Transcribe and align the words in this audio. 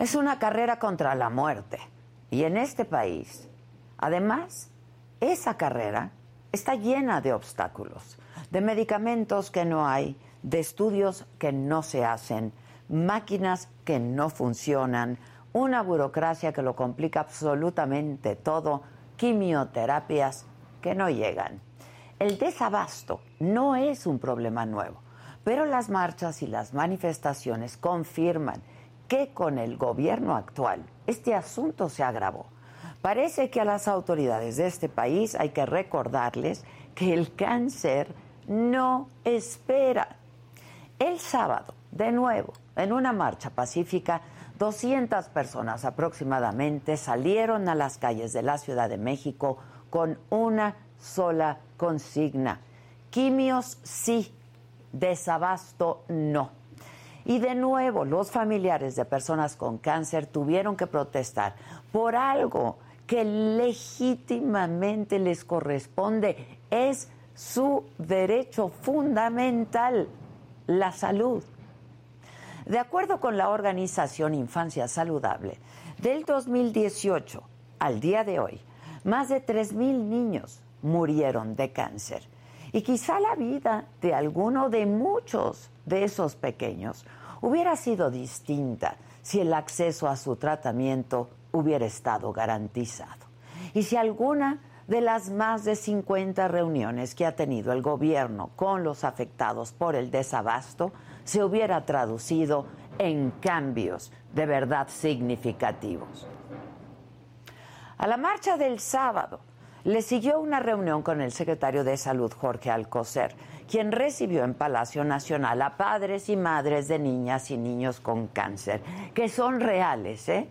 Es 0.00 0.14
una 0.14 0.38
carrera 0.38 0.78
contra 0.78 1.14
la 1.14 1.28
muerte. 1.28 1.78
Y 2.30 2.44
en 2.44 2.56
este 2.56 2.86
país, 2.86 3.46
además, 3.98 4.70
esa 5.20 5.58
carrera 5.58 6.12
está 6.52 6.74
llena 6.74 7.20
de 7.20 7.34
obstáculos, 7.34 8.18
de 8.50 8.62
medicamentos 8.62 9.50
que 9.50 9.66
no 9.66 9.86
hay, 9.86 10.18
de 10.42 10.58
estudios 10.58 11.26
que 11.38 11.52
no 11.52 11.82
se 11.82 12.02
hacen, 12.02 12.54
máquinas 12.88 13.68
que 13.84 14.00
no 14.00 14.30
funcionan, 14.30 15.18
una 15.52 15.82
burocracia 15.82 16.54
que 16.54 16.62
lo 16.62 16.74
complica 16.74 17.20
absolutamente 17.20 18.36
todo, 18.36 18.80
quimioterapias 19.18 20.46
que 20.80 20.94
no 20.94 21.10
llegan. 21.10 21.60
El 22.18 22.38
desabasto 22.38 23.20
no 23.38 23.76
es 23.76 24.06
un 24.06 24.18
problema 24.18 24.64
nuevo, 24.64 25.02
pero 25.44 25.66
las 25.66 25.90
marchas 25.90 26.40
y 26.40 26.46
las 26.46 26.72
manifestaciones 26.72 27.76
confirman 27.76 28.62
que 29.10 29.34
con 29.34 29.58
el 29.58 29.76
gobierno 29.76 30.36
actual 30.36 30.84
este 31.04 31.34
asunto 31.34 31.88
se 31.88 32.04
agravó. 32.04 32.46
Parece 33.02 33.50
que 33.50 33.60
a 33.60 33.64
las 33.64 33.88
autoridades 33.88 34.56
de 34.56 34.68
este 34.68 34.88
país 34.88 35.34
hay 35.34 35.48
que 35.48 35.66
recordarles 35.66 36.64
que 36.94 37.12
el 37.12 37.34
cáncer 37.34 38.14
no 38.46 39.08
espera. 39.24 40.16
El 41.00 41.18
sábado, 41.18 41.74
de 41.90 42.12
nuevo, 42.12 42.52
en 42.76 42.92
una 42.92 43.12
marcha 43.12 43.50
pacífica, 43.50 44.20
200 44.60 45.28
personas 45.30 45.84
aproximadamente 45.84 46.96
salieron 46.96 47.68
a 47.68 47.74
las 47.74 47.98
calles 47.98 48.32
de 48.32 48.42
la 48.42 48.58
Ciudad 48.58 48.88
de 48.88 48.98
México 48.98 49.58
con 49.90 50.20
una 50.30 50.76
sola 51.00 51.58
consigna. 51.76 52.60
Quimios 53.10 53.78
sí, 53.82 54.32
desabasto 54.92 56.04
no. 56.06 56.59
Y 57.24 57.38
de 57.38 57.54
nuevo, 57.54 58.04
los 58.04 58.30
familiares 58.30 58.96
de 58.96 59.04
personas 59.04 59.56
con 59.56 59.78
cáncer 59.78 60.26
tuvieron 60.26 60.76
que 60.76 60.86
protestar 60.86 61.54
por 61.92 62.16
algo 62.16 62.78
que 63.06 63.24
legítimamente 63.24 65.18
les 65.18 65.44
corresponde. 65.44 66.58
Es 66.70 67.08
su 67.34 67.84
derecho 67.98 68.68
fundamental, 68.68 70.08
la 70.66 70.92
salud. 70.92 71.42
De 72.66 72.78
acuerdo 72.78 73.18
con 73.18 73.36
la 73.36 73.48
organización 73.48 74.34
Infancia 74.34 74.86
Saludable, 74.86 75.58
del 75.98 76.24
2018 76.24 77.42
al 77.78 78.00
día 78.00 78.24
de 78.24 78.38
hoy, 78.38 78.60
más 79.04 79.28
de 79.28 79.44
3.000 79.44 79.74
niños 80.04 80.62
murieron 80.82 81.56
de 81.56 81.72
cáncer. 81.72 82.22
Y 82.72 82.82
quizá 82.82 83.18
la 83.18 83.34
vida 83.34 83.86
de 84.00 84.14
alguno 84.14 84.68
de 84.68 84.86
muchos 84.86 85.69
de 85.86 86.04
esos 86.04 86.36
pequeños 86.36 87.04
hubiera 87.40 87.76
sido 87.76 88.10
distinta 88.10 88.96
si 89.22 89.40
el 89.40 89.52
acceso 89.54 90.08
a 90.08 90.16
su 90.16 90.36
tratamiento 90.36 91.28
hubiera 91.52 91.86
estado 91.86 92.32
garantizado. 92.32 93.26
Y 93.74 93.82
si 93.82 93.96
alguna 93.96 94.60
de 94.90 95.00
las 95.00 95.30
más 95.30 95.64
de 95.64 95.76
50 95.76 96.48
reuniones 96.48 97.14
que 97.14 97.24
ha 97.24 97.36
tenido 97.36 97.72
el 97.72 97.80
gobierno 97.80 98.50
con 98.56 98.82
los 98.82 99.04
afectados 99.04 99.72
por 99.72 99.94
el 99.94 100.10
desabasto 100.10 100.92
se 101.22 101.44
hubiera 101.44 101.84
traducido 101.86 102.66
en 102.98 103.30
cambios 103.40 104.12
de 104.34 104.46
verdad 104.46 104.88
significativos. 104.88 106.26
A 107.98 108.06
la 108.08 108.16
marcha 108.16 108.56
del 108.56 108.80
sábado 108.80 109.40
le 109.84 110.02
siguió 110.02 110.40
una 110.40 110.60
reunión 110.60 111.02
con 111.02 111.20
el 111.20 111.32
secretario 111.32 111.84
de 111.84 111.96
Salud, 111.96 112.32
Jorge 112.32 112.70
Alcocer, 112.70 113.34
quien 113.68 113.92
recibió 113.92 114.44
en 114.44 114.54
Palacio 114.54 115.04
Nacional 115.04 115.62
a 115.62 115.76
padres 115.76 116.28
y 116.28 116.36
madres 116.36 116.88
de 116.88 116.98
niñas 116.98 117.50
y 117.50 117.56
niños 117.56 118.00
con 118.00 118.26
cáncer, 118.28 118.82
que 119.14 119.28
son 119.28 119.60
reales, 119.60 120.28
¿eh? 120.28 120.48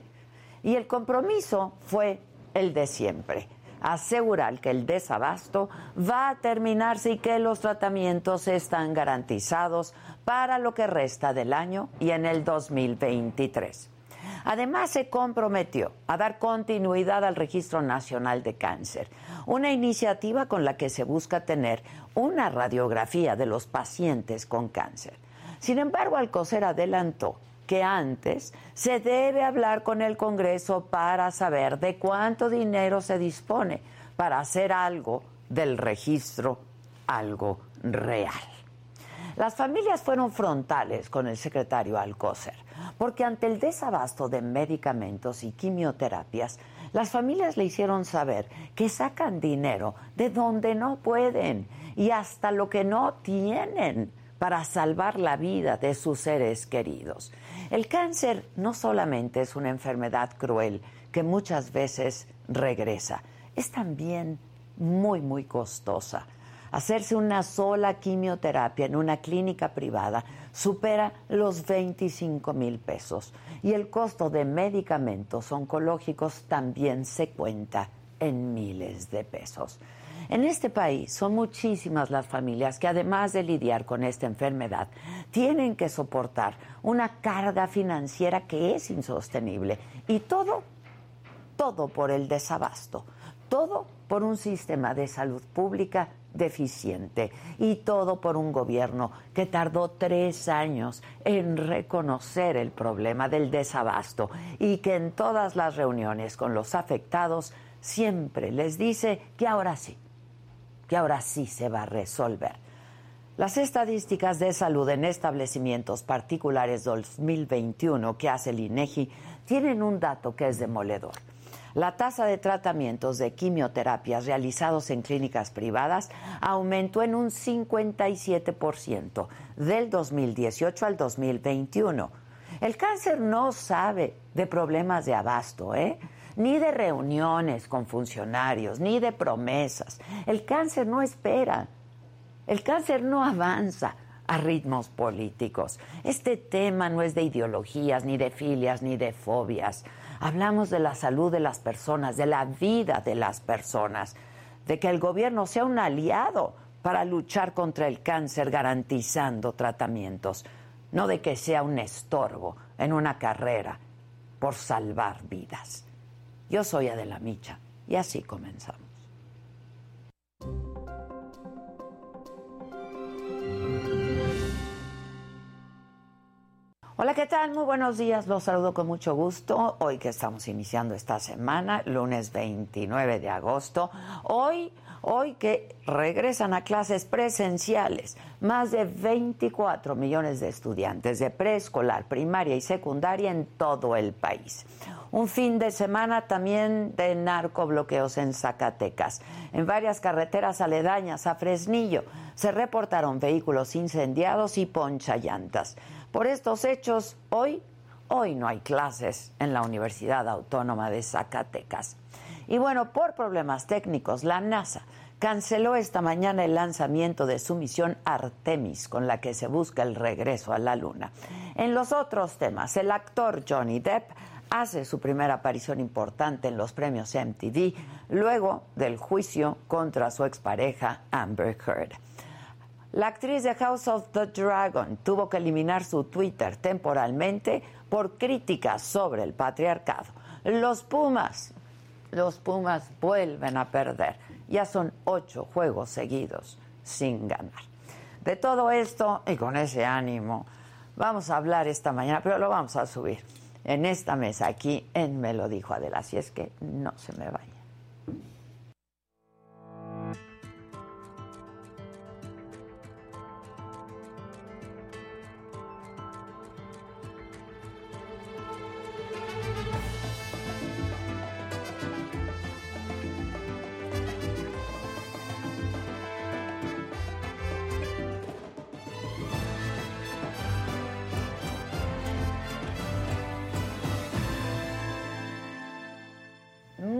Y 0.63 0.75
el 0.75 0.87
compromiso 0.87 1.73
fue 1.85 2.19
el 2.53 2.73
de 2.73 2.87
siempre 2.87 3.47
asegurar 3.81 4.59
que 4.59 4.71
el 4.71 4.85
desabasto 4.85 5.69
va 5.97 6.29
a 6.29 6.35
terminarse 6.35 7.11
y 7.11 7.17
que 7.17 7.39
los 7.39 7.59
tratamientos 7.59 8.47
están 8.47 8.93
garantizados 8.93 9.93
para 10.25 10.59
lo 10.59 10.73
que 10.73 10.87
resta 10.87 11.33
del 11.33 11.53
año 11.53 11.89
y 11.99 12.11
en 12.11 12.25
el 12.25 12.43
2023. 12.43 13.89
Además, 14.45 14.89
se 14.89 15.09
comprometió 15.09 15.91
a 16.07 16.17
dar 16.17 16.39
continuidad 16.39 17.23
al 17.23 17.35
Registro 17.35 17.81
Nacional 17.81 18.43
de 18.43 18.55
Cáncer, 18.55 19.09
una 19.45 19.71
iniciativa 19.71 20.47
con 20.47 20.65
la 20.65 20.77
que 20.77 20.89
se 20.89 21.03
busca 21.03 21.45
tener 21.45 21.83
una 22.15 22.49
radiografía 22.49 23.35
de 23.35 23.45
los 23.45 23.67
pacientes 23.67 24.45
con 24.45 24.69
cáncer. 24.69 25.13
Sin 25.59 25.79
embargo, 25.79 26.17
Alcocer 26.17 26.63
adelantó 26.63 27.37
que 27.67 27.83
antes 27.83 28.53
se 28.73 28.99
debe 28.99 29.43
hablar 29.43 29.83
con 29.83 30.01
el 30.01 30.17
Congreso 30.17 30.85
para 30.85 31.29
saber 31.31 31.79
de 31.79 31.97
cuánto 31.97 32.49
dinero 32.49 32.99
se 33.01 33.19
dispone 33.19 33.81
para 34.15 34.39
hacer 34.39 34.71
algo 34.71 35.23
del 35.49 35.77
registro, 35.77 36.59
algo 37.05 37.59
real. 37.83 38.58
Las 39.39 39.55
familias 39.55 40.01
fueron 40.01 40.33
frontales 40.33 41.09
con 41.09 41.25
el 41.25 41.37
secretario 41.37 41.97
Alcócer, 41.97 42.57
porque 42.97 43.23
ante 43.23 43.47
el 43.47 43.57
desabasto 43.57 44.27
de 44.27 44.41
medicamentos 44.41 45.45
y 45.45 45.53
quimioterapias, 45.53 46.59
las 46.91 47.09
familias 47.09 47.55
le 47.55 47.63
hicieron 47.63 48.03
saber 48.03 48.49
que 48.75 48.89
sacan 48.89 49.39
dinero 49.39 49.95
de 50.17 50.29
donde 50.29 50.75
no 50.75 50.97
pueden 50.97 51.69
y 51.95 52.11
hasta 52.11 52.51
lo 52.51 52.69
que 52.69 52.83
no 52.83 53.13
tienen 53.21 54.11
para 54.39 54.65
salvar 54.65 55.17
la 55.17 55.37
vida 55.37 55.77
de 55.77 55.95
sus 55.95 56.19
seres 56.19 56.67
queridos. 56.67 57.31
El 57.69 57.87
cáncer 57.87 58.45
no 58.57 58.73
solamente 58.73 59.39
es 59.39 59.55
una 59.55 59.69
enfermedad 59.69 60.31
cruel 60.37 60.81
que 61.13 61.23
muchas 61.23 61.71
veces 61.71 62.27
regresa, 62.49 63.23
es 63.55 63.71
también 63.71 64.37
muy, 64.75 65.21
muy 65.21 65.45
costosa. 65.45 66.27
Hacerse 66.71 67.15
una 67.15 67.43
sola 67.43 67.95
quimioterapia 67.95 68.85
en 68.85 68.95
una 68.95 69.17
clínica 69.17 69.73
privada 69.73 70.23
supera 70.51 71.13
los 71.29 71.65
25 71.65 72.53
mil 72.53 72.79
pesos 72.79 73.33
y 73.63 73.73
el 73.73 73.89
costo 73.89 74.29
de 74.29 74.45
medicamentos 74.45 75.51
oncológicos 75.51 76.43
también 76.47 77.05
se 77.05 77.29
cuenta 77.29 77.89
en 78.19 78.53
miles 78.53 79.09
de 79.09 79.23
pesos. 79.23 79.79
En 80.29 80.43
este 80.43 80.69
país 80.69 81.11
son 81.11 81.33
muchísimas 81.33 82.11
las 82.11 82.27
familias 82.27 82.77
que 82.77 82.87
además 82.87 83.33
de 83.33 83.41
lidiar 83.41 83.85
con 83.85 84.03
esta 84.03 84.27
enfermedad, 84.27 84.87
tienen 85.31 85.75
que 85.75 85.89
soportar 85.89 86.55
una 86.83 87.19
carga 87.19 87.67
financiera 87.67 88.45
que 88.45 88.75
es 88.75 88.91
insostenible. 88.91 89.79
Y 90.07 90.19
todo, 90.19 90.61
todo 91.55 91.87
por 91.87 92.11
el 92.11 92.27
desabasto, 92.27 93.05
todo 93.49 93.87
por 94.07 94.23
un 94.23 94.37
sistema 94.37 94.93
de 94.93 95.07
salud 95.07 95.41
pública 95.53 96.09
deficiente 96.33 97.31
y 97.57 97.77
todo 97.77 98.21
por 98.21 98.37
un 98.37 98.51
gobierno 98.51 99.11
que 99.33 99.45
tardó 99.45 99.89
tres 99.91 100.47
años 100.47 101.03
en 101.25 101.57
reconocer 101.57 102.55
el 102.55 102.71
problema 102.71 103.27
del 103.29 103.51
desabasto 103.51 104.29
y 104.59 104.77
que 104.77 104.95
en 104.95 105.11
todas 105.11 105.55
las 105.55 105.75
reuniones 105.75 106.37
con 106.37 106.53
los 106.53 106.75
afectados 106.75 107.53
siempre 107.81 108.51
les 108.51 108.77
dice 108.77 109.21
que 109.37 109.47
ahora 109.47 109.75
sí, 109.75 109.97
que 110.87 110.97
ahora 110.97 111.21
sí 111.21 111.45
se 111.45 111.69
va 111.69 111.83
a 111.83 111.87
resolver. 111.87 112.55
Las 113.37 113.57
estadísticas 113.57 114.37
de 114.37 114.51
salud 114.51 114.89
en 114.89 115.05
establecimientos 115.05 116.03
particulares 116.03 116.83
2021 116.83 118.17
que 118.17 118.27
hace 118.27 118.49
el 118.49 118.59
INEGI 118.59 119.09
tienen 119.45 119.81
un 119.81 119.99
dato 119.99 120.35
que 120.35 120.49
es 120.49 120.59
demoledor. 120.59 121.28
La 121.75 121.97
tasa 121.97 122.25
de 122.25 122.37
tratamientos 122.37 123.17
de 123.17 123.33
quimioterapias 123.33 124.25
realizados 124.25 124.89
en 124.89 125.01
clínicas 125.01 125.51
privadas 125.51 126.09
aumentó 126.41 127.03
en 127.03 127.13
un 127.13 127.27
57% 127.27 129.27
del 129.55 129.89
2018 129.89 130.85
al 130.85 130.97
2021. 130.97 132.11
El 132.61 132.75
cáncer 132.75 133.21
no 133.21 133.51
sabe 133.51 134.15
de 134.33 134.47
problemas 134.47 135.05
de 135.05 135.13
abasto, 135.13 135.75
¿eh? 135.75 135.99
ni 136.35 136.57
de 136.57 136.71
reuniones 136.71 137.67
con 137.67 137.85
funcionarios, 137.85 138.79
ni 138.79 138.99
de 138.99 139.11
promesas. 139.11 139.99
El 140.25 140.45
cáncer 140.45 140.87
no 140.87 141.01
espera. 141.01 141.67
El 142.47 142.63
cáncer 142.63 143.03
no 143.03 143.23
avanza 143.23 143.95
a 144.25 144.37
ritmos 144.37 144.89
políticos. 144.89 145.79
Este 146.03 146.37
tema 146.37 146.89
no 146.89 147.01
es 147.01 147.15
de 147.15 147.23
ideologías, 147.23 148.05
ni 148.05 148.17
de 148.17 148.29
filias, 148.29 148.81
ni 148.81 148.97
de 148.97 149.11
fobias. 149.11 149.85
Hablamos 150.19 150.69
de 150.69 150.79
la 150.79 150.95
salud 150.95 151.31
de 151.31 151.39
las 151.39 151.59
personas, 151.59 152.17
de 152.17 152.25
la 152.25 152.45
vida 152.45 153.01
de 153.03 153.15
las 153.15 153.39
personas, 153.39 154.15
de 154.65 154.79
que 154.79 154.89
el 154.89 154.99
gobierno 154.99 155.45
sea 155.45 155.65
un 155.65 155.79
aliado 155.79 156.55
para 156.81 157.05
luchar 157.05 157.53
contra 157.53 157.87
el 157.87 158.01
cáncer 158.01 158.51
garantizando 158.51 159.53
tratamientos, 159.53 160.45
no 160.91 161.07
de 161.07 161.21
que 161.21 161.35
sea 161.35 161.63
un 161.63 161.79
estorbo 161.79 162.57
en 162.77 162.93
una 162.93 163.17
carrera 163.17 163.79
por 164.39 164.55
salvar 164.55 165.23
vidas. 165.23 165.85
Yo 166.49 166.63
soy 166.63 166.89
Adela 166.89 167.19
Micha 167.19 167.59
y 167.87 167.95
así 167.95 168.21
comenzamos. 168.21 168.88
Hola, 177.01 177.13
¿qué 177.13 177.27
tal? 177.27 177.51
Muy 177.53 177.63
buenos 177.63 177.97
días. 177.97 178.27
Los 178.27 178.43
saludo 178.43 178.73
con 178.73 178.85
mucho 178.85 179.15
gusto. 179.15 179.77
Hoy 179.79 179.99
que 179.99 180.09
estamos 180.09 180.49
iniciando 180.49 180.95
esta 180.95 181.17
semana, 181.21 181.81
lunes 181.85 182.33
29 182.33 183.21
de 183.21 183.29
agosto. 183.29 183.89
Hoy, 184.23 184.73
hoy 184.99 185.35
que 185.35 185.77
regresan 185.85 186.53
a 186.53 186.65
clases 186.65 187.05
presenciales 187.05 188.17
más 188.41 188.71
de 188.71 188.83
24 188.83 189.95
millones 189.95 190.41
de 190.41 190.49
estudiantes 190.49 191.19
de 191.19 191.29
preescolar, 191.29 192.09
primaria 192.09 192.57
y 192.57 192.59
secundaria 192.59 193.31
en 193.31 193.45
todo 193.45 193.95
el 193.95 194.11
país. 194.11 194.65
Un 195.11 195.29
fin 195.29 195.57
de 195.57 195.71
semana 195.71 196.27
también 196.27 196.95
de 196.97 197.15
narcobloqueos 197.15 198.17
en 198.17 198.33
Zacatecas. 198.33 199.21
En 199.53 199.65
varias 199.65 200.01
carreteras 200.01 200.59
aledañas 200.59 201.27
a 201.27 201.35
Fresnillo 201.35 202.03
se 202.35 202.51
reportaron 202.51 203.19
vehículos 203.19 203.75
incendiados 203.75 204.57
y 204.57 204.65
ponchallantas. 204.65 205.77
Por 206.11 206.25
estos 206.25 206.65
hechos, 206.65 207.17
hoy, 207.29 207.61
hoy 208.07 208.33
no 208.33 208.47
hay 208.47 208.61
clases 208.61 209.31
en 209.37 209.53
la 209.53 209.61
Universidad 209.61 210.27
Autónoma 210.27 210.89
de 210.89 211.03
Zacatecas. 211.03 211.97
Y 212.47 212.57
bueno, 212.57 212.91
por 212.93 213.13
problemas 213.13 213.67
técnicos, 213.67 214.23
la 214.23 214.41
NASA 214.41 214.81
canceló 215.19 215.75
esta 215.75 216.01
mañana 216.01 216.45
el 216.45 216.55
lanzamiento 216.55 217.27
de 217.27 217.37
su 217.37 217.53
misión 217.53 217.95
Artemis, 218.05 218.87
con 218.87 219.05
la 219.05 219.21
que 219.21 219.35
se 219.35 219.45
busca 219.45 219.83
el 219.83 219.93
regreso 219.93 220.51
a 220.51 220.57
la 220.57 220.75
Luna. 220.75 221.11
En 221.53 221.75
los 221.75 221.91
otros 221.91 222.37
temas, 222.39 222.75
el 222.77 222.89
actor 222.89 223.43
Johnny 223.47 223.79
Depp 223.79 224.09
hace 224.49 224.85
su 224.85 224.99
primera 224.99 225.35
aparición 225.35 225.79
importante 225.79 226.47
en 226.47 226.57
los 226.57 226.73
premios 226.73 227.13
MTV 227.13 227.75
luego 228.09 228.63
del 228.75 228.97
juicio 228.97 229.59
contra 229.67 230.09
su 230.09 230.25
expareja 230.25 231.01
Amber 231.11 231.55
Heard. 231.67 232.08
La 232.91 233.07
actriz 233.07 233.43
de 233.43 233.53
House 233.53 233.87
of 233.87 234.07
the 234.13 234.25
Dragon 234.25 234.97
tuvo 235.03 235.29
que 235.29 235.37
eliminar 235.37 235.83
su 235.83 236.05
Twitter 236.05 236.57
temporalmente 236.57 237.61
por 237.87 238.17
críticas 238.17 238.81
sobre 238.81 239.21
el 239.23 239.33
patriarcado. 239.33 240.07
Los 240.43 240.81
Pumas, 240.83 241.53
los 242.09 242.39
Pumas 242.39 242.89
vuelven 242.99 243.57
a 243.57 243.69
perder. 243.69 244.17
Ya 244.47 244.65
son 244.65 244.91
ocho 245.05 245.47
juegos 245.53 245.91
seguidos 245.91 246.57
sin 246.83 247.27
ganar. 247.27 247.63
De 248.21 248.35
todo 248.35 248.71
esto 248.71 249.21
y 249.27 249.35
con 249.35 249.55
ese 249.55 249.85
ánimo, 249.85 250.47
vamos 250.95 251.29
a 251.29 251.37
hablar 251.37 251.67
esta 251.67 251.91
mañana, 251.91 252.21
pero 252.23 252.39
lo 252.39 252.49
vamos 252.49 252.75
a 252.75 252.87
subir 252.87 253.23
en 253.63 253.85
esta 253.85 254.15
mesa 254.15 254.47
aquí 254.47 254.89
en 254.95 255.21
Me 255.21 255.33
lo 255.33 255.47
dijo 255.47 255.75
Adela. 255.75 255.99
Así 255.99 256.17
es 256.17 256.31
que 256.31 256.51
no 256.59 256.97
se 256.97 257.13
me 257.13 257.29
vaya. 257.29 257.58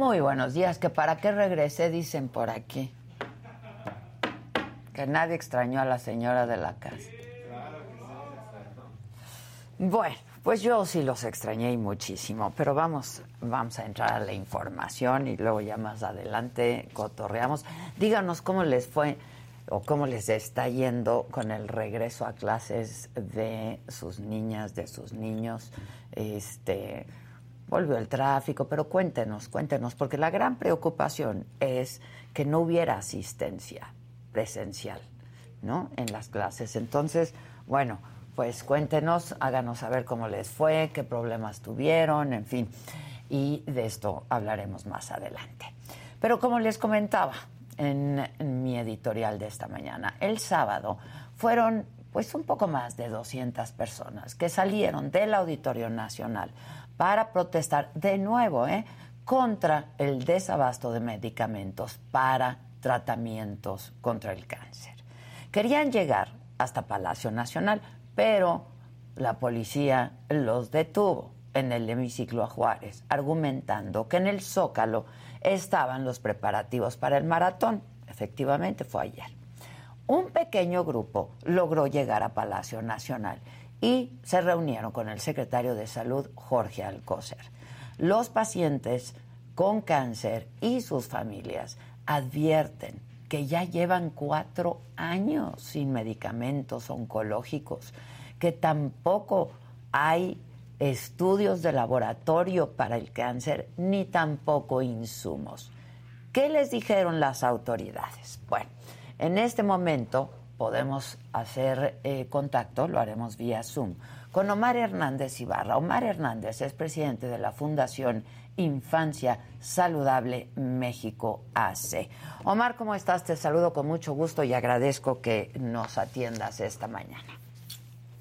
Muy 0.10 0.22
buenos 0.22 0.56
días, 0.56 0.80
que 0.80 0.90
para 0.90 1.18
qué 1.18 1.32
regresé, 1.32 1.92
dicen 1.92 2.30
por 2.30 2.50
aquí. 2.50 2.92
Que 4.92 5.06
nadie 5.06 5.36
extrañó 5.36 5.80
a 5.82 5.86
la 5.86 6.00
señora 6.00 6.48
de 6.48 6.58
la 6.58 6.74
casa. 6.78 7.12
Bueno, 9.78 10.16
pues 10.42 10.64
yo 10.64 10.84
sí 10.88 11.04
los 11.04 11.24
extrañé 11.24 11.78
muchísimo, 11.78 12.52
pero 12.58 12.74
vamos, 12.74 13.22
vamos 13.40 13.78
a 13.78 13.86
entrar 13.86 14.14
a 14.14 14.20
la 14.20 14.34
información 14.34 15.28
y 15.28 15.38
luego 15.38 15.62
ya 15.62 15.78
más 15.78 16.02
adelante 16.02 16.90
cotorreamos. 16.94 17.64
Díganos 18.00 18.42
cómo 18.42 18.64
les 18.64 18.88
fue 18.88 19.16
o 19.70 19.82
cómo 19.82 20.08
les 20.08 20.30
está 20.30 20.68
yendo 20.70 21.28
con 21.30 21.52
el 21.52 21.68
regreso 21.68 22.26
a 22.26 22.34
clases 22.34 23.12
de 23.14 23.80
sus 23.88 24.20
niñas, 24.20 24.74
de 24.74 24.88
sus 24.88 25.14
niños, 25.14 25.72
este 26.14 27.06
volvió 27.70 27.98
el 27.98 28.08
tráfico, 28.08 28.68
pero 28.68 28.90
cuéntenos, 28.90 29.48
cuéntenos, 29.48 29.96
porque 29.96 30.18
la 30.18 30.30
gran 30.30 30.58
preocupación 30.58 31.46
es 31.60 32.02
que 32.34 32.46
no 32.46 32.60
hubiera 32.60 32.98
asistencia 32.98 33.94
presencial, 34.32 35.00
¿no? 35.62 35.90
En 35.96 36.12
las 36.12 36.30
clases. 36.30 36.76
Entonces, 36.76 37.34
bueno, 37.68 38.00
pues 38.36 38.64
cuéntenos, 38.64 39.36
háganos 39.40 39.80
saber 39.80 40.06
cómo 40.06 40.28
les 40.28 40.50
fue, 40.50 40.92
qué 40.94 41.04
problemas 41.04 41.62
tuvieron, 41.62 42.34
en 42.34 42.46
fin, 42.46 42.70
y 43.30 43.64
de 43.68 43.86
esto 43.86 44.26
hablaremos 44.30 44.86
más 44.86 45.12
adelante. 45.12 45.74
Pero 46.20 46.40
como 46.40 46.60
les 46.60 46.78
comentaba 46.78 47.34
en, 47.78 48.28
en 48.40 48.64
mi 48.64 48.78
editorial 48.78 49.40
de 49.40 49.48
esta 49.48 49.68
mañana, 49.68 50.16
el 50.20 50.40
sábado 50.40 50.98
fueron 51.36 51.86
pues 52.12 52.34
un 52.34 52.44
poco 52.44 52.68
más 52.68 52.98
de 52.98 53.08
200 53.08 53.72
personas 53.74 54.36
que 54.36 54.50
salieron 54.50 55.12
del 55.12 55.34
Auditorio 55.34 55.90
Nacional 55.90 56.52
para 57.00 57.32
protestar 57.32 57.94
de 57.94 58.18
nuevo 58.18 58.68
¿eh? 58.68 58.84
contra 59.24 59.86
el 59.98 60.26
desabasto 60.26 60.92
de 60.92 61.00
medicamentos 61.00 61.98
para 62.12 62.58
tratamientos 62.82 63.94
contra 64.02 64.34
el 64.34 64.46
cáncer. 64.48 64.96
Querían 65.50 65.94
llegar 65.94 66.34
hasta 66.58 66.88
Palacio 66.88 67.32
Nacional, 67.32 67.82
pero 68.16 68.66
la 69.16 69.40
policía 69.40 70.12
los 70.28 70.72
detuvo 70.72 71.32
en 71.54 71.72
el 71.72 71.90
hemiciclo 71.90 72.44
a 72.44 72.48
Juárez, 72.48 73.06
argumentando 73.08 74.10
que 74.10 74.18
en 74.18 74.28
el 74.28 74.42
Zócalo 74.42 75.06
estaban 75.40 76.04
los 76.04 76.20
preparativos 76.20 76.98
para 76.98 77.16
el 77.16 77.24
maratón. 77.24 77.82
Efectivamente, 78.10 78.84
fue 78.84 79.04
ayer. 79.04 79.40
Un 80.06 80.32
pequeño 80.32 80.84
grupo 80.84 81.30
logró 81.46 81.88
llegar 81.88 82.24
a 82.24 82.34
Palacio 82.34 82.82
Nacional 82.82 83.40
y 83.82 84.12
se 84.24 84.42
reunieron 84.42 84.92
con 84.92 85.10
el 85.10 85.20
secretario 85.20 85.76
de 85.76 85.88
Salud, 85.88 86.30
Jorge 86.36 86.84
Alcócer. 86.84 87.40
Los 87.98 88.30
pacientes 88.30 89.16
con 89.56 89.82
cáncer 89.82 90.48
y 90.62 90.82
sus 90.82 91.08
familias 91.08 91.78
advierten 92.06 93.02
que 93.28 93.46
ya 93.46 93.64
llevan 93.64 94.10
cuatro 94.10 94.82
años 94.96 95.62
sin 95.62 95.92
medicamentos 95.92 96.90
oncológicos, 96.90 97.94
que 98.40 98.52
tampoco 98.52 99.52
hay 99.92 100.42
estudios 100.80 101.62
de 101.62 101.74
laboratorio 101.74 102.72
para 102.72 102.96
el 102.96 103.12
cáncer, 103.12 103.70
ni 103.78 104.06
tampoco 104.06 104.82
insumos. 104.82 105.72
¿Qué 106.32 106.50
les 106.50 106.72
dijeron 106.72 107.20
las 107.20 107.44
autoridades? 107.44 108.40
Bueno, 108.48 108.70
en 109.18 109.38
este 109.38 109.62
momento 109.62 110.32
podemos 110.60 111.18
hacer 111.32 112.02
eh, 112.04 112.28
contacto, 112.30 112.90
lo 112.90 113.00
haremos 113.00 113.38
vía 113.38 113.64
Zoom, 113.64 113.96
con 114.34 114.50
Omar 114.50 114.76
Hernández 114.76 115.40
Ibarra. 115.40 115.78
Omar 115.78 116.04
Hernández 116.04 116.62
es 116.62 116.74
presidente 116.74 117.28
de 117.28 117.38
la 117.38 117.54
Fundación 117.54 118.26
Infancia 118.58 119.40
Saludable 119.62 120.50
México 120.58 121.46
AC. 121.56 122.10
Omar, 122.44 122.76
¿cómo 122.76 122.94
estás? 122.94 123.24
Te 123.24 123.38
saludo 123.38 123.72
con 123.72 123.88
mucho 123.88 124.12
gusto 124.12 124.44
y 124.44 124.54
agradezco 124.54 125.22
que 125.22 125.50
nos 125.58 125.98
atiendas 125.98 126.60
esta 126.60 126.90
mañana. 126.90 127.40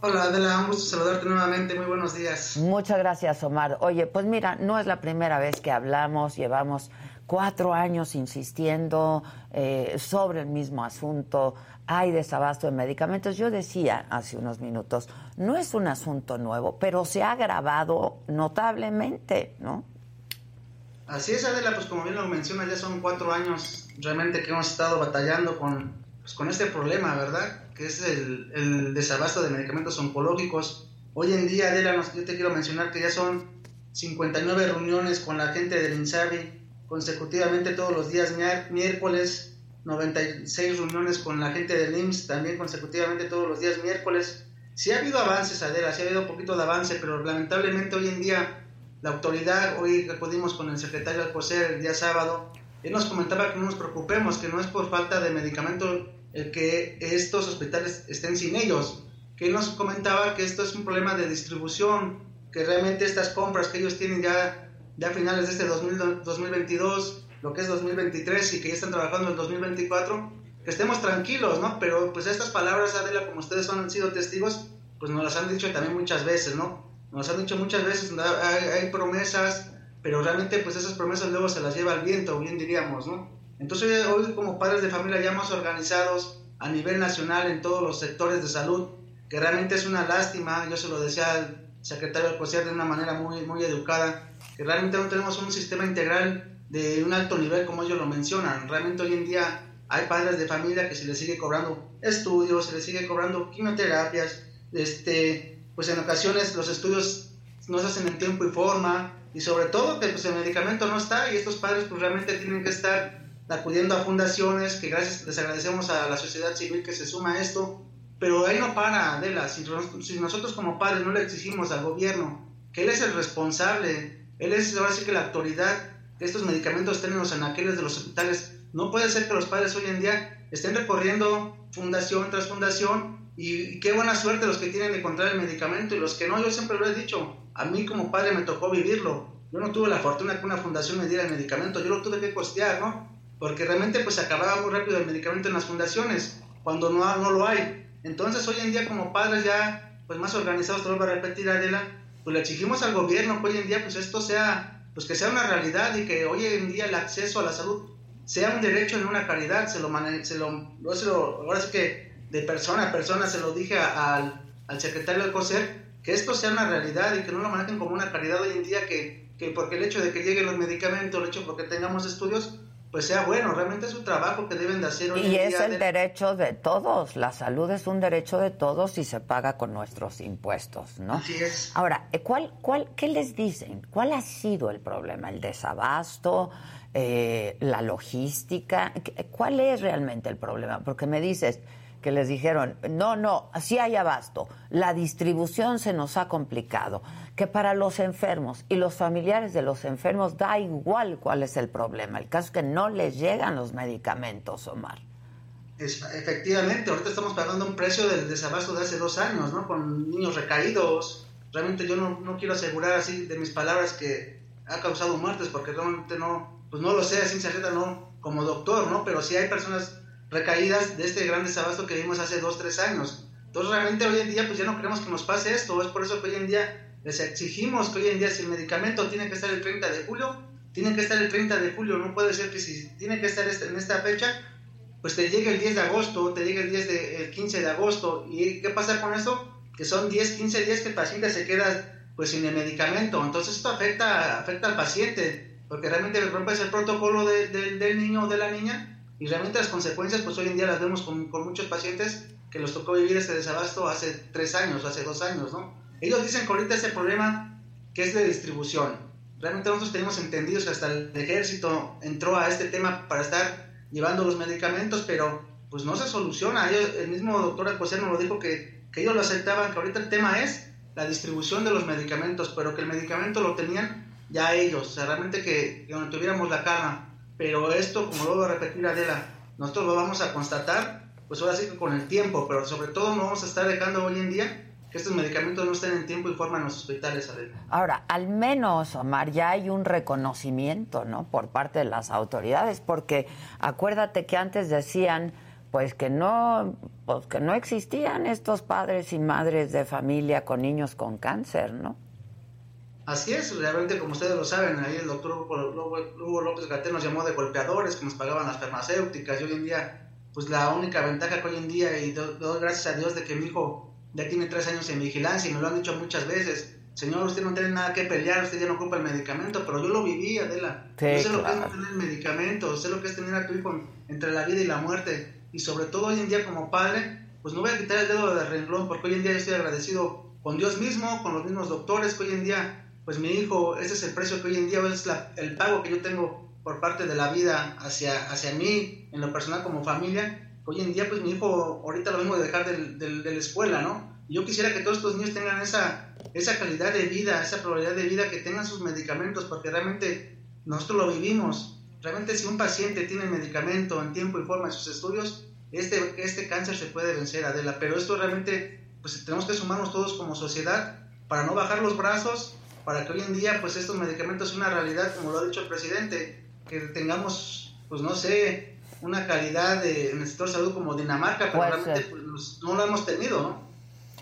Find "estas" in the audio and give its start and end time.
63.05-63.31, 72.27-72.51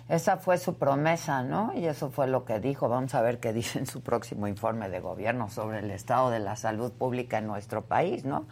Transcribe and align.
Esa 0.09 0.37
fue 0.37 0.57
su 0.57 0.79
promesa, 0.79 1.43
¿no? 1.43 1.73
Y 1.75 1.87
eso 1.87 2.11
fue 2.11 2.29
lo 2.29 2.45
que 2.45 2.61
dijo. 2.61 2.89
Vamos 2.89 3.15
a 3.15 3.23
ver 3.23 3.41
qué 3.41 3.53
dice 3.53 3.81
en 3.81 3.87
su 3.87 4.03
próximo 4.03 4.47
informe 4.47 4.89
de 4.89 5.01
gobierno 5.01 5.51
sobre 5.51 5.81
el 5.81 5.91
estado 5.91 6.31
de 6.31 6.39
la 6.39 6.55
salud 6.55 6.93
pública 6.93 7.39
en 7.39 7.49
nuestro 7.49 7.87
país, 7.87 8.25
¿no? 8.25 8.47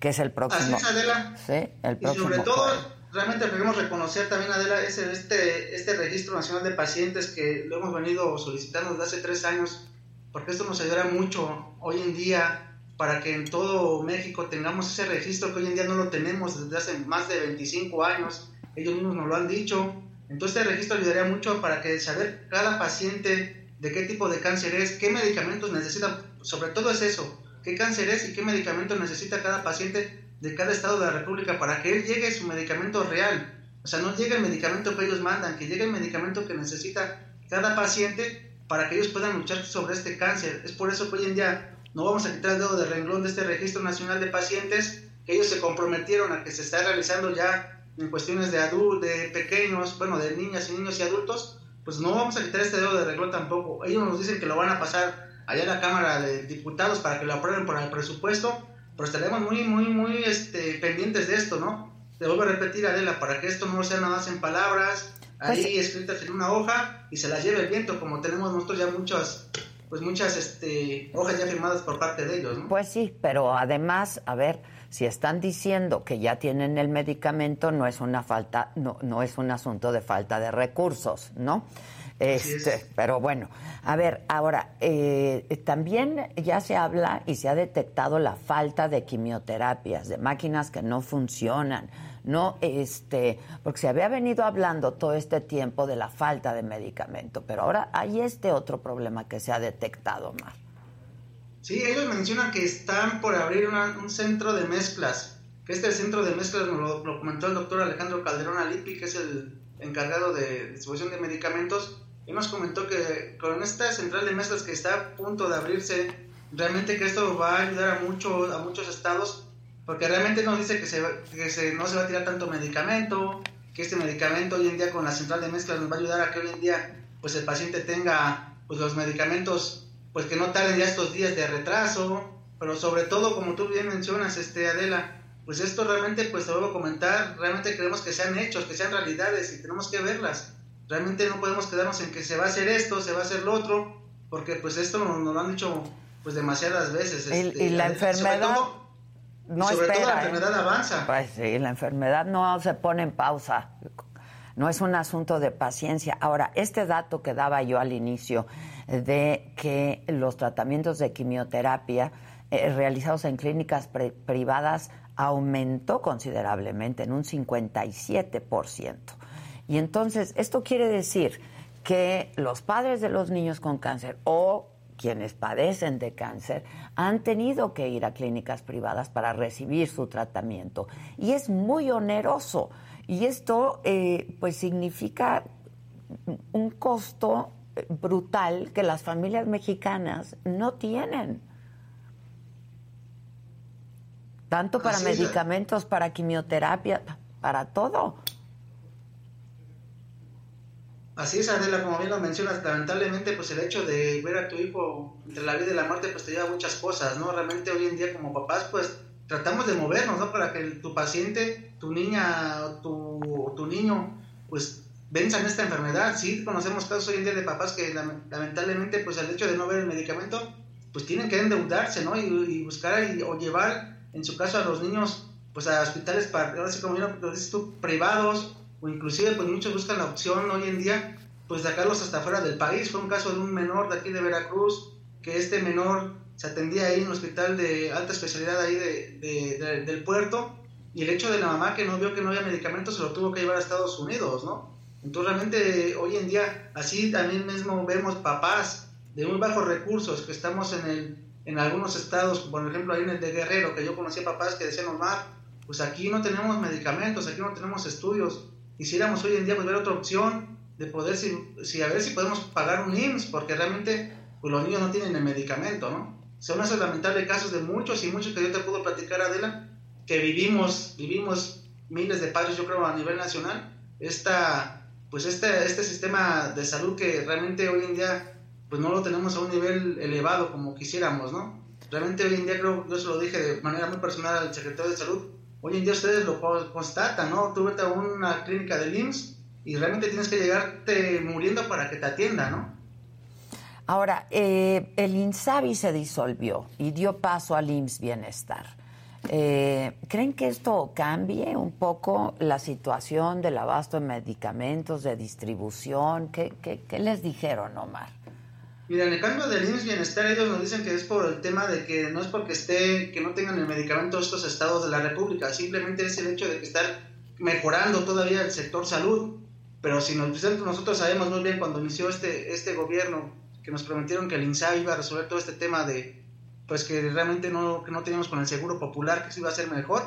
Que 0.00 0.10
es 0.10 0.18
el 0.18 0.32
próximo. 0.32 0.76
Así 0.76 0.84
es, 0.84 0.90
Adela. 0.90 1.34
Sí, 1.46 1.70
el 1.82 1.96
próximo. 1.96 2.28
Y 2.28 2.32
sobre 2.32 2.44
todo, 2.44 2.66
realmente 3.10 3.48
queremos 3.48 3.76
reconocer 3.76 4.28
también, 4.28 4.52
Adela, 4.52 4.82
ese, 4.82 5.10
este, 5.10 5.74
este 5.74 5.94
registro 5.96 6.34
nacional 6.34 6.62
de 6.62 6.72
pacientes 6.72 7.28
que 7.28 7.64
lo 7.66 7.78
hemos 7.78 7.94
venido 7.94 8.36
solicitando 8.36 8.90
desde 8.90 9.04
hace 9.04 9.18
tres 9.22 9.46
años, 9.46 9.88
porque 10.30 10.50
esto 10.50 10.64
nos 10.64 10.78
ayudará 10.82 11.04
mucho 11.04 11.74
hoy 11.80 12.02
en 12.02 12.14
día 12.14 12.67
para 12.98 13.22
que 13.22 13.34
en 13.34 13.46
todo 13.46 14.02
México 14.02 14.46
tengamos 14.46 14.92
ese 14.92 15.06
registro 15.06 15.54
que 15.54 15.60
hoy 15.60 15.66
en 15.68 15.74
día 15.74 15.84
no 15.84 15.94
lo 15.94 16.08
tenemos 16.08 16.62
desde 16.62 16.76
hace 16.76 16.98
más 17.06 17.28
de 17.30 17.40
25 17.40 18.04
años. 18.04 18.50
Ellos 18.76 18.94
mismos 18.94 19.16
nos 19.16 19.26
lo 19.26 19.36
han 19.36 19.48
dicho 19.48 20.04
entonces 20.28 20.58
este 20.58 20.70
registro 20.70 20.98
ayudaría 20.98 21.24
mucho 21.24 21.60
para 21.60 21.80
que 21.80 21.98
saber 22.00 22.46
cada 22.50 22.78
paciente 22.78 23.66
de 23.80 23.92
qué 23.92 24.02
tipo 24.02 24.28
de 24.28 24.40
cáncer 24.40 24.74
es, 24.74 24.92
qué 24.92 25.10
medicamentos 25.10 25.72
necesita, 25.72 26.22
sobre 26.42 26.70
todo 26.70 26.90
es 26.90 27.00
eso, 27.00 27.42
qué 27.64 27.76
cáncer 27.76 28.10
es 28.10 28.28
y 28.28 28.34
qué 28.34 28.42
medicamentos 28.42 28.98
necesita 29.00 29.42
cada 29.42 29.62
paciente 29.62 30.24
de 30.40 30.54
cada 30.54 30.72
estado 30.72 31.00
de 31.00 31.06
la 31.06 31.12
República 31.12 31.58
para 31.58 31.82
que 31.82 31.96
él 31.96 32.04
llegue 32.04 32.30
su 32.30 32.46
medicamento 32.46 33.04
real. 33.04 33.54
O 33.82 33.86
sea, 33.86 34.00
no 34.00 34.14
llegue 34.14 34.36
el 34.36 34.42
medicamento 34.42 34.96
que 34.96 35.06
ellos 35.06 35.20
mandan, 35.20 35.56
que 35.56 35.66
llegue 35.66 35.84
el 35.84 35.92
medicamento 35.92 36.46
que 36.46 36.54
necesita 36.54 37.34
cada 37.48 37.74
paciente 37.74 38.52
para 38.68 38.88
que 38.88 38.96
ellos 38.96 39.08
puedan 39.08 39.38
luchar 39.38 39.64
sobre 39.64 39.94
este 39.94 40.18
cáncer. 40.18 40.60
Es 40.64 40.72
por 40.72 40.92
eso 40.92 41.10
que 41.10 41.16
hoy 41.16 41.24
en 41.24 41.34
día 41.36 41.77
no 41.98 42.04
vamos 42.04 42.26
a 42.26 42.32
quitar 42.32 42.52
el 42.52 42.58
dedo 42.58 42.76
de 42.76 42.86
renglón 42.86 43.24
de 43.24 43.28
este 43.28 43.42
registro 43.42 43.82
nacional 43.82 44.20
de 44.20 44.28
pacientes, 44.28 45.02
que 45.26 45.32
ellos 45.32 45.48
se 45.48 45.58
comprometieron 45.58 46.30
a 46.30 46.44
que 46.44 46.52
se 46.52 46.62
está 46.62 46.80
realizando 46.84 47.34
ya 47.34 47.82
en 47.98 48.08
cuestiones 48.08 48.52
de 48.52 48.60
adultos, 48.60 49.00
de 49.00 49.30
pequeños, 49.30 49.98
bueno, 49.98 50.16
de 50.16 50.36
niñas 50.36 50.70
y 50.70 50.74
niños 50.74 51.00
y 51.00 51.02
adultos, 51.02 51.58
pues 51.84 51.98
no 51.98 52.12
vamos 52.14 52.36
a 52.36 52.44
quitar 52.44 52.60
este 52.60 52.76
dedo 52.76 52.96
de 52.96 53.04
renglón 53.04 53.32
tampoco. 53.32 53.84
Ellos 53.84 54.04
nos 54.04 54.20
dicen 54.20 54.38
que 54.38 54.46
lo 54.46 54.54
van 54.54 54.68
a 54.68 54.78
pasar 54.78 55.28
allá 55.48 55.62
en 55.62 55.68
la 55.68 55.80
Cámara 55.80 56.20
de 56.20 56.44
Diputados 56.44 57.00
para 57.00 57.18
que 57.18 57.26
lo 57.26 57.34
aprueben 57.34 57.66
por 57.66 57.76
el 57.76 57.90
presupuesto, 57.90 58.56
pero 58.96 59.04
estaremos 59.04 59.40
muy, 59.40 59.64
muy, 59.64 59.86
muy 59.86 60.22
este, 60.22 60.74
pendientes 60.74 61.26
de 61.26 61.34
esto, 61.34 61.58
¿no? 61.58 61.92
Te 62.20 62.28
vuelvo 62.28 62.44
a 62.44 62.46
repetir, 62.46 62.86
Adela, 62.86 63.18
para 63.18 63.40
que 63.40 63.48
esto 63.48 63.66
no 63.66 63.82
sea 63.82 63.98
nada 63.98 64.18
más 64.18 64.28
en 64.28 64.40
palabras, 64.40 65.14
pues 65.40 65.64
ahí 65.64 65.78
escritas 65.78 66.22
en 66.22 66.30
una 66.30 66.52
hoja 66.52 67.08
y 67.10 67.16
se 67.16 67.26
las 67.26 67.42
lleve 67.42 67.62
el 67.62 67.66
viento, 67.66 67.98
como 67.98 68.20
tenemos 68.20 68.52
nosotros 68.52 68.78
ya 68.78 68.86
muchas 68.86 69.50
pues 69.88 70.02
muchas 70.02 70.36
este, 70.36 71.10
hojas 71.14 71.38
ya 71.38 71.46
firmadas 71.46 71.82
por 71.82 71.98
parte 71.98 72.24
de 72.24 72.38
ellos. 72.38 72.58
¿no? 72.58 72.68
Pues 72.68 72.88
sí, 72.88 73.16
pero 73.20 73.56
además, 73.56 74.20
a 74.26 74.34
ver, 74.34 74.60
si 74.90 75.06
están 75.06 75.40
diciendo 75.40 76.04
que 76.04 76.18
ya 76.18 76.36
tienen 76.38 76.78
el 76.78 76.88
medicamento, 76.88 77.70
no 77.70 77.86
es 77.86 78.00
una 78.00 78.22
falta, 78.22 78.72
no, 78.76 78.98
no 79.02 79.22
es 79.22 79.38
un 79.38 79.50
asunto 79.50 79.92
de 79.92 80.00
falta 80.00 80.40
de 80.40 80.50
recursos, 80.50 81.32
¿no? 81.36 81.64
Este, 82.18 82.84
pero 82.96 83.20
bueno, 83.20 83.48
a 83.84 83.94
ver, 83.94 84.24
ahora, 84.28 84.70
eh, 84.80 85.62
también 85.64 86.32
ya 86.34 86.60
se 86.60 86.74
habla 86.74 87.22
y 87.26 87.36
se 87.36 87.48
ha 87.48 87.54
detectado 87.54 88.18
la 88.18 88.34
falta 88.34 88.88
de 88.88 89.04
quimioterapias, 89.04 90.08
de 90.08 90.18
máquinas 90.18 90.72
que 90.72 90.82
no 90.82 91.00
funcionan, 91.00 91.88
no, 92.28 92.58
este, 92.60 93.40
porque 93.62 93.80
se 93.80 93.88
había 93.88 94.06
venido 94.08 94.44
hablando 94.44 94.92
todo 94.92 95.14
este 95.14 95.40
tiempo 95.40 95.86
de 95.86 95.96
la 95.96 96.10
falta 96.10 96.52
de 96.52 96.62
medicamento, 96.62 97.42
pero 97.46 97.62
ahora 97.62 97.88
hay 97.94 98.20
este 98.20 98.52
otro 98.52 98.82
problema 98.82 99.26
que 99.26 99.40
se 99.40 99.50
ha 99.50 99.58
detectado, 99.58 100.34
Mar. 100.34 100.52
Sí, 101.62 101.82
ellos 101.82 102.06
mencionan 102.14 102.50
que 102.50 102.66
están 102.66 103.22
por 103.22 103.34
abrir 103.34 103.70
un 103.70 104.10
centro 104.10 104.52
de 104.52 104.64
mezclas, 104.64 105.40
que 105.64 105.72
este 105.72 105.90
centro 105.90 106.22
de 106.22 106.34
mezclas 106.34 106.66
nos 106.66 107.02
lo, 107.02 107.18
comentó 107.18 107.46
el 107.46 107.54
doctor 107.54 107.80
Alejandro 107.80 108.22
Calderón 108.22 108.58
Alipi, 108.58 108.98
que 108.98 109.06
es 109.06 109.14
el 109.14 109.58
encargado 109.80 110.34
de 110.34 110.72
distribución 110.72 111.08
de 111.08 111.16
medicamentos, 111.16 112.02
y 112.26 112.32
nos 112.32 112.48
comentó 112.48 112.86
que 112.86 113.38
con 113.40 113.62
esta 113.62 113.90
central 113.90 114.26
de 114.26 114.32
mezclas 114.32 114.64
que 114.64 114.72
está 114.72 114.94
a 114.94 115.16
punto 115.16 115.48
de 115.48 115.56
abrirse, 115.56 116.14
realmente 116.52 116.98
que 116.98 117.06
esto 117.06 117.38
va 117.38 117.56
a 117.56 117.62
ayudar 117.62 117.96
a, 117.96 118.00
mucho, 118.00 118.52
a 118.54 118.58
muchos 118.58 118.86
estados, 118.86 119.47
porque 119.88 120.06
realmente 120.06 120.42
nos 120.42 120.58
dice 120.58 120.78
que, 120.78 120.86
se, 120.86 121.02
que 121.32 121.72
no 121.72 121.86
se 121.86 121.96
va 121.96 122.02
a 122.02 122.06
tirar 122.06 122.22
tanto 122.22 122.46
medicamento, 122.46 123.42
que 123.72 123.80
este 123.80 123.96
medicamento 123.96 124.56
hoy 124.56 124.68
en 124.68 124.76
día 124.76 124.90
con 124.90 125.02
la 125.02 125.12
central 125.12 125.40
de 125.40 125.48
mezclas 125.48 125.80
nos 125.80 125.90
va 125.90 125.96
a 125.96 125.98
ayudar 125.98 126.20
a 126.20 126.30
que 126.30 126.40
hoy 126.40 126.48
en 126.52 126.60
día 126.60 126.94
pues 127.22 127.34
el 127.36 127.46
paciente 127.46 127.80
tenga 127.80 128.54
pues 128.66 128.78
los 128.80 128.96
medicamentos 128.96 129.88
pues 130.12 130.26
que 130.26 130.36
no 130.36 130.48
tarden 130.50 130.76
ya 130.76 130.84
estos 130.84 131.14
días 131.14 131.34
de 131.34 131.46
retraso, 131.46 132.22
pero 132.60 132.76
sobre 132.76 133.04
todo, 133.04 133.34
como 133.34 133.54
tú 133.54 133.68
bien 133.68 133.88
mencionas, 133.88 134.36
este 134.36 134.68
Adela, 134.68 135.22
pues 135.46 135.60
esto 135.60 135.84
realmente, 135.84 136.24
pues 136.24 136.44
te 136.44 136.52
vuelvo 136.52 136.66
a 136.66 136.72
comentar, 136.74 137.38
realmente 137.38 137.74
queremos 137.74 138.02
que 138.02 138.12
sean 138.12 138.38
hechos, 138.38 138.66
que 138.66 138.76
sean 138.76 138.92
realidades 138.92 139.54
y 139.54 139.62
tenemos 139.62 139.88
que 139.88 140.00
verlas. 140.00 140.52
Realmente 140.86 141.26
no 141.30 141.40
podemos 141.40 141.64
quedarnos 141.64 141.98
en 142.02 142.10
que 142.10 142.22
se 142.22 142.36
va 142.36 142.44
a 142.44 142.48
hacer 142.48 142.68
esto, 142.68 143.00
se 143.00 143.12
va 143.12 143.20
a 143.20 143.22
hacer 143.22 143.42
lo 143.42 143.54
otro, 143.54 144.02
porque 144.28 144.56
pues 144.56 144.76
esto 144.76 144.98
nos, 144.98 145.16
lo 145.16 145.40
han 145.40 145.52
dicho 145.52 145.82
pues 146.22 146.34
demasiadas 146.34 146.92
veces. 146.92 147.26
y, 147.28 147.38
este, 147.38 147.70
la 147.70 147.86
enfermedad... 147.86 148.54
no 149.48 149.68
sobre 149.68 149.88
todo 149.88 150.06
la 150.06 150.12
¿eh? 150.12 150.26
enfermedad 150.26 150.54
avanza. 150.54 151.04
Pues 151.06 151.30
sí, 151.30 151.58
la 151.58 151.70
enfermedad 151.70 152.26
no 152.26 152.58
se 152.60 152.74
pone 152.74 153.02
en 153.02 153.12
pausa. 153.12 153.70
No 154.56 154.68
es 154.68 154.80
un 154.80 154.94
asunto 154.94 155.38
de 155.38 155.50
paciencia. 155.50 156.18
Ahora, 156.20 156.50
este 156.54 156.84
dato 156.84 157.22
que 157.22 157.32
daba 157.32 157.62
yo 157.62 157.78
al 157.78 157.92
inicio, 157.92 158.46
de 158.88 159.52
que 159.56 160.02
los 160.08 160.36
tratamientos 160.36 160.98
de 160.98 161.12
quimioterapia 161.12 162.10
eh, 162.50 162.72
realizados 162.74 163.24
en 163.26 163.36
clínicas 163.36 163.88
privadas 163.88 164.90
aumentó 165.14 166.00
considerablemente, 166.00 167.02
en 167.02 167.12
un 167.12 167.24
57%. 167.24 168.96
Y 169.66 169.76
entonces, 169.76 170.32
esto 170.36 170.62
quiere 170.62 170.88
decir 170.88 171.40
que 171.84 172.32
los 172.36 172.62
padres 172.62 173.00
de 173.00 173.10
los 173.10 173.30
niños 173.30 173.60
con 173.60 173.78
cáncer 173.78 174.18
o 174.24 174.70
quienes 174.98 175.32
padecen 175.32 175.98
de 175.98 176.14
cáncer 176.14 176.64
han 176.94 177.22
tenido 177.22 177.72
que 177.72 177.88
ir 177.88 178.04
a 178.04 178.12
clínicas 178.12 178.62
privadas 178.62 179.08
para 179.08 179.32
recibir 179.32 179.88
su 179.88 180.08
tratamiento. 180.08 180.88
Y 181.16 181.32
es 181.32 181.48
muy 181.48 181.90
oneroso. 181.90 182.68
Y 183.06 183.24
esto, 183.24 183.80
eh, 183.84 184.36
pues, 184.40 184.56
significa 184.56 185.44
un 186.52 186.70
costo 186.70 187.52
brutal 187.88 188.72
que 188.72 188.82
las 188.82 189.02
familias 189.02 189.46
mexicanas 189.46 190.36
no 190.44 190.74
tienen. 190.74 191.40
Tanto 194.48 194.80
para 194.80 194.98
medicamentos, 195.00 195.84
para 195.84 196.12
quimioterapia, 196.12 197.02
para 197.40 197.66
todo. 197.66 198.16
Así 201.18 201.40
es, 201.40 201.48
Adela, 201.48 201.82
como 201.82 201.98
bien 201.98 202.10
lo 202.10 202.20
mencionas, 202.20 202.62
lamentablemente 202.62 203.32
pues 203.32 203.50
el 203.50 203.58
hecho 203.58 203.84
de 203.84 204.22
ver 204.22 204.38
a 204.38 204.48
tu 204.48 204.54
hijo 204.54 205.16
entre 205.26 205.42
la 205.42 205.56
vida 205.56 205.72
y 205.72 205.74
la 205.74 205.82
muerte 205.82 206.10
pues 206.10 206.24
te 206.24 206.30
lleva 206.30 206.48
muchas 206.48 206.76
cosas, 206.76 207.18
¿no? 207.18 207.32
Realmente 207.32 207.72
hoy 207.72 207.86
en 207.86 207.96
día 207.96 208.14
como 208.14 208.32
papás 208.32 208.68
pues 208.70 208.98
tratamos 209.26 209.66
de 209.66 209.74
movernos, 209.74 210.20
¿no? 210.20 210.30
Para 210.30 210.52
que 210.52 210.62
tu 210.62 210.94
paciente, 210.94 211.72
tu 211.80 211.92
niña, 211.92 212.80
tu, 212.84 213.52
tu 213.56 213.66
niño 213.66 214.16
pues 214.48 214.82
venzan 215.10 215.44
esta 215.44 215.64
enfermedad. 215.64 216.16
Sí, 216.16 216.44
conocemos 216.44 216.84
casos 216.84 217.08
hoy 217.08 217.16
en 217.16 217.24
día 217.24 217.34
de 217.34 217.42
papás 217.42 217.72
que 217.72 217.92
lamentablemente, 217.92 219.00
pues 219.00 219.18
al 219.18 219.28
hecho 219.28 219.48
de 219.48 219.56
no 219.56 219.66
ver 219.66 219.80
el 219.80 219.86
medicamento, 219.86 220.54
pues 220.92 221.04
tienen 221.04 221.28
que 221.28 221.40
endeudarse, 221.40 222.04
¿no? 222.04 222.16
Y, 222.16 222.62
buscar 222.62 223.02
o 223.26 223.36
llevar, 223.36 223.98
en 224.12 224.24
su 224.24 224.36
caso, 224.36 224.58
a 224.58 224.64
los 224.64 224.84
niños, 224.84 225.26
pues 225.52 225.66
a 225.66 225.82
hospitales, 225.82 226.28
para, 226.28 226.50
ahora 226.50 226.70
sí 226.70 226.80
como 226.80 226.94
dices 226.94 227.50
tú, 227.50 227.74
privados, 227.80 228.54
o 228.80 228.88
inclusive, 228.88 229.32
pues 229.32 229.48
muchos 229.48 229.72
buscan 229.72 229.98
la 229.98 230.06
opción 230.06 230.50
hoy 230.50 230.68
en 230.68 230.78
día, 230.78 231.18
pues 231.46 231.62
sacarlos 231.62 232.02
hasta 232.02 232.20
fuera 232.20 232.40
del 232.40 232.58
país. 232.58 232.90
Fue 232.90 233.00
un 233.00 233.08
caso 233.08 233.32
de 233.32 233.40
un 233.40 233.52
menor 233.52 233.88
de 233.88 233.98
aquí 233.98 234.10
de 234.10 234.20
Veracruz, 234.20 234.92
que 235.22 235.38
este 235.38 235.62
menor 235.62 236.14
se 236.36 236.46
atendía 236.46 236.86
ahí 236.86 237.00
en 237.00 237.06
un 237.06 237.12
hospital 237.12 237.56
de 237.56 237.92
alta 237.92 238.12
especialidad 238.12 238.60
ahí 238.60 238.74
de, 238.76 239.84
del 239.84 240.04
puerto, 240.04 240.54
y 240.94 241.02
el 241.02 241.10
hecho 241.10 241.30
de 241.30 241.38
la 241.38 241.48
mamá 241.48 241.74
que 241.74 241.84
no 241.84 241.98
vio 241.98 242.14
que 242.14 242.22
no 242.22 242.28
había 242.28 242.42
medicamentos 242.42 242.96
se 242.96 243.02
lo 243.02 243.12
tuvo 243.12 243.32
que 243.32 243.40
llevar 243.40 243.56
a 243.56 243.60
Estados 243.60 243.98
Unidos, 243.98 244.44
¿no? 244.44 244.76
Entonces 245.02 245.32
realmente 245.32 245.96
hoy 245.96 246.16
en 246.16 246.28
día 246.28 246.70
así 246.74 247.10
también 247.12 247.46
mismo 247.46 247.84
vemos 247.86 248.16
papás 248.16 248.88
de 249.14 249.26
muy 249.26 249.38
bajos 249.38 249.66
recursos 249.66 250.22
que 250.22 250.32
estamos 250.32 250.72
en, 250.72 250.88
el, 250.88 251.18
en 251.44 251.58
algunos 251.58 251.96
estados, 251.96 252.40
por 252.40 252.68
ejemplo 252.68 252.94
ahí 252.94 253.02
en 253.02 253.10
el 253.10 253.20
de 253.20 253.32
Guerrero, 253.32 253.74
que 253.74 253.84
yo 253.84 253.96
conocí 253.96 254.20
papás 254.20 254.54
que 254.54 254.66
decían, 254.66 254.86
Omar, 254.86 255.26
pues 255.66 255.80
aquí 255.80 256.08
no 256.08 256.22
tenemos 256.22 256.58
medicamentos, 256.60 257.26
aquí 257.26 257.40
no 257.40 257.52
tenemos 257.52 257.84
estudios. 257.84 258.44
Quisiéramos 258.78 259.24
hoy 259.24 259.36
en 259.36 259.44
día 259.44 259.56
pues, 259.56 259.66
ver 259.66 259.74
otra 259.74 259.92
opción 259.92 260.56
de 260.78 260.86
poder, 260.86 261.16
si, 261.16 261.82
a 261.82 261.88
ver 261.88 262.00
si 262.00 262.14
podemos 262.14 262.38
pagar 262.38 262.88
un 262.88 262.96
IMSS, 262.96 263.26
porque 263.26 263.56
realmente 263.56 264.16
pues, 264.40 264.52
los 264.52 264.64
niños 264.64 264.80
no 264.80 264.92
tienen 264.92 265.16
el 265.16 265.24
medicamento, 265.24 265.90
¿no? 265.90 266.16
Son 266.38 266.62
esos 266.62 266.78
lamentables 266.78 267.26
casos 267.26 267.50
de 267.50 267.60
muchos 267.60 268.04
y 268.04 268.12
muchos 268.12 268.32
que 268.32 268.42
yo 268.42 268.52
te 268.52 268.60
puedo 268.60 268.84
platicar, 268.84 269.20
Adela, 269.20 269.68
que 270.06 270.18
vivimos, 270.18 270.94
vivimos 270.96 271.64
miles 271.88 272.20
de 272.20 272.28
padres, 272.28 272.56
yo 272.56 272.64
creo, 272.64 272.86
a 272.86 272.94
nivel 272.94 273.16
nacional, 273.16 273.76
esta 273.98 274.78
pues 275.10 275.24
este, 275.24 275.64
este 275.64 275.82
sistema 275.82 276.52
de 276.54 276.64
salud 276.64 276.94
que 276.94 277.22
realmente 277.22 277.68
hoy 277.68 277.84
en 277.84 277.94
día 277.94 278.34
pues 278.68 278.80
no 278.80 278.90
lo 278.90 279.02
tenemos 279.02 279.34
a 279.34 279.40
un 279.40 279.50
nivel 279.50 279.98
elevado 279.98 280.52
como 280.52 280.74
quisiéramos, 280.74 281.32
¿no? 281.32 281.64
Realmente 281.90 282.24
hoy 282.24 282.34
en 282.34 282.44
día 282.44 282.60
creo, 282.60 282.86
yo 282.86 282.98
se 282.98 283.06
lo 283.06 283.18
dije 283.18 283.38
de 283.40 283.60
manera 283.62 283.86
muy 283.86 283.96
personal 283.96 284.36
al 284.36 284.54
secretario 284.54 284.90
de 284.90 284.96
salud, 284.96 285.22
hoy 285.60 285.78
en 285.78 285.84
día 285.84 285.92
ustedes 285.92 286.24
lo 286.24 286.40
constatan, 286.72 287.30
¿no? 287.30 287.52
Tú 287.52 287.64
vete 287.64 287.82
a 287.82 287.88
una 287.88 288.44
clínica 288.44 288.78
del 288.78 288.96
IMSS 288.96 289.38
y 289.64 289.76
realmente 289.76 290.08
tienes 290.08 290.28
que 290.28 290.38
llegarte 290.38 291.20
muriendo 291.20 291.66
para 291.68 291.90
que 291.90 291.96
te 291.96 292.06
atienda, 292.06 292.50
¿no? 292.50 292.78
Ahora, 293.86 294.26
eh, 294.30 294.92
el 294.96 295.14
INSABI 295.14 295.74
se 295.74 295.92
disolvió 295.92 296.66
y 296.76 296.90
dio 296.90 297.18
paso 297.18 297.56
al 297.56 297.70
IMSS 297.70 298.00
Bienestar. 298.00 298.66
Eh, 299.30 299.98
¿Creen 300.08 300.32
que 300.32 300.48
esto 300.48 300.92
cambie 300.94 301.56
un 301.56 301.72
poco 301.72 302.34
la 302.38 302.58
situación 302.58 303.42
del 303.42 303.58
abasto 303.58 303.98
de 303.98 304.06
medicamentos, 304.06 305.02
de 305.02 305.16
distribución? 305.16 306.28
¿Qué, 306.28 306.52
qué, 306.62 306.98
les 306.98 307.22
dijeron, 307.22 307.76
Omar? 307.76 308.08
Mira, 308.88 309.04
en 309.04 309.12
el 309.12 309.20
cambio 309.20 309.46
del 309.48 309.68
IMSS 309.68 309.84
Bienestar, 309.84 310.26
ellos 310.26 310.48
nos 310.48 310.62
dicen 310.62 310.82
que 310.82 310.94
es 310.94 311.04
por 311.04 311.26
el 311.26 311.40
tema 311.42 311.66
de 311.66 311.84
que 311.84 312.10
no 312.10 312.22
es 312.22 312.26
porque 312.28 312.52
esté, 312.52 313.12
que 313.12 313.20
no 313.20 313.34
tengan 313.34 313.58
el 313.58 313.66
medicamento 313.66 314.18
estos 314.18 314.46
estados 314.46 314.84
de 314.84 314.90
la 314.90 315.00
República, 315.00 315.52
simplemente 315.52 316.06
es 316.06 316.16
el 316.18 316.28
hecho 316.28 316.48
de 316.48 316.58
que 316.58 316.66
están 316.66 316.86
mejorando 317.38 318.04
todavía 318.04 318.42
el 318.42 318.50
sector 318.50 318.86
salud. 318.86 319.36
Pero 319.80 320.00
si 320.00 320.16
nos, 320.16 320.42
nosotros 320.60 320.98
sabemos 320.98 321.30
muy 321.30 321.42
bien 321.42 321.58
cuando 321.58 321.80
inició 321.80 322.08
este, 322.08 322.52
este 322.52 322.74
gobierno 322.74 323.32
que 323.62 323.70
nos 323.70 323.82
prometieron 323.82 324.28
que 324.28 324.36
el 324.36 324.42
INSABI 324.44 324.80
iba 324.80 324.94
a 324.94 324.96
resolver 324.96 325.28
todo 325.28 325.38
este 325.38 325.52
tema 325.52 325.84
de, 325.84 326.22
pues 326.66 326.84
que 326.84 327.10
realmente 327.10 327.50
no, 327.50 327.84
que 327.84 327.92
no 327.92 328.02
teníamos 328.02 328.28
con 328.28 328.40
el 328.40 328.46
seguro 328.46 328.78
popular 328.78 329.26
que 329.26 329.32
se 329.32 329.40
iba 329.40 329.50
a 329.50 329.52
hacer 329.52 329.70
mejor, 329.70 330.02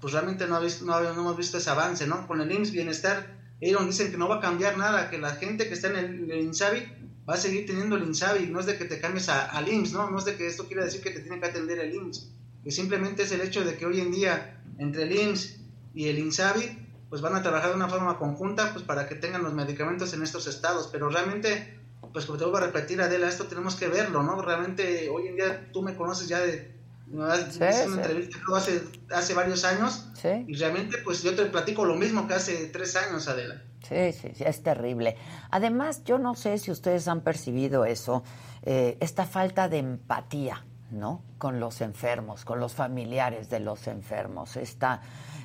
pues 0.00 0.12
realmente 0.12 0.46
no, 0.46 0.60
visto, 0.60 0.84
no, 0.84 0.98
hemos 1.00 1.36
visto 1.36 1.58
ese 1.58 1.68
avance, 1.68 2.06
¿no? 2.06 2.26
Con 2.26 2.40
el 2.40 2.50
IMSS 2.50 2.70
Bienestar, 2.70 3.36
ellos 3.60 3.84
dicen 3.84 4.10
que 4.10 4.16
no 4.16 4.28
va 4.28 4.36
a 4.36 4.40
cambiar 4.40 4.78
nada, 4.78 5.10
que 5.10 5.18
la 5.18 5.34
gente 5.34 5.68
que 5.68 5.74
está 5.74 5.88
en 5.88 5.96
el, 5.96 6.40
INSABI 6.40 6.99
va 7.30 7.34
a 7.34 7.38
seguir 7.38 7.64
teniendo 7.64 7.96
el 7.96 8.02
INSABI, 8.02 8.46
no 8.48 8.58
es 8.58 8.66
de 8.66 8.76
que 8.76 8.86
te 8.86 9.00
cambies 9.00 9.28
al 9.28 9.68
IMSS, 9.68 9.92
¿no? 9.92 10.10
No 10.10 10.18
es 10.18 10.24
de 10.24 10.36
que 10.36 10.48
esto 10.48 10.66
quiera 10.66 10.84
decir 10.84 11.00
que 11.00 11.10
te 11.10 11.20
tiene 11.20 11.38
que 11.38 11.46
atender 11.46 11.78
el 11.78 11.94
IMSS, 11.94 12.28
que 12.64 12.72
simplemente 12.72 13.22
es 13.22 13.30
el 13.30 13.40
hecho 13.40 13.64
de 13.64 13.76
que 13.76 13.86
hoy 13.86 14.00
en 14.00 14.10
día 14.10 14.60
entre 14.78 15.04
el 15.04 15.12
IMSS 15.12 15.60
y 15.94 16.08
el 16.08 16.18
INSABI, 16.18 16.88
pues 17.08 17.22
van 17.22 17.36
a 17.36 17.42
trabajar 17.42 17.70
de 17.70 17.76
una 17.76 17.88
forma 17.88 18.18
conjunta, 18.18 18.72
pues 18.72 18.84
para 18.84 19.08
que 19.08 19.14
tengan 19.14 19.44
los 19.44 19.54
medicamentos 19.54 20.12
en 20.12 20.24
estos 20.24 20.48
estados, 20.48 20.88
pero 20.90 21.08
realmente 21.08 21.78
pues 22.12 22.26
como 22.26 22.38
te 22.38 22.44
vuelvo 22.44 22.58
a 22.58 22.66
repetir, 22.66 23.00
Adela, 23.00 23.28
esto 23.28 23.44
tenemos 23.44 23.76
que 23.76 23.86
verlo, 23.86 24.22
¿no? 24.24 24.42
Realmente 24.42 25.08
hoy 25.08 25.28
en 25.28 25.36
día 25.36 25.70
tú 25.72 25.82
me 25.82 25.94
conoces 25.94 26.26
ya 26.26 26.40
de... 26.40 26.74
una 27.12 27.36
entrevista 27.36 28.38
hace, 28.56 28.82
hace 29.10 29.34
varios 29.34 29.64
años 29.64 30.08
y 30.24 30.54
realmente 30.54 30.98
pues 31.04 31.22
yo 31.22 31.34
te 31.36 31.44
platico 31.46 31.84
lo 31.84 31.94
mismo 31.94 32.26
que 32.26 32.34
hace 32.34 32.66
tres 32.72 32.96
años, 32.96 33.28
Adela. 33.28 33.62
Sí, 33.82 34.12
sí, 34.12 34.32
sí, 34.34 34.44
es 34.44 34.62
terrible. 34.62 35.16
Además, 35.50 36.04
yo 36.04 36.18
no 36.18 36.34
sé 36.34 36.58
si 36.58 36.70
ustedes 36.70 37.08
han 37.08 37.22
percibido 37.22 37.84
eso, 37.84 38.22
eh, 38.62 38.96
esta 39.00 39.24
falta 39.24 39.68
de 39.68 39.78
empatía, 39.78 40.64
¿no? 40.90 41.22
Con 41.38 41.60
los 41.60 41.80
enfermos, 41.80 42.44
con 42.44 42.60
los 42.60 42.74
familiares 42.74 43.48
de 43.48 43.60
los 43.60 43.86
enfermos, 43.86 44.56
esta, 44.56 45.00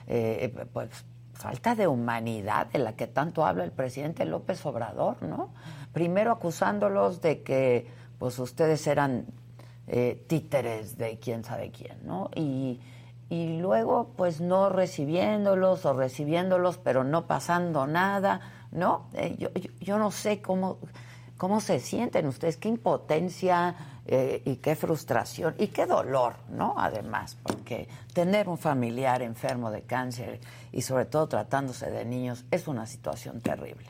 eh, 0.08 0.54
pues, 0.74 0.90
falta 1.34 1.76
de 1.76 1.88
humanidad 1.88 2.68
de 2.68 2.80
la 2.80 2.94
que 2.94 3.08
tanto 3.08 3.46
habla 3.46 3.64
el 3.64 3.72
presidente 3.72 4.26
López 4.26 4.66
Obrador, 4.66 5.22
¿no? 5.22 5.50
primero 5.96 6.34
acusándolos 6.34 7.22
de 7.22 7.42
que 7.42 7.88
pues 8.20 8.38
ustedes 8.38 8.86
eran 8.86 9.26
eh, 9.88 10.26
títeres 10.28 10.98
de 10.98 11.20
quién 11.20 11.46
sabe 11.46 11.72
quién, 11.72 12.06
¿no? 12.06 12.30
Y, 12.36 12.82
y 13.30 13.58
luego 13.60 14.14
pues 14.16 14.42
no 14.42 14.70
recibiéndolos 14.70 15.86
o 15.86 15.94
recibiéndolos 15.94 16.78
pero 16.78 17.04
no 17.04 17.28
pasando 17.28 17.88
nada, 17.88 18.42
¿no? 18.72 19.10
Eh, 19.14 19.36
yo, 19.38 19.50
yo, 19.80 19.98
no 19.98 20.12
sé 20.12 20.42
cómo, 20.42 20.80
cómo 21.38 21.60
se 21.60 21.80
sienten 21.80 22.28
ustedes, 22.28 22.58
qué 22.58 22.70
impotencia 22.70 23.76
eh, 24.08 24.44
y 24.46 24.58
qué 24.58 24.76
frustración 24.76 25.56
y 25.58 25.68
qué 25.68 25.88
dolor, 25.88 26.36
¿no? 26.50 26.76
Además, 26.78 27.38
porque 27.42 27.88
tener 28.14 28.48
un 28.48 28.58
familiar 28.58 29.24
enfermo 29.24 29.72
de 29.72 29.82
cáncer 29.82 30.40
y 30.72 30.84
sobre 30.84 31.06
todo 31.06 31.28
tratándose 31.28 31.90
de 31.90 32.06
niños 32.06 32.46
es 32.52 32.68
una 32.68 32.86
situación 32.86 33.42
terrible. 33.42 33.90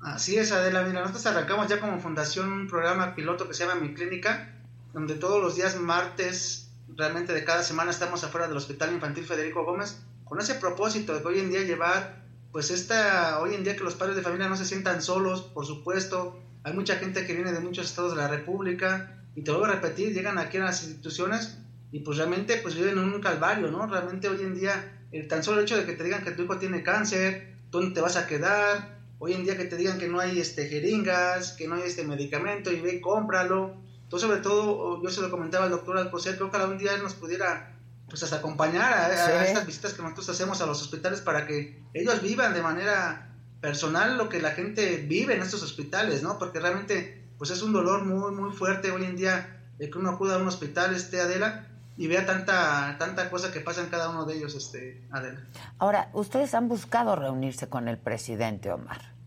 Así 0.00 0.36
es, 0.36 0.50
Adela. 0.50 0.82
Mira, 0.82 1.00
nosotros 1.00 1.26
arrancamos 1.26 1.68
ya 1.68 1.78
como 1.78 2.00
fundación 2.00 2.52
un 2.52 2.66
programa 2.66 3.14
piloto 3.14 3.46
que 3.46 3.54
se 3.54 3.66
llama 3.66 3.80
Mi 3.80 3.94
Clínica, 3.94 4.54
donde 4.94 5.14
todos 5.14 5.40
los 5.40 5.56
días 5.56 5.76
martes, 5.78 6.69
realmente 6.96 7.32
de 7.32 7.44
cada 7.44 7.62
semana, 7.62 7.90
estamos 7.90 8.22
afuera 8.24 8.48
del 8.48 8.56
Hospital 8.56 8.92
Infantil 8.92 9.24
Federico 9.24 9.64
Gómez, 9.64 10.00
con 10.24 10.40
ese 10.40 10.54
propósito 10.54 11.14
de 11.14 11.22
que 11.22 11.28
hoy 11.28 11.40
en 11.40 11.50
día 11.50 11.62
llevar, 11.62 12.24
pues 12.52 12.70
esta, 12.70 13.40
hoy 13.40 13.54
en 13.54 13.64
día 13.64 13.76
que 13.76 13.84
los 13.84 13.94
padres 13.94 14.16
de 14.16 14.22
familia 14.22 14.48
no 14.48 14.56
se 14.56 14.64
sientan 14.64 15.02
solos, 15.02 15.42
por 15.42 15.66
supuesto, 15.66 16.40
hay 16.62 16.72
mucha 16.72 16.96
gente 16.96 17.26
que 17.26 17.34
viene 17.34 17.52
de 17.52 17.60
muchos 17.60 17.86
estados 17.86 18.12
de 18.12 18.18
la 18.18 18.28
República, 18.28 19.16
y 19.34 19.42
te 19.42 19.50
vuelvo 19.50 19.66
a 19.66 19.72
repetir, 19.72 20.12
llegan 20.12 20.38
aquí 20.38 20.56
a 20.58 20.64
las 20.64 20.82
instituciones 20.82 21.58
y 21.92 22.00
pues 22.00 22.18
realmente 22.18 22.56
pues 22.56 22.74
viven 22.74 22.98
en 22.98 23.12
un 23.12 23.20
calvario, 23.20 23.70
¿no? 23.70 23.86
Realmente 23.86 24.28
hoy 24.28 24.42
en 24.42 24.54
día, 24.54 25.06
el 25.12 25.28
tan 25.28 25.42
solo 25.42 25.60
hecho 25.60 25.76
de 25.76 25.84
que 25.84 25.92
te 25.92 26.04
digan 26.04 26.24
que 26.24 26.32
tu 26.32 26.42
hijo 26.42 26.58
tiene 26.58 26.82
cáncer, 26.82 27.54
dónde 27.70 27.94
te 27.94 28.00
vas 28.00 28.16
a 28.16 28.26
quedar, 28.26 29.00
Hoy 29.22 29.34
en 29.34 29.44
día 29.44 29.54
que 29.54 29.66
te 29.66 29.76
digan 29.76 29.98
que 29.98 30.08
no 30.08 30.18
hay 30.18 30.40
este, 30.40 30.66
jeringas, 30.66 31.52
que 31.52 31.68
no 31.68 31.74
hay 31.74 31.82
este 31.82 32.04
medicamento 32.04 32.72
y 32.72 32.80
ve, 32.80 33.02
cómpralo. 33.02 33.76
Entonces, 34.10 34.28
sobre 34.28 34.42
todo, 34.42 35.00
yo 35.00 35.08
se 35.08 35.20
lo 35.20 35.30
comentaba 35.30 35.66
al 35.66 35.70
doctor 35.70 35.96
Alcocer, 35.96 36.36
que 36.36 36.42
ojalá 36.42 36.66
un 36.66 36.78
día 36.78 36.94
él 36.94 37.02
nos 37.04 37.14
pudiera 37.14 37.76
pues 38.08 38.24
hasta 38.24 38.38
acompañar 38.38 38.92
a, 38.92 39.44
estas 39.44 39.64
visitas 39.64 39.92
que 39.92 40.02
nosotros 40.02 40.28
hacemos 40.30 40.60
a 40.60 40.66
los 40.66 40.82
hospitales 40.82 41.20
para 41.20 41.46
que 41.46 41.80
ellos 41.94 42.20
vivan 42.20 42.52
de 42.52 42.60
manera 42.60 43.28
personal 43.60 44.18
lo 44.18 44.28
que 44.28 44.42
la 44.42 44.50
gente 44.50 44.96
vive 44.96 45.36
en 45.36 45.42
estos 45.42 45.62
hospitales, 45.62 46.24
¿no? 46.24 46.40
Porque 46.40 46.58
realmente 46.58 47.22
pues 47.38 47.52
es 47.52 47.62
un 47.62 47.72
dolor 47.72 48.04
muy 48.04 48.32
muy 48.32 48.50
fuerte 48.50 48.90
hoy 48.90 49.04
en 49.04 49.14
día 49.14 49.62
el 49.78 49.92
que 49.92 49.98
uno 49.98 50.10
acuda 50.10 50.34
a 50.34 50.38
un 50.38 50.48
hospital, 50.48 50.92
este 50.92 51.20
Adela, 51.20 51.68
y 51.96 52.08
vea 52.08 52.26
tanta, 52.26 52.96
tanta 52.98 53.30
cosa 53.30 53.52
que 53.52 53.60
pasa 53.60 53.80
en 53.80 53.90
cada 53.90 54.10
uno 54.10 54.24
de 54.24 54.38
ellos, 54.38 54.56
este, 54.56 55.06
Adela. 55.12 55.40
Ahora, 55.78 56.10
ustedes 56.14 56.52
han 56.54 56.66
buscado 56.66 57.14
reunirse 57.14 57.68
con 57.68 57.86
el 57.86 57.96
presidente 57.96 58.72
Omar. 58.72 59.19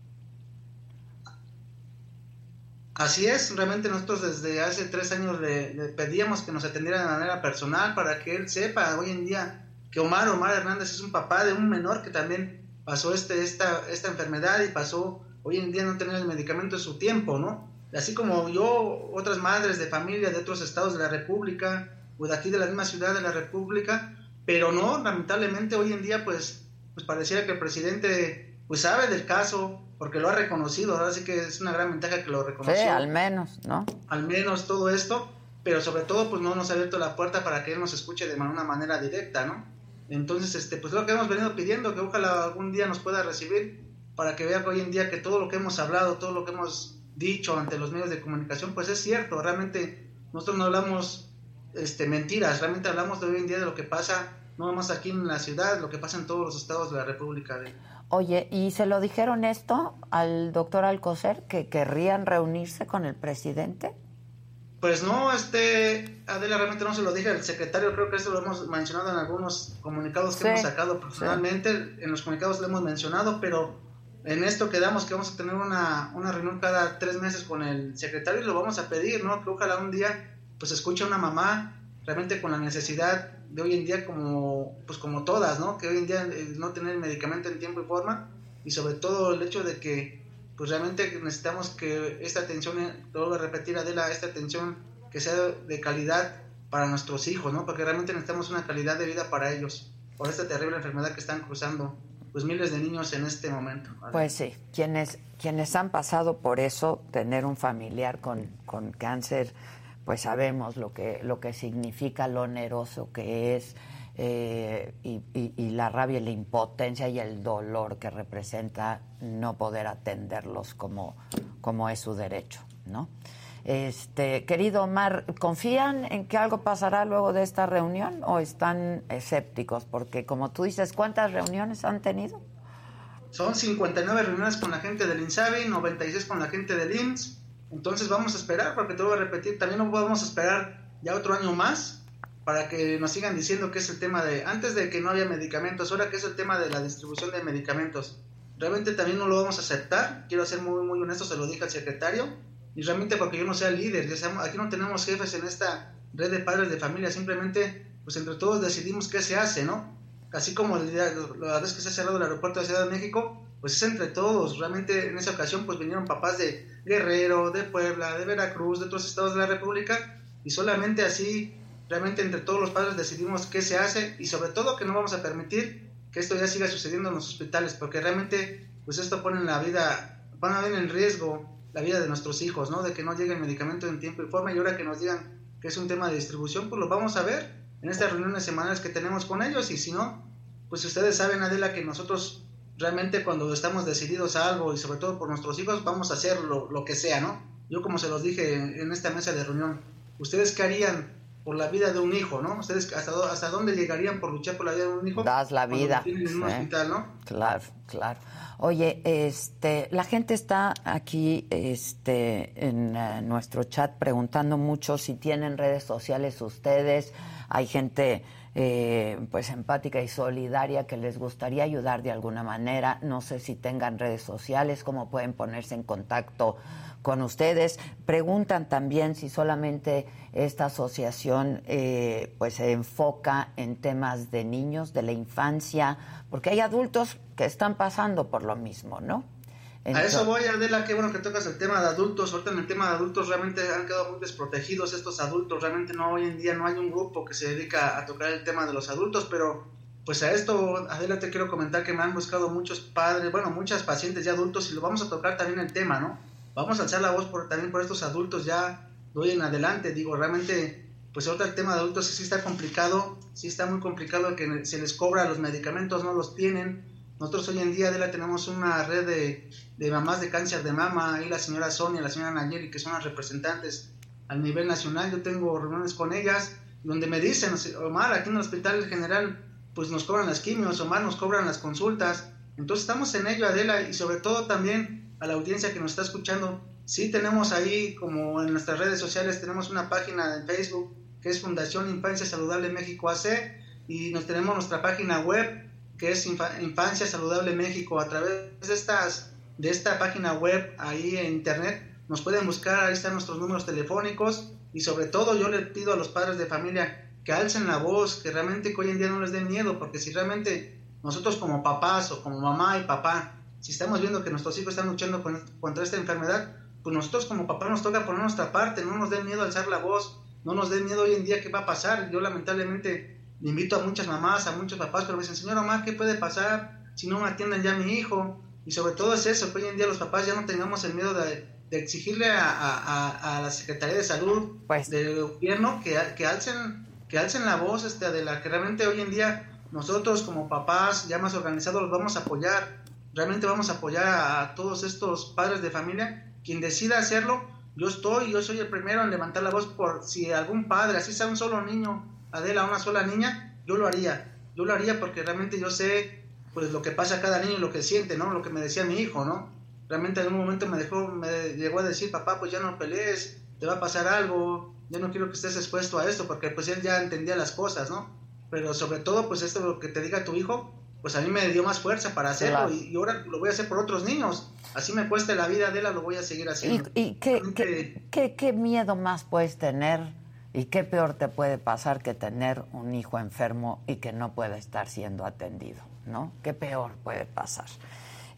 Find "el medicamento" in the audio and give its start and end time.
16.14-16.76, 183.32-183.88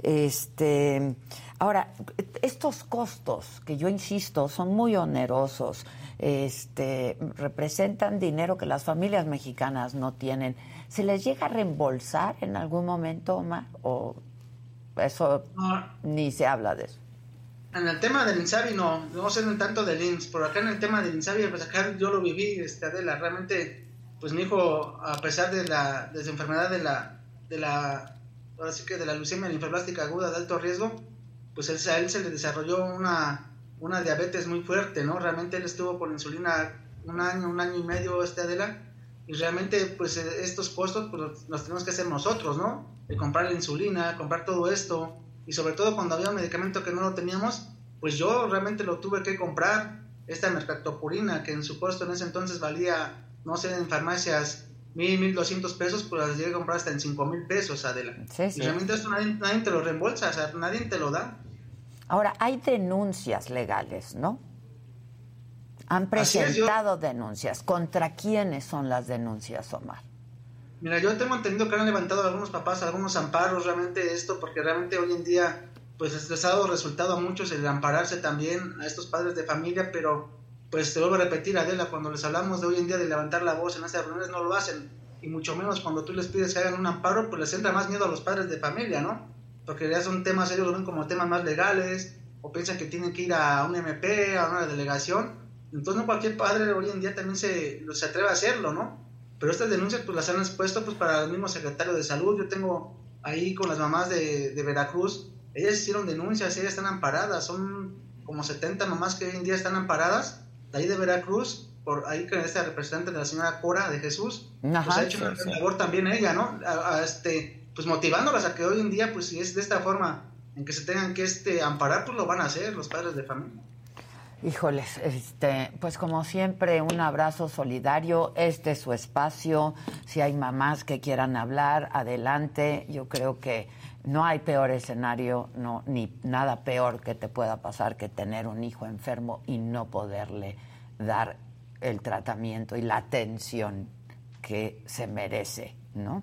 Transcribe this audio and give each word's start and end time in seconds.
Este, 0.02 1.14
Ahora, 1.59 1.88
estos 2.42 2.85
costos, 2.85 3.62
que 3.64 3.79
yo 3.79 3.88
insisto, 3.88 4.48
son 4.48 4.74
muy 4.74 4.94
onerosos, 4.94 5.87
este, 6.18 7.16
representan 7.37 8.18
dinero 8.18 8.59
que 8.59 8.66
las 8.66 8.85
familias 8.85 9.24
mexicanas 9.24 9.94
no 9.94 10.12
tienen. 10.12 10.55
¿Se 10.88 11.02
les 11.02 11.24
llega 11.24 11.46
a 11.46 11.48
reembolsar 11.48 12.37
en 12.42 12.57
algún 12.57 12.85
momento, 12.85 13.38
Omar? 13.38 13.68
¿O 13.83 14.16
eso 14.98 15.44
ni 16.02 16.31
se 16.31 16.46
habla 16.46 16.74
de 16.74 16.85
eso? 16.85 17.00
En 17.77 17.87
el 17.87 18.01
tema 18.01 18.25
del 18.25 18.39
INSABI 18.39 18.73
no, 18.73 19.05
no 19.12 19.29
sé 19.29 19.43
tanto 19.57 19.85
del 19.85 20.03
INS, 20.03 20.29
por 20.29 20.43
acá 20.43 20.61
en 20.61 20.69
el 20.69 20.81
tema 20.81 21.03
del 21.03 21.15
INSABI, 21.15 21.49
pues 21.49 21.61
acá 21.61 21.95
yo 21.99 22.11
lo 22.11 22.23
viví, 22.23 22.59
este, 22.59 22.87
Adela, 22.87 23.17
realmente, 23.17 23.87
pues 24.19 24.33
mi 24.33 24.43
hijo, 24.43 24.99
a 25.05 25.21
pesar 25.21 25.55
de 25.55 25.69
la, 25.69 26.07
de 26.07 26.23
enfermedad 26.31 26.71
de 26.71 26.83
la, 26.83 27.21
de 27.51 27.59
la, 27.59 28.17
ahora 28.59 28.73
sí 28.73 28.87
que 28.87 28.97
de 28.97 29.05
la 29.05 29.12
leucemia 29.12 29.51
linfoblástica 29.51 30.05
aguda 30.05 30.31
de 30.31 30.37
alto 30.37 30.59
riesgo, 30.59 30.91
pues 31.55 31.69
él, 31.69 31.77
a 31.93 31.99
él 31.99 32.09
se 32.09 32.21
le 32.21 32.31
desarrolló 32.31 32.83
una, 32.83 33.51
una 33.79 34.01
diabetes 34.01 34.47
muy 34.47 34.62
fuerte, 34.62 35.05
¿no? 35.05 35.19
Realmente 35.19 35.59
él 35.59 35.65
estuvo 35.65 35.99
con 35.99 36.12
insulina 36.12 36.73
un 37.05 37.21
año, 37.21 37.47
un 37.47 37.61
año 37.61 37.77
y 37.77 37.85
medio, 37.85 38.23
este 38.23 38.41
Adela, 38.41 38.79
y 39.27 39.35
realmente 39.35 39.85
pues 39.99 40.17
eh, 40.17 40.45
estos 40.45 40.71
costos 40.71 41.11
pues 41.11 41.47
los 41.47 41.62
tenemos 41.65 41.85
que 41.85 41.91
hacer 41.91 42.07
nosotros, 42.07 42.57
¿no? 42.57 43.05
De 43.07 43.19
comprar 43.19 43.45
la 43.45 43.53
insulina, 43.53 44.17
comprar 44.17 44.47
todo 44.47 44.73
esto, 44.73 45.26
y 45.47 45.53
sobre 45.53 45.75
todo 45.75 45.95
cuando 45.95 46.17
había 46.17 46.31
un 46.31 46.37
medicamento 46.37 46.83
que 46.83 46.93
no 46.93 47.01
lo 47.01 47.15
teníamos, 47.15 47.69
pues 48.01 48.19
yo 48.19 48.49
realmente 48.49 48.85
lo 48.85 48.99
tuve 48.99 49.23
que 49.23 49.37
comprar, 49.37 50.05
esta 50.27 50.51
mercatopurina, 50.51 51.43
que 51.43 51.53
en 51.53 51.63
su 51.63 51.79
costo 51.79 52.05
en 52.05 52.11
ese 52.11 52.25
entonces 52.25 52.59
valía, 52.59 53.25
no 53.45 53.57
sé, 53.57 53.77
en 53.77 53.89
farmacias 53.89 54.67
mil, 54.95 55.21
mil 55.21 55.35
doscientos 55.35 55.75
pesos, 55.75 56.03
pues 56.03 56.27
las 56.27 56.37
llegué 56.37 56.51
a 56.51 56.55
comprar 56.55 56.79
hasta 56.79 56.91
en 56.91 57.01
cinco 57.01 57.27
mil 57.27 57.47
pesos, 57.47 57.85
Adela. 57.85 58.17
Y 58.39 58.61
realmente 58.61 58.95
esto 58.95 59.09
nadie, 59.09 59.35
nadie 59.35 59.61
te 59.61 59.71
lo 59.71 59.83
reembolsa, 59.83 60.31
o 60.31 60.33
sea, 60.33 60.53
nadie 60.57 60.81
te 60.81 60.99
lo 60.99 61.11
da. 61.11 61.39
Ahora, 62.09 62.33
hay 62.39 62.57
denuncias 62.57 63.51
legales, 63.51 64.15
¿no? 64.15 64.41
Han 65.89 66.09
presentado 66.09 66.97
denuncias. 66.97 67.63
¿Contra 67.63 68.15
quiénes 68.17 68.65
son 68.65 68.89
las 68.89 69.07
denuncias, 69.07 69.73
Omar? 69.75 70.06
Mira, 70.81 70.99
yo 70.99 71.17
tengo 71.17 71.35
entendido 71.35 71.69
que 71.69 71.77
han 71.77 71.87
levantado 71.87 72.27
algunos 72.27 72.51
papás 72.51 72.83
algunos 72.83 73.17
amparos 73.17 73.65
realmente 73.65 74.12
esto, 74.12 74.39
porque 74.39 74.62
realmente 74.62 74.99
hoy 74.99 75.12
en 75.12 75.25
día 75.25 75.71
pues 75.99 76.12
les 76.12 76.43
resultado 76.69 77.15
a 77.15 77.21
muchos 77.21 77.51
el 77.53 77.67
ampararse 77.67 78.19
también 78.19 78.79
a 78.81 78.87
estos 78.87 79.07
padres 79.07 79.35
de 79.35 79.45
familia, 79.45 79.91
pero 79.91 80.29
pues 80.71 80.93
te 80.93 81.01
vuelvo 81.01 81.15
a 81.15 81.19
repetir, 81.19 81.59
Adela, 81.59 81.87
cuando 81.87 82.11
les 82.11 82.23
hablamos 82.25 82.61
de 82.61 82.67
hoy 82.67 82.77
en 82.77 82.87
día 82.87 82.99
de 82.99 83.09
levantar 83.09 83.43
la 83.43 83.55
voz 83.55 83.79
en 83.79 83.85
estas 83.85 84.05
reuniones 84.05 84.31
no 84.31 84.43
lo 84.43 84.53
hacen, 84.53 84.91
y 85.23 85.29
mucho 85.29 85.57
menos 85.57 85.81
cuando 85.81 86.05
tú 86.05 86.12
les 86.12 86.27
pides 86.27 86.53
que 86.53 86.61
hagan 86.61 86.79
un 86.79 86.87
amparo, 86.87 87.31
pues 87.31 87.41
les 87.41 87.55
entra 87.55 87.73
más 87.73 87.89
miedo 87.89 88.05
a 88.05 88.09
los 88.09 88.21
padres 88.21 88.51
de 88.51 88.59
familia, 88.59 89.01
¿no? 89.01 89.35
porque 89.67 89.91
ya 89.91 90.01
son 90.01 90.23
temas, 90.23 90.51
ellos 90.53 90.67
lo 90.69 90.73
ven 90.73 90.85
como 90.85 91.07
temas 91.09 91.29
más 91.29 91.45
legales, 91.45 92.17
o 92.41 92.53
piensan 92.53 92.79
que 92.79 92.87
tienen 92.87 93.12
que 93.12 93.23
ir 93.23 93.35
a 93.35 93.65
un 93.65 93.75
MP, 93.75 94.39
a 94.39 94.49
una 94.49 94.67
delegación. 94.67 95.35
Entonces 95.73 95.97
no 96.01 96.07
cualquier 96.07 96.37
padre 96.37 96.73
hoy 96.73 96.89
en 96.89 97.01
día 97.01 97.15
también 97.15 97.37
se, 97.37 97.85
se 97.93 98.07
atreve 98.07 98.29
a 98.29 98.33
hacerlo, 98.33 98.73
¿no? 98.73 99.05
Pero 99.38 99.53
estas 99.53 99.70
denuncias 99.70 100.03
pues 100.03 100.16
las 100.16 100.29
han 100.29 100.37
expuesto 100.37 100.85
pues 100.85 100.96
para 100.96 101.25
el 101.25 101.31
mismo 101.31 101.49
secretario 101.49 101.92
de 101.92 102.03
salud. 102.03 102.38
Yo 102.38 102.49
tengo 102.49 102.96
ahí 103.22 103.55
con 103.55 103.68
las 103.68 103.79
mamás 103.79 104.09
de, 104.09 104.51
de 104.51 104.62
Veracruz, 104.62 105.33
ellas 105.57 105.75
hicieron 105.75 106.07
denuncias, 106.07 106.57
ellas 106.59 106.70
están 106.70 106.87
amparadas, 106.87 107.46
son 107.46 107.96
como 108.25 108.44
70 108.44 108.85
mamás 108.87 109.14
que 109.14 109.25
hoy 109.25 109.37
en 109.37 109.42
día 109.42 109.55
están 109.55 109.75
amparadas, 109.75 110.42
de 110.70 110.79
ahí 110.79 110.87
de 110.87 110.96
Veracruz, 110.96 111.70
por 111.83 112.07
ahí 112.07 112.29
con 112.29 112.40
esta 112.40 112.62
representante 112.62 113.11
de 113.11 113.18
la 113.18 113.25
señora 113.25 113.61
Cora 113.61 113.88
de 113.90 113.99
Jesús, 113.99 114.53
pues 114.61 114.75
ha 114.75 115.05
hecho 115.05 115.18
una 115.18 115.35
labor 115.55 115.79
también 115.79 116.09
ella, 116.09 116.35
¿no? 116.35 116.61
a, 116.66 117.03
este, 117.03 117.70
pues 117.75 117.87
motivándolas 117.87 118.44
a 118.44 118.55
que 118.55 118.64
hoy 118.66 118.81
en 118.81 118.90
día, 118.90 119.12
pues 119.12 119.27
si 119.27 119.38
es 119.38 119.55
de 119.55 119.62
esta 119.62 119.81
forma 119.81 120.31
en 120.57 120.64
que 120.64 120.72
se 120.72 120.85
tengan 120.85 121.14
que 121.14 121.22
este, 121.22 121.62
amparar, 121.62 122.05
pues 122.05 122.16
lo 122.16 122.27
van 122.27 122.40
a 122.40 122.44
hacer 122.44 122.75
los 122.75 122.88
padres 122.88 123.16
de 123.16 123.22
familia. 123.22 123.62
Híjoles, 124.42 124.99
este, 124.99 125.72
pues 125.81 125.96
como 125.96 126.22
siempre, 126.22 126.83
un 126.83 127.01
abrazo 127.01 127.49
solidario. 127.49 128.35
Este 128.37 128.72
es 128.72 128.81
su 128.81 128.92
espacio. 128.92 129.75
Si 130.05 130.20
hay 130.20 130.35
mamás 130.35 130.85
que 130.85 131.01
quieran 131.01 131.37
hablar, 131.37 131.88
adelante. 131.92 132.87
Yo 132.90 133.09
creo 133.09 133.40
que 133.40 133.68
no 134.05 134.27
hay 134.27 134.40
peor 134.40 134.70
escenario, 134.70 135.49
no, 135.57 135.83
ni 135.87 136.12
nada 136.22 136.64
peor 136.64 137.01
que 137.01 137.14
te 137.14 137.29
pueda 137.29 137.62
pasar 137.62 137.96
que 137.96 138.11
tener 138.11 138.46
un 138.46 138.62
hijo 138.62 138.85
enfermo 138.85 139.42
y 139.46 139.57
no 139.57 139.90
poderle 139.90 140.57
dar 140.99 141.38
el 141.81 142.03
tratamiento 142.03 142.77
y 142.77 142.83
la 142.83 142.99
atención 142.99 143.88
que 144.42 144.83
se 144.87 145.07
merece, 145.07 145.75
¿no? 145.94 146.22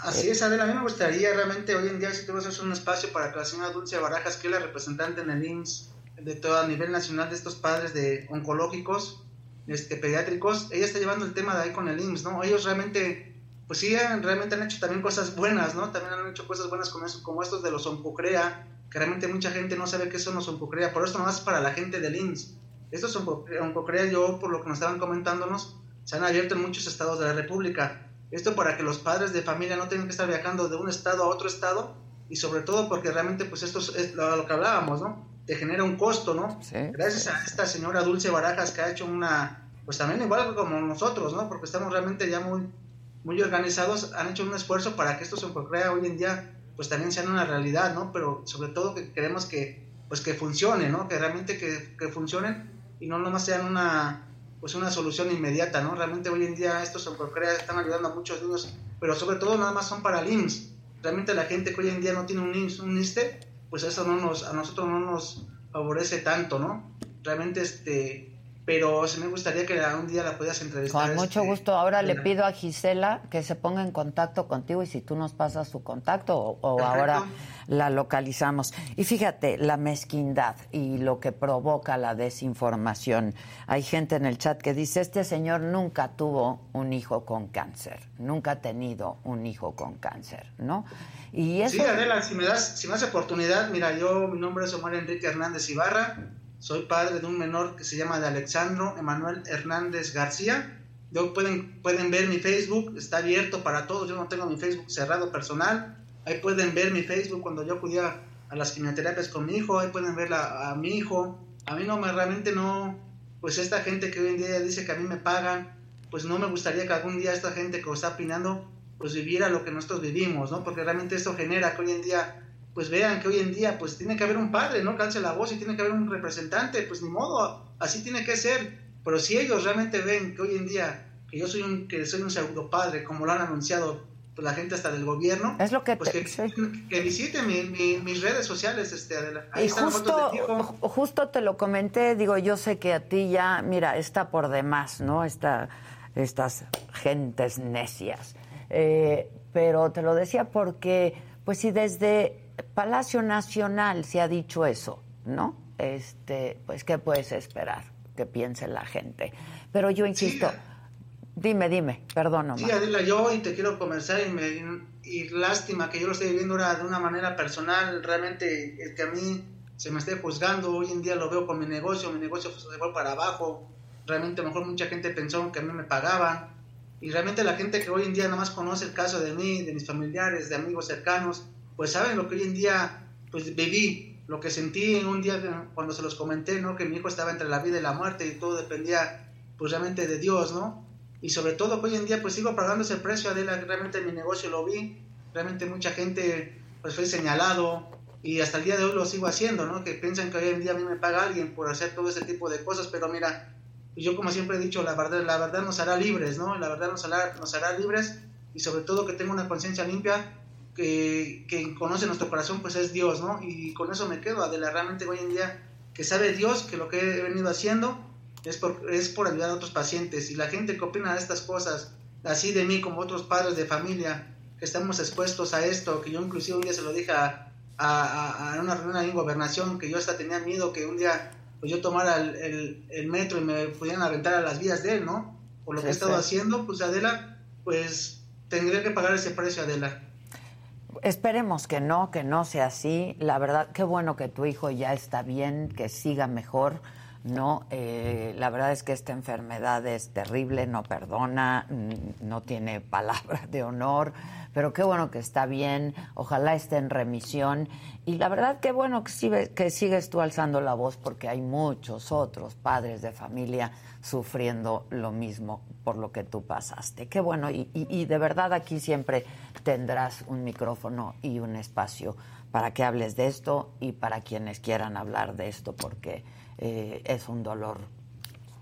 Así 0.00 0.28
es, 0.28 0.42
Adela, 0.42 0.64
a 0.64 0.66
mí 0.66 0.74
me 0.74 0.82
gustaría 0.82 1.32
realmente 1.32 1.76
hoy 1.76 1.88
en 1.88 2.00
día 2.00 2.12
si 2.12 2.26
tú 2.26 2.32
un 2.32 2.72
espacio 2.72 3.12
para 3.12 3.30
que 3.30 3.38
la 3.38 3.44
señora 3.44 3.70
Dulce 3.70 3.98
Barajas, 3.98 4.36
que 4.36 4.48
es 4.48 4.52
la 4.52 4.58
representante 4.58 5.20
en 5.20 5.30
el 5.30 5.44
IMSS 5.44 5.91
de 6.24 6.34
todo 6.34 6.58
a 6.58 6.66
nivel 6.66 6.92
nacional 6.92 7.28
de 7.28 7.36
estos 7.36 7.54
padres 7.54 7.94
de 7.94 8.26
oncológicos, 8.30 9.24
este, 9.66 9.96
pediátricos, 9.96 10.68
ella 10.72 10.84
está 10.84 10.98
llevando 10.98 11.24
el 11.24 11.34
tema 11.34 11.54
de 11.54 11.62
ahí 11.62 11.70
con 11.72 11.88
el 11.88 12.00
IMSS, 12.00 12.24
¿no? 12.24 12.42
Ellos 12.42 12.64
realmente, 12.64 13.34
pues 13.66 13.78
sí, 13.78 13.96
realmente 13.96 14.54
han 14.54 14.62
hecho 14.62 14.80
también 14.80 15.02
cosas 15.02 15.36
buenas, 15.36 15.74
¿no? 15.74 15.90
También 15.90 16.14
han 16.14 16.28
hecho 16.28 16.46
cosas 16.46 16.68
buenas 16.68 16.90
como, 16.90 17.06
eso, 17.06 17.42
estos 17.42 17.62
de 17.62 17.70
los 17.70 17.86
oncocrea, 17.86 18.66
que 18.90 18.98
realmente 18.98 19.28
mucha 19.28 19.50
gente 19.50 19.76
no 19.76 19.86
sabe 19.86 20.08
qué 20.08 20.18
son 20.18 20.34
los 20.34 20.48
oncocrea, 20.48 20.92
por 20.92 21.04
esto 21.04 21.18
no 21.18 21.28
es 21.28 21.40
para 21.40 21.60
la 21.60 21.72
gente 21.72 22.00
del 22.00 22.16
IMSS. 22.16 22.54
Estos 22.90 23.16
oncocrea, 23.16 24.06
yo, 24.06 24.38
por 24.38 24.50
lo 24.50 24.62
que 24.62 24.68
nos 24.68 24.78
estaban 24.78 24.98
comentándonos, 24.98 25.76
se 26.04 26.16
han 26.16 26.24
abierto 26.24 26.54
en 26.56 26.62
muchos 26.62 26.86
estados 26.86 27.20
de 27.20 27.26
la 27.26 27.32
República 27.32 28.08
esto 28.32 28.56
para 28.56 28.78
que 28.78 28.82
los 28.82 28.98
padres 28.98 29.34
de 29.34 29.42
familia 29.42 29.76
no 29.76 29.88
tengan 29.88 30.06
que 30.06 30.12
estar 30.12 30.26
viajando 30.26 30.68
de 30.68 30.76
un 30.76 30.88
estado 30.88 31.22
a 31.22 31.28
otro 31.28 31.46
estado 31.46 31.94
y 32.30 32.36
sobre 32.36 32.62
todo 32.62 32.88
porque 32.88 33.12
realmente 33.12 33.44
pues 33.44 33.62
esto 33.62 33.78
es 33.78 34.14
lo, 34.14 34.46
que 34.46 34.52
hablábamos, 34.54 35.02
¿no? 35.02 35.28
Te 35.46 35.56
genera 35.56 35.84
un 35.84 35.96
costo, 35.96 36.34
¿no? 36.34 36.60
Gracias 36.92 37.26
a 37.26 37.42
esta 37.44 37.66
señora 37.66 38.02
Dulce 38.02 38.30
Barajas 38.30 38.70
que 38.70 38.80
ha 38.80 38.90
hecho 38.90 39.06
una, 39.06 39.68
pues 39.84 39.98
también 39.98 40.22
igual 40.22 40.54
como 40.54 40.80
nosotros, 40.80 41.32
¿no? 41.34 41.48
Porque 41.48 41.66
estamos 41.66 41.92
realmente 41.92 42.30
ya 42.30 42.40
muy, 42.40 42.62
muy 43.24 43.40
organizados, 43.42 44.12
han 44.14 44.28
hecho 44.28 44.44
un 44.44 44.54
esfuerzo 44.54 44.94
para 44.96 45.18
que 45.18 45.24
esto 45.24 45.36
se 45.36 45.46
crea 45.68 45.92
hoy 45.92 46.06
en 46.06 46.16
día 46.16 46.52
pues 46.76 46.88
también 46.88 47.12
sean 47.12 47.30
una 47.30 47.44
realidad, 47.44 47.94
¿no? 47.94 48.12
Pero 48.12 48.42
sobre 48.44 48.70
todo 48.70 48.94
que 48.94 49.12
queremos 49.12 49.46
que 49.46 49.82
pues 50.08 50.20
que 50.20 50.34
funcione, 50.34 50.88
¿no? 50.88 51.08
Que 51.08 51.18
realmente 51.18 51.58
que, 51.58 51.96
que 51.98 52.08
funcionen 52.08 52.70
y 53.00 53.06
no 53.06 53.18
nomás 53.18 53.44
sean 53.44 53.66
una 53.66 54.26
pues 54.60 54.76
una 54.76 54.90
solución 54.90 55.32
inmediata, 55.32 55.82
¿no? 55.82 55.94
Realmente 55.94 56.30
hoy 56.30 56.46
en 56.46 56.54
día 56.54 56.82
estos 56.82 57.06
Oncocrea 57.08 57.52
están 57.52 57.78
ayudando 57.78 58.08
a 58.08 58.14
muchos 58.14 58.40
niños, 58.42 58.72
pero 59.00 59.16
sobre 59.16 59.36
todo 59.36 59.58
nada 59.58 59.72
más 59.72 59.88
son 59.88 60.02
para 60.02 60.20
el 60.20 60.32
IMSS. 60.32 60.68
Realmente 61.02 61.34
la 61.34 61.44
gente 61.44 61.74
que 61.74 61.80
hoy 61.80 61.88
en 61.88 62.00
día 62.00 62.12
no 62.12 62.26
tiene 62.26 62.42
un 62.42 62.54
IMSS, 62.54 62.78
un 62.78 62.96
ISTE, 62.96 63.40
pues 63.72 63.84
eso 63.84 64.04
no 64.04 64.16
nos, 64.16 64.46
a 64.46 64.52
nosotros 64.52 64.86
no 64.86 65.00
nos 65.00 65.46
favorece 65.70 66.18
tanto, 66.18 66.58
¿no? 66.58 66.94
Realmente 67.22 67.62
este 67.62 68.31
pero 68.64 69.08
sí 69.08 69.18
me 69.20 69.26
gustaría 69.26 69.66
que 69.66 69.80
un 69.98 70.06
día 70.06 70.22
la 70.22 70.38
puedas 70.38 70.62
entrevistar. 70.62 71.08
Con 71.08 71.16
mucho 71.16 71.40
este, 71.40 71.50
gusto. 71.50 71.74
Ahora 71.74 72.00
le 72.02 72.14
pido 72.14 72.44
a 72.44 72.52
Gisela 72.52 73.22
que 73.28 73.42
se 73.42 73.56
ponga 73.56 73.82
en 73.82 73.90
contacto 73.90 74.46
contigo 74.46 74.82
y 74.84 74.86
si 74.86 75.00
tú 75.00 75.16
nos 75.16 75.32
pasas 75.32 75.68
su 75.68 75.82
contacto 75.82 76.36
o, 76.38 76.80
ahora 76.80 77.24
la 77.66 77.90
localizamos. 77.90 78.72
Y 78.96 79.04
fíjate, 79.04 79.58
la 79.58 79.76
mezquindad 79.76 80.54
y 80.70 80.98
lo 80.98 81.18
que 81.18 81.32
provoca 81.32 81.96
la 81.96 82.14
desinformación. 82.14 83.34
Hay 83.66 83.82
gente 83.82 84.14
en 84.14 84.26
el 84.26 84.38
chat 84.38 84.60
que 84.60 84.74
dice, 84.74 85.00
este 85.00 85.24
señor 85.24 85.60
nunca 85.60 86.12
tuvo 86.16 86.68
un 86.72 86.92
hijo 86.92 87.24
con 87.24 87.48
cáncer, 87.48 88.00
nunca 88.18 88.52
ha 88.52 88.60
tenido 88.60 89.18
un 89.24 89.44
hijo 89.44 89.74
con 89.74 89.94
cáncer, 89.94 90.52
¿no? 90.58 90.84
Y 91.32 91.62
eso... 91.62 91.76
Sí, 91.76 91.80
Adela, 91.80 92.22
si 92.22 92.34
me 92.34 92.44
das, 92.44 92.78
si 92.78 92.86
me 92.86 92.92
das 92.92 93.02
oportunidad, 93.02 93.70
mira, 93.70 93.96
yo, 93.96 94.28
mi 94.28 94.38
nombre 94.38 94.66
es 94.66 94.74
Omar 94.74 94.94
Enrique 94.94 95.26
Hernández 95.26 95.68
Ibarra, 95.70 96.16
soy 96.62 96.82
padre 96.82 97.18
de 97.18 97.26
un 97.26 97.36
menor 97.38 97.74
que 97.74 97.82
se 97.82 97.96
llama 97.96 98.20
de 98.20 98.28
Alexandro 98.28 98.94
Emanuel 98.96 99.42
Hernández 99.46 100.14
García. 100.14 100.78
Yo 101.10 101.34
pueden, 101.34 101.82
pueden 101.82 102.12
ver 102.12 102.28
mi 102.28 102.38
Facebook, 102.38 102.96
está 102.96 103.16
abierto 103.16 103.64
para 103.64 103.88
todos. 103.88 104.08
Yo 104.08 104.14
no 104.14 104.28
tengo 104.28 104.46
mi 104.46 104.56
Facebook 104.56 104.88
cerrado 104.88 105.32
personal. 105.32 105.98
Ahí 106.24 106.38
pueden 106.38 106.72
ver 106.72 106.92
mi 106.92 107.02
Facebook 107.02 107.42
cuando 107.42 107.66
yo 107.66 107.74
acudía 107.74 108.22
a 108.48 108.54
las 108.54 108.70
quimioterapias 108.70 109.26
con 109.26 109.44
mi 109.44 109.56
hijo. 109.56 109.80
Ahí 109.80 109.88
pueden 109.88 110.14
ver 110.14 110.32
a 110.32 110.72
mi 110.76 110.90
hijo. 110.90 111.36
A 111.66 111.74
mí 111.74 111.82
no 111.84 111.98
me 111.98 112.12
realmente 112.12 112.52
no, 112.52 112.96
pues 113.40 113.58
esta 113.58 113.80
gente 113.80 114.12
que 114.12 114.20
hoy 114.20 114.28
en 114.28 114.36
día 114.36 114.60
dice 114.60 114.86
que 114.86 114.92
a 114.92 114.96
mí 114.96 115.02
me 115.02 115.16
pagan, 115.16 115.76
pues 116.12 116.24
no 116.26 116.38
me 116.38 116.46
gustaría 116.46 116.86
que 116.86 116.92
algún 116.92 117.18
día 117.18 117.32
esta 117.32 117.50
gente 117.50 117.82
que 117.82 117.90
está 117.90 118.10
opinando, 118.10 118.70
pues 118.98 119.14
viviera 119.14 119.48
lo 119.48 119.64
que 119.64 119.72
nosotros 119.72 120.00
vivimos, 120.00 120.52
¿no? 120.52 120.62
Porque 120.62 120.84
realmente 120.84 121.16
esto 121.16 121.34
genera 121.34 121.74
que 121.74 121.82
hoy 121.82 121.90
en 121.90 122.02
día 122.02 122.41
pues 122.74 122.88
vean 122.88 123.20
que 123.20 123.28
hoy 123.28 123.38
en 123.38 123.52
día 123.52 123.78
pues 123.78 123.98
tiene 123.98 124.16
que 124.16 124.24
haber 124.24 124.36
un 124.36 124.50
padre, 124.50 124.82
¿no? 124.82 124.96
Calce 124.96 125.20
la 125.20 125.32
voz 125.32 125.52
y 125.52 125.56
tiene 125.56 125.76
que 125.76 125.82
haber 125.82 125.94
un 125.94 126.10
representante, 126.10 126.82
pues 126.82 127.02
ni 127.02 127.10
modo, 127.10 127.74
así 127.78 128.02
tiene 128.02 128.24
que 128.24 128.36
ser. 128.36 128.78
Pero 129.04 129.18
si 129.18 129.36
ellos 129.36 129.64
realmente 129.64 130.00
ven 130.00 130.34
que 130.34 130.42
hoy 130.42 130.56
en 130.56 130.66
día 130.66 131.08
que 131.28 131.38
yo 131.38 131.48
soy 131.48 131.62
un 131.62 131.88
que 131.88 132.06
soy 132.06 132.22
un 132.22 132.30
pseudo 132.30 132.70
padre, 132.70 133.04
como 133.04 133.26
lo 133.26 133.32
han 133.32 133.42
anunciado 133.42 134.04
pues, 134.34 134.44
la 134.44 134.54
gente 134.54 134.74
hasta 134.74 134.90
del 134.90 135.04
gobierno, 135.04 135.56
es 135.58 135.72
lo 135.72 135.84
que 135.84 135.96
pues 135.96 136.10
que, 136.10 137.00
visiten 137.00 137.46
mis 137.46 138.22
redes 138.22 138.46
sociales, 138.46 138.92
este 138.92 139.16
Ahí 139.52 139.66
y 139.66 139.68
justo, 139.68 140.30
justo 140.80 141.28
te 141.28 141.40
lo 141.40 141.56
comenté, 141.56 142.16
digo, 142.16 142.38
yo 142.38 142.56
sé 142.56 142.78
que 142.78 142.94
a 142.94 143.00
ti 143.00 143.30
ya, 143.30 143.60
mira, 143.62 143.98
está 143.98 144.30
por 144.30 144.48
demás, 144.48 145.00
¿no? 145.00 145.24
Esta, 145.24 145.68
estas 146.14 146.64
gentes 146.92 147.58
necias. 147.58 148.34
Eh, 148.70 149.28
pero 149.52 149.92
te 149.92 150.00
lo 150.00 150.14
decía 150.14 150.44
porque, 150.44 151.14
pues 151.44 151.58
si 151.58 151.70
desde 151.70 152.41
Palacio 152.62 153.22
Nacional 153.22 154.04
se 154.04 154.20
ha 154.20 154.28
dicho 154.28 154.66
eso, 154.66 155.02
¿no? 155.24 155.56
Este, 155.78 156.58
pues, 156.66 156.84
¿qué 156.84 156.98
puedes 156.98 157.32
esperar 157.32 157.84
que 158.16 158.26
piense 158.26 158.68
la 158.68 158.84
gente? 158.84 159.32
Pero 159.72 159.90
yo 159.90 160.06
insisto, 160.06 160.50
dime, 161.34 161.68
dime, 161.68 162.02
perdón, 162.14 162.58
Sí, 162.58 162.70
Adela, 162.70 163.00
yo 163.02 163.32
y 163.32 163.38
te 163.38 163.54
quiero 163.54 163.78
comenzar 163.78 164.20
y, 164.26 164.30
me, 164.30 164.86
y 165.02 165.28
lástima 165.30 165.90
que 165.90 166.00
yo 166.00 166.06
lo 166.06 166.12
esté 166.12 166.30
viviendo 166.30 166.54
ahora 166.54 166.74
de 166.76 166.86
una 166.86 166.98
manera 166.98 167.36
personal, 167.36 168.02
realmente 168.02 168.82
el 168.82 168.94
que 168.94 169.02
a 169.02 169.06
mí 169.06 169.44
se 169.76 169.90
me 169.90 169.98
esté 169.98 170.16
juzgando, 170.16 170.76
hoy 170.76 170.92
en 170.92 171.02
día 171.02 171.16
lo 171.16 171.28
veo 171.28 171.46
con 171.46 171.58
mi 171.58 171.66
negocio, 171.66 172.12
mi 172.12 172.20
negocio 172.20 172.50
se 172.50 172.78
fue 172.78 172.92
para 172.92 173.12
abajo, 173.12 173.68
realmente 174.06 174.40
a 174.40 174.44
lo 174.44 174.50
mejor 174.50 174.66
mucha 174.66 174.86
gente 174.86 175.10
pensó 175.10 175.50
que 175.50 175.58
a 175.58 175.62
mí 175.62 175.72
me 175.72 175.84
pagaban, 175.84 176.52
y 177.00 177.10
realmente 177.10 177.42
la 177.42 177.54
gente 177.54 177.82
que 177.82 177.90
hoy 177.90 178.04
en 178.04 178.14
día 178.14 178.24
nada 178.24 178.36
más 178.36 178.50
conoce 178.50 178.84
el 178.84 178.92
caso 178.92 179.20
de 179.20 179.34
mí, 179.34 179.62
de 179.62 179.74
mis 179.74 179.84
familiares, 179.84 180.48
de 180.48 180.54
amigos 180.54 180.86
cercanos, 180.86 181.46
pues 181.76 181.92
saben 181.92 182.16
lo 182.16 182.28
que 182.28 182.36
hoy 182.36 182.42
en 182.42 182.54
día 182.54 183.08
pues 183.30 183.54
viví, 183.54 184.20
lo 184.26 184.40
que 184.40 184.50
sentí 184.50 184.96
en 184.96 185.06
un 185.06 185.22
día 185.22 185.68
cuando 185.74 185.92
se 185.92 186.02
los 186.02 186.14
comenté, 186.14 186.60
¿no? 186.60 186.76
Que 186.76 186.84
mi 186.84 186.96
hijo 186.96 187.08
estaba 187.08 187.30
entre 187.30 187.48
la 187.48 187.60
vida 187.60 187.78
y 187.78 187.82
la 187.82 187.92
muerte 187.92 188.26
y 188.26 188.38
todo 188.38 188.56
dependía 188.56 189.30
pues 189.58 189.70
realmente 189.70 190.06
de 190.06 190.18
Dios, 190.18 190.52
¿no? 190.52 190.86
Y 191.20 191.30
sobre 191.30 191.52
todo 191.52 191.80
hoy 191.80 191.94
en 191.94 192.06
día 192.06 192.20
pues 192.20 192.34
sigo 192.34 192.54
pagando 192.56 192.84
ese 192.84 192.96
precio, 192.96 193.30
Adela, 193.30 193.56
realmente 193.56 194.00
mi 194.00 194.12
negocio 194.12 194.50
lo 194.50 194.64
vi, 194.64 194.98
realmente 195.32 195.66
mucha 195.66 195.90
gente 195.90 196.60
pues 196.82 196.94
fue 196.94 197.06
señalado 197.06 197.88
y 198.22 198.40
hasta 198.40 198.58
el 198.58 198.64
día 198.64 198.76
de 198.76 198.84
hoy 198.84 198.92
lo 198.94 199.04
sigo 199.04 199.26
haciendo, 199.26 199.66
¿no? 199.66 199.84
Que 199.84 199.94
piensan 199.94 200.30
que 200.30 200.38
hoy 200.38 200.48
en 200.48 200.60
día 200.60 200.72
a 200.72 200.74
mí 200.74 200.84
me 200.84 200.96
paga 200.96 201.24
alguien 201.24 201.54
por 201.54 201.70
hacer 201.70 201.94
todo 201.94 202.08
ese 202.08 202.24
tipo 202.24 202.48
de 202.50 202.62
cosas, 202.64 202.88
pero 202.88 203.08
mira, 203.08 203.54
yo 203.96 204.16
como 204.16 204.30
siempre 204.30 204.56
he 204.56 204.60
dicho, 204.60 204.82
la 204.82 204.94
verdad, 204.94 205.24
la 205.24 205.38
verdad 205.38 205.62
nos 205.62 205.80
hará 205.80 205.96
libres, 205.96 206.38
¿no? 206.38 206.56
La 206.58 206.68
verdad 206.68 206.90
nos 206.90 207.04
hará, 207.04 207.34
nos 207.34 207.54
hará 207.54 207.76
libres 207.78 208.20
y 208.54 208.60
sobre 208.60 208.84
todo 208.84 209.06
que 209.06 209.12
tenga 209.14 209.32
una 209.32 209.48
conciencia 209.48 209.84
limpia, 209.84 210.41
que, 210.74 211.44
que 211.48 211.74
conoce 211.74 212.06
nuestro 212.06 212.30
corazón, 212.30 212.60
pues 212.60 212.76
es 212.76 212.92
Dios, 212.92 213.20
¿no? 213.20 213.40
Y 213.42 213.74
con 213.74 213.92
eso 213.92 214.08
me 214.08 214.20
quedo, 214.20 214.42
Adela, 214.42 214.70
realmente 214.70 215.06
hoy 215.06 215.18
en 215.18 215.30
día 215.30 215.68
que 215.94 216.04
sabe 216.04 216.32
Dios 216.32 216.62
que 216.62 216.76
lo 216.76 216.88
que 216.88 216.98
he 216.98 217.22
venido 217.22 217.50
haciendo 217.50 217.98
es 218.44 218.56
por, 218.56 218.90
es 218.90 219.08
por 219.08 219.28
ayudar 219.28 219.50
a 219.50 219.54
otros 219.54 219.70
pacientes 219.70 220.30
y 220.30 220.34
la 220.34 220.48
gente 220.48 220.76
que 220.76 220.84
opina 220.84 221.12
de 221.12 221.18
estas 221.18 221.42
cosas, 221.42 221.92
así 222.24 222.52
de 222.52 222.64
mí 222.64 222.80
como 222.80 223.00
otros 223.00 223.22
padres 223.22 223.56
de 223.56 223.66
familia, 223.66 224.34
que 224.58 224.64
estamos 224.64 224.98
expuestos 225.00 225.54
a 225.54 225.64
esto, 225.66 226.00
que 226.00 226.10
yo 226.10 226.22
inclusive 226.22 226.56
un 226.56 226.62
día 226.62 226.72
se 226.72 226.82
lo 226.82 226.92
dije 226.92 227.12
a, 227.12 227.52
a, 227.76 228.54
a 228.54 228.60
una 228.60 228.74
reunión 228.74 228.96
ahí 228.96 229.10
en 229.10 229.16
gobernación, 229.16 229.78
que 229.78 229.90
yo 229.90 229.98
hasta 229.98 230.16
tenía 230.16 230.38
miedo 230.38 230.72
que 230.72 230.86
un 230.86 230.96
día 230.96 231.32
pues 231.62 231.70
yo 231.70 231.80
tomara 231.80 232.16
el, 232.16 232.84
el, 232.88 233.06
metro 233.06 233.38
y 233.38 233.42
me 233.42 233.66
pudieran 233.66 234.02
aventar 234.02 234.34
a 234.34 234.40
las 234.40 234.58
vías 234.58 234.82
de 234.82 234.94
él, 234.94 235.04
¿no? 235.04 235.38
Por 235.64 235.76
lo 235.76 235.82
que 235.82 235.86
he 235.86 235.90
estado 235.92 236.16
haciendo, 236.16 236.66
pues 236.66 236.82
Adela, 236.82 237.38
pues 237.62 238.22
tendría 238.48 238.82
que 238.82 238.90
pagar 238.90 239.14
ese 239.14 239.30
precio, 239.30 239.62
Adela. 239.62 240.02
Esperemos 241.02 241.66
que 241.66 241.80
no, 241.80 242.12
que 242.12 242.22
no 242.22 242.44
sea 242.44 242.66
así. 242.66 243.16
La 243.18 243.38
verdad, 243.38 243.70
qué 243.72 243.82
bueno 243.82 244.14
que 244.14 244.28
tu 244.28 244.46
hijo 244.46 244.70
ya 244.70 244.92
está 244.92 245.24
bien, 245.24 245.68
que 245.68 245.88
siga 245.88 246.28
mejor. 246.28 246.80
No, 247.24 247.66
eh, 247.70 248.34
la 248.38 248.50
verdad 248.50 248.70
es 248.70 248.84
que 248.84 248.92
esta 248.92 249.12
enfermedad 249.12 249.84
es 249.84 250.10
terrible, 250.10 250.68
no 250.68 250.84
perdona, 250.84 251.66
no 252.20 252.42
tiene 252.42 252.80
palabra 252.80 253.46
de 253.50 253.64
honor, 253.64 254.12
pero 254.52 254.72
qué 254.72 254.82
bueno 254.82 255.10
que 255.10 255.18
está 255.18 255.46
bien, 255.46 255.94
ojalá 256.14 256.54
esté 256.54 256.76
en 256.76 256.90
remisión 256.90 257.68
y 258.04 258.16
la 258.16 258.28
verdad 258.28 258.60
qué 258.60 258.72
bueno 258.72 259.04
que, 259.04 259.50
que 259.54 259.70
sigues 259.70 260.10
tú 260.10 260.20
alzando 260.20 260.60
la 260.60 260.74
voz 260.74 260.96
porque 260.96 261.28
hay 261.28 261.40
muchos 261.40 262.12
otros 262.12 262.54
padres 262.54 263.02
de 263.02 263.12
familia 263.12 263.72
sufriendo 264.00 264.86
lo 264.90 265.12
mismo 265.12 265.62
por 265.84 265.96
lo 265.96 266.12
que 266.12 266.24
tú 266.24 266.44
pasaste. 266.44 267.08
Qué 267.08 267.20
bueno 267.20 267.50
y, 267.50 267.70
y 267.72 268.04
de 268.04 268.18
verdad 268.18 268.52
aquí 268.52 268.80
siempre 268.80 269.24
tendrás 269.62 270.24
un 270.26 270.44
micrófono 270.44 271.14
y 271.22 271.38
un 271.38 271.56
espacio 271.56 272.16
para 272.50 272.74
que 272.74 272.84
hables 272.84 273.16
de 273.16 273.26
esto 273.26 273.72
y 273.80 273.92
para 273.92 274.20
quienes 274.20 274.60
quieran 274.60 274.96
hablar 274.96 275.34
de 275.34 275.48
esto 275.48 275.74
porque 275.74 276.24
eh, 276.58 277.02
es 277.04 277.28
un 277.28 277.42
dolor 277.42 277.80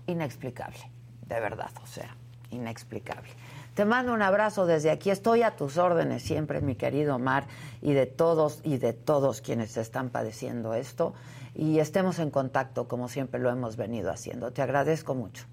inexplicable, 0.07 0.79
de 1.27 1.39
verdad, 1.39 1.71
o 1.83 1.85
sea, 1.85 2.15
inexplicable. 2.49 3.29
Te 3.73 3.85
mando 3.85 4.13
un 4.13 4.21
abrazo 4.21 4.65
desde 4.65 4.91
aquí. 4.91 5.09
Estoy 5.09 5.43
a 5.43 5.55
tus 5.55 5.77
órdenes 5.77 6.23
siempre, 6.23 6.59
mi 6.59 6.75
querido 6.75 7.15
Omar, 7.15 7.47
y 7.81 7.93
de 7.93 8.05
todos 8.05 8.59
y 8.63 8.77
de 8.77 8.91
todos 8.91 9.39
quienes 9.39 9.77
están 9.77 10.09
padeciendo 10.09 10.73
esto. 10.73 11.13
Y 11.55 11.79
estemos 11.79 12.19
en 12.19 12.31
contacto 12.31 12.87
como 12.87 13.07
siempre 13.07 13.39
lo 13.39 13.49
hemos 13.49 13.77
venido 13.77 14.11
haciendo. 14.11 14.51
Te 14.51 14.61
agradezco 14.61 15.15
mucho. 15.15 15.45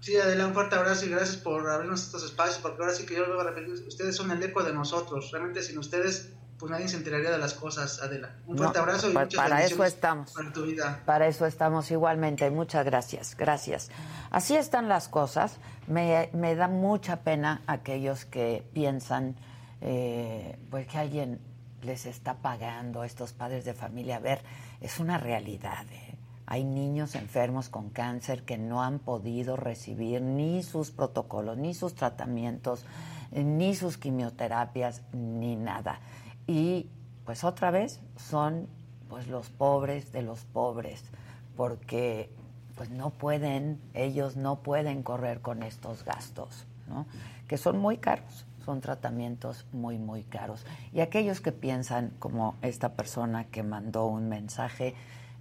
Sí, 0.00 0.16
Adela, 0.16 0.46
un 0.46 0.54
fuerte 0.54 0.76
abrazo 0.76 1.06
y 1.06 1.10
gracias 1.10 1.36
por 1.36 1.68
abrirnos 1.68 2.02
estos 2.02 2.24
espacios, 2.24 2.58
porque 2.58 2.82
ahora 2.82 2.94
sí 2.94 3.06
que 3.06 3.14
yo 3.14 3.26
lo 3.26 3.36
voy 3.36 3.46
a 3.46 3.50
repetir, 3.50 3.72
ustedes 3.86 4.16
son 4.16 4.30
el 4.30 4.42
eco 4.42 4.62
de 4.62 4.72
nosotros. 4.72 5.30
Realmente 5.30 5.62
sin 5.62 5.78
ustedes 5.78 6.32
pues 6.64 6.72
nadie 6.72 6.88
se 6.88 6.96
enteraría 6.96 7.30
de 7.30 7.36
las 7.36 7.52
cosas, 7.52 8.00
Adela. 8.00 8.36
Un 8.46 8.56
fuerte 8.56 8.78
abrazo 8.78 9.10
y 9.10 9.12
para, 9.12 9.26
muchas 9.26 9.42
para 9.42 9.64
eso 9.66 9.84
estamos. 9.84 10.32
Para 10.32 10.50
tu 10.50 10.62
vida. 10.62 11.02
Para 11.04 11.26
eso 11.26 11.44
estamos 11.44 11.90
igualmente. 11.90 12.50
Muchas 12.50 12.86
gracias, 12.86 13.36
gracias. 13.36 13.90
Así 14.30 14.56
están 14.56 14.88
las 14.88 15.08
cosas. 15.08 15.58
Me, 15.88 16.30
me 16.32 16.54
da 16.54 16.68
mucha 16.68 17.16
pena 17.16 17.60
aquellos 17.66 18.24
que 18.24 18.66
piensan 18.72 19.36
eh, 19.82 20.58
pues 20.70 20.86
que 20.86 20.96
alguien 20.96 21.38
les 21.82 22.06
está 22.06 22.36
pagando 22.36 23.02
a 23.02 23.06
estos 23.06 23.34
padres 23.34 23.66
de 23.66 23.74
familia. 23.74 24.16
A 24.16 24.20
ver, 24.20 24.40
es 24.80 24.98
una 25.00 25.18
realidad. 25.18 25.84
¿eh? 25.92 26.16
Hay 26.46 26.64
niños 26.64 27.14
enfermos 27.14 27.68
con 27.68 27.90
cáncer 27.90 28.42
que 28.42 28.56
no 28.56 28.82
han 28.82 29.00
podido 29.00 29.56
recibir 29.56 30.22
ni 30.22 30.62
sus 30.62 30.90
protocolos, 30.90 31.58
ni 31.58 31.74
sus 31.74 31.94
tratamientos, 31.94 32.86
ni 33.32 33.74
sus 33.74 33.98
quimioterapias, 33.98 35.02
ni 35.12 35.56
nada 35.56 36.00
y 36.46 36.88
pues 37.24 37.44
otra 37.44 37.70
vez 37.70 38.00
son 38.16 38.68
pues 39.08 39.28
los 39.28 39.50
pobres 39.50 40.12
de 40.12 40.22
los 40.22 40.44
pobres 40.44 41.04
porque 41.56 42.30
pues 42.76 42.90
no 42.90 43.10
pueden 43.10 43.80
ellos 43.94 44.36
no 44.36 44.56
pueden 44.56 45.02
correr 45.02 45.40
con 45.40 45.62
estos 45.62 46.04
gastos 46.04 46.66
¿no? 46.88 47.06
que 47.48 47.56
son 47.56 47.78
muy 47.78 47.98
caros 47.98 48.46
son 48.64 48.80
tratamientos 48.80 49.66
muy 49.72 49.98
muy 49.98 50.22
caros 50.24 50.66
y 50.92 51.00
aquellos 51.00 51.40
que 51.40 51.52
piensan 51.52 52.10
como 52.18 52.56
esta 52.62 52.94
persona 52.94 53.44
que 53.44 53.62
mandó 53.62 54.06
un 54.06 54.28
mensaje 54.28 54.94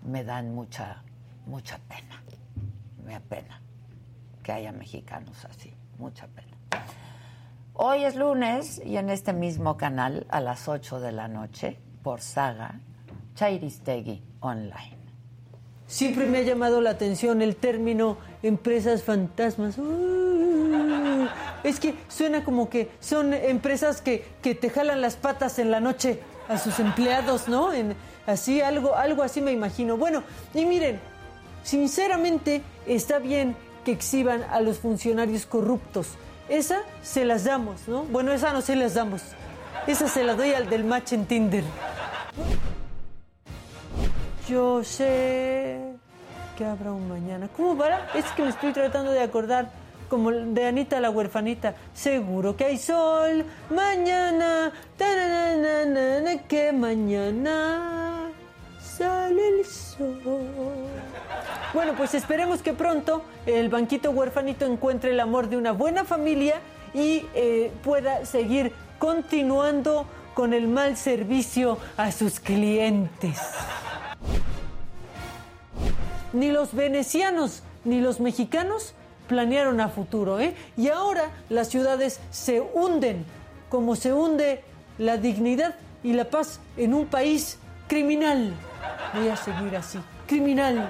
me 0.06 0.24
dan 0.24 0.54
mucha 0.54 1.04
mucha 1.46 1.80
pena 1.90 2.22
me 3.06 3.16
apena 3.16 3.62
que 4.44 4.52
haya 4.52 4.72
mexicanos 4.72 5.46
así 5.46 5.74
mucha 5.98 6.28
pena 6.28 6.54
Hoy 7.76 8.04
es 8.04 8.16
lunes 8.16 8.80
y 8.86 8.98
en 8.98 9.10
este 9.10 9.34
mismo 9.34 9.78
canal 9.78 10.28
a 10.30 10.40
las 10.42 10.68
8 10.68 11.00
de 11.00 11.12
la 11.12 11.28
noche 11.28 11.80
por 12.04 12.22
Saga 12.22 12.80
Chairistegui 13.34 14.22
Online. 14.42 15.00
Siempre 15.88 16.28
me 16.28 16.38
ha 16.38 16.42
llamado 16.44 16.82
la 16.82 16.92
atención 16.92 17.42
el 17.42 17.56
término 17.56 18.18
empresas 18.44 19.02
fantasmas. 19.02 19.80
es 21.64 21.80
que 21.80 21.96
suena 22.10 22.44
como 22.44 22.70
que 22.70 22.92
son 23.00 23.34
empresas 23.34 24.04
que, 24.04 24.24
que, 24.44 24.54
te 24.54 24.70
jalan 24.70 25.02
las 25.02 25.16
patas 25.16 25.58
en 25.58 25.72
la 25.72 25.80
noche 25.80 26.20
a 26.50 26.60
sus 26.60 26.78
empleados, 26.80 27.48
¿no? 27.48 27.74
En, 27.74 27.96
así, 28.28 28.62
algo, 28.62 28.94
algo 28.94 29.24
así 29.24 29.42
me 29.42 29.52
imagino. 29.52 29.98
Bueno, 29.98 30.22
y 30.54 30.64
miren, 30.66 31.00
sinceramente 31.64 32.62
está 32.86 33.18
bien 33.18 33.56
que 33.84 33.94
exhiban 33.94 34.44
a 34.44 34.62
los 34.62 34.78
funcionarios 34.78 35.48
corruptos 35.48 36.10
esa 36.50 36.82
se 37.02 37.26
las 37.26 37.44
damos, 37.44 37.88
¿no? 37.88 38.04
Bueno, 38.04 38.32
esa 38.32 38.54
no 38.54 38.62
se 38.62 38.76
las 38.76 38.94
damos. 38.94 39.22
Esa 39.88 40.08
se 40.08 40.24
la 40.24 40.36
doy 40.36 40.54
al 40.54 40.70
del 40.70 40.84
match 40.84 41.14
en 41.14 41.26
Tinder. 41.26 41.64
Yo 44.48 44.84
sé 44.84 45.80
que 46.58 46.66
habrá 46.66 46.92
un 46.92 47.08
mañana. 47.10 47.48
¿Cómo 47.56 47.78
para? 47.78 48.10
Es 48.14 48.26
que 48.32 48.44
me 48.44 48.50
estoy 48.50 48.74
tratando 48.74 49.12
de 49.12 49.22
acordar 49.22 49.70
como 50.10 50.32
de 50.32 50.68
Anita 50.68 51.00
la 51.00 51.10
huerfanita. 51.10 51.76
Seguro 51.94 52.56
que 52.56 52.66
hay 52.66 52.78
sol 52.78 53.46
mañana. 53.70 54.72
Que 56.48 56.72
mañana 56.72 58.30
sale 58.80 59.60
el 59.60 59.66
sol. 59.66 60.04
Bueno, 61.74 61.94
pues 61.98 62.14
esperemos 62.14 62.62
que 62.62 62.74
pronto 62.74 63.24
el 63.46 63.70
banquito 63.70 64.12
huerfanito 64.12 64.66
encuentre 64.66 65.12
el 65.12 65.20
amor 65.20 65.50
de 65.50 65.58
una 65.58 65.72
buena 65.72 66.04
familia 66.04 66.62
y 66.94 67.26
eh, 67.34 67.72
pueda 67.84 68.26
seguir 68.26 68.72
continuando 69.00 70.06
con 70.34 70.54
el 70.54 70.68
mal 70.68 70.98
servicio 70.98 71.78
a 71.98 72.12
sus 72.12 72.40
clientes. 72.40 73.40
Ni 76.32 76.52
los 76.52 76.74
venecianos 76.74 77.64
ni 77.86 78.02
los 78.02 78.20
mexicanos 78.20 78.94
planearon 79.28 79.82
a 79.82 79.90
futuro, 79.90 80.40
¿eh? 80.40 80.56
Y 80.78 80.90
ahora 80.90 81.32
las 81.50 81.70
ciudades 81.70 82.20
se 82.32 82.62
hunden, 82.62 83.26
como 83.70 83.96
se 83.96 84.14
hunde 84.14 84.64
la 84.98 85.18
dignidad 85.18 85.76
y 86.04 86.14
la 86.14 86.26
paz 86.26 86.60
en 86.78 86.94
un 86.94 87.08
país 87.08 87.58
criminal. 87.88 88.54
Voy 89.14 89.30
a 89.30 89.36
seguir 89.36 89.76
así, 89.76 90.00
criminal. 90.28 90.90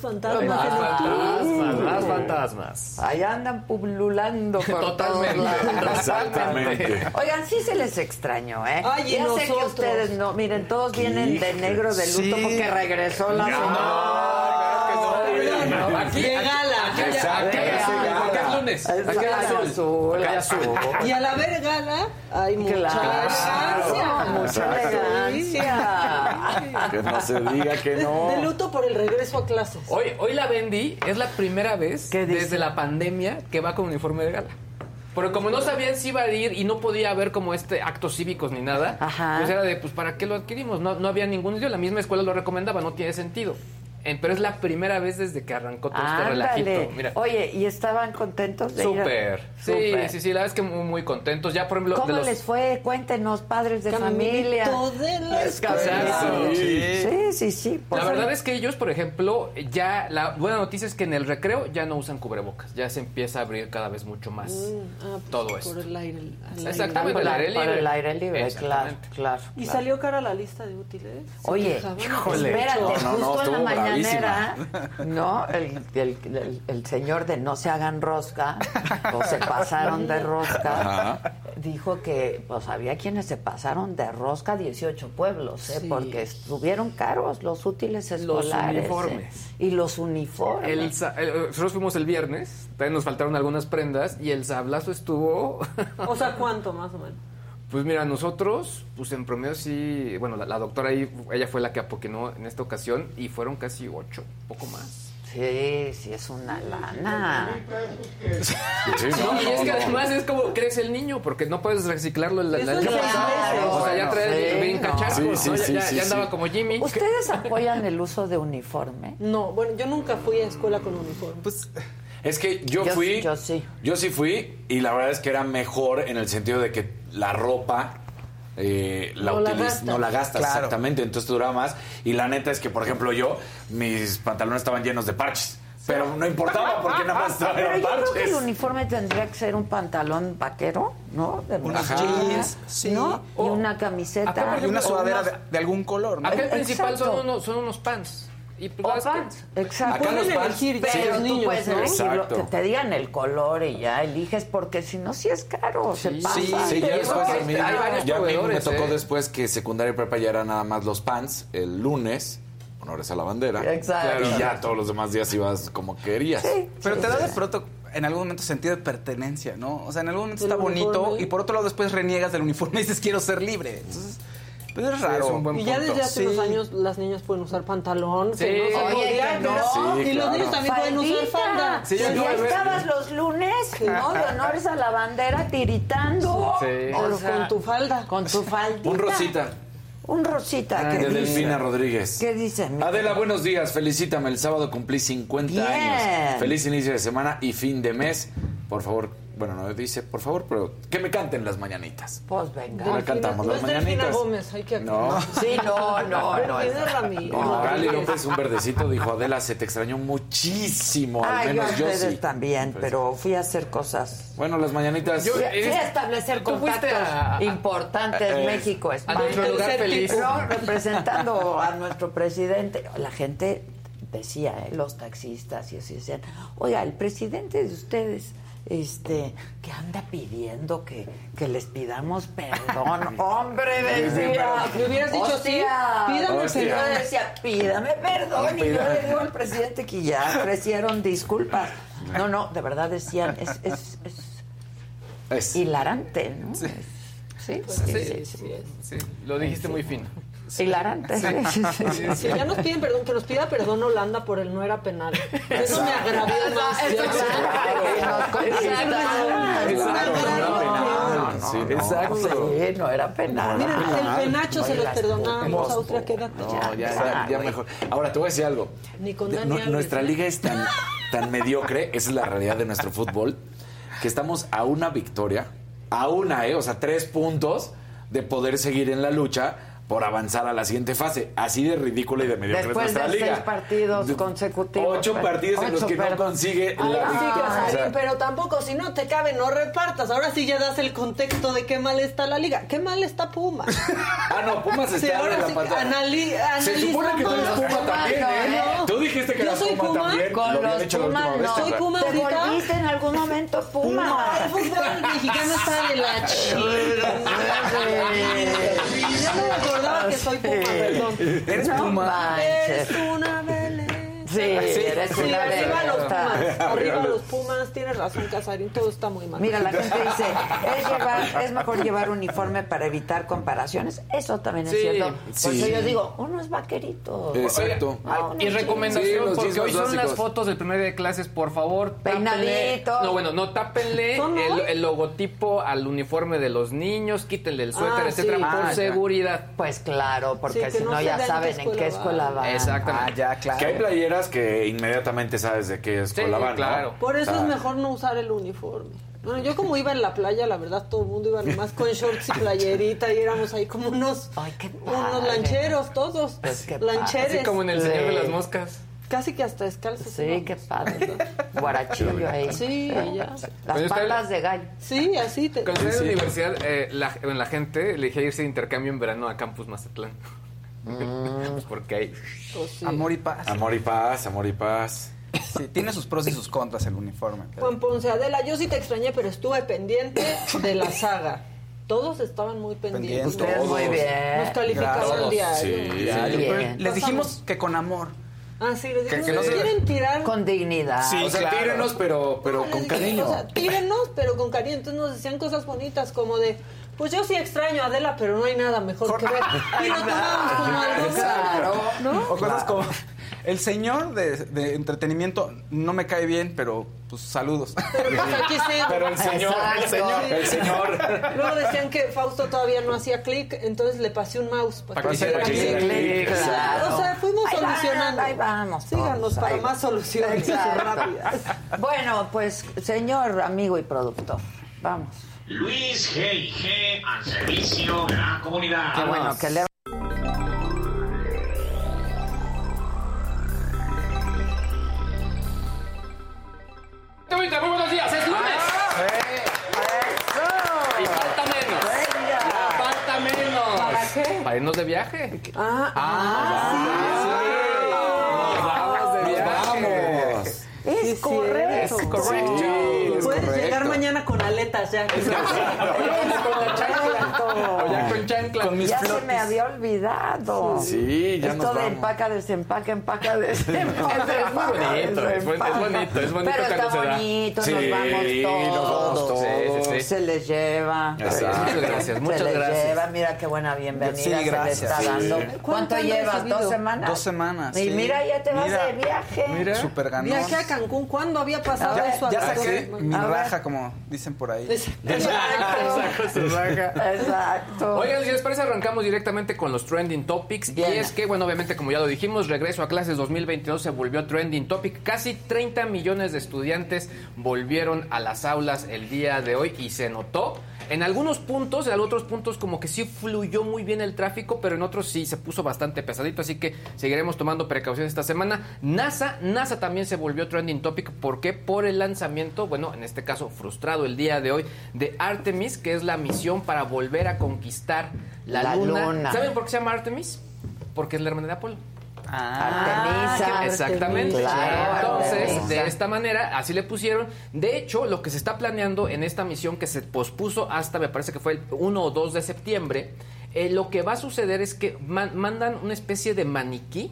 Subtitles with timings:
[0.00, 0.44] fantasmas.
[0.44, 2.98] Más en fantasmas, más fantasmas.
[2.98, 5.36] Ahí andan pululando por Totalmente.
[5.36, 5.98] todos.
[5.98, 7.06] Exactamente.
[7.14, 8.82] Oigan, sí se les extrañó, ¿eh?
[8.84, 12.40] Ay, ya sé que ustedes no, miren, todos vienen de negro de luto Sí.
[12.42, 13.46] porque regresó la
[15.70, 16.76] Perdón, Aquí- de aquí- gala.
[16.92, 17.58] aquí- Exacto, aquí- ese aquí- gala.
[17.58, 17.69] aquí es lunes.
[18.74, 19.56] Es Aquí hay azul.
[19.66, 20.58] azul, Aquí hay azul.
[21.04, 24.26] Y al haber gala, hay mucha elegancia.
[24.32, 26.88] mucha elegancia.
[26.90, 28.28] Que no se diga que no.
[28.30, 29.80] De luto por el regreso a clases.
[29.88, 34.24] Hoy, hoy la Bendy es la primera vez desde la pandemia que va con uniforme
[34.24, 34.48] de gala.
[35.14, 38.16] Porque como no sabían si iba a ir y no podía haber como este actos
[38.16, 39.38] cívicos ni nada, Ajá.
[39.38, 40.80] pues era de, pues ¿para qué lo adquirimos?
[40.80, 43.56] No, no había ningún la misma escuela lo recomendaba, no tiene sentido.
[44.02, 46.90] Pero es la primera vez desde que arrancó todo este relajito.
[46.96, 47.12] Mira.
[47.14, 49.40] Oye, ¿y estaban contentos de Súper.
[49.58, 50.08] Sí, Súper.
[50.08, 51.52] sí, sí, la verdad es que muy, muy contentos.
[51.54, 52.26] Ya, por ejemplo, ¿Cómo de los...
[52.26, 52.80] les fue?
[52.82, 54.64] Cuéntenos, padres de familia.
[54.98, 55.50] De la.
[56.54, 57.80] Sí, sí, sí.
[57.88, 61.14] pues, La verdad es que ellos, por ejemplo, ya la buena noticia es que en
[61.14, 64.52] el recreo ya no usan cubrebocas, ya se empieza a abrir cada vez mucho más
[65.02, 65.80] Ah, pues, todo Por esto.
[65.80, 66.18] el aire.
[66.18, 66.70] al aire.
[66.70, 67.78] Exactamente, Por el aire por libre.
[67.78, 69.08] el aire libre, claro, Exactamente.
[69.14, 69.42] claro.
[69.56, 69.72] ¿Y claro.
[69.78, 71.24] salió cara la lista de útiles?
[71.42, 72.50] Oye, híjole.
[72.50, 74.56] espérate, No, no, no, justo en la estuvo mañanera,
[75.06, 75.46] ¿no?
[75.48, 78.58] El, el- el- el señor de no se hagan rosca,
[79.12, 81.32] o se pasaron de rosca, Ajá.
[81.56, 85.80] dijo que pues había quienes se pasaron de rosca 18 pueblos, ¿eh?
[85.80, 85.88] Sí.
[85.88, 88.76] porque estuvieron caros los útiles Los escolares.
[88.76, 88.78] ¿eh?
[88.78, 89.46] uniformes.
[89.58, 91.02] Y los uniformes.
[91.16, 95.60] El- nosotros fuimos el viernes, también nos faltaron algunas prendas y el sablazo estuvo...
[96.06, 97.18] O sea, ¿cuánto más o menos?
[97.70, 101.72] Pues mira, nosotros, pues en promedio sí, bueno, la, la doctora ahí, ella fue la
[101.72, 105.06] que apoquinó en esta ocasión y fueron casi ocho, poco más.
[105.32, 107.50] Sí, sí, es una lana.
[108.42, 108.54] Sí,
[109.20, 112.52] No, y es que además es como crece el niño, porque no puedes reciclarlo el,
[112.52, 113.28] el año pasado.
[113.28, 113.72] claro.
[113.76, 114.88] O sea, ya trae sí, bien no.
[114.90, 115.56] cacharros, Sí, ¿no?
[115.56, 116.80] sí, Ya- sí, ya, andaba como Jimmy.
[116.82, 119.14] ¿Ustedes apoyan el uso de uniforme?
[119.20, 121.40] No, bueno, yo nunca fui a escuela con uniforme.
[121.44, 121.68] Pues
[122.24, 123.20] es que yo, Yo- fui.
[123.22, 123.62] yo sí.
[123.84, 126.98] Yo sí fui y la verdad es que era mejor en el sentido de que
[127.12, 127.94] la ropa.
[128.56, 129.54] eh, la No la
[129.84, 130.54] no la gastas Claro.
[130.56, 131.76] exactamente, entonces te duraba más.
[132.04, 133.38] Y la neta es que, por ejemplo, yo,
[133.70, 135.56] mis pantalones estaban llenos de parches.
[135.86, 138.42] Pero no importaba porque nada más Pero estaban yo creo que el parches.
[138.42, 141.42] uniforme tendría que ser un pantalón vaquero, ¿no?
[141.48, 142.90] De Unos jeans, sí.
[142.90, 143.22] ¿no?
[143.38, 144.58] Y una acá, camiseta.
[144.60, 146.28] Y una sudadera unas- de, de algún color, ¿no?
[146.28, 148.28] Acá el principal son unos, son unos pants.
[148.60, 150.04] Y pues, O la verdad es que- pants, exacto.
[150.04, 151.78] Acá los pants, elegir Pero los tú niños, puedes ¿no?
[151.78, 152.36] elegir lo Exacto.
[152.36, 156.10] que te digan el color y ya eliges porque si no, sí es caro, se
[156.10, 156.34] pasa.
[156.34, 158.88] sí, Sí, ya después a mí, ya a mí me tocó ¿eh?
[158.88, 162.40] después que secundaria y prepa ya era nada más los pants el lunes,
[162.82, 163.72] honores a la bandera.
[163.72, 164.28] Exacto.
[164.36, 166.42] Y ya todos los demás días ibas como querías.
[166.42, 169.84] Sí, Pero sí, te da de pronto, en algún momento, sentido de pertenencia, ¿no?
[169.86, 171.22] O sea, en algún momento ¿Del está bonito uniforme?
[171.22, 173.78] y por otro lado después reniegas del uniforme y dices quiero ser libre.
[173.78, 174.18] Entonces,
[174.74, 175.24] pues es raro.
[175.24, 175.88] es un buen Y ya punto.
[175.92, 176.26] desde hace Sí.
[176.26, 178.32] unos años las niñas pueden usar pantalón.
[178.36, 178.44] Sí.
[178.44, 179.50] que no se Oye, podía, que no.
[179.54, 179.64] pero-
[180.04, 181.80] Sí, y los niños también pueden usar falda.
[181.84, 184.12] Sí, y ya estabas los lunes, ¿no?
[184.12, 186.54] De honores a la bandera tiritando.
[186.60, 186.66] Sí.
[186.94, 188.06] O Pero sea, con tu falda.
[188.06, 188.88] Con tu faldita.
[188.90, 189.50] Un rosita
[190.06, 190.84] Un rosita.
[190.84, 191.20] de ¿Qué dice?
[191.20, 192.18] Delfina Rodríguez.
[192.18, 192.68] ¿Qué dice?
[192.68, 193.72] mi- Adela, buenos días.
[193.72, 194.28] Felicítame.
[194.30, 195.66] El sábado cumplí 50 Bien.
[195.66, 196.38] años.
[196.40, 198.28] Feliz inicio de semana y fin de mes.
[198.68, 199.10] Por favor,
[199.40, 202.22] bueno, no dice por favor, pero que me canten las mañanitas.
[202.28, 202.84] Pues venga.
[202.84, 204.16] Delfina- cantamos no las es Delfina mañanitas.
[204.16, 205.20] Gómez, hay que No.
[205.40, 206.58] Sí, no, no, no.
[206.60, 207.32] Ramírez.
[207.32, 207.92] No, Gali Rodríguez.
[208.08, 211.24] López, un verdecito, dijo Adela, se te extrañó muchísimo.
[211.24, 212.16] Al Ay, yo menos yo, ustedes sí.
[212.18, 214.34] también, Pues, pero fui a hacer cosas.
[214.36, 215.24] Bueno, las mañanitas.
[215.24, 219.18] Yo- Fui a, eres- fui a establecer contactos a- a- importantes Eh, México, a España.
[219.20, 220.16] nuestro lugar feliz.
[220.18, 222.84] No, representando a nuestro presidente.
[222.96, 223.64] La gente
[224.12, 224.74] decía, ¿eh?
[224.74, 226.20] los taxistas y así decían,
[226.58, 228.32] oiga, el presidente de ustedes,
[228.70, 231.06] este, que anda pidiendo que,
[231.36, 233.14] que les pidamos perdón.
[233.20, 234.64] Hombre, decía.
[234.76, 235.62] Me hubieras dicho sí,
[236.06, 236.94] pídame perdón.
[236.98, 238.58] decía, pídame perdón.
[238.58, 241.68] Y yo le digo al presidente que ya ofrecieron disculpas.
[242.16, 244.16] No, no, de verdad decían, es, es, es
[245.30, 246.54] Es- hilarante, ¿no?
[246.54, 246.66] Sí,
[247.38, 248.52] sí, sí, sí, Sí,
[248.82, 248.96] sí,
[249.26, 250.04] lo dijiste muy fino.
[250.58, 251.16] Hilarante.
[251.50, 251.62] sí,
[252.16, 255.12] sí, ya nos piden perdón, que nos pida perdón Holanda por el no era penal.
[255.48, 256.78] Eso me agravió más.
[261.70, 262.50] Exacto.
[262.50, 263.58] Sí, no era penal.
[263.58, 265.70] Miren, Ah, el penacho se los Oigas, perdonamos.
[265.70, 266.42] Austria, quédate.
[266.76, 267.66] Ya, ya, mejor.
[267.90, 268.68] Ahora, te voy a decir algo.
[268.98, 269.30] Ni con
[269.70, 270.04] nuestra ¿eh?
[270.04, 270.64] liga es tan,
[271.12, 273.36] tan mediocre, esa es la realidad de nuestro fútbol,
[274.02, 275.46] que estamos a una victoria,
[275.90, 276.54] a una, ¿eh?
[276.54, 277.72] O sea, tres puntos
[278.10, 279.56] de poder seguir en la lucha
[279.90, 281.32] por avanzar a la siguiente fase.
[281.34, 283.34] Así de ridícula y de mediocre es Después nuestra de liga.
[283.34, 284.98] seis partidos consecutivos.
[284.98, 287.64] Ocho pero- partidos en los ocho, que no consigue Ay, la sí, victoria.
[287.66, 290.08] O sea, pero tampoco, si no te cabe, no repartas.
[290.12, 292.68] Ahora sí ya das el contexto de qué mal está la liga.
[292.68, 293.64] Qué mal está Puma.
[294.32, 295.80] Ah, no, Pumas está Sí, ahora en la sí, patada.
[295.82, 298.62] anali- Se supone que tú eres Puma también, ¿eh?
[298.78, 298.86] No.
[298.86, 300.02] Tú dijiste que Yo eras soy Puma, Puma.
[300.08, 300.32] también.
[300.32, 301.56] Con Lo los Pumas no.
[301.56, 301.72] Soy.
[301.72, 304.38] Puma Te volviste en algún momento Puma.
[304.44, 307.20] El fútbol mexicano está de la chingada.
[310.10, 311.14] Que soy Puma, perdón.
[311.46, 312.36] Eres Puma.
[312.42, 313.49] Eres una.
[314.30, 315.96] Sí, eres Sí, una arriba los.
[316.04, 316.60] Pumas.
[316.60, 317.72] Arriba los Pumas.
[317.72, 318.68] Tienes razón, Casarín.
[318.70, 319.40] Todo está muy mal.
[319.40, 320.24] Mira, la gente dice,
[320.78, 324.02] es, llevar- es mejor llevar uniforme para evitar comparaciones.
[324.12, 325.14] Eso también es Sí, cierto.
[325.14, 325.62] Por sí.
[325.62, 327.32] eso yo digo, uno es vaquerito.
[327.34, 327.98] Exacto.
[328.06, 329.94] Ah, Y no, recomendación, porque hoy son básicos.
[329.94, 331.96] las fotos del primer día de clases, por favor.
[332.02, 333.02] tápenle- Peinadito.
[333.02, 338.04] No, bueno, no tápenle ¿Son el, logotipo al uniforme de los niños, quítenle el suéter,
[338.04, 338.42] Ah, etcétera, sí.
[338.44, 338.74] por Ah, ya.
[338.74, 339.46] seguridad.
[339.56, 342.34] Pues claro, porque si no ya saben en qué escuela van.
[342.36, 342.46] van.
[342.54, 343.12] Exactamente.
[343.22, 343.58] Ah, ya, claro.
[343.58, 346.54] Que hay playeras que inmediatamente sabes de qué Sí, ¿no?
[346.54, 346.94] claro.
[347.00, 347.38] Por eso Ah.
[347.42, 348.90] es mejor no usar el uniforme.
[349.22, 351.88] Bueno, yo como iba en la playa, la verdad, todo el mundo iba nomás con
[351.88, 356.38] shorts y playerita y éramos ahí como unos, Ay, qué unos lancheros todos.
[356.40, 357.34] Pues lancheres.
[357.34, 358.14] Así como en el Señor de Sí.
[358.16, 358.80] las Moscas.
[359.10, 360.06] Casi que hasta descalzos.
[360.06, 361.10] Sí, qué padre.
[361.54, 362.50] Guarachillo ahí.
[362.52, 363.34] Sí, ya.
[363.66, 364.62] Las el- de gallo.
[364.78, 365.64] Sí, así te...
[365.64, 369.28] Cuando en la universidad, eh, la, en la gente elegía irse de intercambio en verano
[369.28, 370.12] a Campus Mazatlán.
[370.84, 372.12] Pues porque ahí...
[372.54, 372.84] Pues sí.
[372.86, 373.46] Amor y paz.
[373.48, 375.12] Amor y paz, amor y paz.
[375.56, 377.44] Sí, tiene sus pros y sus contras el uniforme.
[377.54, 380.24] pero- Juan Ponce Adela, yo sí te extrañé, pero estuve pendiente
[380.60, 381.44] de la saga.
[381.86, 383.10] Todos estaban muy pendientes.
[383.32, 383.40] Pendientes.
[383.40, 384.38] Ustedes muy bien.
[384.44, 385.62] Nos calificaban Gracias.
[385.62, 385.92] diario.
[385.92, 385.98] Sí.
[386.04, 386.82] Diario, Bien.
[386.82, 388.08] les dijimos que con amor.
[388.60, 390.22] Ah, sí, les dijimos, que no "¿Nos se- quieren tirar?
[390.22, 391.02] Con dignidad.
[391.08, 391.16] Sí.
[391.24, 391.56] o sea, claro.
[391.58, 393.26] tírenos, pero, pero No, con cariño.
[393.28, 394.76] O sea, tírenos, pero con cariño.
[394.76, 396.58] Entonces nos decían cosas bonitas como de,
[397.00, 399.42] pues yo sí extraño a Adela, pero no hay nada mejor que ver.
[399.82, 401.82] Y lo tomamos como algo Claro.
[402.02, 402.22] ¿no?
[402.24, 402.84] O cosas como,
[403.44, 407.74] el señor de, de entretenimiento no me cae bien, pero pues saludos.
[407.90, 408.82] Pero pues aquí sí.
[408.86, 409.88] Pero el señor, el Exacto.
[409.88, 410.98] señor, el señor.
[411.36, 415.08] Luego decían que Fausto todavía no hacía clic, entonces le pasé un mouse para, Para
[415.08, 416.26] que hiciera clic.
[416.28, 416.96] Claro.
[416.96, 418.20] O sea, fuimos Ahí van, solucionando.
[418.20, 418.84] ahí vamos.
[418.84, 420.84] Síganos para más soluciones Exacto.
[420.84, 421.34] rápidas.
[421.78, 424.36] Bueno, pues, señor amigo y productor,
[424.82, 425.29] vamos.
[425.50, 428.94] Luis G&G al servicio de la comunidad.
[428.94, 429.64] Qué bueno que le
[437.28, 438.62] Muy buenos días, es lunes.
[441.00, 441.84] Y falta menos.
[442.28, 442.40] Ya
[442.78, 443.80] falta menos.
[443.80, 444.40] ¿Para qué?
[444.44, 445.40] Para irnos de viaje.
[445.56, 446.76] Ah, ah,
[448.62, 449.50] Vamos de viaje.
[449.66, 450.64] Vamos.
[450.84, 451.98] Es correcto.
[451.98, 453.19] Es correcto.
[454.50, 455.06] Mañana con aletas ya.
[456.42, 457.29] Con la chancla.
[457.54, 458.64] O ya con chancla.
[458.66, 459.26] Con mis Ya se flotes.
[459.26, 460.80] me había olvidado.
[460.80, 461.92] Sí, ya Esto nos de vamos.
[461.96, 464.24] empaca, desempaca, empaca, desempaca.
[464.40, 467.04] Es muy bonito, es buen- es bonito, es bonito Pero está se da.
[467.16, 468.10] bonito, Sí, nos vamos
[468.42, 468.74] todos.
[468.74, 469.40] nos vamos todos.
[469.40, 470.00] Sí, sí, sí.
[470.00, 471.16] Se les lleva.
[471.18, 471.58] Exacto.
[471.58, 472.84] Muchas gracias, muchas se les gracias.
[472.86, 474.82] lleva, mira qué buena bienvenida Sí, se le gracias.
[474.82, 475.06] está Sí.
[475.06, 475.36] dando.
[475.36, 476.48] ¿Cuánto ¿Cuánto llevas?
[476.48, 477.10] ¿Dos semanas?
[477.10, 478.86] Dos semanas, Y mira, ya te vas Mira.
[478.86, 479.44] de viaje.
[479.48, 479.74] Mira.
[479.74, 480.26] Súper ganón.
[480.26, 482.30] Viaje a Cancún, ¿cuándo había pasado A ver, eso?
[482.30, 484.66] Ya saqué mi raja, como dicen por ahí.
[484.70, 485.00] Exacto.
[486.24, 486.40] Exacto.
[487.80, 490.74] Oigan, si les parece, arrancamos directamente con los trending topics.
[490.74, 490.92] Bien.
[490.94, 494.26] Y es que, bueno, obviamente, como ya lo dijimos, regreso a clases 2022 se volvió
[494.26, 495.02] trending topic.
[495.02, 500.10] Casi 30 millones de estudiantes volvieron a las aulas el día de hoy y se
[500.10, 500.60] notó.
[500.90, 504.74] En algunos puntos, en otros puntos como que sí fluyó muy bien el tráfico, pero
[504.74, 508.78] en otros sí se puso bastante pesadito, así que seguiremos tomando precauciones esta semana.
[508.82, 511.52] NASA, NASA también se volvió trending topic, ¿por qué?
[511.52, 515.94] Por el lanzamiento, bueno, en este caso frustrado el día de hoy, de Artemis, que
[515.94, 518.10] es la misión para volver a conquistar
[518.46, 519.06] la, La luna.
[519.06, 519.32] luna.
[519.32, 520.40] ¿Saben por qué se llama Artemis?
[520.94, 521.76] Porque es la hermana de Apolo.
[522.32, 523.64] Ah, Artemisa.
[523.66, 524.36] Exactamente.
[524.40, 525.66] Claro, Entonces, Artemisa.
[525.82, 527.26] de esta manera, así le pusieron.
[527.52, 531.08] De hecho, lo que se está planeando en esta misión que se pospuso hasta, me
[531.08, 533.14] parece que fue el 1 o 2 de septiembre,
[533.54, 537.10] eh, lo que va a suceder es que man- mandan una especie de maniquí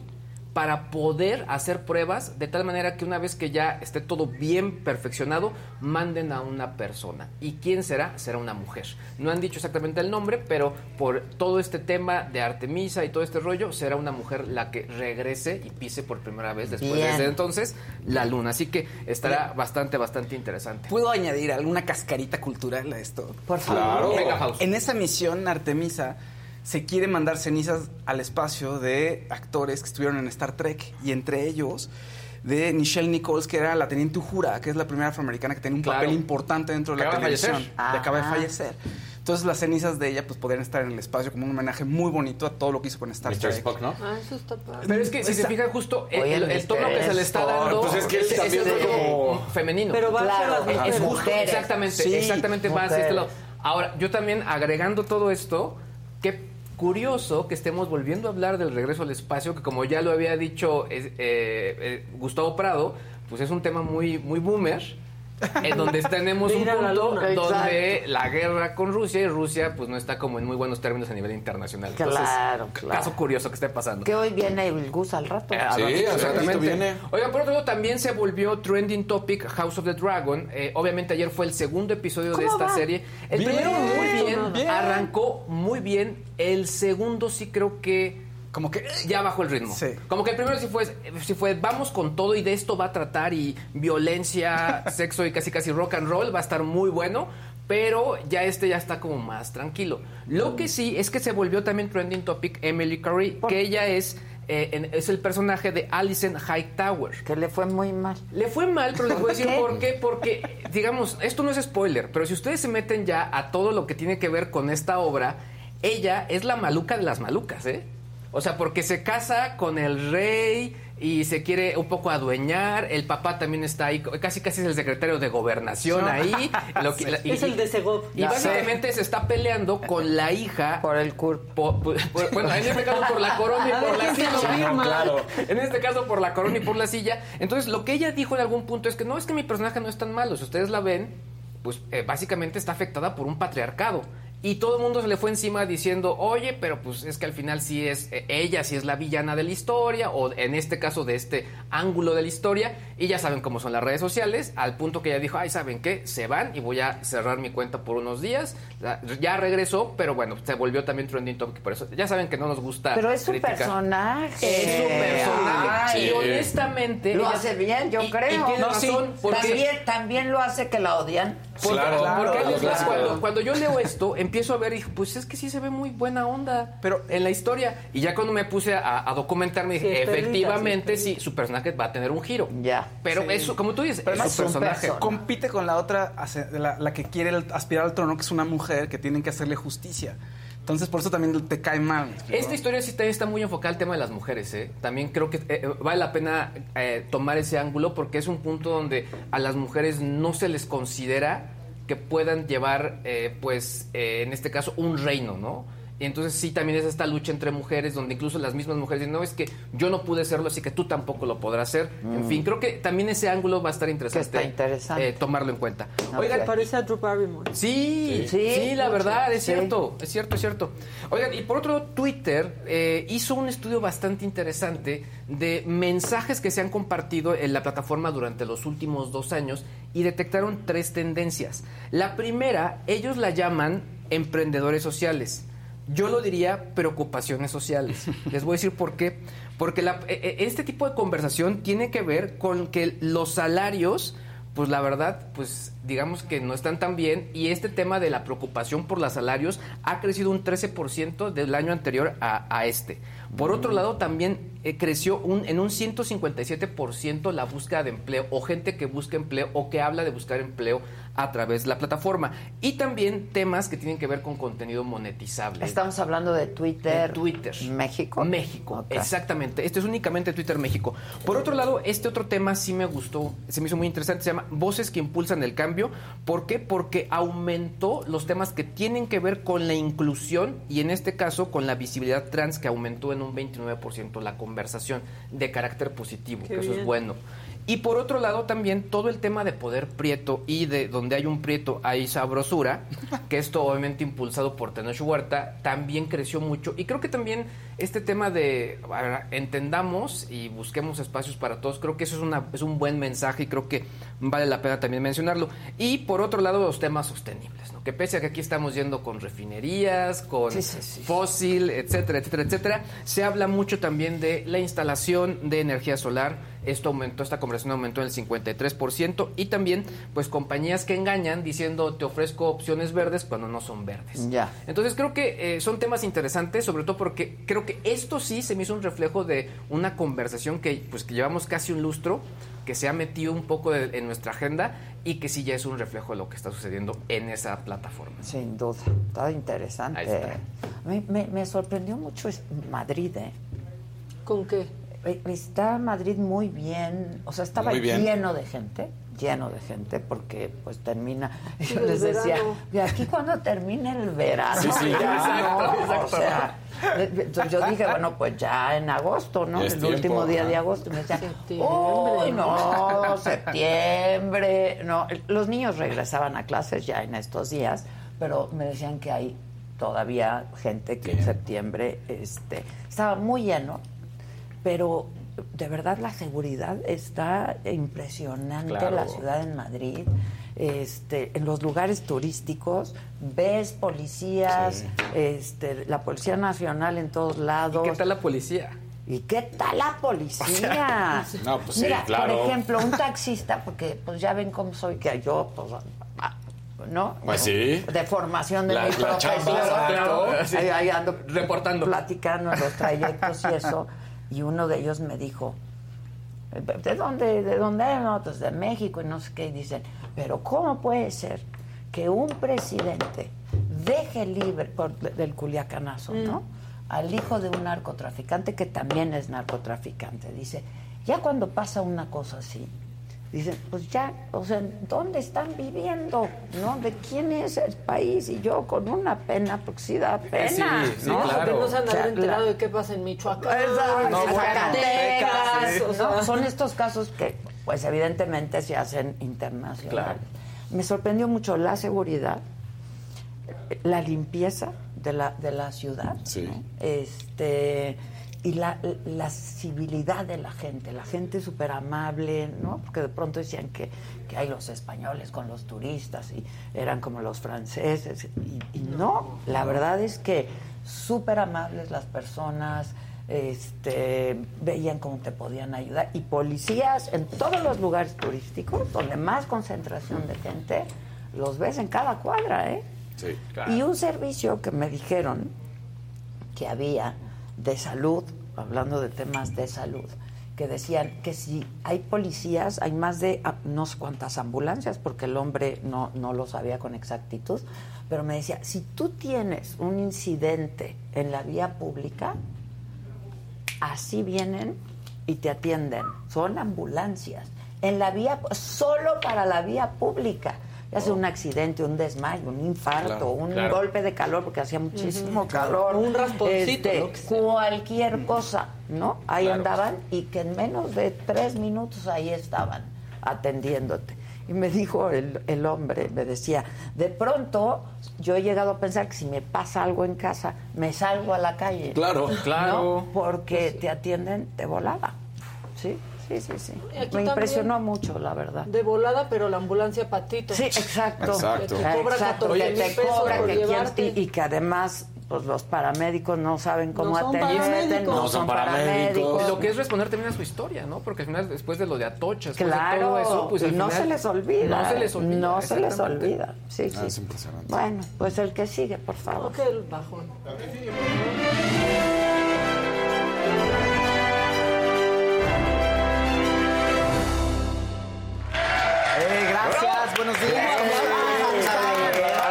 [0.53, 4.83] para poder hacer pruebas de tal manera que una vez que ya esté todo bien
[4.83, 7.29] perfeccionado, manden a una persona.
[7.39, 8.17] ¿Y quién será?
[8.17, 8.85] Será una mujer.
[9.19, 13.23] No han dicho exactamente el nombre, pero por todo este tema de Artemisa y todo
[13.23, 17.07] este rollo, será una mujer la que regrese y pise por primera vez después Bien.
[17.07, 17.75] de ese entonces
[18.05, 18.49] la luna.
[18.49, 20.89] Así que estará bastante, bastante interesante.
[20.89, 23.35] ¿Puedo añadir alguna cascarita cultural a esto?
[23.45, 23.81] Por favor.
[23.81, 24.15] Claro.
[24.15, 24.63] Venga, Fausto.
[24.63, 26.17] En esa misión, Artemisa
[26.69, 31.47] se quiere mandar cenizas al espacio de actores que estuvieron en Star Trek y entre
[31.47, 31.89] ellos
[32.43, 35.77] de Nichelle Nichols, que era la teniente Uhura, que es la primera afroamericana que tenía
[35.77, 36.01] un Claro.
[36.01, 37.53] papel importante dentro de la Acaba de televisión.
[37.53, 37.73] fallecer.
[37.95, 38.29] Y acaba de Ah.
[38.29, 38.73] fallecer.
[39.17, 42.11] Entonces las cenizas de ella pues podrían estar en el espacio como un homenaje muy
[42.11, 43.39] bonito a todo lo que hizo con Star Mr.
[43.39, 43.53] Trek.
[43.53, 43.95] Spock, ¿no?
[43.99, 44.85] Ah, eso está padre.
[44.87, 47.13] Pero es que si se fijan justo el, Oye, el- el el tono que se
[47.15, 49.91] le está dando pues es que él es, también es como- femenino.
[49.91, 50.87] Pero va Claro, las ajá.
[50.87, 53.15] Es justo, exactamente, Sí, exactamente va hacia este mujeres.
[53.15, 53.57] lado.
[53.63, 55.77] Ahora, yo también agregando todo esto,
[56.21, 56.48] qué
[56.79, 60.37] curioso que estemos volviendo a hablar del regreso al espacio, que como ya lo había
[60.37, 62.95] dicho eh, eh, Gustavo Prado,
[63.27, 64.81] pues es un tema muy, muy boomer.
[65.63, 69.97] En donde tenemos un la punto donde la guerra con Rusia y Rusia pues no
[69.97, 71.91] está como en muy buenos términos a nivel internacional.
[71.91, 72.99] Entonces, Claro, claro.
[72.99, 74.05] Caso curioso que esté pasando.
[74.05, 75.53] Que hoy viene el Gus al rato.
[75.53, 76.93] Eh, Sí, ratito, ratito viene.
[77.11, 80.47] Oigan, por otro lado, también se volvió trending topic House of the Dragon.
[80.51, 82.75] Eh, obviamente ayer fue el segundo episodio de ¿Cómo esta va?
[82.75, 83.03] serie.
[83.29, 84.67] El Bien, primero muy bien, bien.
[84.69, 86.23] arrancó muy bien.
[86.37, 89.75] El segundo sí creo que Como que ya bajó el ritmo.
[89.75, 89.87] Sí.
[90.07, 90.85] Como que el primero sí fue,
[91.23, 95.31] sí fue, vamos con todo y de esto va a tratar y violencia, sexo y
[95.31, 97.27] casi casi rock and roll, va a estar muy bueno.
[97.67, 100.01] Pero ya este ya está como más tranquilo.
[100.27, 104.17] Lo que sí es que se volvió también trending topic Emily Curry, que ella es,
[104.47, 107.23] eh, en- es el personaje de Alison Hightower.
[107.23, 108.17] Que le fue muy mal.
[108.31, 109.95] Le fue mal, pero les voy a decir por qué.
[110.01, 110.41] Porque,
[110.73, 113.93] digamos, esto no es spoiler, pero si ustedes se meten ya a todo lo que
[113.93, 115.35] tiene que ver con esta obra,
[115.83, 117.83] ella es la maluca de las malucas, ¿eh?
[118.31, 122.85] O sea, porque se casa con el rey y se quiere un poco adueñar.
[122.91, 126.51] El papá también está ahí, casi casi es el secretario de gobernación ahí.
[126.83, 128.03] Lo que- y- Es el de Segov.
[128.13, 130.79] Y Ya básicamente se está peleando con la hija.
[130.81, 131.53] Por el CURP.
[131.55, 134.13] po- po- por- bueno, en este caso por la corona y A ver, por la
[134.13, 134.71] ¿quién se silla.
[134.83, 135.25] claro.
[135.47, 137.23] En este caso por la corona y por la silla.
[137.39, 139.79] Entonces, lo que ella dijo en algún punto es que no es que mi personaje
[139.79, 140.37] no es tan malo.
[140.37, 141.15] Si ustedes la ven,
[141.63, 144.03] pues eh, básicamente está afectada por un patriarcado.
[144.41, 147.33] Y todo el mundo se le fue encima diciendo, oye, pero pues es que al
[147.33, 150.79] final sí es eh, ella, sí es la villana de la historia, o en este
[150.79, 152.73] caso de este ángulo de la historia.
[152.97, 155.81] Y ya saben cómo son las redes sociales, al punto que ella dijo, ay, ¿saben
[155.81, 156.03] qué?
[156.07, 158.55] Se van y voy a cerrar mi cuenta por unos días.
[158.79, 161.89] La- Ya regresó, pero bueno, se volvió también trending topic por eso.
[161.97, 162.95] Ya saben que no nos gusta.
[162.95, 163.57] Pero es su criticar.
[163.57, 164.35] personaje.
[164.63, 165.99] Es su personaje.
[165.99, 166.05] Ay.
[166.07, 167.13] y honestamente.
[167.15, 168.45] Lo ella- hace bien, yo y- y creo.
[168.45, 171.37] tiene No, razón, porque- también, también lo hace que la odian.
[171.61, 175.25] Porque, Claro, porque cuando, cuando yo leo esto, empiezo a ver y dije, pues es
[175.25, 177.75] que sí se ve muy buena onda Pero- en la historia.
[177.93, 181.71] Y ya cuando me puse a, a documentarme, dije, Sí, efectivamente, sí, sí, su personaje
[181.71, 182.49] va a tener un giro.
[182.61, 182.87] Ya.
[183.03, 183.27] Pero Sí.
[183.31, 184.79] eso, como tú dices, Pero es su personaje.
[184.81, 184.99] persona.
[184.99, 186.13] compite con la otra,
[186.51, 189.55] la, la que quiere aspirar al trono, que es una mujer que tienen que hacerle
[189.55, 190.15] justicia.
[190.69, 192.13] Entonces, por eso también te cae mal.
[192.29, 194.69] Esta historia sí está muy enfocada al tema de las mujeres, ¿eh?
[194.81, 198.37] También creo que eh, eh, vale la pena eh, tomar ese ángulo porque es un
[198.37, 201.53] punto donde a las mujeres no se les considera
[201.87, 205.65] que puedan llevar, eh, pues, eh, en este caso, un reino, ¿no?
[205.99, 209.11] Y entonces sí también es esta lucha entre mujeres donde incluso las mismas mujeres dicen,
[209.11, 211.89] no, es que yo no pude serlo, así que tú tampoco lo podrás hacer.
[212.03, 215.09] En fin, creo que también ese ángulo va a estar interesante, está interesante.
[215.09, 215.89] eh, tomarlo en cuenta.
[216.13, 216.19] Ok.
[216.19, 217.51] Oigan, Parece a Drew Barrymore.
[217.53, 218.49] Sí, Sí.
[218.55, 218.93] sí, la mucho.
[218.93, 219.51] verdad, es Sí.
[219.51, 220.71] cierto, es cierto, es cierto.
[221.09, 226.49] Oigan, y por otro lado, Twitter eh, hizo un estudio bastante interesante de mensajes que
[226.49, 231.63] se han compartido en la plataforma durante los últimos dos años y detectaron tres tendencias.
[231.91, 235.45] La primera, ellos la llaman emprendedores sociales.
[235.93, 238.05] Yo lo diría preocupaciones sociales.
[238.31, 239.19] Les voy a decir por qué.
[239.57, 244.15] Porque la- e- e- este tipo de conversación tiene que ver con que los salarios
[244.55, 248.23] pues la verdad, pues digamos que no están tan bien y este tema de la
[248.23, 252.99] preocupación por los salarios ha crecido un 13% del año anterior a, a este.
[253.35, 258.41] Por otro lado, también eh, creció un, en un 157% la búsqueda de empleo o
[258.41, 260.81] gente que busca empleo o que habla de buscar empleo
[261.15, 262.33] a través de la plataforma.
[262.59, 265.63] Y también temas que tienen que ver con contenido monetizable.
[265.63, 267.07] Estamos hablando de Twitter.
[267.07, 267.55] De Twitter.
[267.71, 268.25] México.
[268.25, 269.65] México, exactamente.
[269.65, 270.93] Esto es únicamente Twitter México.
[271.25, 274.31] Por otro lado, este otro tema sí me gustó, se me hizo muy interesante, se
[274.31, 275.78] llama Voces que impulsan el cambio.
[276.25, 276.59] ¿Por qué?
[276.59, 281.51] Porque aumentó los temas que tienen que ver con la inclusión y en este caso
[281.51, 285.01] con la visibilidad trans que aumentó en un 29% la conversación
[285.31, 287.15] de carácter positivo, Qué que eso es bueno.
[287.65, 291.25] Y por otro lado también todo el tema de poder prieto y de donde hay
[291.25, 292.85] un prieto hay sabrosura,
[293.29, 296.73] que esto obviamente impulsado por Tenoch Huerta, también creció mucho.
[296.77, 297.45] Y creo que también
[297.77, 302.47] este tema de ver, entendamos y busquemos espacios para todos, creo que eso es, una,
[302.53, 303.83] es un buen mensaje y creo que
[304.19, 305.49] vale la pena también mencionarlo.
[305.77, 307.83] Y por otro lado los temas sostenibles, ¿no?
[307.83, 311.01] que pese a que aquí estamos yendo con refinerías, con Sí, sí, sí.
[311.01, 316.48] fósil, etcétera, etcétera, etcétera, se habla mucho también de la instalación de energía solar.
[316.65, 321.95] Esto aumentó, esta conversación aumentó en el 53% y también pues compañías que engañan diciendo
[321.95, 324.29] te ofrezco opciones verdes cuando no son verdes.
[324.29, 324.51] Ya.
[324.67, 328.55] Entonces creo que eh, son temas interesantes, sobre todo porque creo que esto sí se
[328.55, 332.19] me hizo un reflejo de una conversación que, pues, que llevamos casi un lustro,
[332.65, 335.65] que se ha metido un poco de- en nuestra agenda y que sí ya es
[335.65, 338.21] un reflejo de lo que está sucediendo en esa plataforma.
[338.21, 339.99] Sin duda, está interesante.
[340.01, 340.33] Ahí está.
[340.85, 343.31] A mí me, me sorprendió mucho es- Madrid, ¿eh?
[344.25, 344.67] ¿Con qué?
[345.05, 348.01] Eh, Está Madrid muy bien, o sea, estaba bien.
[348.03, 352.37] lleno de gente, lleno de gente, porque pues termina, Sí, yo les decía,
[352.83, 355.57] aquí cuando termine el verano, Sí, sí, ya, ya.
[355.57, 355.73] ¿no?
[355.73, 356.55] Exacto, o sea,
[356.97, 359.61] entonces yo dije, bueno, pues ya en agosto, ¿no?
[359.61, 363.05] Es el tiempo, último día de agosto, y me decían, Septiembre, uy, ¿no?
[363.05, 363.17] no,
[363.79, 367.85] septiembre, no, los niños regresaban a clases ya en estos días,
[368.19, 369.37] pero me decían que hay
[369.77, 373.79] todavía gente que en septiembre este, estaba muy lleno,
[374.63, 375.07] pero
[375.53, 378.91] de verdad la seguridad está impresionante Claro.
[378.95, 379.99] la ciudad en Madrid.
[380.55, 384.83] Este, en los lugares turísticos ves policías,
[385.15, 387.87] este, la Policía Nacional en todos lados.
[387.87, 388.69] ¿Y qué tal la policía?
[389.07, 391.23] ¿Y qué tal la policía?
[391.45, 392.37] no, pues sí, Mira, claro.
[392.39, 395.69] por ejemplo, un taxista, porque pues ya ven cómo soy, que yo, pues,
[396.91, 397.15] ¿no?
[397.23, 397.85] Pues sí.
[397.91, 399.67] De formación de La- mi la chamba, profesión.
[399.87, 400.25] claro.
[400.45, 400.57] Sí.
[400.57, 401.85] Ahí, ahí ando Reportando.
[401.85, 403.87] Platicando en los trayectos y eso.
[404.31, 405.55] Y uno de ellos me dijo,
[406.51, 407.99] ¿de dónde, de dónde?
[407.99, 409.47] No, pues de México y no sé qué.
[409.47, 409.83] Y dicen,
[410.15, 411.41] pero ¿cómo puede ser
[411.91, 413.29] que un presidente
[413.85, 416.43] deje libre por, del culiacanazo, ¿no?
[416.89, 420.31] Al hijo de un narcotraficante que también es narcotraficante.
[420.33, 420.63] Dice,
[421.05, 422.67] ya cuando pasa una cosa así,
[423.31, 426.27] dicen, pues ya, o sea, ¿dónde están viviendo?
[426.61, 426.77] ¿No?
[426.79, 428.27] ¿De quién es el país?
[428.29, 431.21] Y yo con una pena, porque sí da pena, Sí, sí, ¿no?
[431.23, 431.45] claro.
[431.53, 433.59] Que no se han O sea, enterado la- de qué pasa en Michoacán.
[433.59, 436.23] Exacto, Zacatecas, o sea, ¿no?
[436.23, 440.21] Son estos casos que, pues evidentemente se hacen internacionales.
[440.71, 442.39] Me sorprendió mucho la seguridad,
[443.83, 446.41] la limpieza de la, de la ciudad, Sí.
[446.41, 446.63] ¿no?
[446.79, 447.97] este
[448.41, 452.77] y la, la civilidad de la gente, la gente súper amable, ¿no?
[452.85, 453.89] Porque de pronto decían que,
[454.29, 458.27] que hay los españoles con los turistas y eran como los franceses.
[458.37, 460.47] Y, y no, la verdad es que
[460.85, 462.93] súper amables las personas,
[463.29, 466.09] este, veían cómo te podían ayudar.
[466.13, 470.85] Y policías en todos los lugares turísticos, donde más concentración de gente,
[471.35, 472.83] los ves en cada cuadra, ¿eh?
[473.17, 473.37] Sí.
[473.67, 475.49] Y un servicio que me dijeron
[476.55, 477.13] que había
[477.63, 478.23] de salud,
[478.55, 480.09] hablando de temas de salud,
[480.55, 485.37] que decían que si hay policías, hay más de no sé cuántas ambulancias, porque el
[485.37, 487.61] hombre no, no lo sabía con exactitud,
[488.09, 492.35] pero me decía, si tú tienes un incidente en la vía pública,
[493.79, 494.75] así vienen
[495.27, 496.03] y te atienden.
[496.27, 497.47] Son ambulancias.
[497.81, 500.55] En la vía, solo para la vía pública.
[500.91, 503.75] Ya sea un accidente, un desmayo, un infarto, Claro, un claro.
[503.75, 505.95] golpe de calor, porque hacía muchísimo calor.
[505.95, 509.17] Un rasponcito, este, cualquier cosa, ¿no?
[509.27, 509.59] Ahí Claro.
[509.59, 512.85] andaban y que en menos de tres minutos ahí estaban
[513.21, 514.17] atendiéndote.
[514.47, 516.63] Y me dijo el, el hombre, me decía,
[516.95, 517.83] de pronto
[518.17, 521.37] yo he llegado a pensar que si me pasa algo en casa, me salgo a
[521.37, 521.91] la calle.
[521.93, 522.29] Claro.
[522.43, 522.81] Claro.
[523.05, 523.07] ¿no?
[523.13, 525.13] Porque te atienden de volada.
[525.75, 525.95] Sí,
[526.29, 526.73] sí, sí, sí.
[526.97, 528.65] Aquí Me impresionó mucho, la verdad.
[528.65, 530.53] De volada, pero la ambulancia patito.
[530.53, 531.33] Sí, exacto.
[531.33, 531.75] Exacto.
[531.77, 533.45] Que te cobra Exacto, 14 que te cobra,
[533.95, 538.03] que y, que además pues los paramédicos no saben cómo No paramédicos.
[538.15, 539.47] no, No son paramédicos.
[539.47, 540.99] Lo que es responder también a su historia, ¿no?
[541.01, 543.65] Porque al final, después de lo de Atocha, después de Claro, todo eso, pues y
[543.65, 544.81] no final- se les olvida.
[544.83, 545.37] No se les olvida.
[545.39, 546.55] No se les olvida.
[546.67, 546.97] Sí, sí.
[546.99, 547.67] Ah, es impresionante.
[547.71, 549.47] Bueno, pues el que sigue, por favor.
[549.51, 550.25] Ok, el bajón.
[550.47, 552.08] Eh,
[560.29, 560.77] buenos días.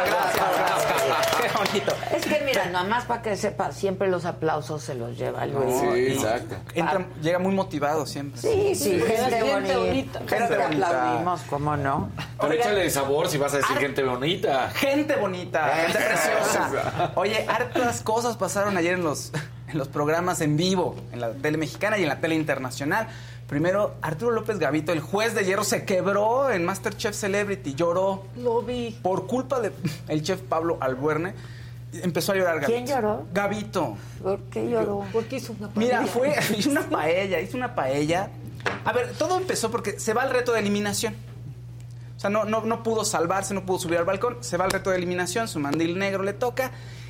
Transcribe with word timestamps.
Gracias, 0.05 0.57
gracias. 0.57 1.27
Qué 1.41 1.57
bonito. 1.57 1.95
Es 2.15 2.25
que 2.25 2.41
mira, 2.45 2.65
nada 2.65 2.83
más 2.85 3.05
para 3.05 3.21
que 3.21 3.35
sepa, 3.37 3.71
siempre 3.71 4.09
los 4.09 4.25
aplausos 4.25 4.83
se 4.83 4.95
los 4.95 5.17
lleva 5.17 5.45
Luis. 5.45 5.75
Sí, 5.79 6.13
exacto. 6.13 6.55
Entra, 6.73 7.05
llega 7.21 7.39
muy 7.39 7.53
motivado 7.53 8.05
siempre. 8.05 8.41
Sí, 8.41 8.75
sí, 8.75 8.99
gente, 8.99 9.39
Gente 9.39 9.75
bonita. 9.77 10.19
Gente 10.19 10.37
Gente 10.37 10.57
bonita. 10.57 10.87
aplaudimos, 10.87 11.41
¿cómo 11.49 11.77
no? 11.77 12.09
Pero 12.39 12.53
échale 12.53 12.89
sabor 12.89 13.29
si 13.29 13.37
vas 13.37 13.53
a 13.53 13.57
decir 13.57 13.77
gente 13.77 14.03
bonita. 14.03 14.69
Gente 14.71 15.15
bonita, 15.15 15.69
gente 15.69 15.99
preciosa. 15.99 17.11
Oye, 17.15 17.45
hartas 17.47 18.01
cosas 18.01 18.35
pasaron 18.37 18.77
ayer 18.77 18.93
en 18.95 19.03
los, 19.03 19.31
en 19.67 19.77
los 19.77 19.87
programas 19.87 20.41
en 20.41 20.57
vivo, 20.57 20.95
en 21.11 21.21
la 21.21 21.31
tele 21.31 21.57
mexicana 21.57 21.97
y 21.97 22.03
en 22.03 22.09
la 22.09 22.19
tele 22.19 22.35
internacional. 22.35 23.07
Primero, 23.49 23.95
Arturo 24.03 24.31
López 24.31 24.59
Gavito, 24.59 24.91
el 24.91 24.99
juez 24.99 25.33
de 25.33 25.43
hierro, 25.43 25.63
se 25.63 25.83
quebró 25.83 26.51
en 26.51 26.63
Masterchef 26.63 27.15
Celebrity, 27.15 27.73
lloró 27.73 28.23
Lo 28.37 28.61
vi. 28.61 28.97
por 29.01 29.25
culpa 29.25 29.59
del 29.59 29.73
el 30.07 30.21
chef 30.21 30.41
Pablo 30.41 30.77
Albuerne. 30.79 31.33
Empezó 31.91 32.33
a 32.33 32.35
llorar 32.35 32.59
Gavito. 32.59 32.71
¿Quién 32.71 32.85
lloró? 32.85 33.25
Gavito. 33.33 33.97
¿Por 34.21 34.39
qué 34.43 34.69
lloró? 34.69 35.03
Porque 35.11 35.37
hizo 35.37 35.53
una 35.57 35.71
Mira, 35.73 35.97
paella. 36.05 36.11
fue, 36.11 36.35
hizo 36.59 36.69
una 36.69 36.87
paella, 36.87 37.41
hizo 37.41 37.57
una 37.57 37.73
paella. 37.73 38.29
A 38.85 38.93
ver, 38.93 39.13
todo 39.17 39.37
empezó 39.37 39.71
porque 39.71 39.99
se 39.99 40.13
va 40.13 40.21
al 40.21 40.29
reto 40.29 40.53
de 40.53 40.59
eliminación. 40.59 41.15
O 42.15 42.19
sea, 42.19 42.29
no, 42.29 42.45
no, 42.45 42.61
no 42.61 42.83
pudo 42.83 43.03
salvarse, 43.03 43.55
no 43.55 43.65
pudo 43.65 43.79
subir 43.79 43.97
al 43.97 44.05
balcón. 44.05 44.37
Se 44.41 44.57
va 44.57 44.65
al 44.65 44.71
reto 44.71 44.91
de 44.91 44.97
eliminación, 44.97 45.47
su 45.47 45.59
mandil 45.59 45.97
negro 45.97 46.21
le 46.21 46.33
toca. 46.33 46.69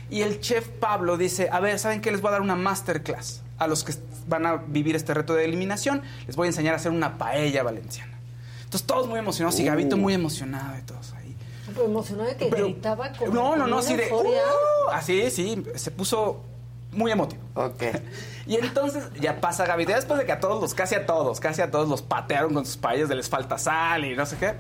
Y 0.10 0.22
el 0.22 0.40
chef 0.40 0.70
Pablo 0.70 1.18
dice, 1.18 1.50
a 1.52 1.60
ver, 1.60 1.78
¿saben 1.80 2.00
qué? 2.00 2.12
Les 2.12 2.22
voy 2.22 2.30
a 2.30 2.32
dar 2.32 2.42
una 2.42 2.56
masterclass 2.56 3.42
a 3.60 3.68
los 3.68 3.84
que 3.84 3.94
van 4.28 4.46
a 4.46 4.56
vivir 4.56 4.96
este 4.96 5.14
reto 5.14 5.36
de 5.36 5.46
eliminación. 5.46 6.02
Les 6.26 6.36
voy 6.36 6.46
a 6.48 6.50
enseñar 6.50 6.74
a 6.74 6.78
hacer 6.78 6.92
una 6.92 7.18
paella 7.18 7.62
valenciana. 7.64 8.18
Entonces 8.64 8.88
todos 8.88 9.08
muy 9.08 9.20
emocionados 9.20 9.60
y 9.60 9.66
Gavito 9.66 9.98
muy 9.98 10.14
emocionado 10.14 10.78
y 10.78 10.82
todos 10.84 11.14
ahí. 11.14 11.36
Pero 11.68 11.86
emocionado 11.86 12.30
de 12.30 12.36
que 12.36 12.46
Pero- 12.48 12.66
gritaba 12.66 13.12
como 13.14 13.34
No, 13.34 13.56
no, 13.56 13.68
no, 13.68 13.80
así 13.80 13.96
de. 13.96 14.12
"Uh", 14.12 14.90
así, 14.92 15.30
sí, 15.32 15.64
se 15.76 15.92
puso 15.92 16.42
muy 16.92 17.12
emotivo. 17.12 17.42
Ok. 17.56 17.84
Y 18.50 18.56
entonces 18.56 19.04
ya 19.22 19.40
pasa 19.40 19.64
Gavito. 19.68 19.92
Ya 19.92 19.98
después 19.98 20.18
de 20.20 20.26
que 20.26 20.32
a 20.32 20.40
todos 20.40 20.60
los, 20.60 20.74
casi 20.74 20.96
a 20.96 21.06
todos, 21.06 21.40
casi 21.40 21.62
a 21.62 21.70
todos 21.70 21.88
los 21.88 22.02
patearon 22.02 22.52
con 22.56 22.66
sus 22.66 22.78
paellas 22.78 23.08
de 23.08 23.14
les 23.14 23.30
falta 23.30 23.60
sal 23.60 24.06
y 24.06 24.16
no 24.16 24.26
sé 24.26 24.38
qué. 24.38 24.56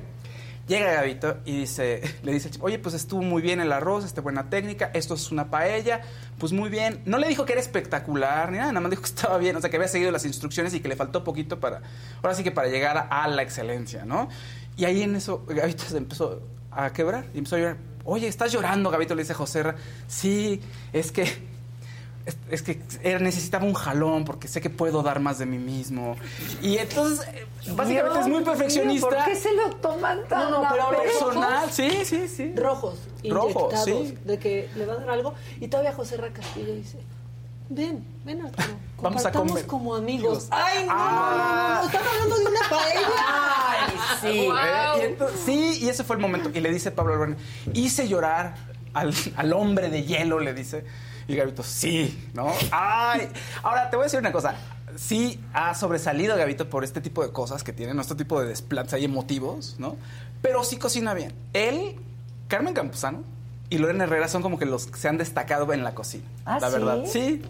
Llega 0.70 0.94
Gavito 0.94 1.40
y 1.46 1.62
dice, 1.62 2.00
le 2.24 2.32
dice 2.32 2.52
oye, 2.60 2.78
pues 2.78 2.94
estuvo 2.94 3.24
muy 3.24 3.42
bien 3.42 3.60
el 3.60 3.72
arroz, 3.72 4.06
este 4.06 4.22
buena 4.22 4.52
técnica, 4.52 4.92
esto 4.94 5.16
es 5.16 5.32
una 5.32 5.50
paella, 5.50 6.02
pues 6.38 6.54
muy 6.54 6.70
bien. 6.70 7.02
No 7.06 7.18
le 7.18 7.28
dijo 7.28 7.44
que 7.44 7.54
era 7.54 7.62
espectacular 7.62 8.52
ni 8.52 8.60
nada, 8.60 8.72
nada 8.72 8.82
más 8.82 8.92
dijo 8.92 9.02
que 9.02 9.08
estaba 9.10 9.40
bien, 9.40 9.56
o 9.56 9.62
sea, 9.62 9.72
que 9.72 9.78
había 9.78 9.88
seguido 9.88 10.12
las 10.12 10.26
instrucciones 10.26 10.76
y 10.76 10.80
que 10.80 10.88
le 10.88 10.96
faltó 10.96 11.24
poquito 11.24 11.60
para, 11.60 11.82
ahora 12.22 12.36
sí 12.36 12.44
que 12.44 12.52
para 12.52 12.68
llegar 12.68 13.08
a, 13.10 13.28
la 13.28 13.42
excelencia, 13.42 14.06
¿no? 14.06 14.30
Y 14.78 14.86
ahí 14.86 15.02
en 15.02 15.16
eso 15.16 15.44
Gavito 15.48 15.86
se 15.86 15.98
empezó 15.98 16.40
a 16.70 16.94
quebrar 16.94 17.26
y 17.34 17.40
empezó 17.40 17.56
a 17.56 17.60
llorar. 17.60 17.78
Oye, 18.06 18.28
¿estás 18.28 18.52
llorando, 18.52 18.92
Gavito? 18.92 19.16
Le 19.16 19.24
dice 19.24 19.34
José. 19.34 19.64
Sí, 20.08 20.62
es 20.94 21.12
que 21.12 21.49
es, 22.26 22.38
es 22.52 22.62
que 22.62 22.82
necesitaba 23.20 23.66
un 23.66 23.74
jalón 23.74 24.26
porque 24.26 24.48
sé 24.48 24.62
que 24.62 24.70
puedo 24.70 25.02
dar 25.02 25.20
más 25.20 25.40
de 25.40 25.46
mí 25.46 25.58
mismo. 25.58 26.16
Y 26.62 26.78
entonces, 26.78 27.28
eh, 27.34 27.46
básicamente 27.76 28.10
Dios 28.14 28.18
es 28.20 28.28
muy 28.28 28.38
mío, 28.42 28.46
perfeccionista. 28.46 29.08
¿Por 29.10 29.26
qué 29.26 29.36
se 29.36 29.54
lo 29.56 29.70
toman 29.78 30.28
tan 30.28 30.52
No, 30.52 30.64
no, 30.64 30.70
pero? 30.72 30.90
Personal, 31.04 31.72
sí, 31.72 31.90
sí, 32.06 32.28
sí. 32.28 32.54
rojos, 32.56 33.00
Rojo, 33.28 33.70
inyectados, 33.70 33.86
sí. 33.86 34.18
de 34.26 34.38
que 34.40 34.70
le 34.76 34.86
va 34.86 34.94
a 34.94 34.98
dar 34.98 35.10
algo. 35.12 35.34
Y 35.60 35.68
todavía 35.70 35.94
José 35.94 36.18
Ra 36.18 36.30
Castillo 36.30 36.74
dice, 36.76 37.00
ven, 37.70 38.06
ven 38.26 38.44
Vamos 39.02 39.26
a 39.26 39.32
comer. 39.32 39.66
como 39.66 39.96
amigos. 39.96 40.48
Ay, 40.52 40.86
no, 40.86 40.92
Ah. 40.94 41.82
no, 41.82 41.82
no, 41.82 41.82
no, 41.82 41.88
están 41.88 42.08
hablando 42.14 42.36
de 42.38 42.46
una 42.46 42.70
paella. 42.70 43.10
Ay, 43.70 43.98
sí. 44.22 44.28
Eh, 44.28 44.98
y 44.98 45.02
entonces- 45.06 45.40
sí, 45.46 45.80
y 45.82 45.90
ese 45.90 46.04
fue 46.04 46.16
el 46.18 46.22
momento. 46.22 46.50
Y 46.54 46.60
le 46.60 46.70
dice 46.72 46.92
Pablo 46.92 47.14
Alborán, 47.14 47.38
hice 47.74 48.08
llorar 48.08 48.56
al, 48.94 49.14
al 49.38 49.54
hombre 49.54 49.90
de 49.90 50.04
hielo, 50.04 50.40
le 50.40 50.54
dice. 50.54 50.84
Y 51.30 51.36
Gavito, 51.36 51.62
sí, 51.62 52.28
¿no? 52.34 52.52
Ay, 52.72 53.30
ahora 53.62 53.88
te 53.92 53.96
voy 53.96 54.04
a 54.04 54.06
decir 54.06 54.20
una 54.20 54.32
cosa. 54.32 54.56
Sí 54.96 55.40
ha 55.54 55.76
sobresalido 55.76 56.36
Gavito 56.36 56.70
por 56.72 56.84
este 56.84 57.02
tipo 57.02 57.24
de 57.24 57.32
cosas 57.32 57.64
que 57.64 57.72
tiene, 57.72 57.94
¿no? 57.94 58.02
este 58.02 58.16
tipo 58.16 58.42
de 58.42 58.48
desplantes 58.48 58.96
ahí 58.96 59.06
emotivos, 59.06 59.76
¿no? 59.78 59.96
Pero 60.42 60.64
sí 60.64 60.78
cocina 60.78 61.14
bien. 61.14 61.32
Él, 61.54 61.96
Carmen 62.48 62.74
Campuzano 62.74 63.24
y 63.70 63.78
Lorena 63.78 64.06
Herrera 64.06 64.28
son 64.28 64.42
como 64.42 64.58
que 64.58 64.66
los 64.66 64.88
que 64.88 64.98
se 64.98 65.08
han 65.08 65.20
destacado 65.20 65.72
en 65.72 65.84
la 65.84 65.94
cocina. 65.94 66.24
¿Ah, 66.46 66.58
la 66.60 66.68
sí? 66.68 66.74
verdad. 66.74 67.00
Sí. 67.06 67.42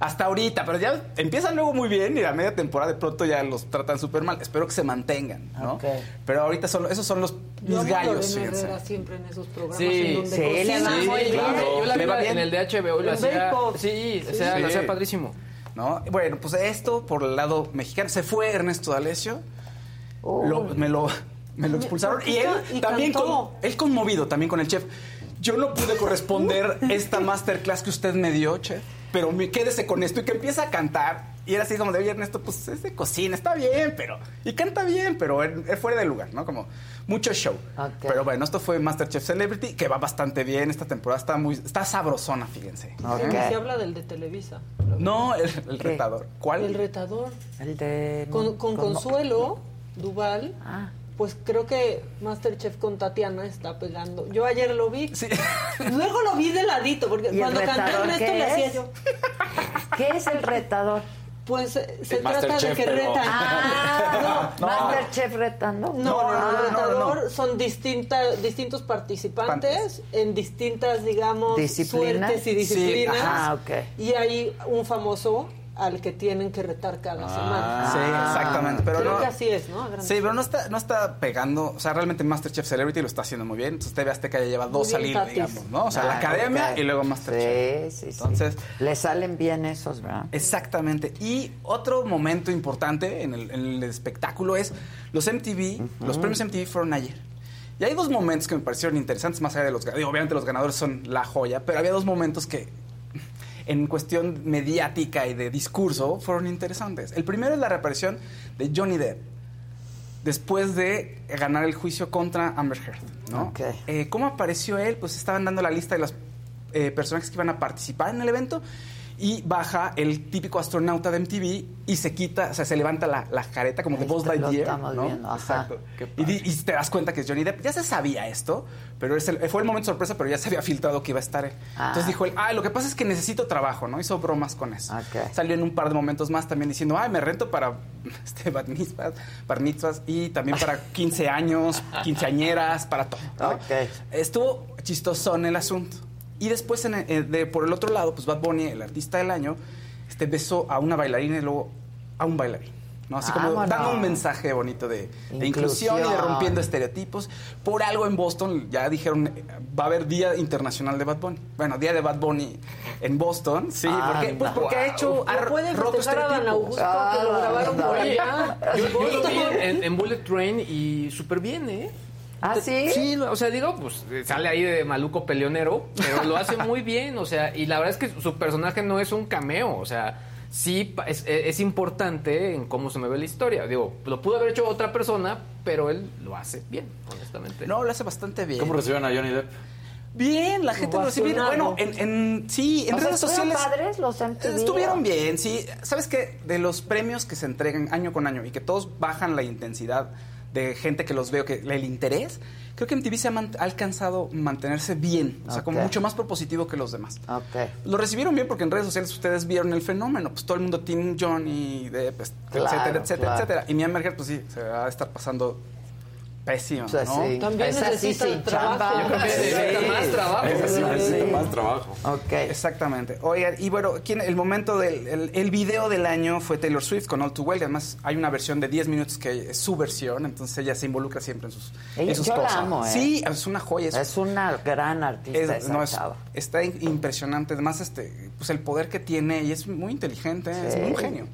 Hasta 0.00 0.24
ahorita, 0.24 0.64
pero 0.64 0.78
ya 0.78 1.02
empiezan 1.16 1.54
luego 1.54 1.72
muy 1.72 1.88
bien 1.88 2.18
y 2.18 2.24
a 2.24 2.32
media 2.32 2.54
temporada 2.54 2.92
de 2.92 2.98
pronto 2.98 3.24
ya 3.24 3.42
los 3.44 3.70
tratan 3.70 3.98
súper 3.98 4.22
mal. 4.22 4.38
Espero 4.40 4.66
que 4.66 4.72
se 4.72 4.82
mantengan, 4.82 5.52
¿no? 5.52 5.78
Pero 6.26 6.42
ahorita 6.42 6.66
son, 6.68 6.90
esos 6.90 7.06
son 7.06 7.20
los 7.20 7.32
Yo 7.62 7.82
mis 7.82 7.92
a 7.92 8.02
gallos. 8.02 8.36
Herrera 8.36 8.80
siempre 8.80 9.16
en 9.16 9.24
esos 9.26 9.46
programas 9.46 9.78
Sí, 9.78 9.84
en 10.06 10.14
donde 10.14 10.30
sí, 10.30 10.42
cocina. 10.42 10.90
Sí, 10.90 11.30
claro. 11.30 11.78
Yo 11.78 11.84
la 11.86 11.96
vi 12.20 12.26
en 12.26 12.38
el 12.38 12.50
de 12.50 12.58
HBO 12.58 13.00
y 13.00 13.04
lo 13.04 13.12
hacía. 13.12 13.52
Sí, 13.76 14.24
o 14.28 14.34
sea, 14.34 14.56
Sí. 14.56 14.60
lo 14.62 14.66
hacía 14.68 14.86
padrísimo. 14.86 15.32
¿no? 15.76 16.02
Bueno, 16.10 16.38
pues 16.40 16.54
esto 16.54 17.04
por 17.06 17.22
el 17.22 17.36
lado 17.36 17.68
mexicano. 17.72 18.08
Se 18.08 18.22
fue 18.22 18.50
Ernesto 18.52 18.90
D'Alessio. 18.92 19.40
Lo- 20.22 20.64
me, 20.76 20.88
lo, 20.88 21.06
me 21.56 21.68
lo 21.68 21.76
expulsaron. 21.76 22.16
¿por 22.16 22.24
qué 22.24 22.30
Y 22.30 22.36
él 22.38 22.48
y 22.74 22.80
también, 22.80 23.12
con- 23.12 23.50
él 23.62 23.76
conmovido 23.76 24.26
también 24.26 24.48
con 24.48 24.60
el 24.60 24.66
chef. 24.68 24.84
Yo 25.40 25.56
no 25.56 25.74
pude 25.74 25.96
corresponder 25.96 26.78
esta 26.90 27.20
masterclass 27.20 27.82
que 27.82 27.90
usted 27.90 28.14
me 28.14 28.30
dio, 28.32 28.58
chef. 28.58 28.82
Pero 29.14 29.30
me- 29.30 29.48
quédese 29.50 29.86
con 29.86 30.02
esto 30.02 30.20
y 30.20 30.24
que 30.24 30.32
empieza 30.32 30.64
a 30.64 30.70
cantar. 30.70 31.32
Y 31.46 31.54
era 31.54 31.62
así 31.62 31.76
como 31.76 31.92
de, 31.92 32.00
oye, 32.00 32.10
Ernesto, 32.10 32.40
pues 32.40 32.66
es 32.68 32.82
de 32.82 32.94
cocina, 32.94 33.36
está 33.36 33.54
bien, 33.54 33.94
pero... 33.96 34.18
Y 34.44 34.54
canta 34.54 34.82
bien, 34.82 35.16
pero 35.18 35.44
es 35.44 35.78
fuera 35.78 35.96
de 36.00 36.04
lugar, 36.04 36.32
¿no? 36.34 36.44
Como 36.44 36.66
mucho 37.06 37.32
show. 37.32 37.54
Pero 38.02 38.24
bueno, 38.24 38.44
esto 38.44 38.58
fue 38.58 38.78
Masterchef 38.80 39.22
Celebrity, 39.24 39.74
que 39.74 39.86
va 39.86 39.98
bastante 39.98 40.42
bien. 40.42 40.68
Esta 40.70 40.84
temporada 40.86 41.20
está 41.20 41.36
muy... 41.36 41.54
Está 41.54 41.84
sabrosona, 41.84 42.46
fíjense. 42.46 42.96
Ok. 43.06 43.20
Sí, 43.30 43.36
Se 43.50 43.54
habla 43.54 43.76
del 43.78 43.94
de 43.94 44.02
Televisa. 44.02 44.60
No, 44.98 45.34
el, 45.36 45.48
retador. 45.78 46.26
¿Cuál? 46.40 46.64
El 46.64 46.74
retador. 46.74 47.28
El 47.60 47.76
de... 47.76 48.26
Con, 48.30 48.56
con 48.56 48.74
Consuelo 48.76 49.60
Duval, 49.96 50.54
Ah. 50.64 50.90
Pues 51.16 51.36
creo 51.44 51.66
que 51.66 52.02
Masterchef 52.20 52.76
con 52.76 52.98
Tatiana 52.98 53.46
está 53.46 53.78
pegando. 53.78 54.26
Yo 54.32 54.44
ayer 54.44 54.74
lo 54.74 54.90
vi. 54.90 55.14
Sí. 55.14 55.28
Luego 55.92 56.22
lo 56.22 56.34
vi 56.36 56.50
de 56.50 56.64
ladito, 56.64 57.08
porque 57.08 57.28
¿Y 57.28 57.34
el 57.34 57.38
cuando 57.38 57.60
Ernesto 57.60 58.02
qué 58.18 58.34
le 58.34 58.44
hacía 58.44 58.72
yo. 58.72 58.90
¿Qué 59.96 60.08
es 60.16 60.26
el 60.26 60.42
retador? 60.42 61.02
Pues 61.46 61.76
eh, 61.76 61.98
se 62.02 62.16
El 62.16 62.22
trata 62.22 62.58
de 62.58 62.74
que 62.74 62.82
pero- 62.84 62.96
retan. 62.96 63.24
Ah, 63.26 64.54
No. 64.60 64.66
Masterchef 64.66 65.34
retando. 65.36 65.92
No, 65.92 66.02
no, 66.02 66.32
no, 66.32 66.32
no, 66.32 66.48
el 66.48 66.54
no, 66.72 66.78
retador 66.80 67.24
no. 67.24 67.30
son 67.30 67.58
distintas, 67.58 68.42
distintos 68.42 68.82
participantes 68.82 70.02
en 70.12 70.34
distintas, 70.34 71.04
digamos, 71.04 71.56
¿Disciplinas? 71.56 72.30
suertes 72.30 72.46
y 72.46 72.54
disciplinas. 72.54 73.16
Ah, 73.20 73.58
ok. 73.60 73.70
Y 73.98 74.14
hay 74.14 74.56
un 74.66 74.86
famoso 74.86 75.48
al 75.76 76.00
que 76.00 76.12
tienen 76.12 76.52
que 76.52 76.62
retar 76.62 77.00
cada 77.00 77.28
semana. 77.28 77.90
Sí, 77.92 77.98
exactamente. 77.98 78.82
Pero 78.84 79.00
Creo 79.00 79.12
no, 79.14 79.20
que 79.20 79.26
así 79.26 79.48
es, 79.48 79.68
¿no? 79.68 79.88
Sí, 80.00 80.14
pero 80.20 80.32
no 80.32 80.40
está, 80.40 80.68
no 80.68 80.76
está 80.76 81.16
pegando. 81.18 81.72
O 81.76 81.80
sea, 81.80 81.92
realmente 81.92 82.22
Masterchef 82.22 82.66
Celebrity 82.66 83.00
lo 83.00 83.06
está 83.08 83.22
haciendo 83.22 83.44
muy 83.44 83.56
bien. 83.56 83.74
Entonces, 83.74 83.92
TV 83.94 84.10
Azteca 84.10 84.38
ya 84.38 84.44
lleva 84.46 84.66
dos 84.68 84.90
salidas, 84.90 85.28
digamos, 85.28 85.64
¿no? 85.70 85.86
O 85.86 85.90
sea, 85.90 86.04
la 86.04 86.14
Ah, 86.14 86.18
academia 86.18 86.78
y 86.78 86.84
luego 86.84 87.02
Masterchef. 87.04 87.92
Sí, 87.92 88.06
sí, 88.06 88.12
sí. 88.12 88.18
Entonces, 88.22 88.56
Le 88.78 88.94
salen 88.94 89.36
bien 89.36 89.64
esos, 89.64 90.00
¿verdad? 90.00 90.26
Exactamente. 90.32 91.12
Y 91.20 91.50
otro 91.64 92.04
momento 92.06 92.50
importante 92.50 93.22
en 93.22 93.34
el, 93.34 93.50
en 93.50 93.60
el 93.66 93.82
espectáculo 93.82 94.56
es 94.56 94.72
los 95.12 95.26
MTV, 95.32 95.80
los 96.06 96.18
premios 96.18 96.40
MTV 96.44 96.66
fueron 96.66 96.92
ayer. 96.92 97.16
Y 97.80 97.84
hay 97.84 97.94
dos 97.94 98.08
momentos 98.08 98.46
que 98.46 98.54
me 98.54 98.60
parecieron 98.60 98.96
interesantes, 98.96 99.40
más 99.40 99.56
allá 99.56 99.64
de 99.64 99.72
los 99.72 99.84
ganadores. 99.84 100.06
Obviamente 100.08 100.34
los 100.34 100.44
ganadores 100.44 100.76
son 100.76 101.02
la 101.06 101.24
joya, 101.24 101.64
pero 101.66 101.80
había 101.80 101.90
dos 101.90 102.04
momentos 102.04 102.46
que 102.46 102.68
en 103.66 103.86
cuestión 103.86 104.42
mediática 104.44 105.26
y 105.26 105.34
de 105.34 105.50
discurso 105.50 106.20
fueron 106.20 106.46
interesantes. 106.46 107.12
El 107.12 107.24
primero 107.24 107.54
es 107.54 107.60
la 107.60 107.68
reaparición 107.68 108.18
de 108.58 108.70
Johnny 108.74 108.98
Depp 108.98 109.18
después 110.24 110.74
de 110.74 111.22
ganar 111.28 111.64
el 111.64 111.74
juicio 111.74 112.10
contra 112.10 112.48
Amber 112.56 112.78
Heard. 112.78 113.30
¿no? 113.30 113.52
Eh, 113.86 114.08
¿Cómo 114.08 114.26
apareció 114.26 114.78
él? 114.78 114.96
Pues 114.96 115.16
estaban 115.16 115.44
dando 115.44 115.60
la 115.62 115.70
lista 115.70 115.94
de 115.94 116.00
los 116.00 116.14
eh, 116.72 116.90
personajes 116.90 117.30
que 117.30 117.36
iban 117.36 117.50
a 117.50 117.58
participar 117.58 118.14
en 118.14 118.22
el 118.22 118.28
evento 118.28 118.62
y 119.16 119.42
baja 119.42 119.92
el 119.96 120.28
típico 120.30 120.58
astronauta 120.58 121.10
de 121.10 121.20
MTV 121.20 121.64
y 121.86 121.96
se 121.96 122.14
quita, 122.14 122.48
o 122.50 122.54
sea, 122.54 122.64
se 122.64 122.76
levanta 122.76 123.06
la, 123.06 123.26
la 123.30 123.44
careta 123.44 123.82
como 123.82 123.96
de 123.96 124.06
Buzz 124.06 124.26
Lightyear. 124.26 124.78
¿no? 124.78 125.04
viendo, 125.06 125.28
ajá. 125.28 125.36
Exacto. 125.36 125.78
Y, 126.16 126.50
y 126.50 126.56
te 126.56 126.72
das 126.72 126.90
cuenta 126.90 127.12
que 127.12 127.20
es 127.20 127.28
Johnny 127.28 127.44
Depp. 127.44 127.60
Ya 127.62 127.72
se 127.72 127.82
sabía 127.84 128.26
esto, 128.26 128.64
pero 128.98 129.16
es 129.16 129.28
el- 129.28 129.38
fue 129.48 129.60
el 129.62 129.66
momento 129.66 129.86
sorpresa, 129.86 130.16
pero 130.16 130.28
ya 130.30 130.38
se 130.38 130.48
había 130.48 130.62
filtrado 130.62 131.02
que 131.02 131.12
iba 131.12 131.18
a 131.18 131.22
estar 131.22 131.44
él. 131.44 131.52
Ah. 131.76 131.88
Entonces 131.88 132.06
dijo 132.06 132.24
él, 132.26 132.32
ah, 132.36 132.52
lo 132.52 132.62
que 132.62 132.70
pasa 132.70 132.88
es 132.88 132.94
que 132.94 133.04
necesito 133.04 133.46
trabajo, 133.46 133.86
¿no? 133.86 134.00
Hizo 134.00 134.18
bromas 134.18 134.54
con 134.56 134.74
eso. 134.74 134.94
Ok. 134.96 135.32
Salió 135.32 135.54
en 135.54 135.62
un 135.62 135.74
par 135.74 135.88
de 135.88 135.94
momentos 135.94 136.30
más 136.30 136.48
también 136.48 136.68
diciendo, 136.70 136.96
ay, 136.98 137.08
me 137.10 137.20
rento 137.20 137.50
para 137.50 137.74
este, 138.24 138.50
bat 138.50 138.66
mitzvahs, 138.66 139.14
bar 139.46 139.60
mitzvahs 139.60 140.02
y 140.06 140.30
también 140.30 140.58
para 140.58 140.80
15 140.92 141.28
años, 141.28 141.82
quinceañeras, 142.02 142.86
para 142.86 143.04
todo. 143.08 143.20
¿no? 143.38 143.50
Ok. 143.50 143.88
Estuvo 144.10 144.66
chistosón 144.82 145.46
el 145.46 145.56
asunto. 145.56 145.96
Y 146.38 146.48
después, 146.48 146.84
en 146.84 146.94
el- 146.94 147.04
eh, 147.10 147.22
de, 147.22 147.46
por 147.46 147.64
el 147.66 147.72
otro 147.72 147.92
lado, 147.92 148.14
pues 148.14 148.26
Bad 148.26 148.40
Bunny, 148.40 148.64
el 148.64 148.82
artista 148.82 149.18
del 149.18 149.30
año, 149.30 149.56
este, 150.08 150.26
besó 150.26 150.66
a 150.68 150.78
una 150.78 150.96
bailarina 150.96 151.38
y 151.38 151.40
luego 151.40 151.68
a 152.18 152.24
un 152.26 152.36
bailarín. 152.36 152.72
¿no? 153.06 153.18
Así 153.18 153.32
como 153.32 153.48
Vámonos. 153.48 153.68
dando 153.68 153.90
un 153.92 154.00
mensaje 154.00 154.54
bonito 154.54 154.88
de, 154.88 155.10
de 155.30 155.46
inclusión 155.46 155.98
y 155.98 156.08
de 156.08 156.16
rompiendo 156.16 156.62
estereotipos. 156.62 157.28
Por 157.62 157.82
algo 157.82 158.06
en 158.06 158.16
Boston 158.16 158.68
ya 158.70 158.88
dijeron, 158.88 159.30
va 159.78 159.84
a 159.84 159.86
haber 159.88 160.06
Día 160.08 160.34
Internacional 160.36 160.98
de 160.98 161.04
Bad 161.04 161.18
Bunny. 161.18 161.38
Bueno, 161.58 161.76
Día 161.76 161.92
de 161.92 162.00
Bad 162.00 162.16
Bunny 162.18 162.58
en 163.02 163.18
Boston. 163.18 163.70
Sí, 163.70 163.88
¿por 163.88 164.20
qué? 164.20 164.32
Pues 164.38 164.50
porque 164.52 164.76
ha 164.76 164.86
hecho, 164.86 165.22
ha 165.28 165.38
¿No 165.38 165.48
puede 165.48 165.74
roto 165.74 165.98
estereotipos. 165.98 166.48
Augusto 166.48 166.76
que 166.76 166.82
lo 166.82 167.34
Ah, 167.34 167.38
grabaron 167.42 167.76
por 167.76 167.94
allá? 167.96 168.58
Yo, 168.74 168.88
yo 168.88 168.88
lo 168.88 168.98
vi 169.00 169.16
Boston. 169.16 169.32
en, 169.60 169.84
en 169.84 169.96
Bullet 169.98 170.24
Train 170.24 170.60
y 170.60 171.10
súper 171.10 171.40
bien, 171.40 171.68
¿eh? 171.68 171.90
¿Ah, 172.46 172.56
sí? 172.60 172.90
Sí, 172.92 173.16
o 173.16 173.34
sea, 173.36 173.48
digo, 173.48 173.74
pues 173.76 174.04
eh, 174.10 174.22
sale 174.26 174.48
ahí 174.50 174.62
de 174.62 174.84
maluco 174.84 175.24
peleonero, 175.24 175.86
pero 175.96 176.24
lo 176.24 176.36
hace 176.36 176.56
muy 176.58 176.82
bien, 176.92 177.16
o 177.16 177.24
sea, 177.24 177.56
y 177.56 177.64
la 177.66 177.78
verdad 177.78 177.98
es 177.98 178.10
que 178.12 178.20
su 178.20 178.34
personaje 178.34 178.82
no 178.82 179.00
es 179.00 179.12
un 179.12 179.24
cameo, 179.24 179.76
o 179.78 179.86
sea, 179.86 180.20
sí 180.50 180.84
pa- 180.84 181.04
es, 181.04 181.24
es 181.26 181.58
importante 181.60 182.54
en 182.54 182.66
cómo 182.66 182.90
se 182.90 182.98
me 182.98 183.08
ve 183.08 183.16
la 183.16 183.24
historia. 183.24 183.66
Digo, 183.66 183.94
lo 184.04 184.20
pudo 184.20 184.36
haber 184.36 184.50
hecho 184.50 184.68
otra 184.68 184.92
persona, 184.92 185.38
pero 185.64 185.88
él 185.88 186.10
lo 186.22 186.36
hace 186.36 186.62
bien, 186.68 186.84
honestamente. 187.10 187.66
No, 187.66 187.82
lo 187.82 187.90
hace 187.90 188.04
bastante 188.04 188.44
bien. 188.44 188.60
¿Cómo 188.60 188.74
recibieron 188.74 189.04
a 189.06 189.14
Johnny 189.14 189.30
Depp? 189.30 189.50
Bien, 190.16 190.64
la 190.64 190.74
gente 190.74 190.96
lo 190.96 191.02
bien. 191.10 191.38
Ovacionado. 191.40 191.48
Bueno, 191.48 191.74
en, 191.78 191.98
en- 191.98 192.50
sí, 192.50 192.86
en 192.88 192.94
O 192.94 192.98
sea, 192.98 193.08
redes 193.08 193.22
¿estuvieron 193.24 193.56
sociales. 193.56 193.56
padres 193.76 193.98
los 193.98 194.20
MTV? 194.20 194.56
Estuvieron 194.58 195.02
bien, 195.02 195.38
sí. 195.38 195.64
¿Sabes 195.82 196.06
qué? 196.06 196.38
De 196.44 196.58
los 196.60 196.82
premios 196.82 197.24
que 197.24 197.34
se 197.36 197.46
entregan 197.46 197.88
año 197.92 198.12
con 198.12 198.26
año 198.28 198.44
y 198.44 198.50
que 198.52 198.60
todos 198.60 199.00
bajan 199.00 199.34
la 199.34 199.42
intensidad 199.42 200.10
de 200.54 200.74
gente 200.74 201.04
que 201.04 201.12
los 201.12 201.30
veo, 201.30 201.44
que 201.44 201.54
el 201.54 201.84
interés, 201.84 202.40
creo 202.76 202.86
que 202.88 202.94
MTV 202.96 203.16
se 203.18 203.28
ha, 203.28 203.30
man- 203.30 203.50
ha 203.58 203.64
alcanzado 203.64 204.28
mantenerse 204.32 204.94
bien, 204.94 205.42
o 205.46 205.52
sea, 205.52 205.62
como 205.62 205.78
Ok. 205.78 205.84
mucho 205.84 206.00
más 206.00 206.14
propositivo 206.14 206.66
que 206.66 206.76
los 206.76 206.92
demás. 206.92 207.20
Ok. 207.28 207.68
Lo 207.84 207.96
recibieron 207.98 208.34
bien 208.34 208.46
porque 208.48 208.64
en 208.64 208.70
redes 208.70 208.86
sociales 208.86 209.12
ustedes 209.12 209.46
vieron 209.46 209.72
el 209.74 209.82
fenómeno, 209.82 210.30
pues 210.30 210.44
todo 210.46 210.54
el 210.56 210.62
mundo 210.62 210.80
tiene 210.80 211.16
Johnny, 211.20 211.88
Depp, 211.90 212.16
pues, 212.16 212.32
Claro, 212.50 212.66
etcétera, 212.66 213.00
etcétera, 213.00 213.18
claro. 213.18 213.34
etcétera. 213.36 213.64
Y 213.68 213.74
mi 213.74 213.82
Amber 213.82 214.02
Heard, 214.06 214.16
pues 214.16 214.28
sí, 214.28 214.40
se 214.48 214.62
va 214.62 214.86
a 214.86 214.88
estar 214.88 215.08
pasando 215.08 215.60
pésimo, 216.44 216.84
O 216.84 216.88
sea, 216.88 217.04
¿no? 217.04 217.26
sí. 217.26 217.38
También 217.38 217.70
Esa 217.70 217.84
sí 217.86 217.90
necesita 218.08 218.24
sin 218.26 218.42
trabajo. 218.42 218.78
chamba. 218.78 219.02
Yo 219.02 219.08
creo 219.08 219.18
que 219.20 219.24
necesita 219.26 219.80
más 219.92 220.08
trabajo. 220.10 220.46
Ese 220.46 220.68
sí 220.68 220.74
Sí. 220.74 220.80
necesita 220.82 221.24
más 221.32 221.50
trabajo. 221.50 221.96
Ok. 222.04 222.32
Exactamente. 222.32 223.18
Oigan, 223.22 223.54
y 223.58 223.70
bueno, 223.70 223.92
¿quién- 224.04 224.20
el 224.20 224.36
momento 224.36 224.78
del 224.78 225.06
el, 225.08 225.30
el 225.34 225.50
video 225.50 225.88
del 225.88 226.06
año 226.06 226.40
fue 226.40 226.58
Taylor 226.58 226.82
Swift 226.82 227.06
con 227.06 227.22
All 227.22 227.32
Too 227.32 227.42
Well. 227.44 227.60
y 227.60 227.64
Además, 227.64 227.96
hay 228.02 228.16
una 228.16 228.30
versión 228.30 228.60
de 228.60 228.68
10 228.68 228.88
minutos 228.88 229.16
que 229.18 229.50
es 229.50 229.56
su 229.58 229.76
versión, 229.76 230.26
entonces 230.26 230.58
ella 230.58 230.74
se 230.74 230.86
involucra 230.86 231.20
siempre 231.20 231.46
en 231.48 231.52
sus, 231.52 231.72
Ella- 231.96 232.10
en 232.10 232.16
sus 232.16 232.26
yo 232.26 232.36
la 232.36 232.48
amo, 232.58 232.84
¿eh? 232.84 232.90
Sí, 232.92 233.24
es 233.28 233.46
una 233.46 233.60
joya. 233.60 233.88
Es, 233.88 233.94
Es 233.96 234.16
una 234.16 234.56
gran 234.64 235.02
artista 235.02 235.56
es- 235.56 235.64
esa 235.64 235.72
no, 235.72 235.82
es- 235.82 235.90
chava. 235.92 236.16
está 236.34 236.62
in- 236.62 236.78
impresionante. 236.80 237.54
Además, 237.54 237.80
este, 237.80 238.30
pues 238.38 238.50
el 238.50 238.60
poder 238.60 238.88
que 238.88 238.98
tiene 239.00 239.42
y 239.42 239.52
es 239.52 239.66
muy 239.66 239.92
inteligente, 239.92 240.50
es 240.50 240.74
Sí. 240.74 240.80
un 240.80 240.96
genio. 240.96 241.26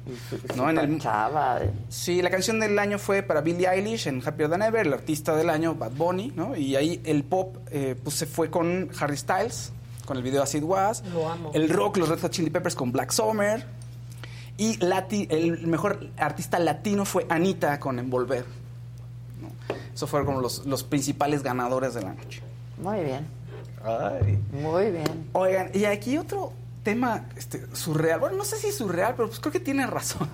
Y 0.53 0.57
¿no? 0.57 0.69
En 0.69 0.77
el- 0.77 0.99
chava. 0.99 1.59
eh. 1.61 1.69
Sí, 1.89 2.21
la 2.21 2.29
canción 2.29 2.59
del 2.59 2.77
año 2.79 2.97
fue 2.97 3.23
para 3.23 3.41
Billie 3.41 3.67
Eilish 3.69 4.07
en 4.07 4.21
Happier 4.25 4.49
Than 4.49 4.61
Ever, 4.61 4.87
el 4.87 4.93
artista 5.01 5.35
del 5.35 5.49
año, 5.49 5.75
Bad 5.75 5.91
Bunny, 5.91 6.31
¿no? 6.35 6.55
Y 6.55 6.75
ahí 6.75 7.01
el 7.03 7.23
pop 7.23 7.57
eh, 7.71 7.95
pues 8.03 8.15
se 8.15 8.25
fue 8.27 8.49
con 8.49 8.89
Harry 8.99 9.17
Styles, 9.17 9.71
con 10.05 10.17
el 10.17 10.23
video 10.23 10.43
As 10.43 10.53
It 10.55 10.63
Was. 10.63 11.03
Lo 11.13 11.29
amo. 11.29 11.51
El 11.53 11.69
rock, 11.69 11.97
los 11.97 12.07
Red 12.09 12.19
Hot 12.21 12.31
Chili 12.31 12.49
Peppers 12.49 12.75
con 12.75 12.91
Black 12.91 13.11
Summer. 13.11 13.65
Y 14.57 14.77
lati- 14.79 15.27
el 15.29 15.65
mejor 15.65 16.07
artista 16.17 16.59
latino 16.59 17.03
fue 17.05 17.25
Anita 17.29 17.79
con 17.79 17.97
Envolver. 17.97 18.45
¿no? 19.41 19.49
Esos 19.93 20.09
fueron 20.09 20.27
como 20.27 20.41
los, 20.41 20.65
los 20.65 20.83
principales 20.83 21.41
ganadores 21.41 21.93
de 21.95 22.01
la 22.03 22.13
noche. 22.13 22.41
Muy 22.81 22.99
bien, 23.03 23.25
Ay. 23.83 24.37
muy 24.51 24.91
bien. 24.91 25.29
Oigan, 25.33 25.71
y 25.73 25.85
aquí 25.85 26.17
otro 26.17 26.53
tema 26.83 27.25
este, 27.37 27.65
surreal. 27.75 28.19
Bueno, 28.19 28.37
no 28.37 28.45
sé 28.45 28.57
si 28.57 28.67
es 28.67 28.75
surreal, 28.75 29.13
pero 29.15 29.27
pues 29.29 29.39
creo 29.39 29.51
que 29.51 29.59
tiene 29.59 29.85
razón. 29.87 30.27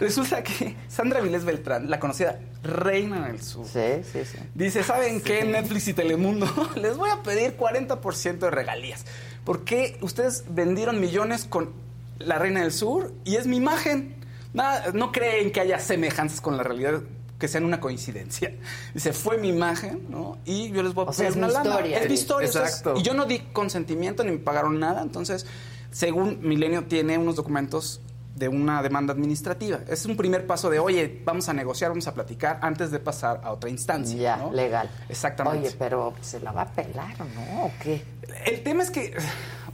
Resulta 0.00 0.42
que 0.42 0.76
Sandra 0.88 1.20
Vilés 1.20 1.44
Beltrán, 1.44 1.88
la 1.90 1.98
conocida 2.00 2.38
reina 2.62 3.26
del 3.28 3.40
sur, 3.42 3.66
Sí, 3.66 4.02
sí, 4.12 4.20
sí. 4.24 4.38
dice, 4.54 4.82
¿saben 4.82 5.20
qué? 5.20 5.44
Netflix 5.44 5.88
y 5.88 5.94
Telemundo 5.94 6.46
les 6.76 6.96
voy 6.96 7.10
a 7.10 7.22
pedir 7.22 7.56
40% 7.56 8.38
de 8.38 8.50
regalías. 8.50 9.04
Porque 9.44 9.98
ustedes 10.00 10.44
vendieron 10.48 11.00
millones 11.00 11.44
con 11.44 11.70
la 12.18 12.38
reina 12.38 12.60
del 12.62 12.72
sur 12.72 13.12
y 13.24 13.36
es 13.36 13.46
mi 13.46 13.56
imagen. 13.56 14.16
Nada, 14.52 14.92
no 14.92 15.12
creen 15.12 15.50
que 15.52 15.60
haya 15.60 15.78
semejanzas 15.78 16.40
con 16.40 16.56
la 16.56 16.62
realidad 16.62 17.02
que 17.38 17.48
sean 17.48 17.64
una 17.64 17.80
coincidencia. 17.80 18.54
Dice, 18.94 19.12
fue 19.12 19.36
mi 19.38 19.48
imagen, 19.48 20.06
¿no? 20.08 20.38
Y 20.44 20.70
yo 20.70 20.82
les 20.82 20.94
voy 20.94 21.06
a 21.06 21.10
O 21.10 21.12
sea, 21.12 21.26
pedir 21.28 21.30
es 21.30 21.36
una 21.36 21.46
mi 21.48 21.52
lana. 21.52 21.70
historia. 21.70 21.98
Es 22.00 22.08
mi 22.08 22.14
historia. 22.14 22.48
o 22.48 22.52
sea, 22.52 22.62
Exacto. 22.62 22.94
y 22.96 23.02
yo 23.02 23.14
no 23.14 23.26
di 23.26 23.40
consentimiento 23.52 24.22
ni 24.24 24.30
me 24.32 24.38
pagaron 24.38 24.78
nada. 24.78 25.02
Entonces, 25.02 25.44
según 25.90 26.38
Milenio, 26.42 26.84
tiene 26.84 27.18
unos 27.18 27.36
documentos 27.36 28.00
de 28.34 28.48
una 28.48 28.82
demanda 28.82 29.12
administrativa. 29.12 29.80
Es 29.88 30.06
un 30.06 30.16
primer 30.16 30.46
paso 30.46 30.68
de, 30.68 30.78
oye, 30.78 31.22
vamos 31.24 31.48
a 31.48 31.52
negociar, 31.52 31.90
vamos 31.90 32.06
a 32.08 32.14
platicar 32.14 32.58
antes 32.62 32.90
de 32.90 32.98
pasar 32.98 33.40
a 33.44 33.52
otra 33.52 33.70
instancia. 33.70 34.16
Ya, 34.16 34.36
¿no? 34.36 34.52
legal. 34.52 34.90
Exactamente. 35.08 35.68
Oye, 35.68 35.76
pero 35.78 36.14
¿se 36.20 36.40
la 36.40 36.52
va 36.52 36.62
a 36.62 36.70
pelar 36.72 37.14
no? 37.18 37.64
¿O 37.64 37.72
qué? 37.82 38.02
El 38.46 38.62
tema 38.62 38.82
es 38.82 38.90
que, 38.90 39.14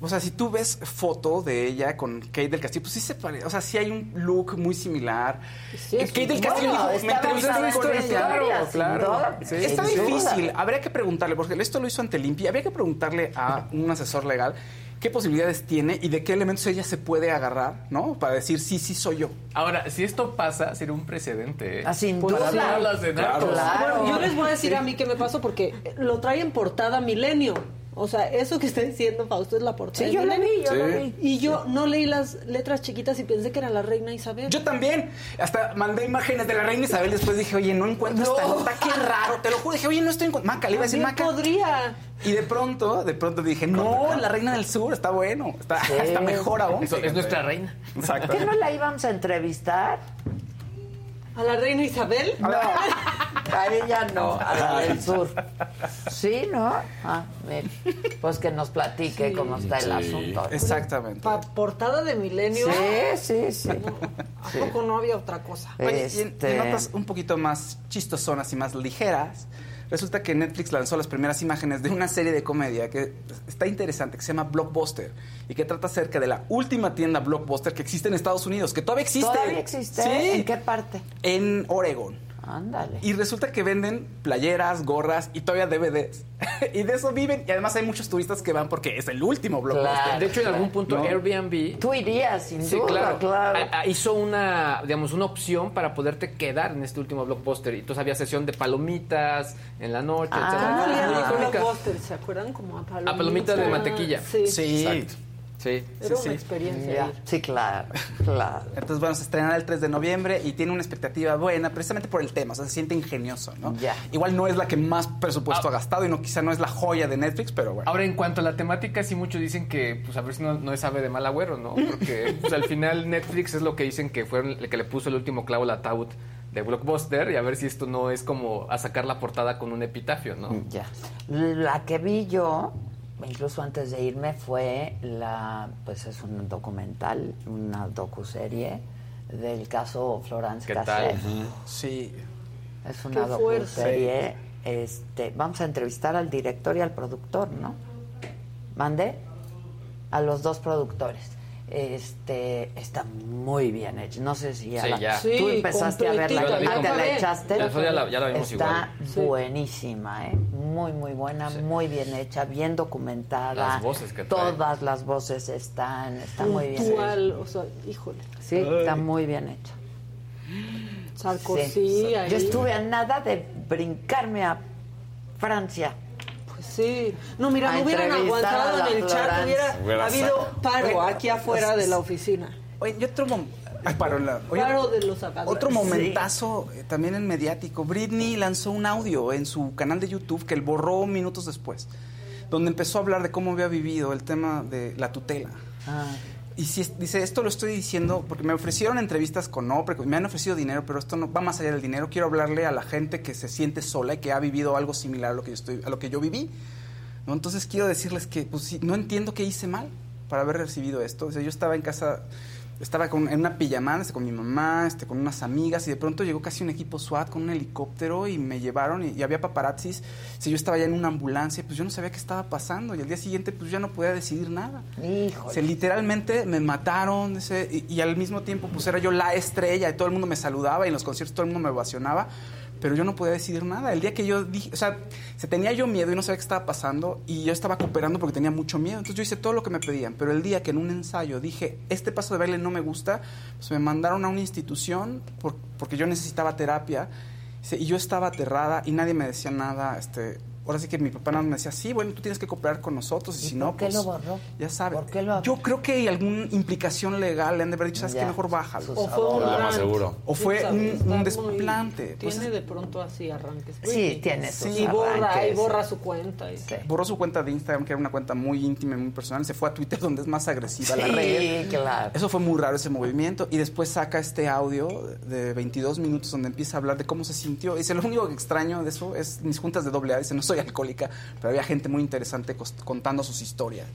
o 0.01 0.09
sea, 0.09 0.21
si 0.21 0.33
tú 0.33 0.51
ves 0.51 0.79
foto 0.83 1.41
de 1.41 1.67
ella 1.67 1.97
con 1.97 2.21
Kate 2.21 2.49
del 2.49 2.61
Castillo, 2.61 2.83
pues 2.83 2.93
sí 2.95 3.01
se 3.01 3.15
parece, 3.15 3.47
o 3.47 3.51
sea, 3.51 3.61
sí 3.61 3.79
hay 3.79 3.91
un 3.91 4.13
look 4.15 4.59
muy 4.59 4.75
similar. 4.75 5.41
Sí, 5.77 5.97
Eh, 5.97 6.07
Kate 6.07 6.27
del 6.27 6.41
Castillo 6.41 6.71
Bueno, 6.71 6.91
dijo, 6.91 7.07
me 7.07 7.13
entrevistaron 7.13 7.73
con 7.73 7.91
ella. 7.97 8.67
Sí. 9.41 9.47
Sin 9.47 9.59
Está 9.59 9.83
difícil, 9.85 10.53
habría 10.55 10.81
que 10.81 10.91
preguntarle, 10.91 11.37
porque 11.37 11.55
esto 11.61 11.81
lo 11.81 11.87
hizo 11.87 12.03
ante 12.03 12.19
Limpia, 12.19 12.51
habría 12.51 12.63
que 12.63 12.71
preguntarle 12.71 13.33
a 13.35 13.69
un 13.73 13.91
asesor 13.91 14.25
legal 14.25 14.55
qué 15.01 15.11
posibilidades 15.11 15.67
tiene 15.67 15.99
y 16.01 16.09
de 16.09 16.23
qué 16.23 16.35
elementos 16.35 16.67
ella 16.67 16.85
se 16.85 16.99
puede 16.99 17.31
agarrar, 17.31 17.87
¿no? 17.91 18.19
Para 18.19 18.35
decir, 18.35 18.61
sí, 18.61 18.79
sí 18.79 18.95
soy 18.95 19.17
yo. 19.17 19.31
Ahora, 19.55 19.89
si 19.91 20.05
esto 20.05 20.37
pasa, 20.37 20.75
sería 20.75 20.93
un 20.93 21.07
precedente. 21.07 21.81
¿eh? 21.81 21.85
Ah, 21.87 21.95
sin 21.95 22.21
Pues 22.21 22.35
hablas 22.35 23.01
de. 23.01 23.15
Claro. 23.15 23.47
Bueno, 23.47 24.09
yo 24.09 24.21
les 24.21 24.37
voy 24.37 24.49
a 24.49 24.51
decir 24.51 24.77
a 24.77 24.83
mí 24.83 24.95
qué 24.95 25.07
me 25.07 25.17
pasó 25.17 25.41
porque 25.41 25.75
lo 25.97 26.21
trae 26.21 26.41
en 26.41 26.53
portada 26.53 27.01
Milenio. 27.01 27.55
O 27.93 28.07
sea, 28.07 28.31
eso 28.31 28.59
que 28.61 28.69
está 28.69 28.83
diciendo 28.83 29.27
Fausto 29.27 29.57
es 29.57 29.63
la 29.63 29.75
portada. 29.75 30.07
Sí, 30.09 30.15
yo 30.15 30.25
lo 30.25 30.35
vi, 30.39 30.63
yo 30.65 30.71
Sí. 30.73 30.79
lo 30.79 30.87
vi. 30.87 31.15
Y 31.21 31.39
yo 31.41 31.65
no 31.67 31.87
leí 31.87 32.07
las 32.07 32.35
letras 32.47 32.83
chiquitas 32.83 33.19
y 33.19 33.25
pensé 33.25 33.51
que 33.51 33.59
era 33.59 33.69
la 33.69 33.83
reina 33.83 34.13
Isabel. 34.15 34.49
Yo 34.49 34.63
también. 34.63 35.11
Hasta 35.39 35.75
mandé 35.75 36.05
imágenes 36.05 36.47
de 36.47 36.55
la 36.55 36.63
reina 36.63 36.85
Isabel. 36.85 37.11
Después 37.11 37.37
dije, 37.37 37.57
oye, 37.57 37.75
no 37.75 37.87
encuentro 37.87 38.25
esta 38.25 38.47
nota. 38.47 38.73
Qué 38.81 38.91
raro. 38.93 39.41
Te 39.43 39.51
lo 39.51 39.59
juro. 39.59 39.75
Dije, 39.75 39.89
oye, 39.89 40.01
no 40.03 40.11
estoy 40.11 40.29
encontrando. 40.29 40.55
Maca, 40.57 40.69
le 40.69 40.75
iba 40.77 40.85
a 40.85 40.87
decir 40.87 41.01
Maca. 41.01 41.25
podría. 41.25 41.95
Y 42.25 42.33
de 42.33 42.43
pronto, 42.45 43.03
de 43.03 43.15
pronto 43.15 43.43
dije, 43.43 43.67
no, 43.67 44.15
la 44.17 44.29
reina 44.29 44.53
del 44.53 44.65
sur 44.67 44.93
está 44.93 45.11
bueno. 45.11 45.57
Está, 45.59 45.85
Sí. 45.85 45.93
está 46.01 46.21
mejor 46.21 46.63
aún. 46.63 46.85
Es 46.85 47.13
nuestra 47.13 47.43
reina. 47.43 47.75
Exacto. 47.97 48.29
¿Qué 48.33 48.45
no 48.47 48.53
la 48.53 48.71
íbamos 48.71 49.05
a 49.05 49.11
entrevistar? 49.11 49.99
¿A 51.41 51.43
la 51.45 51.57
reina 51.57 51.83
Isabel? 51.85 52.35
No, 52.39 52.49
a 53.57 53.67
ella 53.73 54.07
no, 54.15 54.39
a 54.39 54.55
la 54.55 54.81
del 54.81 55.01
sur. 55.03 55.29
Sí, 56.11 56.43
¿no? 56.53 56.75
Ah, 57.03 57.25
mira, 57.49 57.69
pues 58.21 58.39
que 58.39 58.51
nos 58.51 58.69
platique 58.71 59.31
Sí. 59.31 59.35
cómo 59.35 59.57
está 59.57 59.79
el 59.79 59.93
asunto. 59.93 60.49
Exactamente. 60.51 61.21
Pa 61.21 61.41
portada 61.41 62.03
de 62.03 62.15
Milenio. 62.15 62.67
Sí, 62.67 63.17
sí, 63.17 63.53
sí. 63.53 63.71
¿A 63.71 64.59
poco 64.67 64.83
no 64.83 64.99
había 64.99 65.17
otra 65.17 65.43
cosa? 65.43 65.75
Oye, 65.79 66.09
y 66.15 66.21
en, 66.21 66.29
Este- 66.29 66.53
en 66.53 66.59
notas 66.59 66.91
un 66.93 67.05
poquito 67.07 67.39
más 67.39 67.79
chistosonas 67.89 68.53
y 68.53 68.57
más 68.57 68.75
ligeras, 68.75 69.47
resulta 69.91 70.23
que 70.23 70.35
Netflix 70.35 70.73
lanzó 70.73 70.97
las 70.97 71.07
primeras 71.07 71.43
imágenes 71.43 71.83
de 71.83 71.91
una 71.91 72.09
serie 72.09 72.33
de 72.33 72.43
comedia 72.43 72.89
que 72.91 73.13
está 73.47 73.67
interesante, 73.67 74.17
que 74.17 74.23
se 74.23 74.29
llama 74.29 74.45
Blockbuster, 74.45 75.13
y 75.49 75.55
que 75.55 75.65
trata 75.65 75.87
acerca 75.87 76.21
de 76.21 76.27
la 76.27 76.45
última 76.49 76.95
tienda 76.95 77.21
Blockbuster 77.21 77.75
que 77.75 77.83
existe 77.83 78.09
en 78.09 78.15
Estados 78.15 78.47
Unidos, 78.47 78.73
que 78.73 78.83
todavía 78.83 79.03
existe. 79.03 79.31
¿Todavía 79.31 79.59
existe? 79.59 80.03
Sí. 80.03 80.09
¿En 80.09 80.45
qué 80.45 80.57
parte? 80.57 81.01
En 81.23 81.65
Oregon. 81.69 82.30
Ándale. 82.43 82.99
Y 83.03 83.13
resulta 83.13 83.53
que 83.53 83.63
venden 83.63 84.07
playeras, 84.23 84.85
gorras 84.85 85.31
y 85.35 85.43
todavía 85.43 85.67
DVDs. 85.67 86.25
y 86.73 86.83
de 86.83 86.95
eso 86.95 87.13
viven. 87.13 87.45
Y 87.47 87.51
además 87.51 87.77
hay 87.77 87.85
muchos 87.85 88.09
turistas 88.09 88.43
que 88.43 88.53
van 88.53 88.69
porque 88.69 88.97
es 88.97 89.09
el 89.09 89.23
último 89.23 89.61
blockbuster. 89.61 89.93
Claro. 90.05 90.21
De 90.21 90.27
hecho, 90.27 90.41
en 90.41 90.47
algún 90.49 90.71
punto 90.71 90.97
No. 90.97 91.05
Airbnb 91.05 91.79
Tú 91.79 91.93
irías, 91.95 92.43
sin 92.49 92.63
Sí, 92.63 92.77
duda, 92.77 92.87
claro. 92.87 93.19
claro. 93.19 93.59
A- 93.73 93.81
a- 93.81 93.87
hizo 93.87 94.15
una, 94.15 94.81
digamos, 94.83 95.13
una 95.13 95.27
opción 95.27 95.71
para 95.73 95.95
poderte 95.95 96.33
quedar 96.33 96.73
en 96.73 96.83
este 96.83 96.99
último 97.01 97.25
blockbuster. 97.27 97.75
Y 97.75 97.81
entonces 97.81 98.01
había 98.01 98.15
sesión 98.15 98.47
de 98.47 98.53
palomitas 98.53 99.57
en 99.79 99.93
la 99.93 100.03
noche, 100.03 100.31
Ah. 100.33 100.87
¿Se 102.07 102.15
acuerdan? 102.15 102.53
Como 102.53 102.79
a 102.79 102.83
palomita. 102.85 103.11
A 103.13 103.17
palomitas 103.17 103.57
de 103.59 103.69
mantequilla. 103.69 104.21
Sí. 104.21 104.47
Sí. 104.47 104.87
Exacto. 104.87 105.15
Sí. 105.61 105.85
Era 106.01 106.09
sí, 106.09 106.15
sí. 106.17 106.29
una 106.29 106.33
experiencia. 106.33 107.13
Sí, 107.25 107.41
claro, 107.43 107.89
claro. 108.25 108.65
Entonces, 108.75 108.99
bueno, 108.99 109.15
se 109.15 109.23
estrenará 109.25 109.57
el 109.57 109.67
3 109.67 109.83
de 109.83 109.89
noviembre 109.91 110.41
y 110.43 110.53
tiene 110.53 110.73
una 110.73 110.81
expectativa 110.81 111.37
buena, 111.37 111.69
precisamente 111.71 112.09
por 112.09 112.23
el 112.23 112.33
tema. 112.33 112.53
O 112.53 112.55
sea, 112.57 112.65
se 112.65 112.71
siente 112.71 112.95
ingenioso, 112.95 113.53
¿no? 113.61 113.75
Ya. 113.77 113.95
Igual 114.11 114.35
no 114.35 114.47
es 114.47 114.57
la 114.57 114.67
que 114.67 114.79
más 114.79 115.07
presupuesto 115.07 115.69
Ah. 115.69 115.71
ha 115.71 115.75
gastado 115.75 116.07
y 116.07 116.09
no 116.09 116.23
quizá 116.23 116.41
no 116.41 116.51
es 116.51 116.59
la 116.61 116.69
joya 116.69 117.09
de 117.09 117.19
Netflix, 117.19 117.53
pero 117.53 117.75
bueno. 117.75 117.91
Ahora, 117.91 118.05
en 118.05 118.15
cuanto 118.15 118.41
a 118.41 118.45
la 118.45 118.57
temática, 118.57 119.03
sí 119.03 119.15
muchos 119.15 119.39
dicen 119.41 119.69
que, 119.69 120.01
pues 120.03 120.17
a 120.17 120.23
ver 120.23 120.35
si 120.35 120.43
no, 120.43 120.55
no 120.55 120.73
es 120.73 120.83
ave 120.83 121.03
de 121.03 121.11
mal 121.11 121.27
agüero, 121.27 121.59
¿no? 121.59 121.75
Porque 121.75 122.35
pues, 122.41 122.55
al 122.55 122.65
final 122.65 123.11
Netflix 123.11 123.53
es 123.53 123.61
lo 123.61 123.77
que 123.77 123.85
dicen 123.85 124.09
que 124.09 124.25
fue 124.25 124.41
el 124.41 124.71
que 124.71 124.77
le 124.79 124.85
puso 124.85 125.11
el 125.11 125.15
último 125.15 125.45
clavo 125.45 125.65
al 125.65 125.71
ataúd 125.71 126.07
de 126.53 126.63
Blockbuster 126.63 127.31
y 127.31 127.37
a 127.37 127.43
ver 127.43 127.57
si 127.57 127.67
esto 127.67 127.87
no 127.87 128.11
es 128.11 128.23
como 128.23 128.67
a 128.71 128.79
sacar 128.79 129.05
la 129.05 129.21
portada 129.21 129.59
con 129.59 129.73
un 129.73 129.83
epitafio, 129.83 130.35
¿no? 130.37 130.65
Ya. 130.71 130.87
La 131.29 131.85
que 131.85 131.99
vi 131.99 132.27
yo, 132.27 132.73
incluso 133.27 133.63
antes 133.63 133.91
de 133.91 134.03
irme, 134.03 134.33
fue 134.35 134.97
la, 135.03 135.69
pues 135.85 136.07
es 136.07 136.23
un 136.23 136.49
documental, 136.49 137.35
una 137.47 137.89
docuserie 137.89 138.81
del 139.29 139.69
caso 139.69 140.23
Florence 140.27 140.67
¿Qué 140.67 140.75
tal? 140.75 140.85
Cassel. 140.85 141.47
Sí. 141.65 142.15
Es 142.89 143.05
una 143.05 143.23
Qué 143.23 143.29
docuserie. 143.29 144.37
Este, 144.65 145.33
vamos 145.35 145.61
a 145.61 145.65
entrevistar 145.65 146.17
al 146.17 146.29
director 146.29 146.77
y 146.77 146.81
al 146.81 146.91
productor, 146.91 147.51
¿no? 147.51 147.75
¿Mande? 148.77 149.15
A 150.11 150.21
los 150.21 150.43
dos 150.43 150.59
productores. 150.59 151.40
Este, 151.71 152.73
está 152.75 153.05
muy 153.05 153.71
bien 153.71 153.99
hecho. 154.01 154.21
No 154.23 154.35
sé 154.35 154.55
si 154.55 154.71
ya, 154.71 154.83
Sí, 154.83 154.89
la- 154.91 154.99
ya. 154.99 155.21
tú 155.23 155.29
Sí, 155.29 155.37
empezaste 155.57 156.09
a 156.09 156.13
verla, 156.13 156.43
completita. 156.47 156.75
ah, 156.77 156.83
te 156.83 156.89
la 156.97 157.07
echaste. 157.17 157.59
Ya, 157.59 157.93
la- 157.93 158.11
ya 158.11 158.21
la 158.21 158.27
vimos 158.29 158.51
Está 158.53 158.91
igual. 159.01 159.27
Buenísima, 159.29 160.27
¿eh? 160.27 160.35
Muy, 160.53 160.93
muy 160.93 161.13
buena, 161.13 161.49
muy 161.51 161.87
bien 161.87 162.13
hecha, 162.15 162.45
bien 162.45 162.75
documentada. 162.75 163.55
Las 163.75 163.83
voces 163.83 164.13
que 164.13 164.25
trae. 164.25 164.53
Todas 164.53 164.83
las 164.83 165.05
voces 165.05 165.49
están, 165.49 166.17
está 166.17 166.45
muy 166.45 166.69
bien. 166.71 166.83
hecha. 166.83 167.39
O 167.39 167.47
sea, 167.47 167.63
híjole. 167.87 168.19
Sí, 168.41 168.57
está 168.57 168.97
muy 168.97 169.27
bien 169.27 169.49
hecha. 169.49 169.73
Sarkozy 171.15 171.71
Sí. 171.71 172.15
ahí. 172.15 172.31
Yo 172.31 172.37
estuve 172.37 172.73
a 172.73 172.81
nada 172.81 173.21
de 173.21 173.47
brincarme 173.69 174.45
a 174.45 174.59
Francia. 175.39 175.93
Sí. 176.63 177.15
No, 177.39 177.51
mira, 177.51 177.73
no 177.73 177.83
hubieran 177.83 178.11
aguantado 178.13 178.89
en 178.89 178.97
el 179.03 179.07
chat, 179.07 179.45
hubiera 179.45 179.79
Hubiera 179.85 180.07
habido 180.07 180.49
paro 180.63 181.03
aquí 181.03 181.29
afuera 181.29 181.77
de 181.77 181.87
la 181.87 181.99
oficina. 181.99 182.57
Oye, 182.79 182.97
y 182.99 183.05
otro 183.05 183.27
mom- 183.27 183.47
Ay, 183.85 183.95
paro, 183.95 184.19
la- 184.19 184.41
oye, 184.51 184.61
Paro 184.63 184.89
de 184.89 185.01
los 185.07 185.23
agadores. 185.23 185.57
Otro 185.57 185.71
momentazo 185.71 186.69
eh, 186.75 186.85
también 186.87 187.15
en 187.15 187.27
mediático. 187.27 187.85
Britney 187.85 188.37
lanzó 188.37 188.71
un 188.73 188.85
audio 188.85 189.33
en 189.33 189.47
su 189.47 189.75
canal 189.75 190.01
de 190.01 190.09
YouTube 190.09 190.45
que 190.45 190.53
él 190.55 190.61
borró 190.61 191.07
minutos 191.07 191.47
después, 191.47 191.89
donde 192.51 192.69
empezó 192.71 192.99
a 192.99 193.01
hablar 193.03 193.23
de 193.23 193.31
cómo 193.31 193.53
había 193.53 193.69
vivido 193.69 194.13
el 194.13 194.23
tema 194.23 194.63
de 194.69 194.95
la 194.99 195.13
tutela. 195.13 195.49
Ah. 195.87 196.07
Y 196.57 196.65
si 196.65 196.83
dice, 196.99 197.23
esto 197.23 197.43
lo 197.43 197.49
estoy 197.49 197.75
diciendo 197.75 198.25
porque 198.29 198.45
me 198.45 198.53
ofrecieron 198.53 198.99
entrevistas 198.99 199.49
con 199.49 199.71
Oprah, 199.71 199.97
me 200.05 200.17
han 200.17 200.27
ofrecido 200.27 200.57
dinero, 200.57 200.85
pero 200.85 200.99
esto 200.99 201.17
no 201.17 201.33
va 201.33 201.41
más 201.41 201.61
allá 201.61 201.73
del 201.73 201.81
dinero. 201.81 202.11
Quiero 202.11 202.27
hablarle 202.27 202.67
a 202.67 202.73
la 202.73 202.83
gente 202.83 203.23
que 203.23 203.35
se 203.35 203.49
siente 203.49 203.83
sola 203.83 204.15
y 204.15 204.19
que 204.19 204.33
ha 204.33 204.41
vivido 204.41 204.77
algo 204.77 204.93
similar 204.93 205.31
a 205.31 205.35
lo 205.35 205.43
que 205.43 205.51
yo, 205.51 205.55
estoy, 205.55 205.81
a 205.85 205.91
lo 205.91 205.99
que 205.99 206.11
yo 206.11 206.21
viví. 206.21 206.51
¿no? 207.27 207.33
Entonces 207.33 207.67
quiero 207.67 207.87
decirles 207.87 208.27
que 208.27 208.43
pues, 208.43 208.83
no 208.83 208.95
entiendo 208.95 209.33
qué 209.33 209.45
hice 209.45 209.67
mal 209.67 209.89
para 210.29 210.43
haber 210.43 210.59
recibido 210.59 211.03
esto. 211.03 211.27
O 211.27 211.33
sea, 211.33 211.43
yo 211.43 211.49
estaba 211.49 211.75
en 211.75 211.83
casa, 211.83 212.23
estaba 212.81 213.09
con, 213.11 213.29
en 213.29 213.41
una 213.41 213.59
pijamada 213.59 214.01
este, 214.01 214.13
con 214.15 214.25
mi 214.25 214.33
mamá, 214.33 214.87
este, 214.87 215.07
con 215.07 215.19
unas 215.19 215.43
amigas, 215.43 215.87
y 215.87 215.91
de 215.91 215.97
pronto 215.97 216.25
llegó 216.25 216.41
casi 216.41 216.65
un 216.65 216.71
equipo 216.71 216.99
SWAT 216.99 217.29
con 217.31 217.43
un 217.43 217.51
helicóptero 217.51 218.27
y 218.27 218.39
me 218.39 218.59
llevaron 218.59 219.05
y, 219.05 219.09
y 219.11 219.23
había 219.23 219.41
paparazzis. 219.41 220.03
Si 220.39 220.51
yo 220.51 220.57
estaba 220.57 220.79
ya 220.79 220.85
en 220.85 220.95
una 220.95 221.09
ambulancia, 221.09 221.63
pues 221.65 221.77
yo 221.77 221.85
no 221.85 221.91
sabía 221.91 222.11
qué 222.11 222.17
estaba 222.17 222.49
pasando. 222.49 222.95
Y 222.95 223.01
al 223.03 223.07
día 223.07 223.17
siguiente, 223.19 223.53
pues 223.53 223.71
ya 223.71 223.79
no 223.79 223.89
podía 223.93 224.13
decidir 224.15 224.49
nada. 224.51 224.83
Híjole. 225.03 225.53
Se 225.55 225.61
literalmente 225.63 226.47
me 226.47 226.59
mataron 226.61 227.37
ese- 227.37 227.69
y, 227.89 227.93
y 227.95 228.01
al 228.01 228.17
mismo 228.17 228.43
tiempo 228.43 228.69
pues 228.73 228.87
era 228.87 228.99
yo 228.99 229.11
la 229.11 229.35
estrella 229.35 229.91
y 229.91 229.93
todo 229.97 230.07
el 230.09 230.13
mundo 230.13 230.27
me 230.27 230.37
saludaba 230.37 230.87
y 230.87 230.89
en 230.89 230.95
los 230.95 231.05
conciertos 231.05 231.35
todo 231.35 231.45
el 231.47 231.53
mundo 231.53 231.69
me 231.69 231.73
ovacionaba, 231.75 232.29
pero 232.81 232.95
yo 232.95 233.05
no 233.05 233.15
podía 233.15 233.33
decidir 233.33 233.65
nada. 233.65 233.93
El 233.93 234.01
día 234.01 234.15
que 234.15 234.25
yo 234.27 234.45
dije, 234.45 234.71
o 234.73 234.77
sea, 234.77 234.99
se 235.37 235.47
tenía 235.47 235.73
yo 235.73 235.87
miedo 235.87 236.11
y 236.13 236.15
no 236.15 236.23
sabía 236.23 236.37
qué 236.39 236.43
estaba 236.43 236.67
pasando 236.67 237.23
y 237.27 237.45
yo 237.45 237.53
estaba 237.53 237.77
cooperando 237.79 238.19
porque 238.19 238.33
tenía 238.35 238.51
mucho 238.51 238.79
miedo. 238.79 238.99
Entonces 238.99 239.15
yo 239.17 239.23
hice 239.23 239.37
todo 239.37 239.53
lo 239.53 239.63
que 239.63 239.71
me 239.71 239.79
pedían, 239.81 240.15
pero 240.15 240.33
el 240.33 240.43
día 240.43 240.63
que 240.63 240.71
en 240.71 240.79
un 240.79 240.91
ensayo 240.91 241.41
dije, 241.41 241.79
este 241.89 242.13
paso 242.13 242.35
de 242.35 242.39
baile 242.39 242.59
no 242.59 242.71
me 242.71 242.81
gusta, 242.81 243.21
pues 243.59 243.71
me 243.71 243.79
mandaron 243.79 244.25
a 244.25 244.29
una 244.29 244.41
institución 244.41 245.23
por- 245.41 245.57
porque 245.79 245.97
yo 245.97 246.07
necesitaba 246.07 246.57
terapia 246.57 247.09
y 247.73 247.85
yo 247.87 247.97
estaba 247.97 248.29
aterrada 248.29 248.83
y 248.87 248.93
nadie 248.93 249.15
me 249.15 249.27
decía 249.27 249.51
nada, 249.51 249.99
este... 249.99 250.39
Ahora 250.71 250.79
sí 250.81 250.89
que 250.89 250.99
mi 250.99 251.11
papá 251.11 251.31
nada 251.33 251.43
más 251.43 251.51
me 251.51 251.57
decía, 251.57 251.73
sí, 251.73 251.93
bueno, 251.93 252.13
tú 252.13 252.23
tienes 252.23 252.39
que 252.39 252.47
cooperar 252.47 252.81
con 252.81 252.95
nosotros 252.95 253.37
y, 253.43 253.47
¿Y 253.47 253.49
si 253.51 253.55
por 253.57 253.59
no, 253.59 253.77
qué 253.77 253.85
pues, 253.87 253.95
lo 253.95 254.05
borró? 254.05 254.39
ya 254.59 254.69
sabes. 254.69 254.99
¿Por 255.01 255.11
qué 255.11 255.23
lo 255.23 255.43
Yo 255.43 255.57
creo 255.57 255.83
que 255.83 255.93
hay 255.93 256.09
alguna 256.09 256.47
implicación 256.51 257.21
legal, 257.21 257.57
le 257.57 257.63
han 257.65 257.71
de 257.71 257.75
haber 257.77 257.89
dicho, 257.89 258.01
¿sabes 258.01 258.15
Ya. 258.15 258.21
qué? 258.21 258.27
Mejor 258.27 258.49
bájalo. 258.49 258.93
O 258.95 259.09
fue 259.09 259.29
un 259.37 259.43
más 259.45 259.75
seguro. 259.75 260.17
O 260.27 260.35
fue 260.35 260.61
Sí, 260.61 260.67
un- 261.05 261.25
desplante. 261.25 262.17
Pues 262.21 262.39
tiene 262.39 262.51
de 262.55 262.63
pronto 262.63 263.01
así 263.03 263.31
arranques. 263.31 263.77
Sí, 263.83 264.21
tiene 264.23 264.51
sus 264.53 264.79
Y 264.79 264.87
borra, 264.87 265.47
y 265.47 265.55
borra 265.55 265.85
su 265.85 265.99
cuenta. 265.99 266.53
y- 266.53 266.59
Sí. 266.59 266.75
Borró 266.87 267.05
su 267.05 267.17
cuenta 267.19 267.43
de 267.43 267.51
Instagram, 267.51 267.85
que 267.85 267.93
era 267.93 267.99
una 268.01 268.11
cuenta 268.11 268.35
muy 268.35 268.65
íntima 268.65 268.95
y 268.95 268.99
muy 268.99 269.11
personal. 269.11 269.45
Se 269.45 269.55
fue 269.55 269.69
a 269.69 269.75
Twitter, 269.75 269.99
donde 270.01 270.23
es 270.23 270.29
más 270.29 270.47
agresiva 270.49 270.97
la 270.97 271.07
red. 271.09 271.63
Sí, 271.65 271.69
claro. 271.71 272.11
Eso 272.15 272.29
fue 272.29 272.41
muy 272.41 272.61
raro 272.61 272.77
ese 272.77 272.91
movimiento. 272.91 273.49
Y 273.51 273.57
después 273.57 273.89
saca 273.89 274.19
este 274.19 274.49
audio 274.49 274.89
de 275.27 275.53
22 275.55 275.99
minutos 275.99 276.31
donde 276.31 276.49
empieza 276.49 276.77
a 276.77 276.79
hablar 276.79 276.97
de 276.97 277.05
cómo 277.07 277.25
se 277.25 277.33
sintió. 277.33 277.75
Dice, 277.75 277.95
lo 277.95 278.03
único 278.03 278.27
que 278.29 278.35
extraño 278.35 278.83
de 278.83 278.91
eso 278.91 279.17
es 279.17 279.41
mis 279.43 279.59
juntas 279.59 279.85
de 279.85 279.91
doble 279.91 280.15
A. 280.15 280.19
Dice, 280.19 280.35
no 280.35 280.43
soy 280.43 280.59
alcohólica, 280.61 281.11
pero 281.37 281.49
había 281.51 281.63
gente 281.63 281.89
muy 281.89 282.03
interesante 282.03 282.57
contando 282.85 283.23
sus 283.23 283.43
historias. 283.43 283.87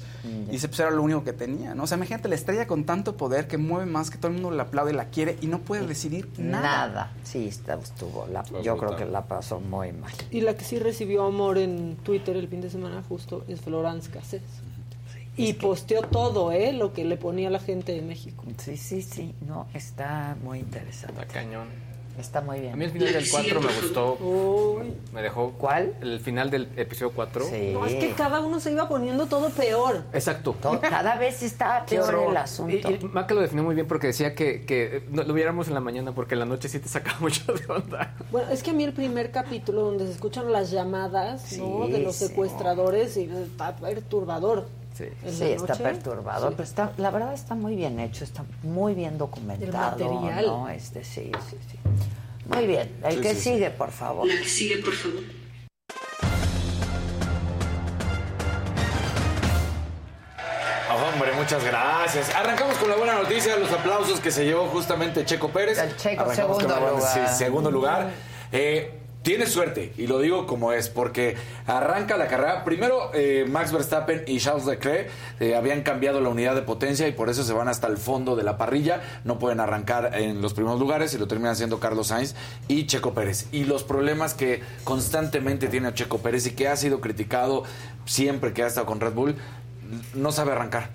Y 0.48 0.52
dice, 0.52 0.68
pues 0.68 0.80
era 0.80 0.92
lo 0.92 1.02
único 1.02 1.24
que 1.24 1.34
tenía, 1.34 1.74
¿no? 1.76 1.84
O 1.84 1.88
sea, 1.88 1.98
imagínate 1.98 2.28
la 2.30 2.36
estrella 2.36 2.68
con 2.68 2.84
tanto 2.86 3.16
poder 3.18 3.48
que 3.48 3.58
mueve 3.58 3.86
más, 3.86 4.10
que 4.10 4.18
todo 4.18 4.28
el 4.30 4.34
mundo 4.36 4.52
la 4.52 4.64
aplaude, 4.64 4.94
la 4.94 5.06
quiere 5.10 5.38
y 5.42 5.48
no 5.48 5.60
puede 5.60 5.86
decidir 5.88 6.28
nada. 6.38 6.88
Nada. 6.88 7.12
Sí, 7.24 7.48
está- 7.48 7.76
estuvo. 7.76 8.28
la- 8.28 8.44
yo 8.64 8.78
creo 8.78 8.96
que 8.96 9.06
la 9.06 9.26
pasó 9.26 9.60
muy 9.60 9.92
mal. 9.92 10.12
Y 10.32 10.42
la 10.42 10.56
que 10.56 10.64
sí 10.66 10.80
recibió 10.80 11.24
amor 11.26 11.58
en 11.58 11.96
Twitter 12.04 12.36
el 12.38 12.48
fin 12.48 12.62
de 12.62 12.70
semana 12.70 13.04
justo 13.08 13.44
es 13.48 13.62
Florence 13.62 14.10
Cassés. 14.10 14.42
Y 15.38 15.52
posteó 15.54 16.02
todo, 16.04 16.54
¿eh? 16.54 16.72
Lo 16.72 16.94
que 16.94 17.04
le 17.04 17.18
ponía 17.18 17.50
la 17.50 17.60
gente 17.60 17.92
de 17.92 18.02
México. 18.02 18.46
Sí, 18.58 18.78
sí, 18.78 19.02
sí. 19.02 19.36
No, 19.46 19.68
está 19.74 20.38
muy 20.42 20.60
Está 20.60 20.78
interesante. 20.80 21.26
cañón. 21.28 21.68
Está 22.18 22.40
muy 22.42 22.58
A 22.70 22.76
mí 22.76 22.78
bien. 22.78 22.82
el 22.84 22.92
final 22.92 23.14
del 23.14 23.30
4 23.30 23.62
me 23.62 23.68
gustó. 23.82 24.14
Uy. 24.20 24.94
Me 25.14 25.22
dejó. 25.22 25.52
¿Cuál? 25.58 25.94
El 26.02 26.20
final 26.20 26.50
del 26.50 26.70
episodio 26.78 27.12
4. 27.14 27.46
Sí. 27.46 27.72
No, 27.74 27.86
es 27.86 27.96
que 27.96 28.12
cada 28.14 28.40
uno 28.40 28.60
se 28.60 28.72
iba 28.72 28.88
poniendo 28.88 29.26
todo 29.26 29.50
peor. 29.50 30.04
Exacto. 30.14 30.56
To- 30.62 30.80
Cada 30.80 31.16
vez 31.18 31.44
está 31.44 31.86
peor 31.86 32.28
el 32.30 32.38
asunto. 32.38 32.90
Y, 32.90 32.94
y 32.96 33.00
Maca 33.12 33.34
lo 33.34 33.42
definió 33.42 33.64
muy 33.64 33.76
bien 33.76 33.88
porque 33.88 34.08
decía 34.08 34.34
que, 34.34 34.66
que 34.66 35.04
no, 35.12 35.24
lo 35.24 35.34
viéramos 35.34 35.68
en 35.68 35.74
la 35.74 35.82
mañana 35.82 36.14
porque 36.14 36.36
en 36.36 36.40
la 36.40 36.46
noche 36.46 36.70
sí 36.70 36.80
te 36.80 36.88
saca 36.88 37.16
mucho 37.20 37.52
de 37.54 37.66
onda. 37.72 38.16
Bueno, 38.32 38.50
es 38.50 38.64
que 38.64 38.72
a 38.72 38.74
mí 38.74 38.84
el 38.84 38.94
primer 38.94 39.32
capítulo 39.32 39.82
donde 39.82 40.06
se 40.08 40.14
escuchan 40.14 40.52
las 40.52 40.72
llamadas 40.72 41.58
¿no? 41.58 41.86
Sí, 41.86 41.92
de 41.92 42.00
los 42.00 42.16
sí. 42.16 42.28
secuestradores 42.28 43.18
y 43.18 43.24
está 43.24 43.76
perturbador. 43.76 44.68
Sí. 44.98 45.06
Sí, 45.30 45.44
está 45.52 45.74
noche, 45.74 45.84
perturbador, 45.84 46.50
sí. 46.50 46.56
pero 46.58 46.68
está, 46.70 46.92
la 46.98 47.12
verdad 47.12 47.34
está 47.34 47.54
muy 47.54 47.76
bien 47.76 48.00
hecho, 48.00 48.24
está 48.24 48.46
muy 48.64 48.94
bien 48.94 49.18
documentado. 49.18 49.98
El 49.98 50.14
material. 50.14 50.46
¿no? 50.46 50.70
Este, 50.70 51.04
sí, 51.04 51.32
sí, 51.50 51.58
sí. 51.70 51.78
Muy 52.48 52.66
bien, 52.68 52.96
el 53.04 53.16
Sí, 53.16 53.22
que 53.22 53.30
sí, 53.34 53.36
sí. 53.42 53.42
sigue, 53.54 53.70
por 53.72 53.92
favor. 53.92 54.26
La 54.28 54.36
que 54.42 54.48
sigue, 54.48 54.78
por 54.78 54.94
favor. 54.94 55.22
Hombre, 61.14 61.32
muchas 61.34 61.64
gracias. 61.64 62.34
Arrancamos 62.36 62.78
con 62.78 62.90
la 62.90 62.96
buena 62.96 63.16
noticia, 63.16 63.58
los 63.58 63.72
aplausos 63.72 64.20
que 64.20 64.32
se 64.32 64.46
llevó 64.46 64.68
justamente 64.68 65.26
Checo 65.26 65.50
Pérez. 65.50 65.78
El 65.78 65.96
Checo, 65.98 66.24
Arrancamos 66.24 66.36
segundo 66.58 66.64
con 66.66 66.70
la 66.74 66.80
buena- 66.80 66.98
lugar. 66.98 67.30
sí, 67.30 67.38
segundo 67.38 67.72
lugar. 67.72 68.10
Eh, 68.52 69.00
tiene 69.26 69.48
suerte, 69.48 69.92
y 69.98 70.06
lo 70.06 70.20
digo 70.20 70.46
como 70.46 70.72
es, 70.72 70.88
porque 70.88 71.36
arranca 71.66 72.16
la 72.16 72.28
carrera. 72.28 72.64
Primero, 72.64 73.10
eh, 73.16 73.48
Max 73.50 73.72
Verstappen 73.72 74.24
y 74.28 74.38
Charles 74.38 74.68
Leclerc 74.68 75.10
eh, 75.40 75.56
habían 75.56 75.82
cambiado 75.82 76.22
la 76.22 76.30
unidad 76.30 76.54
de 76.54 76.62
potencia 76.62 77.08
y 77.08 77.12
por 77.12 77.30
eso 77.30 77.44
se 77.44 77.52
van 77.52 77.68
hasta 77.68 77.88
el 77.88 77.98
fondo 77.98 78.36
de 78.36 78.44
la 78.44 78.56
parrilla. 78.60 79.02
No 79.24 79.40
pueden 79.40 79.60
arrancar 79.60 80.12
en 80.14 80.44
los 80.44 80.54
primeros 80.54 80.80
lugares 80.80 81.12
y 81.16 81.18
lo 81.18 81.28
terminan 81.28 81.54
haciendo 81.54 81.80
Carlos 81.80 82.06
Sainz 82.10 82.36
y 82.68 82.86
Checo 82.86 83.16
Pérez. 83.16 83.48
Y 83.52 83.64
los 83.64 83.84
problemas 83.84 84.36
que 84.36 84.62
constantemente 84.84 85.70
tiene 85.70 85.92
Checo 85.96 86.20
Pérez 86.20 86.46
y 86.46 86.52
que 86.52 86.68
ha 86.68 86.78
sido 86.78 87.02
criticado 87.02 87.64
siempre 88.06 88.54
que 88.54 88.62
ha 88.62 88.68
estado 88.68 88.86
con 88.86 89.00
Red 89.00 89.14
Bull, 89.14 89.36
no 90.14 90.32
sabe 90.32 90.52
arrancar. 90.52 90.92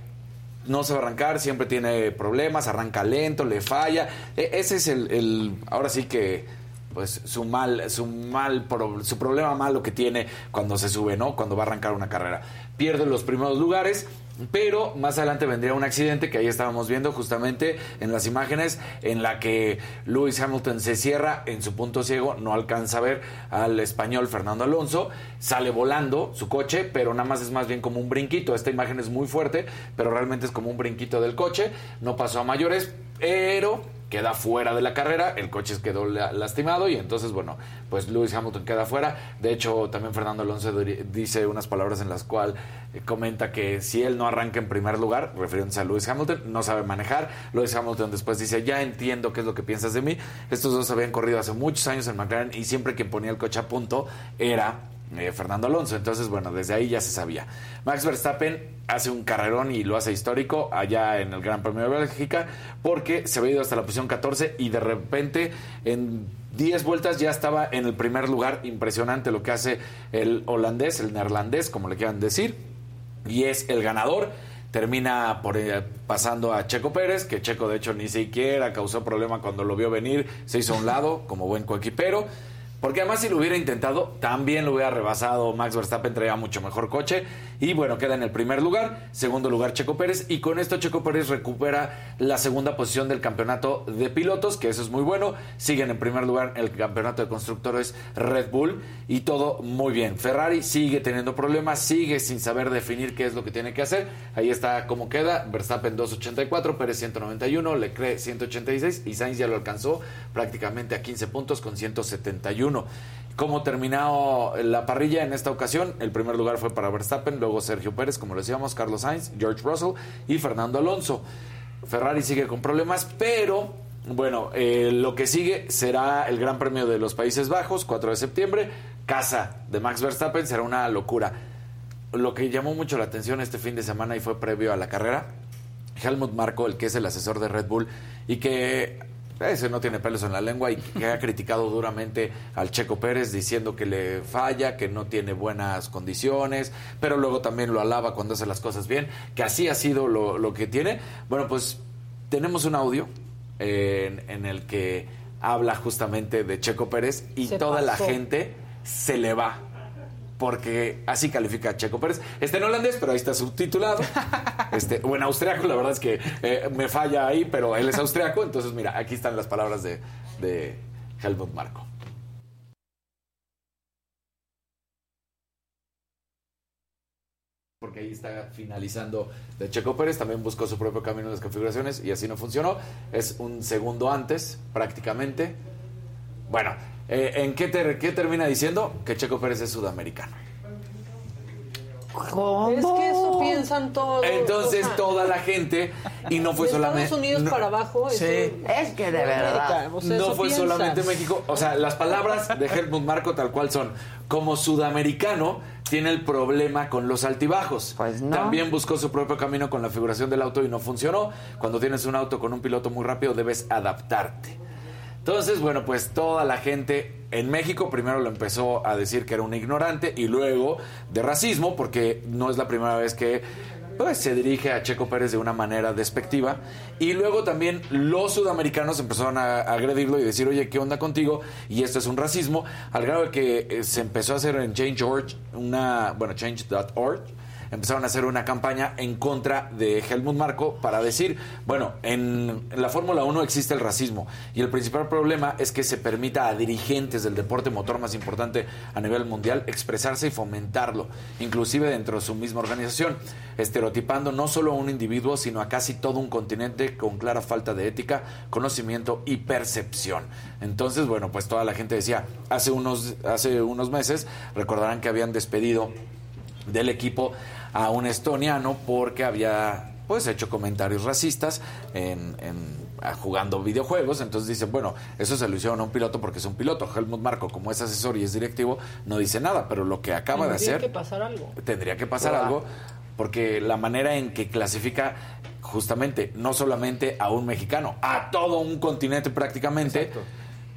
No 0.67 0.85
sabe 0.85 1.01
arrancar, 1.01 1.41
siempre 1.41 1.67
tiene 1.67 2.13
problemas, 2.13 2.69
arranca 2.69 3.03
lento, 3.03 3.45
le 3.45 3.61
falla. 3.61 4.09
E- 4.37 4.51
ese 4.53 4.77
es 4.77 4.87
el- 4.87 5.57
ahora 5.67 5.89
sí 5.89 6.05
que 6.05 6.60
pues 6.95 7.21
su 7.25 7.45
mal, 7.45 7.89
su 7.89 8.07
mal, 8.07 8.67
su 9.03 9.19
problema 9.19 9.55
malo 9.55 9.83
que 9.83 9.93
tiene 9.93 10.27
cuando 10.51 10.77
se 10.77 10.89
sube, 10.89 11.17
¿no? 11.17 11.37
Cuando 11.37 11.57
va 11.57 11.65
a 11.65 11.67
arrancar 11.67 11.93
una 11.93 12.09
carrera. 12.09 12.43
Pierde 12.77 13.07
los 13.07 13.23
primeros 13.23 13.59
lugares, 13.59 14.09
pero 14.51 14.95
más 14.97 15.19
adelante 15.19 15.47
vendría 15.47 15.75
un 15.75 15.85
accidente 15.85 16.31
que 16.31 16.39
ahí 16.39 16.47
estábamos 16.47 16.89
viendo 16.89 17.13
justamente 17.13 17.79
en 18.01 18.11
las 18.11 18.27
imágenes 18.27 18.81
en 19.03 19.23
la 19.23 19.39
que 19.39 19.79
Lewis 20.07 20.41
Hamilton 20.41 20.81
se 20.81 20.97
cierra 20.97 21.43
en 21.47 21.63
su 21.63 21.75
punto 21.75 22.03
ciego, 22.03 22.35
no 22.35 22.55
alcanza 22.55 22.99
a 22.99 23.03
ver 23.03 23.21
al 23.51 23.79
español 23.81 24.29
Fernando 24.29 24.65
Alonso, 24.65 25.11
sale 25.39 25.71
volando 25.71 26.33
su 26.35 26.49
coche, 26.49 26.85
pero 26.85 27.13
nada 27.15 27.29
más 27.29 27.43
es 27.43 27.51
más 27.51 27.69
bien 27.69 27.81
como 27.81 28.01
un 28.01 28.09
brinquito. 28.09 28.55
Esta 28.55 28.71
imagen 28.71 28.99
es 28.99 29.11
muy 29.11 29.27
fuerte, 29.27 29.67
pero 29.97 30.11
realmente 30.11 30.47
es 30.47 30.53
como 30.53 30.71
un 30.71 30.77
brinquito 30.77 31.21
del 31.21 31.35
coche, 31.35 31.71
no 32.01 32.17
pasó 32.17 32.41
a 32.41 32.45
mayores, 32.45 32.93
pero 33.19 34.00
queda 34.11 34.35
fuera 34.35 34.75
de 34.75 34.83
la 34.83 34.93
carrera, 34.93 35.31
el 35.37 35.49
coche 35.49 35.77
quedó 35.83 36.05
la- 36.05 36.33
lastimado 36.33 36.89
y 36.89 36.97
entonces, 36.97 37.33
bueno, 37.33 37.57
pues 37.89 38.09
Lewis 38.09 38.35
Hamilton 38.35 38.65
queda 38.65 38.85
fuera. 38.85 39.17
De 39.41 39.53
hecho, 39.53 39.89
también 39.89 40.13
Fernando 40.13 40.43
Alonso 40.43 40.73
dice 40.73 41.47
unas 41.47 41.67
palabras 41.69 42.01
en 42.01 42.09
las 42.09 42.25
cuales 42.25 42.57
eh, 42.93 43.01
comenta 43.05 43.53
que 43.53 43.81
si 43.81 44.03
él 44.03 44.19
no 44.19 44.27
arranca 44.27 44.59
en 44.59 44.69
primer 44.69 44.99
lugar, 44.99 45.33
refiriéndose 45.39 45.81
a 45.81 45.85
Lewis 45.85 46.09
Hamilton, 46.09 46.43
no 46.53 46.63
sabe 46.63 46.83
manejar. 46.83 47.31
Lewis 47.53 47.75
Hamilton 47.75 48.11
después 48.11 48.39
dice, 48.39 48.65
ya 48.65 48.83
entiendo 48.83 49.33
qué 49.33 49.41
es 49.41 49.47
lo 49.47 49.55
que 49.55 49.63
piensas 49.63 49.95
de 49.95 50.03
mí. 50.03 50.19
Estos 50.51 50.73
dos 50.73 50.91
habían 50.91 51.13
corrido 51.13 51.39
hace 51.39 51.53
muchos 51.53 51.87
años 51.87 52.09
en 52.09 52.17
McLaren 52.17 52.51
y 52.53 52.65
siempre 52.65 52.97
quien 52.97 53.11
ponía 53.11 53.31
el 53.31 53.39
coche 53.39 53.61
a 53.61 53.69
punto 53.69 54.07
era 54.39 54.81
eh, 55.17 55.33
Fernando 55.33 55.67
Alonso. 55.67 55.97
Entonces, 55.97 56.29
bueno, 56.29 56.53
desde 56.53 56.75
ahí 56.75 56.89
ya 56.89 57.01
se 57.01 57.11
sabía. 57.11 57.47
Max 57.85 58.05
Verstappen 58.05 58.81
hace 58.87 59.11
un 59.11 59.25
carrerón 59.25 59.73
y 59.73 59.85
lo 59.85 59.97
hace 59.97 60.13
histórico 60.13 60.69
allá 60.73 61.21
en 61.21 61.33
el 61.33 61.41
Gran 61.41 61.63
Premio 61.63 61.83
de 61.83 61.89
Bélgica 61.89 62.47
porque 62.83 63.27
se 63.27 63.39
había 63.39 63.53
ido 63.53 63.61
hasta 63.61 63.77
la 63.77 63.83
posición 63.83 64.09
14 64.09 64.57
y 64.59 64.69
de 64.69 64.81
repente 64.81 65.53
en 65.85 66.27
10 66.57 66.85
vueltas 66.85 67.19
ya 67.19 67.31
estaba 67.31 67.69
en 67.71 67.87
el 67.87 67.95
primer 67.95 68.29
lugar. 68.29 68.61
Impresionante 68.65 69.31
lo 69.31 69.43
que 69.43 69.53
hace 69.53 69.79
el 70.13 70.43
holandés, 70.47 71.01
el 71.01 71.13
neerlandés, 71.13 71.71
como 71.71 71.89
le 71.89 71.97
quieran 71.97 72.21
decir. 72.21 72.57
Y 73.27 73.45
es 73.45 73.69
el 73.69 73.83
ganador. 73.83 74.31
Termina 74.71 75.41
por, 75.43 75.57
eh, 75.57 75.83
pasando 76.07 76.53
a 76.53 76.69
Checo 76.69 76.93
Pérez, 76.93 77.25
que 77.25 77.43
Checo 77.43 77.69
de 77.69 77.77
hecho 77.77 77.93
ni 77.93 78.09
siquiera 78.09 78.73
causó 78.73 79.03
problema 79.03 79.41
cuando 79.41 79.65
lo 79.65 79.75
vio 79.75 79.91
venir, 79.91 80.29
se 80.47 80.59
hizo 80.59 80.75
a 80.75 80.79
un 80.79 80.87
lado 80.87 81.25
como 81.27 81.47
buen 81.47 81.65
coequipero. 81.65 82.27
Porque 82.81 83.01
además 83.01 83.21
si 83.21 83.29
lo 83.29 83.37
hubiera 83.37 83.57
intentado, 83.57 84.17
también 84.21 84.65
lo 84.65 84.73
hubiera 84.73 84.91
rebasado 84.91 85.53
Max 85.53 85.77
Verstappen, 85.77 86.15
traía 86.15 86.37
mucho 86.37 86.63
mejor 86.63 86.89
coche. 86.89 87.25
Y 87.61 87.75
bueno, 87.75 87.99
queda 87.99 88.15
en 88.15 88.23
el 88.23 88.31
primer 88.31 88.63
lugar, 88.63 89.09
segundo 89.13 89.51
lugar 89.51 89.75
Checo 89.75 89.99
Pérez. 89.99 90.25
Y 90.29 90.41
con 90.41 90.59
esto 90.59 90.79
Checo 90.79 91.05
Pérez 91.05 91.29
recupera 91.29 92.15
la 92.19 92.39
segunda 92.39 92.77
posición 92.77 93.09
del 93.09 93.21
campeonato 93.21 93.85
de 93.87 94.09
pilotos, 94.09 94.57
que 94.57 94.71
eso 94.71 94.81
es 94.81 94.89
muy 94.89 95.03
bueno. 95.03 95.35
Siguen 95.59 95.91
en 95.91 95.99
primer 95.99 96.25
lugar 96.25 96.55
el 96.57 96.71
campeonato 96.71 97.23
de 97.23 97.29
constructores 97.29 97.95
Red 98.17 98.51
Bull. 98.51 98.81
Y 99.09 99.21
todo 99.21 99.63
muy 99.63 99.93
bien. 99.93 100.17
Ferrari 100.17 100.63
sigue 100.63 101.01
teniendo 101.01 101.35
problemas, 101.35 101.81
sigue 101.81 102.19
sin 102.19 102.41
saber 102.41 102.71
definir 102.71 103.15
qué 103.15 103.27
es 103.27 103.35
lo 103.35 103.45
que 103.45 103.51
tiene 103.51 103.75
que 103.75 103.83
hacer. 103.83 104.09
Ahí 104.35 104.49
está 104.49 104.87
cómo 104.87 105.11
queda. 105.11 105.47
Verstappen 105.51 105.97
284, 105.97 106.79
Pérez 106.79 106.99
191, 106.99 107.77
Leclerc 107.77 108.19
186 108.19 109.03
y 109.05 109.15
Sainz 109.15 109.37
ya 109.37 109.47
lo 109.47 109.57
alcanzó 109.57 110.01
prácticamente 110.33 110.95
a 110.95 111.03
15 111.03 111.27
puntos 111.27 111.61
con 111.61 111.77
171. 111.77 112.70
Cómo 113.37 113.63
terminó 113.63 114.53
la 114.63 114.87
parrilla 114.87 115.25
en 115.25 115.33
esta 115.33 115.51
ocasión. 115.51 115.95
El 115.99 116.11
primer 116.11 116.37
lugar 116.37 116.59
fue 116.59 116.71
para 116.71 116.91
Verstappen, 116.91 117.41
luego 117.41 117.61
Sergio 117.61 117.93
Pérez, 117.93 118.19
como 118.19 118.35
lo 118.35 118.41
decíamos, 118.41 118.75
Carlos 118.75 119.01
Sainz, 119.01 119.33
George 119.39 119.63
Russell 119.63 119.95
y 120.29 120.39
Fernando 120.39 120.79
Alonso. 120.79 121.23
Ferrari 121.87 122.23
sigue 122.23 122.47
con 122.47 122.61
problemas, 122.61 123.09
pero 123.19 123.73
bueno, 124.07 124.51
eh, 124.55 124.91
lo 124.93 125.15
que 125.15 125.27
sigue 125.27 125.71
será 125.71 126.29
el 126.29 126.39
Gran 126.39 126.59
Premio 126.59 126.87
de 126.87 126.99
los 126.99 127.15
Países 127.15 127.49
Bajos, 127.49 127.85
4 127.85 128.11
de 128.11 128.17
septiembre, 128.17 128.71
casa 129.07 129.57
de 129.69 129.81
Max 129.81 130.03
Verstappen, 130.03 130.47
será 130.47 130.63
una 130.63 130.89
locura. 130.89 131.33
Lo 132.13 132.35
que 132.35 132.51
llamó 132.51 132.75
mucho 132.75 132.99
la 132.99 133.05
atención 133.05 133.41
este 133.41 133.59
fin 133.59 133.75
de 133.75 133.83
semana 133.83 134.17
y 134.17 134.21
fue 134.21 134.41
previo 134.41 134.73
a 134.73 134.77
la 134.77 134.89
carrera, 134.89 135.27
Helmut 136.03 136.33
Marko, 136.33 136.67
el 136.67 136.77
que 136.77 136.87
es 136.87 136.95
el 136.95 137.07
asesor 137.07 137.39
de 137.41 137.49
Red 137.49 137.67
Bull 137.67 137.89
y 138.27 138.37
que 138.37 138.99
ese 139.49 139.71
no 139.71 139.81
tiene 139.81 140.01
pelos 140.01 140.23
en 140.23 140.33
la 140.33 140.41
lengua 140.41 140.71
y 140.71 140.77
que 140.77 141.07
ha 141.07 141.19
criticado 141.19 141.71
duramente 141.71 142.31
al 142.55 142.71
Checo 142.71 143.01
Pérez 143.01 143.33
diciendo 143.33 143.75
que 143.75 143.87
le 143.87 144.21
falla, 144.21 144.77
que 144.77 144.89
no 144.89 145.07
tiene 145.07 145.33
buenas 145.33 145.89
condiciones, 145.89 146.73
pero 147.01 147.17
luego 147.17 147.41
también 147.41 147.73
lo 147.73 147.81
alaba 147.81 148.15
cuando 148.15 148.35
hace 148.35 148.45
las 148.45 148.61
cosas 148.61 148.87
bien, 148.87 149.09
que 149.35 149.43
así 149.43 149.69
ha 149.69 149.75
sido 149.75 150.09
lo, 150.09 150.37
lo 150.37 150.53
que 150.53 150.67
tiene. 150.67 151.01
Bueno, 151.29 151.49
pues 151.49 151.79
tenemos 152.29 152.67
un 152.67 152.75
audio 152.75 153.09
en, 153.59 154.23
en 154.29 154.45
el 154.45 154.67
que 154.67 155.07
habla 155.41 155.75
justamente 155.75 156.45
de 156.45 156.61
Checo 156.61 156.91
Pérez 156.91 157.25
y 157.37 157.47
Se 157.47 157.59
toda 157.59 157.81
la 157.81 157.97
gente 157.97 158.55
se 158.85 159.17
le 159.17 159.33
va. 159.35 159.59
Porque 160.41 161.05
así 161.07 161.31
califica 161.31 161.71
a 161.71 161.77
Checo 161.77 162.01
Pérez. 162.01 162.21
Está 162.41 162.57
en 162.57 162.65
holandés, 162.65 162.97
pero 162.99 163.13
ahí 163.13 163.17
está 163.17 163.35
subtitulado. 163.35 164.01
Este, 164.71 165.01
o 165.03 165.17
en 165.17 165.23
austriaco, 165.25 165.67
la 165.67 165.75
verdad 165.75 165.91
es 165.91 165.99
que 165.99 166.21
eh, 166.43 166.71
me 166.73 166.89
falla 166.89 167.27
ahí, 167.27 167.45
pero 167.45 167.77
él 167.77 167.89
es 167.89 167.99
austriaco. 167.99 168.45
Entonces, 168.45 168.73
mira, 168.73 168.97
aquí 168.97 169.17
están 169.17 169.35
las 169.35 169.49
palabras 169.49 169.83
de, 169.83 169.99
de 170.41 170.77
Helmut 171.21 171.53
Marko. 171.53 171.85
porque 177.81 178.01
ahí 178.01 178.13
está 178.13 178.51
finalizando 178.53 179.31
de 179.59 179.69
Checo 179.69 179.97
Pérez, 179.97 180.19
también 180.19 180.43
buscó 180.45 180.67
su 180.67 180.79
propio 180.79 181.03
camino 181.03 181.29
en 181.29 181.33
las 181.33 181.41
configuraciones 181.41 182.05
y 182.05 182.13
así 182.13 182.29
no 182.29 182.37
funcionó. 182.37 182.77
Es 183.11 183.37
un 183.39 183.65
segundo 183.65 184.13
antes, 184.13 184.61
prácticamente. 184.73 185.57
Bueno, 186.51 186.73
eh, 187.11 187.33
¿en 187.45 187.55
qué, 187.55 187.69
ter- 187.69 187.99
qué 187.99 188.13
termina 188.13 188.47
diciendo? 188.47 188.93
Que 189.05 189.17
Checo 189.17 189.39
Pérez 189.39 189.61
es 189.61 189.71
sudamericano. 189.71 190.35
¿Cómo? 192.13 192.71
Es 192.71 192.85
que 192.85 193.11
eso 193.11 193.39
piensan 193.41 193.93
todos. 193.93 194.25
Entonces 194.25 194.85
o 194.85 194.89
sea, 194.89 194.97
toda 194.97 195.25
la 195.27 195.39
gente, 195.39 195.93
y 196.29 196.41
no 196.41 196.55
fue 196.55 196.67
de 196.67 196.73
solamente... 196.73 197.05
Estados 197.05 197.21
Unidos 197.25 197.43
no- 197.45 197.51
para 197.51 197.67
abajo. 197.67 198.09
eso- 198.09 198.19
Sí. 198.19 198.63
Es 198.69 198.91
que 198.97 199.07
de 199.13 199.25
verdad. 199.25 199.89
O 199.95 200.01
sea, 200.01 200.19
no 200.19 200.35
fue 200.35 200.49
piensan. 200.49 200.69
solamente 200.69 201.03
México. 201.05 201.45
O 201.47 201.57
sea, 201.57 201.77
las 201.77 201.95
palabras 201.95 202.49
de 202.59 202.67
Helmut 202.67 203.03
Marco 203.05 203.35
tal 203.37 203.53
cual 203.53 203.71
son. 203.71 203.93
Como 204.27 204.57
sudamericano, 204.57 205.61
tiene 205.89 206.11
el 206.11 206.25
problema 206.25 206.89
con 206.89 207.07
los 207.07 207.23
altibajos. 207.25 207.95
Pues 207.97 208.21
no. 208.23 208.31
También 208.37 208.73
buscó 208.73 208.97
su 208.97 209.11
propio 209.13 209.37
camino 209.37 209.71
con 209.71 209.81
la 209.81 209.89
figuración 209.89 210.31
del 210.31 210.43
auto 210.43 210.65
y 210.65 210.69
no 210.69 210.81
funcionó. 210.81 211.31
Cuando 211.59 211.79
tienes 211.79 212.07
un 212.07 212.17
auto 212.17 212.41
con 212.41 212.53
un 212.53 212.61
piloto 212.61 212.91
muy 212.91 213.05
rápido, 213.05 213.35
debes 213.35 213.67
adaptarte. 213.71 214.59
Entonces, 215.21 215.61
bueno, 215.61 215.85
pues 215.85 216.11
toda 216.11 216.45
la 216.45 216.57
gente 216.57 217.13
en 217.31 217.51
México 217.51 217.91
primero 217.91 218.21
lo 218.21 218.31
empezó 218.31 218.87
a 218.87 218.97
decir 218.97 219.27
que 219.27 219.35
era 219.35 219.43
un 219.43 219.53
ignorante 219.53 220.15
y 220.17 220.29
luego 220.29 220.79
de 221.13 221.23
racismo, 221.23 221.77
porque 221.77 222.23
no 222.27 222.51
es 222.51 222.57
la 222.57 222.67
primera 222.67 222.97
vez 222.97 223.15
que 223.15 223.43
pues, 223.99 224.17
se 224.17 224.35
dirige 224.35 224.73
a 224.73 224.83
Checo 224.83 225.11
Pérez 225.11 225.31
de 225.33 225.37
una 225.37 225.53
manera 225.53 225.93
despectiva. 225.93 226.57
Y 226.99 227.13
luego 227.13 227.45
también 227.45 227.83
los 227.91 228.33
sudamericanos 228.33 228.99
empezaron 228.99 229.37
a 229.37 229.61
agredirlo 229.61 230.19
y 230.19 230.25
decir, 230.25 230.49
oye, 230.49 230.71
¿qué 230.71 230.79
onda 230.79 230.99
contigo? 230.99 231.43
Y 231.69 231.83
esto 231.83 231.99
es 231.99 232.07
un 232.07 232.17
racismo, 232.17 232.65
al 232.91 233.05
grado 233.05 233.25
de 233.25 233.31
que 233.31 233.67
eh, 233.71 233.85
se 233.85 234.01
empezó 234.01 234.33
a 234.33 234.37
hacer 234.37 234.57
en 234.57 234.73
Change.org 234.73 235.27
una, 235.53 236.15
bueno, 236.17 236.33
change.org 236.33 237.21
empezaron 237.71 238.05
a 238.05 238.07
hacer 238.07 238.25
una 238.25 238.45
campaña 238.45 238.95
en 238.97 239.17
contra 239.17 239.71
de 239.73 239.99
Helmut 240.01 240.37
Marko 240.37 240.77
para 240.77 241.03
decir, 241.03 241.39
bueno, 241.67 241.95
en, 242.03 242.69
en 242.71 242.83
la 242.83 242.89
Fórmula 242.89 243.25
1 243.25 243.43
existe 243.43 243.75
el 243.75 243.81
racismo 243.81 244.27
y 244.55 244.61
el 244.61 244.71
principal 244.71 245.09
problema 245.09 245.55
es 245.59 245.73
que 245.73 245.83
se 245.83 245.97
permita 245.97 246.49
a 246.49 246.55
dirigentes 246.55 247.23
del 247.23 247.35
deporte 247.35 247.71
motor 247.71 247.99
más 247.99 248.15
importante 248.15 248.67
a 248.95 249.01
nivel 249.01 249.25
mundial 249.25 249.65
expresarse 249.67 250.29
y 250.29 250.31
fomentarlo, 250.31 251.09
inclusive 251.39 251.91
dentro 251.91 252.19
de 252.19 252.25
su 252.25 252.35
misma 252.35 252.61
organización, 252.61 253.17
estereotipando 253.59 254.33
no 254.33 254.49
solo 254.49 254.73
a 254.73 254.75
un 254.75 254.91
individuo, 254.91 255.37
sino 255.37 255.61
a 255.61 255.69
casi 255.69 255.95
todo 255.95 256.19
un 256.19 256.29
continente 256.29 256.97
con 256.97 257.19
clara 257.19 257.41
falta 257.41 257.75
de 257.75 257.87
ética, 257.87 258.23
conocimiento 258.51 259.23
y 259.27 259.39
percepción. 259.39 260.25
Entonces, 260.61 261.07
bueno, 261.07 261.31
pues 261.31 261.49
toda 261.49 261.65
la 261.65 261.75
gente 261.75 261.95
decía, 261.95 262.27
hace 262.49 262.71
unos, 262.71 263.15
hace 263.25 263.63
unos 263.63 263.91
meses, 263.91 264.27
recordarán 264.55 265.01
que 265.01 265.09
habían 265.09 265.33
despedido 265.33 265.91
del 266.67 266.89
equipo 266.89 267.33
a 267.73 267.91
un 267.91 268.07
estoniano 268.07 268.77
porque 268.87 269.25
había 269.25 269.87
pues 270.09 270.27
hecho 270.27 270.49
comentarios 270.49 271.05
racistas 271.05 271.61
en, 271.95 272.37
en- 272.41 272.91
jugando 273.21 273.63
videojuegos. 273.63 274.21
Entonces 274.21 274.49
dicen 274.49 274.71
bueno 274.73 274.95
eso 275.19 275.37
se 275.37 275.49
lo 275.49 275.57
hicieron 275.57 275.81
a 275.81 275.85
un 275.85 275.91
piloto 275.91 276.21
porque 276.21 276.39
es 276.39 276.45
un 276.45 276.55
piloto. 276.55 276.89
Helmut 276.95 277.21
Marco 277.21 277.49
como 277.49 277.71
es 277.71 277.81
asesor 277.81 278.17
y 278.17 278.25
es 278.25 278.33
directivo 278.33 278.79
no 279.07 279.19
dice 279.19 279.41
nada 279.41 279.69
pero 279.69 279.85
lo 279.85 280.03
que 280.03 280.13
acaba 280.15 280.47
de 280.47 280.55
Tendría 280.57 280.77
hacer 280.77 280.81
que 280.89 280.93
pasar 280.93 281.23
algo. 281.23 281.53
tendría 281.65 281.97
que 281.97 282.07
pasar 282.07 282.35
algo 282.35 282.65
porque 283.17 283.61
la 283.61 283.77
manera 283.77 284.17
en 284.17 284.33
que 284.33 284.49
clasifica 284.49 285.15
justamente 285.61 286.33
no 286.35 286.55
solamente 286.55 287.17
a 287.21 287.31
un 287.31 287.45
mexicano, 287.47 287.95
a 288.01 288.31
todo 288.31 288.59
un 288.61 288.79
continente 288.81 289.29
prácticamente, 289.31 290.11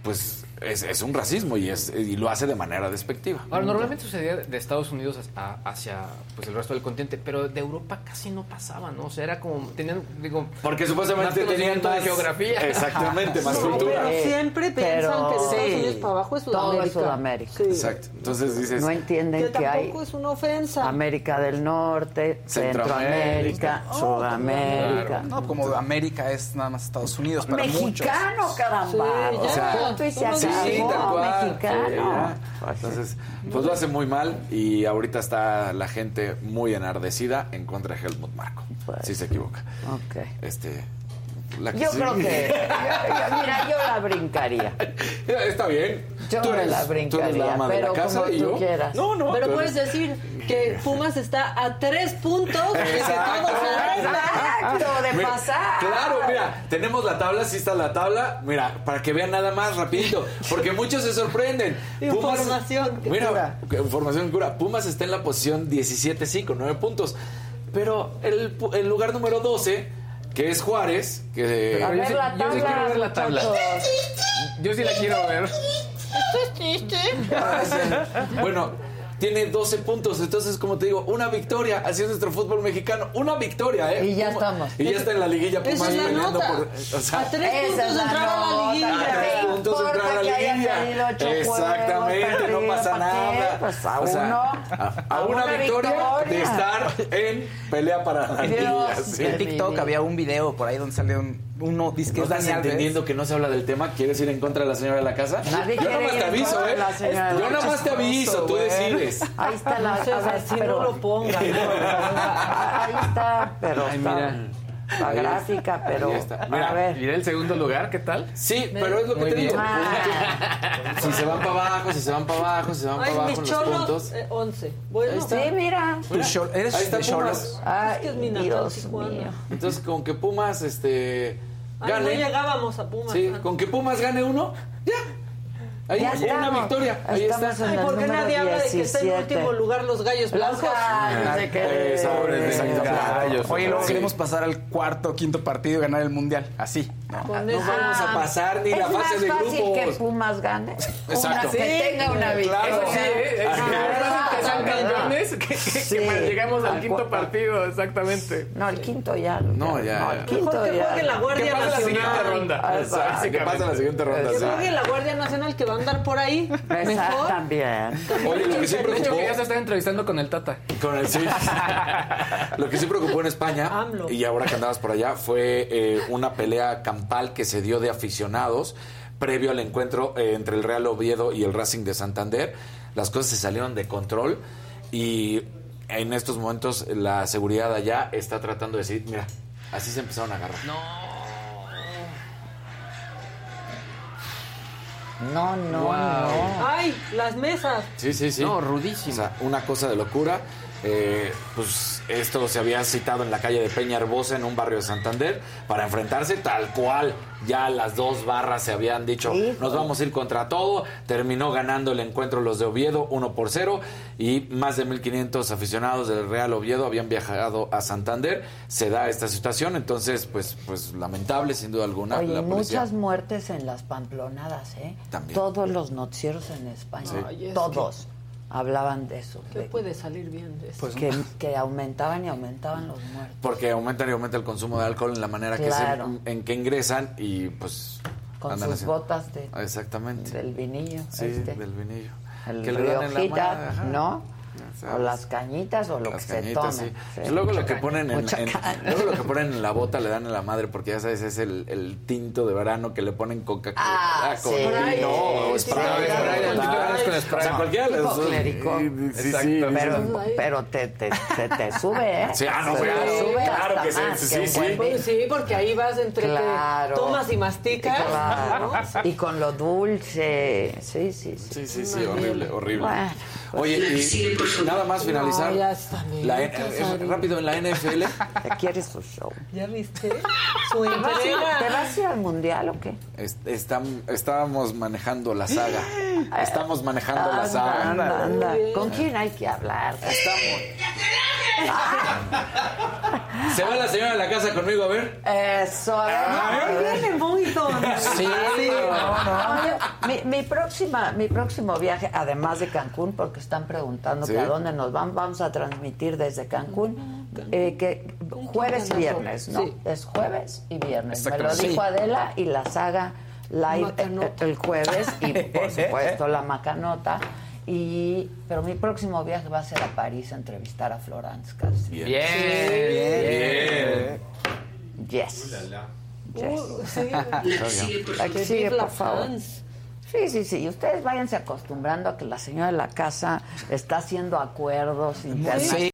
pues 0.03 0.42
es, 0.65 0.83
es 0.83 1.01
un 1.01 1.13
racismo 1.13 1.57
y, 1.57 1.69
es, 1.69 1.89
y 1.95 2.15
lo 2.17 2.29
hace 2.29 2.47
de 2.47 2.55
manera 2.55 2.89
despectiva. 2.89 3.45
Ahora, 3.51 3.65
normalmente 3.65 4.03
sucedía 4.03 4.35
de 4.37 4.57
Estados 4.57 4.91
Unidos 4.91 5.17
a- 5.35 5.57
hacia 5.65 5.97
pues, 6.35 6.47
el 6.47 6.53
resto 6.53 6.73
del 6.73 6.81
continente, 6.83 7.17
pero 7.23 7.47
de 7.47 7.59
Europa 7.59 7.99
casi 8.03 8.29
no 8.31 8.43
pasaba, 8.43 8.91
¿no? 8.91 9.05
O 9.05 9.09
sea, 9.09 9.23
era 9.23 9.39
como, 9.39 9.67
tenían, 9.69 10.01
digo... 10.21 10.47
Porque 10.61 10.87
supuestamente 10.87 11.41
más 11.45 11.53
tenían 11.55 11.81
más 11.81 11.95
de 11.95 12.01
geografía. 12.01 12.59
Exactamente, 12.67 13.41
más 13.41 13.59
No, 13.61 13.69
cultura. 13.71 14.01
pero 14.05 14.23
siempre 14.23 14.71
piensan 14.71 15.01
Pero- 15.11 15.29
que 15.29 15.35
de 15.35 15.41
Estados 15.43 15.53
Sí. 15.65 15.73
Unidos 15.75 15.95
para 15.95 16.13
abajo 16.13 16.37
es 16.37 16.43
Todo 16.43 16.53
Sudamérica. 16.53 16.85
es 16.85 16.93
Sudamérica. 16.93 17.51
Sí. 17.57 17.63
Exacto. 17.63 18.07
Entonces 18.15 18.57
dices, 18.57 18.81
No 18.81 18.87
Que 18.87 18.93
entienden 18.93 19.51
que 19.51 19.65
hay 19.67 19.79
tampoco 19.83 20.03
es 20.03 20.13
una 20.13 20.29
ofensa. 20.29 20.87
América 20.87 21.39
del 21.39 21.63
Norte, 21.63 22.41
Centroamérica. 22.45 23.83
Centroamérica, 23.83 23.83
Sudamérica. 23.93 25.21
No, 25.23 25.45
como 25.47 25.67
América 25.73 26.31
es 26.31 26.55
nada 26.55 26.69
más 26.69 26.83
Estados 26.85 27.17
Unidos 27.19 27.45
para 27.45 27.63
muchos. 27.65 27.81
Mexicano, 27.83 28.47
caramba. 28.57 29.05
Sí, 29.31 29.37
o 29.39 29.49
sea, 29.49 29.95
sí, 30.63 30.83
tal 30.89 31.11
cual. 31.11 31.45
mexicano. 31.45 31.85
Sí, 31.87 31.95
ya. 31.95 32.37
Entonces, 32.71 33.17
pues 33.51 33.65
lo 33.65 33.73
hace 33.73 33.87
muy 33.87 34.05
mal 34.05 34.37
y 34.51 34.85
ahorita 34.85 35.19
está 35.19 35.73
la 35.73 35.87
gente 35.87 36.35
muy 36.41 36.73
enardecida 36.73 37.47
en 37.51 37.65
contra 37.65 37.95
de 37.95 38.01
Helmut 38.07 38.33
Marco. 38.35 38.63
Pues. 38.85 38.99
Si 39.03 39.15
se 39.15 39.25
equivoca. 39.25 39.63
Ok. 39.91 40.25
Este, 40.41 40.83
la 41.61 41.71
Yo 41.71 41.91
sí. 41.91 41.97
creo 41.97 42.15
que, 42.15 42.21
yo- 43.29 43.37
mira, 43.41 43.67
yo 43.69 43.77
la 43.77 43.99
brincaría. 43.99 44.73
Está 45.27 45.67
bien. 45.67 46.05
Yo 46.29 46.41
Tú 46.41 46.49
me 46.49 46.57
eres- 46.57 46.67
la 46.71 46.85
tú 46.85 46.91
eres 46.93 47.09
brincaría, 47.09 47.45
la 47.45 47.53
ama 47.53 47.67
de 47.67 47.75
la 47.75 47.81
pero 47.81 47.93
casa 47.93 48.19
como 48.21 48.31
y 48.33 48.37
tú 48.39 48.43
yo- 48.51 48.57
quieras. 48.57 48.95
No, 48.95 49.15
no. 49.15 49.31
Pero 49.33 49.53
puedes 49.53 49.75
eres- 49.75 49.85
decir 49.93 50.15
que 50.47 50.79
Pumas 50.83 51.15
está 51.17 51.53
a 51.61 51.79
tres 51.79 52.13
puntos 52.13 52.73
de 52.73 52.79
que 52.83 52.99
todos 52.99 53.09
Exacto, 53.09 55.01
de 55.03 55.13
Mira, 55.13 55.29
pasar. 55.29 55.79
Claro, 55.79 56.19
mira, 56.27 56.63
tenemos 56.69 57.03
la 57.05 57.17
tabla, 57.17 57.45
sí 57.45 57.57
está 57.57 57.73
la 57.75 57.93
tabla. 57.93 58.41
Mira, 58.43 58.81
para 58.85 59.01
que 59.01 59.13
vean 59.13 59.31
nada 59.31 59.51
más 59.51 59.75
rapidito, 59.75 60.25
porque 60.49 60.71
muchos 60.71 61.03
se 61.03 61.13
sorprenden. 61.13 61.77
Información 62.01 63.01
que 63.01 63.09
mira, 63.09 63.27
cura. 63.29 63.55
información 63.77 64.31
cura. 64.31 64.57
Pumas 64.57 64.85
está 64.85 65.03
en 65.03 65.11
la 65.11 65.23
posición 65.23 65.69
17, 65.69 66.45
con 66.45 66.57
9 66.57 66.75
puntos. 66.75 67.15
Pero 67.73 68.11
el, 68.21 68.57
pu- 68.57 68.73
el 68.75 68.87
lugar 68.87 69.13
número 69.13 69.39
12, 69.39 69.87
que 70.33 70.49
es 70.49 70.61
Juárez, 70.61 71.23
que 71.33 71.81
A 71.83 71.89
Yo 71.89 71.95
ver 71.97 72.07
sí- 72.07 72.13
la 72.13 72.35
yo 72.37 72.51
sí 72.53 72.61
quiero 72.61 72.83
ver 72.85 72.97
la 72.97 73.13
tabla. 73.13 73.41
Yo 74.61 74.73
sí 74.73 74.83
la 74.83 74.91
quiero 74.93 75.27
ver. 75.27 75.49
bueno, 78.41 78.71
tiene 79.23 79.45
12 79.45 79.77
puntos. 79.79 80.19
Entonces, 80.19 80.57
como 80.57 80.77
te 80.77 80.87
digo, 80.87 81.01
una 81.07 81.29
victoria. 81.29 81.81
Así 81.85 82.01
es 82.01 82.07
nuestro 82.09 82.29
fútbol 82.31 82.61
mexicano. 82.61 83.07
Una 83.13 83.35
victoria, 83.35 83.93
¿eh? 83.93 84.05
Y 84.05 84.15
ya 84.15 84.27
Puma- 84.31 84.33
estamos. 84.33 84.69
Y 84.77 84.83
ya 84.83 84.97
está 84.97 85.11
en 85.11 85.19
la 85.21 85.27
liguilla 85.27 85.59
Esa 85.59 85.69
Pumas 85.71 85.89
es 85.89 85.95
la 85.95 86.03
peleando 86.03 86.31
nota. 86.39 86.47
por. 86.47 86.67
O 86.67 86.99
sea, 86.99 87.19
a 87.21 87.29
tres 87.31 87.51
puntos 87.67 87.93
de 87.95 88.01
entrar 88.01 88.27
a 88.27 88.39
la 88.39 88.73
liguilla. 88.73 88.99
A 88.99 89.05
tres 89.05 89.33
¿Qué 89.39 89.47
puntos 89.47 89.79
de 89.79 89.85
entrar 89.85 90.11
a 90.11 90.13
la 90.15 90.21
liguilla. 90.23 90.81
Exactamente, 91.39 92.25
juegos, 92.37 92.61
no 92.61 92.67
pasa 92.67 92.97
nada. 92.97 93.57
Pues 93.59 93.85
a 93.85 93.99
O 94.01 94.07
sea, 94.07 94.23
uno, 94.23 94.35
a, 94.35 95.05
a 95.09 95.17
a 95.17 95.21
una, 95.25 95.43
una 95.45 95.53
victoria, 95.57 95.89
de 95.91 95.95
victoria. 96.35 96.43
estar 96.43 96.93
en 97.11 97.49
pelea 97.71 98.03
para 98.03 98.27
la 98.27 98.41
liguilla. 98.43 98.95
sí. 99.03 99.23
de 99.23 99.29
En 99.29 99.37
TikTok 99.37 99.79
había 99.79 100.01
un 100.01 100.15
video 100.15 100.55
por 100.55 100.67
ahí 100.67 100.77
donde 100.77 100.93
salió 100.95 101.19
un- 101.19 101.41
uno, 101.63 101.91
dice 101.95 102.11
que 102.13 102.19
¿No 102.19 102.25
es 102.25 102.31
estás 102.31 102.47
entendiendo 102.47 103.05
que 103.05 103.13
no 103.13 103.25
se 103.25 103.33
habla 103.33 103.49
del 103.49 103.65
tema? 103.65 103.91
¿Quieres 103.95 104.19
ir 104.19 104.29
en 104.29 104.39
contra 104.39 104.63
de 104.63 104.69
la 104.69 104.75
señora 104.75 104.97
de 104.97 105.03
la 105.03 105.13
casa? 105.15 105.41
Nadie 105.51 105.77
Yo 105.77 105.89
nomás 105.89 106.13
ir 106.13 106.19
te 106.19 106.25
aviso, 106.25 106.67
¿eh? 106.67 106.75
la 106.77 106.93
señora 106.93 107.33
de 107.33 107.39
Yo 107.39 107.49
la 107.49 107.59
nomás 107.61 107.83
te 107.83 107.89
aviso, 107.89 108.43
tú 108.43 108.55
decides. 108.55 109.21
Ahí 109.37 109.55
está 109.55 109.79
la. 109.79 109.97
No 110.03 110.05
sé, 110.05 110.11
a 110.13 110.43
pero- 110.57 110.79
no 110.79 110.83
lo 110.83 110.95
pongan. 111.01 111.35
Ahí 111.43 112.93
está, 113.07 113.51
pero 113.61 113.85
Ay, 113.89 113.97
está 113.97 114.13
mira. 114.15 114.31
la 114.99 115.07
Ahí 115.09 115.15
gráfica, 115.17 115.83
pero 115.87 116.11
Ahí 116.11 116.17
está. 116.19 116.43
a 116.43 116.47
Mira, 116.47 116.73
ver. 116.73 116.95
Miré 116.97 117.15
el 117.15 117.23
segundo 117.23 117.55
lugar, 117.55 117.89
¿qué 117.89 117.99
tal? 117.99 118.29
Sí, 118.35 118.69
pero 118.73 118.99
es 118.99 119.07
lo 119.07 119.15
que 119.15 119.19
Muy 119.21 119.29
te 119.31 119.35
bien. 119.37 119.47
digo. 119.47 119.59
Ah, 119.63 120.93
si 121.01 121.11
se 121.13 121.25
van 121.25 121.39
para 121.39 121.51
abajo, 121.51 121.91
si 121.93 121.99
se 122.01 122.11
van 122.11 122.25
para 122.27 122.39
abajo, 122.39 122.73
si 122.75 122.81
se 122.81 122.87
van 122.87 122.97
para 122.99 123.11
abajo 123.11 123.41
los 123.41 123.49
puntos. 123.63 124.11
eh, 124.11 124.27
11. 124.29 124.73
Bueno, 124.91 125.27
Sí, 125.27 125.35
mira. 125.53 125.99
¿Eres 126.53 126.75
Ahí 126.75 126.83
está 126.83 126.97
de 126.97 127.03
Pumas. 127.05 127.61
Ay, 127.65 128.01
que 128.01 128.07
es 128.09 128.15
mi 128.15 128.29
Dios 128.29 128.85
mío. 128.87 129.31
Entonces, 129.49 129.81
con 129.83 130.03
que 130.03 130.13
Pumas 130.13 130.61
este, 130.61 131.39
Ay, 131.83 132.03
no 132.03 132.09
llegábamos 132.09 132.79
a 132.79 132.89
Pumas. 132.89 133.11
sí, 133.11 133.31
con 133.41 133.57
que 133.57 133.67
Pumas 133.67 133.99
gane 133.99 134.23
uno, 134.23 134.53
ya. 134.85 134.93
Ahí 135.89 135.99
Ya 135.99 136.11
está 136.13 136.33
una 136.37 136.49
victoria. 136.49 136.99
Ahí 137.07 137.23
está. 137.25 137.49
Ay, 137.69 137.77
¿por 137.77 137.97
qué 137.97 138.07
nadie 138.07 138.37
habla 138.37 138.57
de 138.57 138.71
que 138.71 138.81
está 138.81 138.99
en 138.99 139.05
17? 139.05 139.35
último 139.35 139.51
lugar 139.51 139.83
los 139.83 140.01
gallos 140.01 140.31
Los 140.31 140.39
blancos? 140.39 140.69
que- 141.51 141.93
es 141.93 142.03
de 142.03 142.07
Los 142.69 142.83
gallos. 142.83 143.51
Oye, 143.51 143.67
luego 143.67 143.81
Sí. 143.81 143.87
queremos 143.87 144.13
pasar 144.13 144.43
al 144.45 144.59
cuarto, 144.69 145.13
quinto 145.15 145.43
partido 145.43 145.79
y 145.79 145.81
ganar 145.81 146.01
el 146.01 146.09
mundial. 146.09 146.45
Así. 146.57 146.89
¿no? 147.09 147.23
No 147.41 147.59
vamos 147.59 148.01
a 148.01 148.13
pasar 148.13 148.61
ni 148.63 148.71
la 148.71 148.85
es 148.87 148.91
fase 148.91 149.19
de 149.19 149.27
más 149.27 149.37
fácil 149.43 149.57
que 149.73 149.81
grupos. 149.81 149.95
Pumas 149.97 150.41
gane. 150.41 150.71
Exacto. 151.09 151.51
Que 151.51 151.89
tenga 151.91 152.11
una 152.11 152.33
victoria. 152.33 152.75
Es 152.75 152.89
que 152.89 154.43
sean 154.43 154.65
campeones 154.65 155.29
que, 155.35 155.37
que- 155.37 155.97
que 155.99 156.21
llegamos 156.27 156.63
al 156.63 156.79
quinto 156.81 157.09
partido, 157.09 157.65
exactamente. 157.65 158.47
No, 158.55 158.69
el 158.69 158.81
quinto 158.81 159.15
ya. 159.15 159.39
No, 159.41 159.79
ya, 159.83 159.99
No, 159.99 160.11
el 160.11 160.19
ya. 160.19 160.25
quinto 160.25 160.45
Mejor 160.51 160.69
que 160.69 160.77
ya. 160.77 160.85
juegue 160.85 161.03
la 161.03 161.17
Guardia 161.17 161.45
¿Qué 161.45 161.51
pasa 161.51 161.63
en 161.63 161.69
la 161.69 161.77
Nacional. 161.77 162.03
siguiente 162.03 162.23
ronda? 162.29 162.55
¿Qué 163.21 163.37
pasa 163.39 163.57
en 163.63 163.69
la 163.69 163.75
siguiente 163.75 164.03
ronda? 164.05 164.31
Que 164.31 164.37
juegue 164.39 164.71
la 164.71 164.83
Guardia 164.83 165.15
Nacional 165.15 165.55
que 165.55 165.65
va 165.65 165.72
a 165.75 165.79
andar 165.79 166.03
por 166.03 166.17
ahí. 166.17 166.49
Mejor. 166.69 167.27
también. 167.27 167.91
Oye, 168.27 168.45
lo 168.47 168.59
que 168.59 168.67
sí 168.67 168.75
De 168.75 168.81
hecho, 168.81 168.89
preocupó. 168.91 169.17
que 169.17 169.25
ya 169.25 169.33
se 169.33 169.41
está 169.43 169.55
entrevistando 169.57 170.05
con 170.05 170.19
el 170.19 170.29
Tata. 170.29 170.57
Con 170.81 170.97
el 170.97 171.07
sí. 171.07 171.19
Lo 172.57 172.69
que 172.69 172.77
sí 172.77 172.85
preocupó 172.85 173.21
en 173.21 173.27
España, 173.27 173.67
AMLO. 173.67 174.09
y 174.09 174.23
ahora 174.25 174.45
que 174.45 174.55
andabas 174.55 174.79
por 174.79 174.91
allá, 174.91 175.15
fue 175.15 175.67
eh, 175.71 176.01
una 176.09 176.33
pelea 176.33 176.81
campal 176.83 177.33
que 177.33 177.45
se 177.45 177.61
dio 177.61 177.79
de 177.79 177.89
aficionados 177.89 178.75
previo 179.19 179.51
al 179.51 179.59
encuentro 179.59 180.13
eh, 180.17 180.33
entre 180.35 180.55
el 180.57 180.63
Real 180.63 180.85
Oviedo 180.85 181.31
y 181.31 181.43
el 181.43 181.53
Racing 181.53 181.83
de 181.85 181.93
Santander. 181.93 182.55
Las 182.95 183.09
cosas 183.09 183.27
se 183.31 183.37
salieron 183.37 183.73
de 183.73 183.87
control 183.87 184.39
y 184.91 185.41
en 185.87 186.13
estos 186.13 186.37
momentos 186.37 186.85
la 186.93 187.25
seguridad 187.27 187.73
allá 187.73 188.09
está 188.11 188.39
tratando 188.39 188.77
de 188.77 188.83
decir, 188.83 189.03
mira, 189.07 189.25
así 189.71 189.91
se 189.91 190.01
empezaron 190.01 190.31
a 190.31 190.35
agarrar. 190.35 190.57
No, 190.65 190.73
no, 195.31 195.79
Wow. 195.79 195.91
no. 195.91 196.67
Ay, 196.67 196.95
las 197.13 197.35
mesas. 197.35 197.83
Sí, 197.97 198.13
sí, 198.13 198.31
sí. 198.31 198.41
No, 198.43 198.59
rudísimo. 198.61 199.13
O 199.13 199.15
sea, 199.15 199.35
una 199.41 199.61
cosa 199.65 199.87
de 199.89 199.95
locura. 199.95 200.41
Eh, 200.85 201.31
pues 201.55 202.01
esto 202.09 202.45
se 202.49 202.59
había 202.59 202.83
citado 202.83 203.23
en 203.23 203.31
la 203.31 203.39
calle 203.39 203.61
de 203.61 203.69
Peña 203.69 203.95
Herbosa, 203.97 204.35
en 204.35 204.43
un 204.43 204.53
barrio 204.53 204.77
de 204.79 204.81
Santander, 204.83 205.41
para 205.67 205.85
enfrentarse 205.85 206.35
tal 206.37 206.67
cual. 206.73 207.13
Ya 207.47 207.69
las 207.69 207.95
dos 207.95 208.25
barras 208.25 208.63
se 208.63 208.71
habían 208.71 209.05
dicho, 209.05 209.33
nos 209.59 209.73
vamos 209.73 209.99
a 209.99 210.03
ir 210.03 210.11
contra 210.11 210.49
todo. 210.49 210.83
Terminó 211.07 211.51
ganando 211.51 211.91
el 211.91 211.99
encuentro 211.99 212.41
los 212.41 212.59
de 212.59 212.65
Oviedo 212.65 213.07
1 213.09 213.33
por 213.33 213.49
0 213.49 213.81
y 214.17 214.41
más 214.51 214.77
de 214.77 214.85
1.500 214.85 215.51
aficionados 215.51 216.07
del 216.07 216.29
Real 216.29 216.53
Oviedo 216.53 216.85
habían 216.85 217.09
viajado 217.09 217.69
a 217.71 217.81
Santander. 217.81 218.43
Se 218.67 218.89
da 218.89 219.09
esta 219.09 219.27
situación, 219.27 219.75
entonces, 219.75 220.25
pues, 220.25 220.57
pues 220.65 220.93
lamentable 220.93 221.53
sin 221.53 221.71
duda 221.71 221.85
alguna. 221.85 222.19
Oye, 222.19 222.27
la 222.27 222.41
muchas 222.41 222.93
muertes 222.93 223.49
en 223.49 223.65
las 223.65 223.83
pamplonadas, 223.83 224.75
¿eh? 224.77 224.95
También. 225.09 225.35
Todos 225.35 225.69
los 225.69 225.91
noticieros 225.91 226.49
en 226.49 226.67
España, 226.67 227.09
Sí. 227.29 227.51
Todos 227.53 228.07
hablaban 228.53 229.07
de 229.07 229.19
eso. 229.19 229.43
¿Qué 229.51 229.59
de- 229.59 229.65
puede 229.65 229.93
salir 229.93 230.29
bien 230.29 230.59
de 230.61 230.69
eso? 230.69 230.79
Pues 230.79 230.95
que, 230.95 231.11
que 231.39 231.57
aumentaban 231.57 232.23
y 232.23 232.29
aumentaban 232.29 232.87
los 232.87 233.03
muertos. 233.13 233.35
Porque 233.41 233.71
aumentan 233.71 234.07
y 234.07 234.11
aumenta 234.11 234.37
el 234.37 234.43
consumo 234.43 234.79
de 234.79 234.85
alcohol 234.85 235.11
en 235.15 235.21
la 235.21 235.27
manera 235.27 235.57
Claro. 235.57 236.05
que 236.05 236.19
se, 236.23 236.31
en 236.31 236.43
que 236.43 236.53
ingresan 236.53 237.15
y 237.17 237.49
pues 237.49 237.99
Con 238.39 238.51
andan 238.53 238.69
sus 238.69 238.75
haciendo- 238.75 238.93
botas 238.99 239.33
de, 239.33 239.49
Exactamente. 239.57 240.31
del 240.31 240.53
vinillo. 240.53 241.01
sí, 241.09 241.25
este. 241.25 241.55
del 241.55 241.71
vinillo. 241.73 242.11
El 242.47 242.61
Que 242.61 242.71
le 242.73 242.83
dan 242.93 243.03
en 243.17 243.29
la 243.31 243.51
ajá. 243.69 243.83
¿no? 243.85 244.21
Ya 244.83 244.95
O 244.95 244.99
las 244.99 245.25
cañitas 245.27 245.89
o 245.89 245.99
lo 245.99 246.11
Las 246.11 246.25
que 246.25 246.33
se 246.33 246.41
cañitas, 246.41 246.77
tome. 246.77 246.89
sí. 246.89 247.21
Sí. 247.25 247.31
Luego 247.31 247.51
lo 247.53 247.65
que 247.65 247.75
ponen 247.75 248.11
en, 248.11 248.19
en- 248.19 248.51
luego 248.85 249.03
lo 249.05 249.11
que 249.13 249.23
ponen 249.23 249.53
en 249.53 249.61
la 249.61 249.71
bota 249.79 249.99
le 249.99 250.09
dan 250.09 250.25
en 250.25 250.33
la 250.33 250.41
madre 250.41 250.67
porque 250.67 250.91
ya 250.91 250.99
sabes 250.99 251.21
es 251.21 251.37
el, 251.37 251.65
el 251.69 251.97
tinto 252.05 252.45
de 252.45 252.53
verano 252.53 252.93
que 252.93 253.01
le 253.01 253.13
ponen 253.13 253.41
coca 253.41 253.73
Ah, 253.77 254.35
con 254.43 254.53
sí. 254.53 254.59
sí, 255.57 257.29
con 257.29 257.55
cualquiera. 257.57 257.87
Sí, 259.13 259.31
sí, 259.41 259.63
Pero, 259.73 260.23
pero 260.35 260.63
te, 260.65 260.87
te, 260.89 261.09
te, 261.35 261.49
te 261.49 261.71
sube, 261.79 262.23
¿eh? 262.23 262.27
Sí, 262.33 262.45
ah, 262.47 262.61
no, 262.65 262.75
Se 262.77 262.83
claro, 262.83 263.01
te 263.01 263.19
sube 263.19 263.33
claro 263.45 263.75
que 263.83 263.91
sí, 263.91 264.01
sí, 264.47 264.97
sí. 264.99 265.25
porque 265.29 265.55
ahí 265.55 265.73
vas 265.73 265.97
entre 265.97 266.23
Claro. 266.23 266.95
que 266.95 266.99
tomas 267.01 267.31
y 267.31 267.37
masticas. 267.37 268.01
Claro. 268.03 268.71
¿no? 268.73 269.01
Y 269.03 269.13
con 269.13 269.39
lo 269.39 269.51
dulce. 269.51 270.75
Sí, 270.81 271.11
sí, 271.11 271.35
sí. 271.37 271.47
Sí, 271.53 271.67
sí, 271.67 271.85
sí, 271.85 272.05
horrible, 272.05 272.49
horrible. 272.49 272.87
Oye, 273.55 273.77
y 273.77 274.63
nada 274.65 274.83
más 274.83 275.03
finalizar. 275.03 275.51
No, 275.51 275.57
ya 275.57 275.71
está 275.71 276.03
bien, 276.05 276.27
la- 276.27 276.41
eh, 276.41 276.51
Casarín. 276.51 277.07
rápido 277.09 277.37
en 277.37 277.45
la 277.45 277.55
NFL. 277.61 278.03
¿te 278.41 278.49
quieres 278.59 278.85
su 278.87 279.01
show? 279.01 279.31
¿Ya 279.53 279.67
viste? 279.67 280.09
Su 280.71 280.81
¿Te 280.81 280.89
vas, 280.89 281.17
a 281.19 281.25
ir. 281.27 281.35
¿Te 281.59 281.69
vas 281.73 281.97
a 281.97 281.99
ir 282.01 282.05
al 282.07 282.17
mundial 282.17 282.69
o 282.69 282.79
qué? 282.79 282.95
es- 283.17 283.37
estam- 283.45 284.01
estábamos 284.09 284.73
manejando 284.73 285.35
la 285.35 285.47
saga. 285.47 285.81
Estamos 286.41 286.83
manejando 286.83 287.31
la 287.31 287.45
saga. 287.47 287.91
anda, 287.91 288.23
anda. 288.23 288.55
¿Con 288.73 288.89
quién 288.89 289.15
hay 289.15 289.29
que 289.29 289.47
hablar? 289.47 289.95
¿Se 293.55 293.63
va 293.63 293.75
la 293.75 293.87
señora 293.87 294.13
de 294.13 294.17
la 294.17 294.29
casa 294.29 294.53
conmigo 294.53 294.83
a 294.85 294.87
ver? 294.87 295.21
Eso, 295.25 295.95
a 295.99 296.05
ver. 296.07 296.15
a 296.15 296.65
ver. 296.65 296.93
Viene 297.01 297.15
muy 297.17 297.45
don. 297.51 297.71
Sí, 298.17 298.25
Oye, 298.25 299.77
mi, 300.07 300.37
mi 300.37 300.43
próxima, 300.43 301.11
mi 301.11 301.27
próximo 301.27 301.77
viaje, 301.77 302.09
además 302.13 302.59
de 302.59 302.67
Cancún, 302.69 303.13
porque 303.13 303.39
están 303.43 303.67
preguntando 303.67 304.25
Sí. 304.25 304.33
que 304.33 304.39
a 304.39 304.45
dónde 304.45 304.73
nos 304.73 304.91
van, 304.91 305.13
vamos 305.13 305.41
a 305.41 305.51
transmitir 305.51 306.17
desde 306.17 306.47
Cancún, 306.47 307.27
eh, 307.51 307.75
que 307.77 308.13
jueves 308.53 308.89
y 308.89 308.93
viernes, 308.95 309.49
¿no? 309.49 309.65
Sí. 309.65 309.73
Es 309.85 310.05
jueves 310.05 310.63
y 310.69 310.77
viernes. 310.79 311.23
Me 311.25 311.37
lo 311.37 311.55
dijo 311.55 311.73
Sí. 311.73 311.79
Adela 311.79 312.33
y 312.35 312.45
la 312.45 312.65
saga 312.65 313.13
live 313.49 313.93
eh, 313.97 314.07
Macanota. 314.07 314.45
el 314.45 314.55
jueves 314.55 315.07
y 315.21 315.33
por 315.33 315.69
supuesto 315.71 316.27
la 316.27 316.41
macanota. 316.41 317.19
Y, 317.65 318.29
pero 318.49 318.61
mi 318.61 318.73
próximo 318.73 319.23
viaje 319.23 319.47
va 319.47 319.59
a 319.59 319.63
ser 319.63 319.81
a 319.81 319.87
París 319.87 320.33
a 320.33 320.35
entrevistar 320.35 320.91
a 320.91 320.97
Florence 320.99 321.53
Cassel. 321.55 321.91
Bien. 321.91 322.07
Bien. 322.09 324.19
Yes. 325.07 325.49
Yes. 326.35 326.59
Uh, 326.59 326.81
sí. 326.85 327.01
Aquí 327.31 328.33
Que 328.33 328.45
sigue, 328.45 328.69
la 328.71 328.83
por 328.83 328.91
favor. 328.91 329.29
Sí, 330.13 330.29
sí, 330.29 330.45
sí. 330.45 330.57
Y 330.59 330.69
ustedes 330.69 331.03
váyanse 331.03 331.35
acostumbrando 331.35 332.07
a 332.09 332.17
que 332.17 332.25
la 332.25 332.37
señora 332.37 332.67
de 332.67 332.77
la 332.77 332.87
casa 332.87 333.41
está 333.69 333.97
haciendo 333.97 334.39
acuerdos 334.39 335.25
internacionales. 335.25 335.91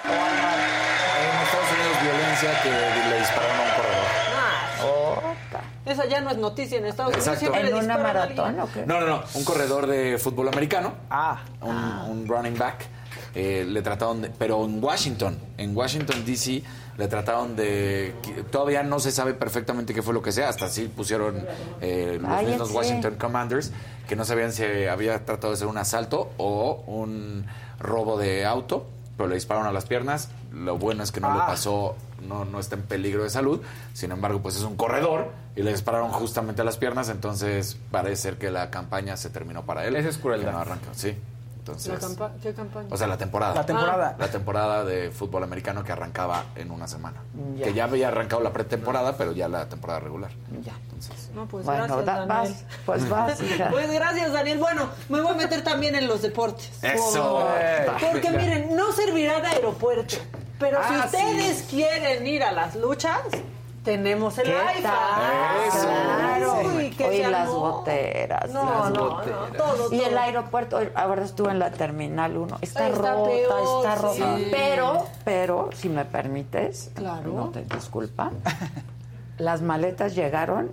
En 0.00 1.42
Estados 1.42 1.70
Unidos, 1.72 2.02
violencia 2.02 2.62
que 2.62 2.70
le 3.10 3.18
dispararon 3.18 3.56
a 3.56 3.62
un 3.62 3.70
corredor. 3.76 4.06
Ah, 4.36 5.62
esa 5.86 6.06
ya 6.06 6.20
no 6.20 6.30
es 6.30 6.36
noticia 6.38 6.78
en 6.78 6.86
Estados 6.86 7.14
Unidos. 7.14 7.42
Exacto. 7.42 7.56
¿En 7.58 7.74
una 7.74 7.98
maratón 7.98 8.60
o 8.60 8.72
qué? 8.72 8.86
No, 8.86 9.00
no, 9.00 9.06
no. 9.06 9.22
Un 9.34 9.44
corredor 9.44 9.86
de 9.86 10.18
fútbol 10.18 10.48
americano. 10.48 10.94
Ah, 11.10 11.42
un, 11.60 11.74
un 11.74 12.28
running 12.28 12.56
back. 12.58 12.86
Eh, 13.34 13.64
le 13.68 13.82
trataron 13.82 14.22
de, 14.22 14.30
pero 14.30 14.64
en 14.64 14.82
Washington, 14.82 15.38
en 15.58 15.76
Washington 15.76 16.24
DC, 16.24 16.62
le 16.98 17.08
trataron 17.08 17.56
de, 17.56 18.14
todavía 18.50 18.82
no 18.82 18.98
se 19.00 19.10
sabe 19.12 19.34
perfectamente 19.34 19.94
qué 19.94 20.02
fue 20.02 20.12
lo 20.14 20.22
que 20.22 20.32
sea, 20.32 20.48
hasta 20.48 20.68
sí 20.68 20.90
pusieron 20.94 21.44
eh, 21.80 22.18
los 22.20 22.42
mismos 22.42 22.70
Washington 22.72 23.16
Commanders, 23.18 23.72
que 24.08 24.16
no 24.16 24.24
sabían 24.24 24.52
si 24.52 24.64
había 24.64 25.24
tratado 25.24 25.52
de 25.52 25.56
ser 25.58 25.66
un 25.68 25.78
asalto 25.78 26.30
o 26.36 26.82
un 26.86 27.46
robo 27.78 28.18
de 28.18 28.44
auto, 28.44 28.86
pero 29.16 29.28
le 29.28 29.36
dispararon 29.36 29.68
a 29.68 29.72
las 29.72 29.86
piernas, 29.86 30.28
lo 30.52 30.78
bueno 30.78 31.02
es 31.02 31.12
que 31.12 31.20
no 31.20 31.32
le 31.32 31.40
Ah. 31.40 31.46
pasó, 31.46 31.94
no, 32.26 32.44
no 32.44 32.58
está 32.58 32.74
en 32.74 32.82
peligro 32.82 33.22
de 33.22 33.30
salud, 33.30 33.60
sin 33.94 34.10
embargo 34.12 34.40
pues 34.40 34.56
es 34.56 34.62
un 34.62 34.76
corredor 34.76 35.28
y 35.56 35.62
le 35.62 35.70
dispararon 35.72 36.10
justamente 36.10 36.62
a 36.62 36.64
las 36.64 36.76
piernas, 36.78 37.08
entonces 37.08 37.76
parece 37.90 38.16
ser 38.16 38.38
que 38.38 38.50
la 38.50 38.70
campaña 38.70 39.16
se 39.16 39.30
terminó 39.30 39.64
para 39.64 39.86
él. 39.86 39.94
Esa 39.96 40.08
es 40.08 40.18
crueldad. 40.18 40.52
No 40.52 40.58
arranca, 40.58 40.88
sí. 40.92 41.14
Entonces, 41.60 41.92
La 41.92 41.98
campa- 42.08 42.32
¿Qué 42.42 42.54
campaña? 42.54 42.88
o 42.90 42.96
sea, 42.96 43.06
la 43.06 43.18
temporada. 43.18 43.54
la 43.54 43.66
temporada. 43.66 44.16
La 44.18 44.28
temporada 44.28 44.84
de 44.84 45.10
fútbol 45.10 45.44
americano 45.44 45.84
que 45.84 45.92
arrancaba 45.92 46.44
en 46.56 46.70
una 46.70 46.88
semana. 46.88 47.20
Ya. 47.56 47.66
Que 47.66 47.74
ya 47.74 47.84
había 47.84 48.08
arrancado 48.08 48.42
la 48.42 48.50
pretemporada, 48.52 49.16
pero 49.16 49.32
ya 49.32 49.46
la 49.46 49.68
temporada 49.68 50.00
regular. 50.00 50.30
Ya. 50.62 50.72
Entonces, 50.84 51.30
No, 51.34 51.46
pues 51.46 51.64
Bueno, 51.64 51.84
gracias, 51.84 52.06
da- 52.06 52.26
Daniel. 52.26 52.28
vas, 52.54 52.64
pues 52.86 53.08
vas, 53.08 53.40
hija. 53.42 53.68
Pues 53.70 53.90
gracias, 53.92 54.32
Daniel. 54.32 54.58
Bueno, 54.58 54.88
me 55.10 55.20
voy 55.20 55.32
a 55.32 55.36
meter 55.36 55.62
también 55.62 55.94
en 55.94 56.08
los 56.08 56.22
deportes. 56.22 56.82
¡Eso! 56.82 57.46
Porque 58.00 58.30
miren, 58.30 58.74
no 58.74 58.90
servirá 58.92 59.40
de 59.40 59.46
aeropuerto. 59.48 60.16
Pero 60.58 60.78
si 60.88 60.94
Ah, 60.94 61.02
ustedes 61.06 61.62
quieren 61.70 62.26
ir 62.26 62.42
a 62.42 62.52
las 62.52 62.74
luchas, 62.74 63.20
tenemos 63.90 64.38
el 64.38 64.44
¿Qué 64.44 64.56
iPhone. 64.56 64.92
Eso. 65.66 65.88
Claro. 65.88 66.54
Uy, 66.76 66.90
que 66.90 67.04
Oye, 67.08 67.24
se 67.24 67.30
las 67.30 67.48
goteras. 67.48 68.50
No, 68.50 68.64
las 68.64 68.90
no, 68.92 69.10
goteras. 69.10 69.40
no, 69.50 69.56
todo, 69.56 69.86
Y 69.92 69.98
todo. 69.98 70.06
el 70.08 70.18
aeropuerto, 70.18 70.78
ahora 70.94 71.24
estuve 71.24 71.50
en 71.50 71.58
la 71.58 71.70
Terminal 71.72 72.36
1. 72.36 72.58
Está, 72.60 72.88
Está 72.88 72.98
rota, 72.98 73.24
peor, 73.30 73.84
está 73.86 73.94
rota. 73.96 74.36
sí. 74.36 74.48
Pero, 74.52 75.06
pero, 75.24 75.70
si 75.74 75.88
me 75.88 76.04
permites, 76.04 76.92
Claro. 76.94 77.32
no 77.32 77.48
te 77.50 77.64
disculpa, 77.64 78.30
las 79.38 79.60
maletas 79.62 80.14
llegaron 80.14 80.70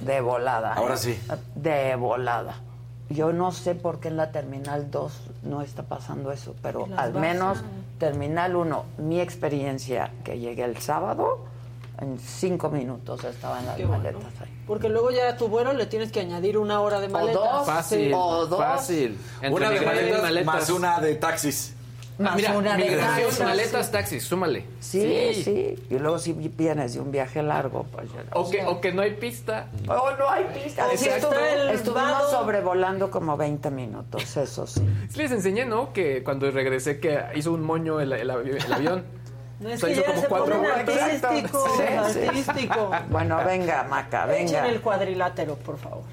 de 0.00 0.20
volada. 0.22 0.72
Ahora 0.74 0.96
sí. 0.96 1.18
De 1.54 1.94
volada. 1.96 2.54
Yo 3.10 3.32
no 3.32 3.52
sé 3.52 3.74
por 3.74 4.00
qué 4.00 4.08
en 4.08 4.16
la 4.16 4.32
Terminal 4.32 4.90
2 4.90 5.20
no 5.44 5.60
está 5.62 5.82
pasando 5.84 6.32
eso, 6.32 6.54
pero 6.62 6.88
al 6.96 7.12
menos 7.14 7.62
Terminal 7.98 8.56
1, 8.56 8.84
mi 8.98 9.20
experiencia 9.20 10.10
que 10.24 10.38
llegué 10.40 10.64
el 10.64 10.78
sábado, 10.78 11.44
en 12.00 12.18
cinco 12.18 12.68
minutos 12.70 13.22
estaban 13.24 13.64
las 13.66 13.76
Qué 13.76 13.84
bueno. 13.86 14.02
maletas 14.02 14.40
ahí. 14.42 14.48
Porque 14.66 14.88
luego 14.88 15.10
ya 15.10 15.28
a 15.30 15.36
tu 15.36 15.48
vuelo 15.48 15.72
le 15.72 15.86
tienes 15.86 16.12
que 16.12 16.20
añadir 16.20 16.58
una 16.58 16.80
hora 16.80 17.00
de 17.00 17.08
maletas. 17.08 17.34
dos. 17.42 17.66
Fácil, 17.66 18.12
O 18.14 18.46
dos. 18.46 18.58
fácil. 18.58 19.18
Entre 19.40 19.50
Una 19.52 19.70
de 19.70 19.76
y 19.82 19.86
maletas, 19.86 20.44
más 20.44 20.70
una 20.70 21.00
de 21.00 21.14
taxis. 21.14 21.72
Más 22.18 22.34
Mira, 22.34 22.56
una 22.56 22.76
de 22.78 22.96
taxis. 22.96 23.40
maletas, 23.40 23.90
taxis, 23.92 24.24
súmale. 24.24 24.64
Sí, 24.80 25.34
sí, 25.44 25.74
Y 25.90 25.98
luego 25.98 26.18
si 26.18 26.32
vienes 26.32 26.94
de 26.94 27.00
un 27.00 27.10
viaje 27.12 27.42
largo, 27.42 27.84
pues 27.92 28.10
ya 28.10 28.22
no. 28.24 28.40
O 28.40 28.50
que, 28.50 28.64
o 28.64 28.80
que 28.80 28.90
no 28.92 29.02
hay 29.02 29.12
pista. 29.12 29.68
Oh, 29.86 30.10
no 30.18 30.30
hay 30.30 30.44
pista. 30.44 30.86
Sí, 30.96 31.08
estuve- 31.08 31.74
estuvimos 31.74 32.30
sobrevolando 32.30 33.10
como 33.10 33.36
20 33.36 33.70
minutos, 33.70 34.34
eso 34.36 34.66
sí. 34.66 34.80
Les 35.14 35.30
enseñé, 35.30 35.66
¿no? 35.66 35.92
Que 35.92 36.24
cuando 36.24 36.50
regresé 36.50 37.00
que 37.00 37.22
hizo 37.34 37.52
un 37.52 37.62
moño 37.62 38.00
el, 38.00 38.12
el 38.14 38.30
el 38.30 38.72
avión. 38.72 39.04
No 39.58 39.70
es 39.70 39.82
O 39.82 39.86
sea, 39.86 39.88
que 39.88 39.92
hizo 39.94 40.02
ya 40.02 40.06
como 40.10 40.20
se 40.22 40.28
cuatro 40.28 40.62
artístico, 40.74 41.68
Sí, 41.76 41.82
sí. 42.12 42.26
artístico. 42.26 42.90
Bueno, 43.08 43.42
venga, 43.44 43.82
Maca, 43.84 44.24
Echen 44.34 44.46
venga. 44.52 44.68
el 44.68 44.80
cuadrilátero, 44.82 45.54
por 45.56 45.78
favor. 45.78 46.04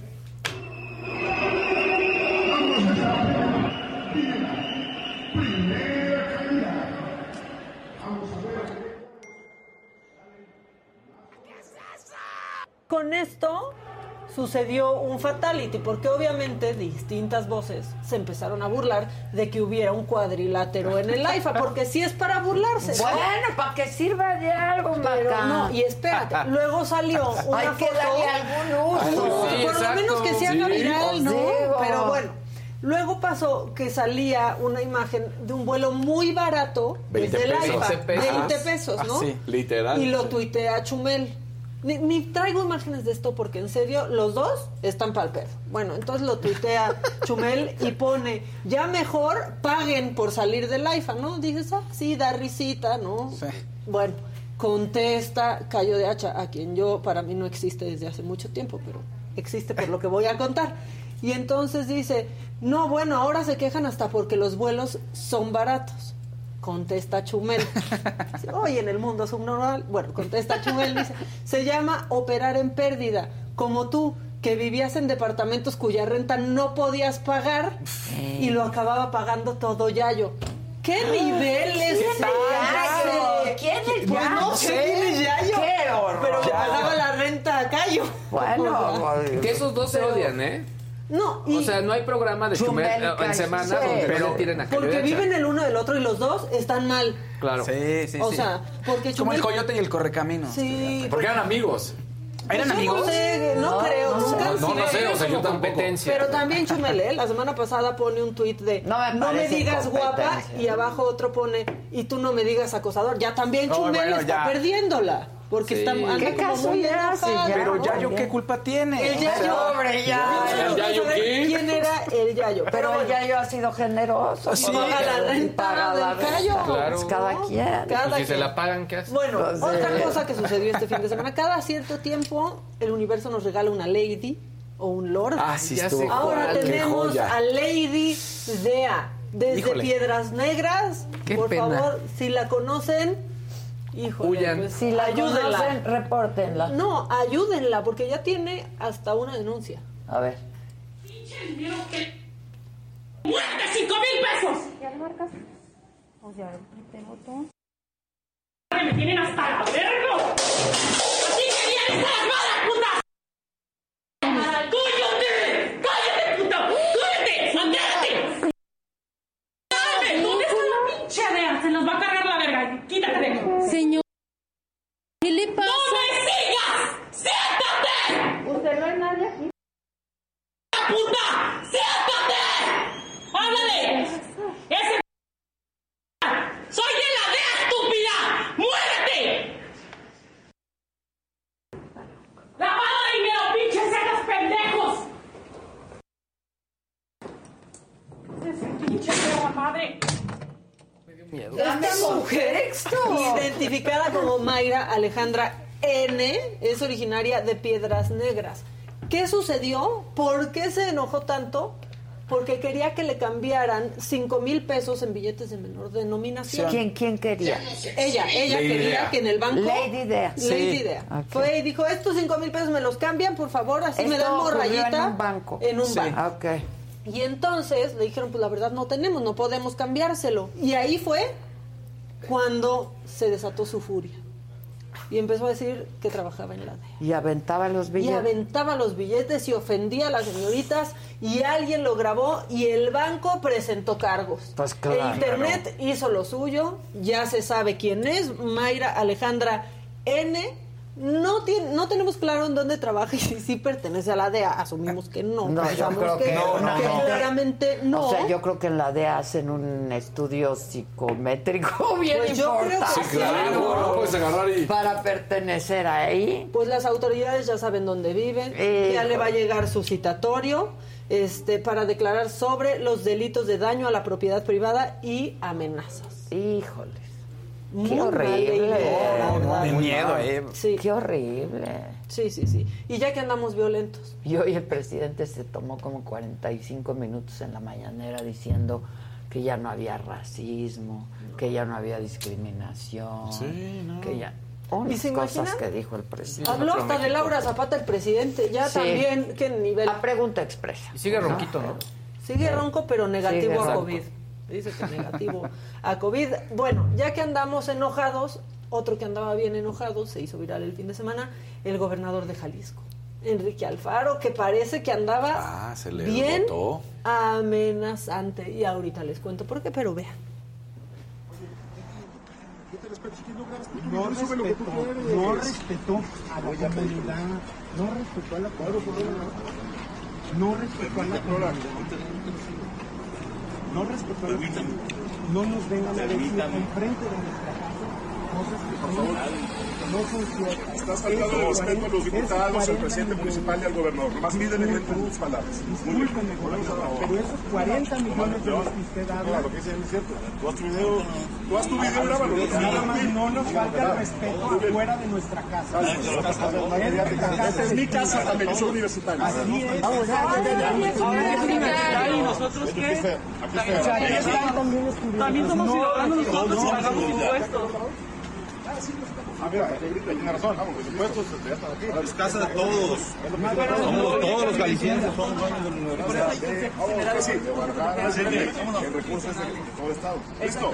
Con 12.88 13.14
esto 13.14 13.74
sucedió 14.36 14.94
un 15.00 15.20
fatality, 15.20 15.78
porque 15.78 16.10
obviamente 16.10 16.74
distintas 16.74 17.48
voces 17.48 17.86
se 18.04 18.16
empezaron 18.16 18.64
a 18.64 18.68
burlar 18.68 19.08
de 19.32 19.50
que 19.50 19.62
hubiera 19.62 19.92
un 19.92 20.06
cuadrilátero 20.06 20.98
en 20.98 21.10
el 21.10 21.26
AIFA, 21.26 21.54
porque 21.54 21.86
sí 21.86 22.02
es 22.02 22.14
para 22.14 22.40
burlarse. 22.40 23.00
Bueno, 23.02 23.18
para 23.56 23.74
que 23.76 23.88
sirva 23.88 24.36
de 24.38 24.52
algo, 24.52 24.94
Pero 25.02 25.32
Maca. 25.32 25.46
no, 25.46 25.72
y 25.72 25.82
espérate, 25.82 26.50
luego 26.50 26.84
salió 26.86 27.32
una 27.48 27.60
Hay 27.60 27.68
que 27.78 27.86
foto. 27.86 27.98
darle 27.98 28.26
algún 28.26 28.96
uso. 28.96 29.48
Sí, 29.50 29.64
por 29.66 29.82
lo 29.82 29.90
menos 29.96 30.22
que 30.22 30.34
se 30.34 30.48
haga 30.48 30.66
Sí, 30.66 30.72
viral, 30.72 31.24
¿no? 31.24 31.32
digo. 31.32 31.76
Pero 31.80 32.06
bueno, 32.08 32.32
luego 32.82 33.20
pasó 33.20 33.74
que 33.76 33.90
salía 33.90 34.58
una 34.60 34.82
imagen 34.82 35.26
de 35.46 35.54
un 35.54 35.66
vuelo 35.66 35.92
muy 35.92 36.32
barato 36.34 36.98
20 37.12 37.38
desde 37.38 37.50
el. 37.52 37.54
AIFA, 37.72 37.88
20 37.88 37.98
pesos. 38.06 38.34
20 38.48 38.58
pesos, 38.60 39.08
¿no? 39.08 39.16
Ah, 39.16 39.20
sí, 39.22 39.38
literal. 39.46 40.02
Y 40.02 40.08
lo 40.08 40.26
tuitea 40.26 40.84
Chumel. 40.84 41.38
Ni, 41.84 41.98
ni 41.98 42.22
traigo 42.22 42.64
imágenes 42.64 43.06
de 43.06 43.12
esto 43.12 43.36
porque 43.36 43.60
en 43.60 43.70
serio 43.70 44.08
los 44.08 44.34
dos 44.34 44.70
están 44.82 45.14
pa'l 45.14 45.32
pedo. 45.32 45.48
Bueno, 45.72 45.96
entonces 45.96 46.26
lo 46.26 46.40
tuitea 46.40 47.02
Chumel 47.26 47.76
y 47.82 47.92
pone, 47.92 48.44
ya 48.64 48.88
mejor 48.88 49.56
paguen 49.62 50.16
por 50.16 50.32
salir 50.32 50.70
del 50.70 50.88
AIFA, 50.88 51.14
¿no? 51.16 51.40
Dices, 51.40 51.74
ah, 51.74 51.82
sí, 51.92 52.16
da 52.16 52.34
risita, 52.34 52.98
¿no? 52.98 53.32
Sí. 53.38 53.48
Bueno, 53.86 54.14
contesta 54.58 55.68
Cayo 55.70 55.98
de 55.98 56.08
Hacha, 56.08 56.40
a 56.40 56.50
quien 56.50 56.76
yo, 56.76 57.02
para 57.02 57.22
mí 57.22 57.36
no 57.36 57.46
existe 57.46 57.86
desde 57.86 58.08
hace 58.08 58.24
mucho 58.24 58.50
tiempo, 58.50 58.80
pero 58.86 59.02
existe 59.36 59.74
por 59.74 59.90
lo 59.90 60.00
que 60.00 60.08
voy 60.08 60.26
a 60.26 60.38
contar. 60.38 60.76
Y 61.22 61.32
entonces 61.32 61.88
dice, 61.88 62.28
no, 62.62 62.88
bueno, 62.88 63.18
ahora 63.18 63.44
se 63.44 63.58
quejan 63.58 63.86
hasta 63.86 64.10
porque 64.10 64.36
los 64.36 64.56
vuelos 64.56 65.00
son 65.14 65.52
baratos. 65.52 66.14
Contesta 66.64 67.26
Chumel. 67.26 67.62
Hoy 68.54 68.78
en 68.78 68.88
el 68.88 68.98
mundo 68.98 69.28
subnormal, 69.28 69.84
bueno, 69.90 70.14
contesta 70.14 70.62
Chumel, 70.62 70.96
dice, 70.96 71.14
se 71.44 71.66
llama 71.66 72.06
operar 72.08 72.56
en 72.56 72.70
pérdida, 72.70 73.28
como 73.56 73.90
tú, 73.90 74.16
que 74.42 74.56
vivías 74.56 74.96
en 74.96 75.10
departamentos 75.10 75.76
cuya 75.76 76.06
renta 76.06 76.38
no 76.38 76.74
podías 76.74 77.20
pagar 77.20 77.74
y 78.40 78.50
lo 78.50 78.64
acababa 78.64 79.12
pagando 79.12 79.56
todo 79.58 79.90
Yayo. 79.90 80.32
¿Qué 80.82 81.04
niveles 81.12 82.00
¿Quién 82.00 82.12
es 82.12 82.20
Yayo? 82.20 83.56
¿Quién 83.60 83.78
es 83.78 84.10
Pues 84.10 84.30
no 84.32 84.40
Yayo? 84.40 84.56
sé 84.56 84.84
quién 84.96 85.08
es 85.14 85.20
Yayo. 85.20 85.56
¡Qué 85.62 85.92
horror! 85.92 86.20
Pero 86.22 86.42
le 86.44 86.50
pagaba 86.50 86.96
la 86.96 87.12
renta 87.18 87.60
a 87.60 87.70
Cayo. 87.70 88.04
Bueno, 88.32 89.04
Que 89.42 89.52
esos 89.52 89.74
dos 89.74 89.92
se 89.92 90.02
odian, 90.02 90.40
¿eh? 90.40 90.66
No, 91.10 91.44
y 91.46 91.58
O 91.58 91.62
sea, 91.64 91.82
no 91.82 91.92
hay 91.94 92.04
programa 92.04 92.50
de 92.50 92.56
Chumel 92.56 92.86
Chumel 92.86 93.04
eh, 93.04 93.26
en 93.26 93.34
semana 93.36 93.66
sí. 93.66 93.74
donde 93.88 94.04
Pero- 94.08 94.30
no 94.30 94.36
tiren 94.36 94.62
a 94.62 94.66
porque 94.68 95.02
viven 95.02 95.34
el 95.34 95.46
uno 95.46 95.62
del 95.64 95.76
otro 95.76 95.98
y 95.98 96.02
los 96.02 96.18
dos 96.18 96.48
están 96.52 96.88
mal. 96.88 97.16
Claro. 97.40 97.66
Sí, 97.66 98.08
sí, 98.08 98.20
o 98.22 98.30
sí. 98.30 98.38
sea, 98.38 98.62
porque 98.86 99.14
Como 99.14 99.34
el 99.34 99.40
Chumel- 99.40 99.42
coyote 99.42 99.76
y 99.76 99.80
el 99.80 99.90
correcamino. 99.90 100.48
Sí. 100.52 101.08
Porque 101.10 101.26
eran 101.26 101.40
amigos. 101.40 101.94
¿Eran 102.50 102.68
Pues 102.68 102.72
amigos? 102.72 103.00
No, 103.00 103.06
sé, 103.06 103.54
no, 103.58 103.78
creo, 103.80 104.18
nunca. 104.18 104.46
No, 104.46 104.54
no, 104.60 104.74
no 104.76 104.88
sé, 104.90 105.08
o 105.08 105.16
sea, 105.16 105.28
yo 105.30 105.42
competencia. 105.42 106.12
Pero 106.12 106.28
también 106.28 106.66
Chumel, 106.66 107.00
¿eh? 107.00 107.14
la 107.14 107.26
semana 107.28 107.56
pasada 107.56 107.96
pone 107.96 108.22
un 108.22 108.36
tuit 108.36 108.60
de 108.60 108.82
No 108.82 108.98
me 109.00 109.14
no 109.14 109.32
digas 109.34 109.88
guapa 109.88 110.42
y 110.60 110.68
abajo 110.68 111.04
otro 111.04 111.32
pone 111.32 111.66
y 111.92 112.04
tú 112.06 112.18
no 112.20 112.34
me 112.34 112.44
digas 112.44 112.74
acosador. 112.74 113.18
Ya 113.18 113.34
también 113.34 113.70
No, 113.70 113.76
Chumel 113.76 113.94
bueno, 113.96 114.16
está 114.18 114.46
ya. 114.46 114.52
perdiéndola 114.52 115.28
porque 115.54 115.76
Sí. 115.76 115.80
está 115.82 115.92
anda 115.92 116.18
¿Qué 116.18 116.36
como 116.36 116.50
caso 116.50 116.68
muy 116.70 116.86
enojado. 116.86 117.48
ya- 117.48 117.54
Pero 117.54 117.84
Yayo. 117.84 118.16
¿qué 118.16 118.28
culpa 118.28 118.64
tiene? 118.64 119.08
El 119.08 119.20
Yayo. 119.20 119.56
Pobre 119.74 120.04
Yayo. 120.04 120.76
¿Yayo 120.76 121.04
qué? 121.14 121.44
¿Quién 121.48 121.70
era 121.70 122.04
el 122.12 122.36
Yayo? 122.36 122.66
Pero 122.72 122.90
bueno, 122.94 123.08
ya 123.08 123.26
yo 123.28 123.38
ha 123.38 123.46
sido 123.46 123.72
generoso. 123.72 124.56
Sí, 124.56 124.66
paga 124.72 125.02
la 125.02 125.28
renta 125.28 125.64
Paga 125.64 125.94
la 125.94 126.08
del 126.16 126.18
renta. 126.18 126.32
Cayo. 126.34 126.58
Claro. 126.66 126.96
Pues 126.96 127.06
cada 127.08 127.42
quien. 127.48 127.66
Cada 127.88 128.10
Pues 128.10 128.16
si 128.22 128.26
se 128.26 128.38
la 128.38 128.56
pagan, 128.56 128.88
¿qué 128.88 128.98
hace? 128.98 129.12
Bueno, 129.12 129.40
Pues, 129.40 129.62
otra 129.62 129.98
eh. 129.98 130.02
cosa 130.04 130.26
que 130.26 130.34
sucedió 130.34 130.74
este 130.74 130.88
fin 130.88 131.02
de 131.04 131.10
semana. 131.10 131.34
Cada 131.36 131.62
cierto 131.62 132.00
tiempo 132.00 132.60
el 132.80 132.92
universo 132.92 133.30
nos 133.30 133.44
regala 133.44 133.70
una 133.70 133.86
lady 133.86 134.40
o 134.80 134.88
un 134.88 135.14
lord. 135.14 135.36
Ah, 135.40 135.58
sí, 135.60 135.76
Ya 135.76 135.84
estuvo. 135.86 136.02
sé 136.02 136.08
Ahora. 136.12 136.54
Qué 136.54 136.60
tenemos 136.60 137.10
joya. 137.10 137.32
a 137.32 137.40
Lady 137.42 138.18
Dea 138.64 139.12
desde 139.32 139.60
Híjole. 139.60 139.84
Piedras 139.84 140.32
Negras. 140.32 141.06
Qué 141.26 141.36
Por 141.36 141.50
pena. 141.50 141.68
favor, 141.70 142.02
si 142.18 142.30
la 142.30 142.48
conocen, 142.50 143.18
híjole, 143.96 144.30
Huyan. 144.30 144.58
pues, 144.60 144.74
Si 144.74 144.92
la 144.92 145.06
ayúdenla. 145.06 145.58
conocen, 145.58 145.86
repórtenla. 145.86 146.68
No, 146.70 147.08
ayúdenla 147.12 147.84
porque 147.84 148.08
ya 148.10 148.24
tiene 148.24 148.66
hasta 148.80 149.14
una 149.16 149.38
denuncia. 149.38 149.80
A 150.08 150.20
ver. 150.20 150.38
¡Muerte, 153.24 153.64
cinco 153.74 153.96
mil 153.96 154.22
pesos! 154.22 154.58
¡Me 158.72 158.94
tienen 158.94 159.18
hasta 159.20 159.50
la 159.50 159.64
verga! 159.64 160.34
¡Así 160.36 161.44
querían 161.56 161.88
estar 162.00 162.12
las 162.12 162.26
malas, 162.34 162.58
putas! 162.68 162.96
¡Cállate! 164.22 165.82
¡Cállate, 165.82 166.24
puta! 166.44 166.58
¡Cállate! 166.68 167.36
¡Andate! 167.60 168.12
¡Cállate! 169.70 170.22
¿Dónde 170.22 170.44
está 170.44 170.64
la 170.74 170.80
pinche 170.98 171.24
Dea? 171.34 171.62
Se 171.62 171.70
nos 171.70 171.88
va 171.88 171.94
a 171.98 172.00
cargar 172.00 172.26
la 172.26 172.38
verga. 172.38 172.88
Quítate 172.88 173.20
de 173.20 173.28
aquí. 173.28 173.40
Señor, 173.70 174.02
¿qué 175.24 175.32
le 175.32 175.48
pasa? 175.54 175.70
¡No 175.70 175.76
me 175.94 176.06
sigas! 176.28 176.82
¡Siéntate! 177.12 178.50
Usted 178.52 178.80
no 178.80 178.86
es 178.88 178.98
nadie 178.98 179.28
aquí. 179.30 179.50
puta! 180.90 181.26
¡Siéntate! 181.72 182.42
¡Háblale! 183.34 184.04
¡Ese 184.70 185.00
¡Soy 186.70 186.94
de 187.00 187.08
la 187.16 187.26
DEA, 187.34 187.52
estúpida! 187.62 188.16
¡Muérete! 188.58 189.22
¡Lavado 192.60 192.98
de 193.06 193.12
dinero, 193.18 193.44
pinches 193.56 193.88
secas 193.94 194.22
pendejos! 194.28 194.94
¡Ese 198.46 198.68
pinche 198.86 199.12
perra 199.14 199.50
madre! 199.52 200.00
Esta 201.34 202.12
mujer 202.14 202.72
identificada 203.38 204.12
como 204.12 204.38
Mayra 204.40 204.84
Alejandra 204.92 205.54
N 205.82 206.40
es 206.62 206.82
originaria 206.82 207.42
de 207.42 207.56
Piedras 207.56 208.12
Negras. 208.12 208.62
¿Qué 209.10 209.28
sucedió? 209.28 210.06
¿Por 210.16 210.52
qué 210.52 210.72
se 210.72 210.90
enojó 210.90 211.22
tanto? 211.22 211.76
Porque 212.30 212.60
quería 212.60 212.96
que 212.96 213.04
le 213.04 213.18
cambiaran 213.18 213.92
5 214.00 214.40
mil 214.40 214.64
pesos 214.66 215.02
en 215.04 215.14
billetes 215.14 215.50
de 215.50 215.58
menor 215.58 215.92
denominación. 215.92 216.70
¿Quién, 216.72 216.92
quién 216.92 217.18
quería? 217.18 217.60
Ella, 217.98 218.26
ella 218.32 218.56
Lady 218.56 218.68
quería 218.70 218.90
Dea. 218.90 219.12
que 219.12 219.20
en 219.20 219.28
el 219.28 219.40
banco. 219.40 219.60
Lady 219.62 220.04
Dea. 220.06 220.34
Lady 220.38 220.78
Sí. 220.78 220.84
Dea. 220.84 221.06
Ok. 221.12 221.26
Fue 221.30 221.58
y 221.58 221.62
dijo: 221.64 221.86
Estos 221.86 222.16
5 222.18 222.38
mil 222.38 222.50
pesos 222.52 222.70
me 222.70 222.80
los 222.80 222.98
cambian, 222.98 223.36
por 223.36 223.50
favor, 223.50 223.84
así 223.84 224.06
me 224.06 224.18
dan 224.18 224.36
morrayita. 224.38 224.88
en 224.88 225.04
un 225.12 225.18
banco. 225.18 225.60
En 225.62 225.80
un 225.82 225.86
Sí. 225.86 225.96
banco. 225.96 226.16
Ah, 226.18 226.28
Ok. 226.38 226.46
Y 227.06 227.22
entonces 227.22 227.96
le 227.96 228.06
dijeron, 228.06 228.32
pues 228.32 228.42
la 228.42 228.48
verdad 228.48 228.72
no 228.72 228.86
tenemos, 228.86 229.22
no 229.22 229.36
podemos 229.36 229.76
cambiárselo. 229.76 230.50
Y 230.62 230.74
ahí 230.74 230.98
fue 230.98 231.34
cuando 232.28 232.94
se 233.06 233.30
desató 233.30 233.66
su 233.66 233.82
furia. 233.82 234.12
y 235.10 235.18
empezó 235.18 235.48
a 235.48 235.50
decir 235.50 235.88
que 236.02 236.10
trabajaba 236.10 236.54
en 236.54 236.66
la 236.66 236.74
DEA. 236.76 236.88
Y 237.02 237.14
aventaba 237.14 237.68
los 237.68 237.90
Y 237.90 237.92
billetes. 237.92 238.16
aventaba 238.18 238.76
los 238.76 238.96
billetes 238.96 239.48
y 239.50 239.54
ofendía 239.54 240.08
a 240.08 240.10
las 240.12 240.24
señoritas 240.26 240.94
y 241.20 241.42
alguien 241.44 241.84
lo 241.84 241.96
grabó 241.96 242.44
y 242.50 242.68
el 242.68 242.92
banco 242.92 243.42
presentó 243.42 243.98
cargos. 243.98 244.54
Pues 244.56 244.74
claro. 244.76 245.02
El 245.10 245.16
Internet 245.16 245.76
hizo 245.80 246.10
lo 246.10 246.24
suyo, 246.24 246.78
ya 247.02 247.26
se 247.26 247.42
sabe 247.42 247.76
quién 247.78 248.08
es, 248.08 248.38
Mayra 248.40 248.92
Alejandra 248.94 249.66
N. 250.06 250.40
No, 250.96 251.44
tiene, 251.44 251.74
no 251.74 251.88
tenemos 251.88 252.18
claro 252.18 252.46
en 252.46 252.54
dónde 252.54 252.78
trabaja 252.78 253.16
y 253.16 253.20
si 253.20 253.40
sí 253.40 253.56
pertenece 253.56 254.12
a 254.12 254.16
la 254.16 254.30
DEA. 254.30 254.52
Asumimos 254.52 255.10
que 255.10 255.24
no. 255.24 255.50
No, 255.50 255.64
yo 255.64 255.68
pensamos 255.70 255.98
creo 256.04 256.18
que, 256.20 256.34
no, 256.34 256.60
no, 256.60 256.76
que 256.80 256.88
no. 256.88 257.06
claramente 257.06 257.80
no. 257.82 258.08
O 258.08 258.10
sea, 258.12 258.28
yo 258.28 258.42
creo 258.44 258.60
que 258.60 258.68
en 258.68 258.78
la 258.78 258.92
DEA 258.92 259.18
hacen 259.18 259.50
un 259.50 259.92
estudio 259.92 260.56
psicométrico 260.56 261.98
bien 262.00 262.18
Pues 262.26 262.38
yo 262.38 262.56
creo 262.58 262.70
que 262.70 262.76
importante. 262.76 263.10
sí. 263.10 263.18
claro, 263.18 263.52
no 263.82 263.96
puedes 263.96 264.14
agarrar 264.14 264.50
y- 264.50 264.66
Para 264.68 265.02
pertenecer 265.02 265.88
ahí. 265.88 266.48
Pues 266.54 266.68
las 266.68 266.86
autoridades 266.86 267.48
ya 267.48 267.58
saben 267.58 267.86
dónde 267.88 268.14
viven, 268.14 268.54
Híjole. 268.54 268.94
ya 268.94 269.04
le 269.04 269.18
va 269.18 269.26
a 269.26 269.30
llegar 269.32 269.68
su 269.68 269.84
citatorio 269.84 270.70
este, 271.10 271.58
para 271.60 271.86
declarar 271.86 272.30
sobre 272.30 272.78
los 272.80 273.04
delitos 273.04 273.48
de 273.48 273.58
daño 273.58 273.88
a 273.88 273.92
la 273.92 274.04
propiedad 274.04 274.44
privada 274.44 275.00
y 275.02 275.38
amenazas. 275.42 276.28
Híjoles. 276.32 277.02
Muy 277.74 277.90
Qué 277.90 278.02
horrible. 278.02 278.38
leído, 278.60 278.68
la 279.20 279.32
verdad. 279.38 279.64
De 279.64 279.72
miedo, 279.72 280.18
¿eh? 280.20 280.44
Sí, 280.54 280.76
Qué 280.80 280.92
horrible. 280.92 281.68
sí, 282.08 282.30
sí, 282.30 282.46
sí. 282.48 282.68
Y 282.88 282.98
ya 283.00 283.14
que 283.14 283.20
andamos 283.20 283.56
violentos. 283.56 284.16
Y 284.24 284.36
hoy 284.38 284.56
el 284.56 284.64
presidente 284.64 285.26
se 285.26 285.44
tomó 285.44 285.78
como 285.80 286.04
45 286.04 286.94
minutos 286.94 287.42
en 287.42 287.54
la 287.54 287.60
mañanera 287.60 288.22
diciendo 288.22 288.84
que 289.30 289.42
ya 289.42 289.58
no 289.58 289.70
había 289.72 289.98
racismo, 289.98 291.08
que 291.38 291.52
ya 291.52 291.66
no 291.66 291.76
había 291.76 292.00
discriminación, 292.00 293.30
que 294.02 294.18
ya... 294.20 294.34
Unas 294.70 294.94
¿Y 294.94 294.98
se 294.98 295.14
cosas 295.14 295.36
imaginan? 295.36 295.58
que 295.60 295.72
dijo 295.78 295.96
el 295.96 296.04
presidente. 296.04 296.52
Habló 296.52 296.74
hasta 296.76 296.98
de 296.98 297.10
Laura 297.10 297.42
Zapata, 297.42 297.76
el 297.76 297.86
presidente, 297.86 298.50
ya 298.52 298.68
Sí. 298.70 298.80
también, 298.80 299.34
¿qué 299.38 299.50
nivel? 299.50 299.88
A 299.88 300.02
pregunta 300.02 300.42
expresa. 300.42 300.92
Y 300.96 300.98
sigue 300.98 301.20
ronquito, 301.20 301.62
¿no? 301.62 301.76
Sigue 302.26 302.50
ronco, 302.50 302.88
pero 302.88 303.08
negativo 303.08 303.42
Sigue 303.54 303.56
a 303.56 303.74
ronco. 303.76 303.92
Dice 304.50 304.72
que 304.72 304.86
negativo 304.88 305.50
a 305.82 306.00
COVID. 306.00 306.30
Bueno, 306.56 306.88
ya 306.96 307.14
que 307.14 307.22
andamos 307.22 307.70
enojados, 307.70 308.40
otro 308.70 308.98
que 308.98 309.06
andaba 309.06 309.34
bien 309.36 309.56
enojado, 309.56 310.06
se 310.06 310.22
hizo 310.22 310.38
viral 310.38 310.64
el 310.64 310.74
fin 310.74 310.88
de 310.88 310.94
semana, 310.94 311.30
el 311.64 311.78
gobernador 311.78 312.26
de 312.26 312.36
Jalisco, 312.36 312.82
Enrique 313.24 313.66
Alfaro, 313.66 314.20
que 314.20 314.32
parece 314.32 314.84
que 314.84 314.92
andaba 314.92 315.72
Ah, 315.72 315.76
se 315.76 315.92
le 315.92 316.04
bien 316.04 316.44
botó. 316.44 316.82
amenazante. 317.04 318.52
Y 318.52 318.66
ahorita 318.66 319.04
les 319.04 319.20
cuento 319.20 319.46
por 319.46 319.62
qué, 319.62 319.72
pero 319.72 319.96
vean. 319.96 320.16
No 323.92 324.10
respetó, 324.10 324.36
no 325.16 325.36
respetó 325.36 326.02
a 326.34 326.42
la 326.42 326.70
comunidad, 326.70 327.18
no 327.78 327.94
respetó 327.94 328.36
a 328.36 328.40
la 328.40 328.50
comunidad, 328.50 329.28
no 330.38 330.56
respetó 330.56 331.02
a 331.02 331.06
la 331.06 331.20
comunidad, 331.22 331.54
no 333.74 333.84
comunidad. 334.22 334.64
No 335.34 335.46
nos 335.46 335.70
vengan 335.70 336.00
a 336.00 336.04
decir 336.04 336.40
enfrente 336.58 337.06
de 337.06 337.18
nuestra 337.18 337.54
casa 337.60 338.04
cosas 338.34 338.62
que 338.70 338.76
son, 338.82 339.73
no 339.92 340.00
ciertas. 340.38 340.76
Estás 340.76 341.02
faltando 341.02 341.38
de 341.38 341.46
respeto 341.48 341.86
a 341.86 341.90
los 341.90 342.04
diputados, 342.06 342.70
al 342.70 342.78
presidente 342.78 343.16
municipal 343.16 343.60
y 343.62 343.66
al 343.66 343.74
gobernador. 343.74 344.14
Nomás 344.14 344.34
mídele 344.36 344.66
bien 344.66 344.82
tus 344.84 345.18
palabras. 345.18 345.62
Discúlpeme, 345.70 346.36
pero 346.42 346.56
esos 347.18 347.40
40 347.52 348.00
millones 348.00 348.46
de 348.46 348.52
los 348.52 348.64
que 348.64 348.82
usted 348.82 349.08
No, 349.08 349.20
habla, 349.20 349.42
lo 349.42 349.52
que 349.52 349.58
es 349.58 349.64
cierto. 349.64 350.14
Tú 350.42 350.50
haz 350.50 350.56
tu 350.56 350.64
video, 350.64 351.04
tú 351.50 351.58
haz 351.58 351.68
tu 351.68 351.80
video, 351.80 352.04
grábalo. 352.04 352.36
nada 352.38 352.82
más 352.84 353.04
no 353.04 353.30
nos 353.30 353.48
falta 353.52 353.92
el 353.92 353.98
respeto 354.00 354.46
afuera 354.46 354.98
de 354.98 355.08
nuestra 355.08 355.42
casa. 355.44 355.82
Esta 357.50 357.64
es 357.64 357.74
mi 357.74 357.88
casa 357.88 358.24
también, 358.24 358.50
yo 358.52 358.56
soy 358.58 358.70
universitario. 358.70 359.24
Así 359.26 359.64
es. 359.64 359.82
Vamos, 359.82 360.08
ya, 360.08 360.36
ya, 360.44 360.44
ya, 360.44 360.94
ya. 360.94 361.06
Ahora 361.06 361.34
es 361.34 361.42
universitario. 361.44 362.16
¿Y 362.16 362.22
nosotros 362.22 362.70
qué? 362.74 363.18
También 365.18 365.48
somos 365.48 365.68
No, 365.68 365.74
ciudadanos 365.74 366.18
nosotros 366.18 366.64
y 366.64 366.70
pagamos 366.72 367.04
no. 367.04 367.10
impuestos. 367.10 367.72
Ah, 369.42 369.50
mira, 369.52 369.68
tiene 369.78 370.32
razón, 370.32 370.56
vamos, 370.56 370.76
los 370.78 370.88
impuestos 370.88 371.26
ya 371.46 371.54
están 371.54 371.72
aquí. 371.72 371.86
Es 372.04 372.14
casa 372.14 372.40
de 372.40 372.46
todos. 372.54 373.00
Somos 373.84 374.20
todos 374.20 374.46
los 374.46 374.58
galicienses, 374.58 375.14
somos 375.16 375.38
dueños 375.38 375.64
de 375.64 375.70
la 375.70 375.76
universidad. 375.76 376.32
Sí, 376.34 377.32
de 377.34 377.50
Guadalajara, 377.50 378.12
sí, 378.12 378.22
el 378.22 378.94
recurso 378.94 379.32
es 379.32 379.38
de 379.38 379.44
todo 379.76 379.86
el 379.86 379.92
Estado. 379.92 380.18
Listo. 380.42 380.72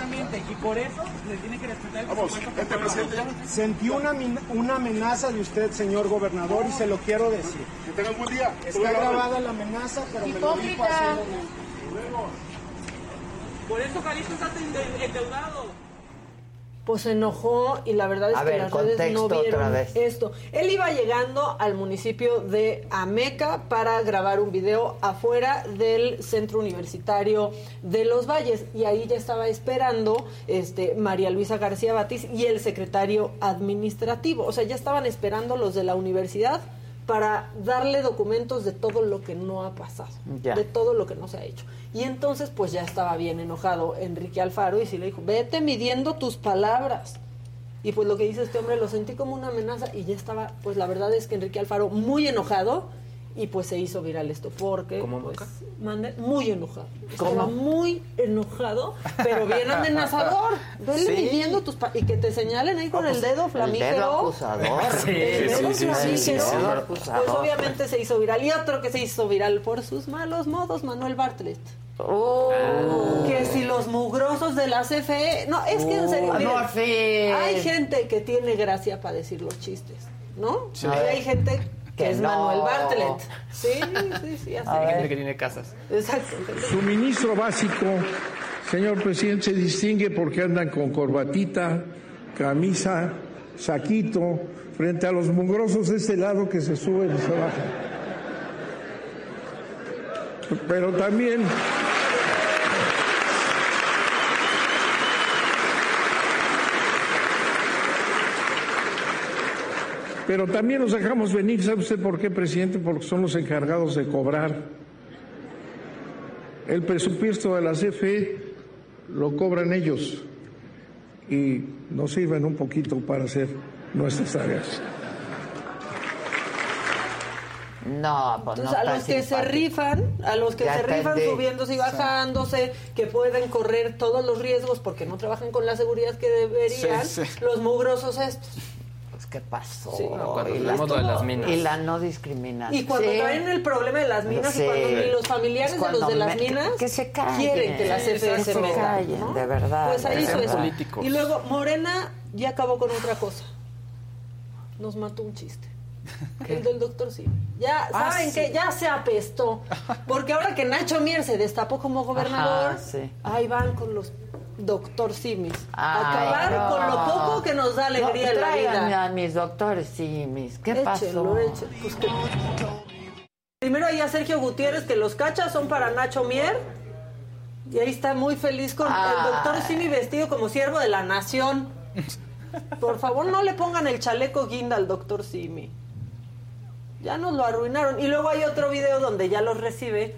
y 0.51 0.55
por 0.55 0.77
eso 0.77 1.03
le 1.27 1.37
tiene 1.37 1.59
que 1.59 1.67
respetar 1.67 2.07
Vamos, 2.07 2.39
vente, 2.55 2.77
presidente, 2.77 3.15
ya. 3.15 3.47
Sentí 3.47 3.89
una, 3.89 4.11
una 4.49 4.75
amenaza 4.75 5.31
de 5.31 5.41
usted, 5.41 5.71
señor 5.71 6.07
gobernador, 6.07 6.65
y 6.67 6.71
se 6.71 6.85
lo 6.85 6.97
quiero 6.97 7.31
decir. 7.31 7.61
Que 7.85 7.91
tengas 7.91 8.17
buen 8.17 8.29
día. 8.35 8.53
Está 8.65 8.91
grabada 8.91 9.39
la 9.39 9.49
amenaza, 9.49 10.03
pero 10.13 10.27
me 10.27 10.39
lo 10.39 10.57
dijo 10.57 10.83
así. 10.83 10.93
Por 13.67 13.81
eso 13.81 14.01
Jalisco 14.01 14.33
está 14.33 14.51
endeudado. 15.03 15.88
Pues 16.89 17.03
se 17.03 17.11
enojó 17.11 17.77
y 17.85 17.93
la 17.93 18.07
verdad 18.07 18.31
es 18.31 18.37
A 18.37 18.39
que 18.39 18.49
ver, 18.49 18.61
las 18.61 18.73
redes 18.73 19.13
no 19.13 19.29
vieron 19.29 19.75
esto. 19.93 20.31
Él 20.51 20.71
iba 20.71 20.91
llegando 20.91 21.55
al 21.59 21.75
municipio 21.75 22.39
de 22.39 22.87
Ameca 22.89 23.65
para 23.69 24.01
grabar 24.01 24.39
un 24.39 24.51
video 24.51 24.97
afuera 25.01 25.63
del 25.77 26.23
centro 26.23 26.57
universitario 26.57 27.51
de 27.83 28.05
Los 28.05 28.25
Valles 28.25 28.65
y 28.73 28.85
ahí 28.85 29.05
ya 29.05 29.17
estaba 29.17 29.47
esperando 29.49 30.25
este 30.47 30.95
María 30.95 31.29
Luisa 31.29 31.59
García 31.59 31.93
Batis 31.93 32.23
y 32.33 32.47
el 32.47 32.59
secretario 32.59 33.33
administrativo, 33.39 34.43
o 34.43 34.51
sea, 34.51 34.63
ya 34.63 34.73
estaban 34.73 35.05
esperando 35.05 35.57
los 35.57 35.75
de 35.75 35.83
la 35.83 35.93
universidad 35.93 36.59
para 37.05 37.51
darle 37.63 38.01
documentos 38.01 38.65
de 38.65 38.71
todo 38.71 39.03
lo 39.03 39.21
que 39.21 39.35
no 39.35 39.63
ha 39.63 39.75
pasado, 39.75 40.09
Ya. 40.41 40.55
de 40.55 40.63
todo 40.63 40.95
lo 40.95 41.05
que 41.05 41.13
no 41.13 41.27
se 41.27 41.37
ha 41.37 41.43
hecho. 41.43 41.65
Y 41.93 42.03
entonces 42.03 42.51
pues 42.55 42.71
ya 42.71 42.83
estaba 42.83 43.17
bien 43.17 43.39
enojado 43.39 43.95
Enrique 43.95 44.41
Alfaro 44.41 44.81
y 44.81 44.85
sí 44.85 44.97
le 44.97 45.07
dijo, 45.07 45.21
vete 45.25 45.61
midiendo 45.61 46.15
tus 46.15 46.37
palabras. 46.37 47.15
Y 47.81 47.93
pues 47.93 48.07
lo 48.07 48.17
que 48.17 48.25
dice 48.25 48.43
este 48.43 48.59
hombre 48.59 48.75
lo 48.75 48.87
sentí 48.87 49.13
como 49.13 49.33
una 49.33 49.47
amenaza 49.47 49.93
y 49.95 50.03
ya 50.03 50.15
estaba, 50.15 50.51
pues 50.63 50.77
la 50.77 50.85
verdad 50.85 51.13
es 51.13 51.27
que 51.27 51.35
Enrique 51.35 51.59
Alfaro 51.59 51.89
muy 51.89 52.27
enojado 52.27 52.89
y 53.41 53.47
pues 53.47 53.67
se 53.67 53.77
hizo 53.79 54.01
viral 54.01 54.29
esto 54.29 54.49
porque 54.57 54.99
¿Cómo, 54.99 55.19
pues, 55.21 55.37
muy 56.17 56.51
enojado. 56.51 56.87
¿Cómo? 57.17 57.29
Estaba 57.31 57.47
muy 57.47 58.03
enojado, 58.17 58.95
pero 59.23 59.45
bien 59.47 59.71
amenazador. 59.71 60.53
Vele 60.79 60.99
Sí. 61.15 61.21
midiendo 61.23 61.61
tus 61.61 61.75
pa- 61.75 61.91
y 61.93 62.03
que 62.05 62.17
te 62.17 62.31
señalen 62.31 62.77
ahí 62.77 62.89
con 62.89 63.05
el 63.07 63.19
dedo 63.21 63.45
El 63.45 63.51
flamígero. 63.51 63.95
dedo 63.95 64.19
acusador. 64.19 64.81
Sí, 65.05 65.09
El 65.11 65.49
sí, 65.73 65.85
flamígero, 65.85 66.43
dedo 66.45 66.85
Pues 66.87 67.07
acusador. 67.07 67.39
obviamente 67.39 67.87
se 67.87 67.99
hizo 67.99 68.19
viral. 68.19 68.43
Y 68.43 68.51
otro 68.51 68.81
que 68.81 68.91
se 68.91 68.99
hizo 68.99 69.27
viral 69.27 69.61
por 69.61 69.81
sus 69.83 70.07
malos 70.07 70.47
modos, 70.47 70.83
Manuel 70.83 71.15
Bartlett. 71.15 71.59
Oh. 71.97 72.51
Que 73.27 73.45
si 73.45 73.63
los 73.63 73.87
mugrosos 73.87 74.55
de 74.55 74.67
la 74.67 74.83
CFE. 74.83 75.47
No, 75.47 75.65
es 75.65 75.83
que 75.85 75.95
en 75.95 76.09
serio. 76.09 76.29
Oh, 76.31 76.37
miren, 76.37 76.53
no, 76.53 76.69
sí. 76.73 76.79
Hay 76.81 77.61
gente 77.61 78.07
que 78.07 78.21
tiene 78.21 78.55
gracia 78.55 79.01
para 79.01 79.15
decir 79.15 79.41
los 79.41 79.59
chistes, 79.59 79.97
¿no? 80.37 80.69
Sí. 80.73 80.87
Hay 80.87 81.21
gente 81.21 81.59
que, 81.99 82.05
Que 82.05 82.11
es 82.11 82.21
no. 82.21 82.29
Manuel 82.29 82.61
Bartlett. 82.61 83.21
Sí, 83.51 83.67
sí, 84.21 84.37
sí, 84.45 84.55
así. 84.55 84.69
Hay 84.69 84.87
gente 84.93 85.09
que 85.09 85.15
tiene 85.15 85.35
casas. 85.35 85.75
Exacto. 85.91 86.37
Suministro 86.69 87.35
básico, 87.35 87.85
señor 88.71 89.03
presidente, 89.03 89.43
se 89.43 89.53
distingue 89.53 90.09
porque 90.09 90.43
andan 90.43 90.69
con 90.69 90.91
corbatita, 90.91 91.83
camisa, 92.37 93.11
saquito, 93.57 94.39
frente 94.77 95.07
a 95.07 95.11
los 95.11 95.27
mugrosos 95.27 95.89
de 95.89 95.97
este 95.97 96.15
lado 96.15 96.47
que 96.47 96.61
se 96.61 96.77
suben 96.77 97.13
y 97.13 97.19
se 97.19 97.31
bajan. 97.31 97.89
Pero 100.67 100.93
también 100.93 101.41
Pero 110.29 110.45
también 110.45 110.79
los 110.79 110.91
dejamos 110.91 111.33
venir, 111.33 111.63
¿sabe 111.63 111.79
usted 111.79 111.99
por 111.99 112.19
qué, 112.19 112.29
presidente? 112.29 112.77
Porque 112.77 113.01
son 113.03 113.23
los 113.23 113.33
encargados 113.35 113.95
de 113.95 114.07
cobrar. 114.07 114.55
El 116.67 116.83
presupuesto 116.83 117.55
de 117.55 117.61
la 117.63 117.71
CFE 117.71 118.37
lo 119.07 119.35
cobran 119.35 119.73
ellos 119.73 120.23
y 121.31 121.63
nos 121.89 122.13
sirven 122.13 122.45
un 122.45 122.55
poquito 122.55 122.97
para 122.99 123.23
hacer 123.23 123.47
nuestras 123.95 124.33
tareas. 124.33 124.79
No, 127.87 128.43
pues 128.45 128.59
no 128.59 128.65
Entonces, 128.65 128.75
a 128.75 128.81
está 128.83 128.93
los 128.97 129.03
que 129.05 129.23
se 129.23 129.41
rifan, 129.45 130.11
a 130.23 130.35
los 130.35 130.55
que 130.55 130.65
Ya 130.65 130.75
se 130.75 130.83
rifan 130.83 131.13
entendí. 131.17 131.25
subiéndose 131.31 131.73
y 131.73 131.77
bajándose, 131.79 132.73
que 132.95 133.07
pueden 133.07 133.49
correr 133.49 133.97
todos 133.97 134.23
los 134.23 134.39
riesgos 134.39 134.79
porque 134.79 135.07
no 135.07 135.17
trabajan 135.17 135.49
con 135.51 135.65
la 135.65 135.75
seguridad 135.75 136.19
que 136.19 136.29
deberían, 136.29 137.03
Sí, 137.03 137.23
sí. 137.25 137.39
los 137.43 137.57
mugrosos 137.63 138.19
estos. 138.19 138.47
¿Qué 139.29 139.41
pasó? 139.41 139.91
Sí. 139.95 140.03
No, 140.09 140.33
cuando 140.33 140.55
y, 140.55 140.59
la, 140.59 140.69
tuvimos 140.73 140.89
lo 140.89 140.95
de 140.97 141.03
las 141.03 141.23
minas. 141.23 141.49
y 141.51 141.55
la 141.57 141.77
no 141.77 141.99
discriminación. 141.99 142.81
Y 142.81 142.85
cuando 142.85 143.11
Sí. 143.11 143.17
traen 143.19 143.47
el 143.47 143.61
problema 143.61 143.99
de 143.99 144.07
las 144.07 144.25
minas 144.25 144.51
Sí. 144.53 144.63
y 144.63 144.65
cuando 144.65 144.87
ni 144.89 145.05
los 145.11 145.27
familiares 145.27 145.73
Es 145.75 145.81
de 145.81 145.91
los 145.91 146.07
de 146.07 146.15
las 146.15 146.35
minas 146.35 146.69
que 146.79 146.87
se 146.87 147.11
callen. 147.11 147.37
quieren 147.37 147.77
que 147.77 147.85
la 147.85 147.97
Que 147.97 148.01
CFE 148.15 148.43
se 148.43 148.53
se 148.53 148.59
meta, 148.59 148.75
callen, 148.81 149.19
¿no? 149.19 149.33
de 149.33 149.45
verdad, 149.45 149.87
Pues 149.89 150.05
ahí 150.05 150.23
hizo 150.23 150.39
eso. 150.39 150.57
Políticos. 150.57 151.05
Y 151.05 151.09
luego 151.09 151.39
Morena 151.47 152.11
ya 152.33 152.49
acabó 152.49 152.77
con 152.79 152.89
otra 152.91 153.15
cosa. 153.15 153.43
nos 154.79 154.95
mató 154.95 155.23
un 155.23 155.33
chiste. 155.35 155.68
El 156.47 156.63
del 156.63 156.79
doctor 156.79 157.11
sí. 157.11 157.25
Ya, 157.59 157.89
Ah, 157.93 158.11
¿saben 158.11 158.31
sí. 158.31 158.39
qué? 158.39 158.51
Ya 158.53 158.71
se 158.71 158.87
apestó. 158.87 159.61
Porque 160.07 160.33
ahora 160.33 160.55
que 160.55 160.65
Nacho 160.65 160.99
Mier 161.01 161.23
se 161.23 161.37
destapó 161.37 161.79
como 161.79 162.03
gobernador, 162.03 162.71
Ajá, 162.73 162.77
sí. 162.79 163.11
ahí 163.23 163.47
van 163.47 163.75
con 163.75 163.93
los 163.93 164.11
doctor 164.57 165.13
Simis. 165.13 165.53
Acabar 165.73 166.51
no. 166.51 166.69
con 166.77 166.87
lo 166.87 167.05
poco 167.05 167.41
que 167.43 167.53
nos 167.53 167.75
da 167.75 167.85
alegría 167.87 168.33
No, 168.33 168.41
la 168.41 168.55
vida. 168.55 169.03
a 169.05 169.09
mis 169.09 169.33
doctores, 169.33 169.87
sí, 169.93 170.25
mis. 170.27 170.59
¿Qué 170.59 170.71
Échenlo, 170.71 170.83
pasó? 170.85 171.05
échenlo. 171.39 171.75
Pues 171.81 171.95
que- 171.95 172.07
Primero 173.59 173.85
ahí 173.87 173.99
a 173.99 174.07
Sergio 174.07 174.39
Gutiérrez, 174.39 174.83
que 174.85 174.95
los 174.95 175.15
cachas 175.15 175.51
son 175.51 175.67
para 175.67 175.91
Nacho 175.91 176.23
Mier. 176.23 176.57
Y 177.71 177.77
ahí 177.79 177.89
está 177.89 178.13
muy 178.13 178.35
feliz 178.35 178.73
con 178.73 178.87
Ay. 178.89 179.13
el 179.17 179.31
doctor 179.33 179.61
Simi 179.67 179.87
vestido 179.89 180.27
como 180.29 180.49
siervo 180.49 180.79
de 180.79 180.87
la 180.89 181.03
nación. 181.03 181.69
Por 182.79 182.97
favor, 182.99 183.25
no 183.27 183.43
le 183.43 183.53
pongan 183.53 183.85
el 183.87 183.99
chaleco 183.99 184.47
guinda 184.47 184.75
al 184.75 184.87
doctor 184.87 185.23
Simi. 185.23 185.71
Ya 187.01 187.17
nos 187.17 187.33
lo 187.33 187.45
arruinaron. 187.45 187.99
Y 187.99 188.07
luego 188.07 188.29
hay 188.29 188.43
otro 188.43 188.69
video 188.69 188.99
donde 188.99 189.29
ya 189.29 189.41
los 189.41 189.59
recibe 189.59 190.15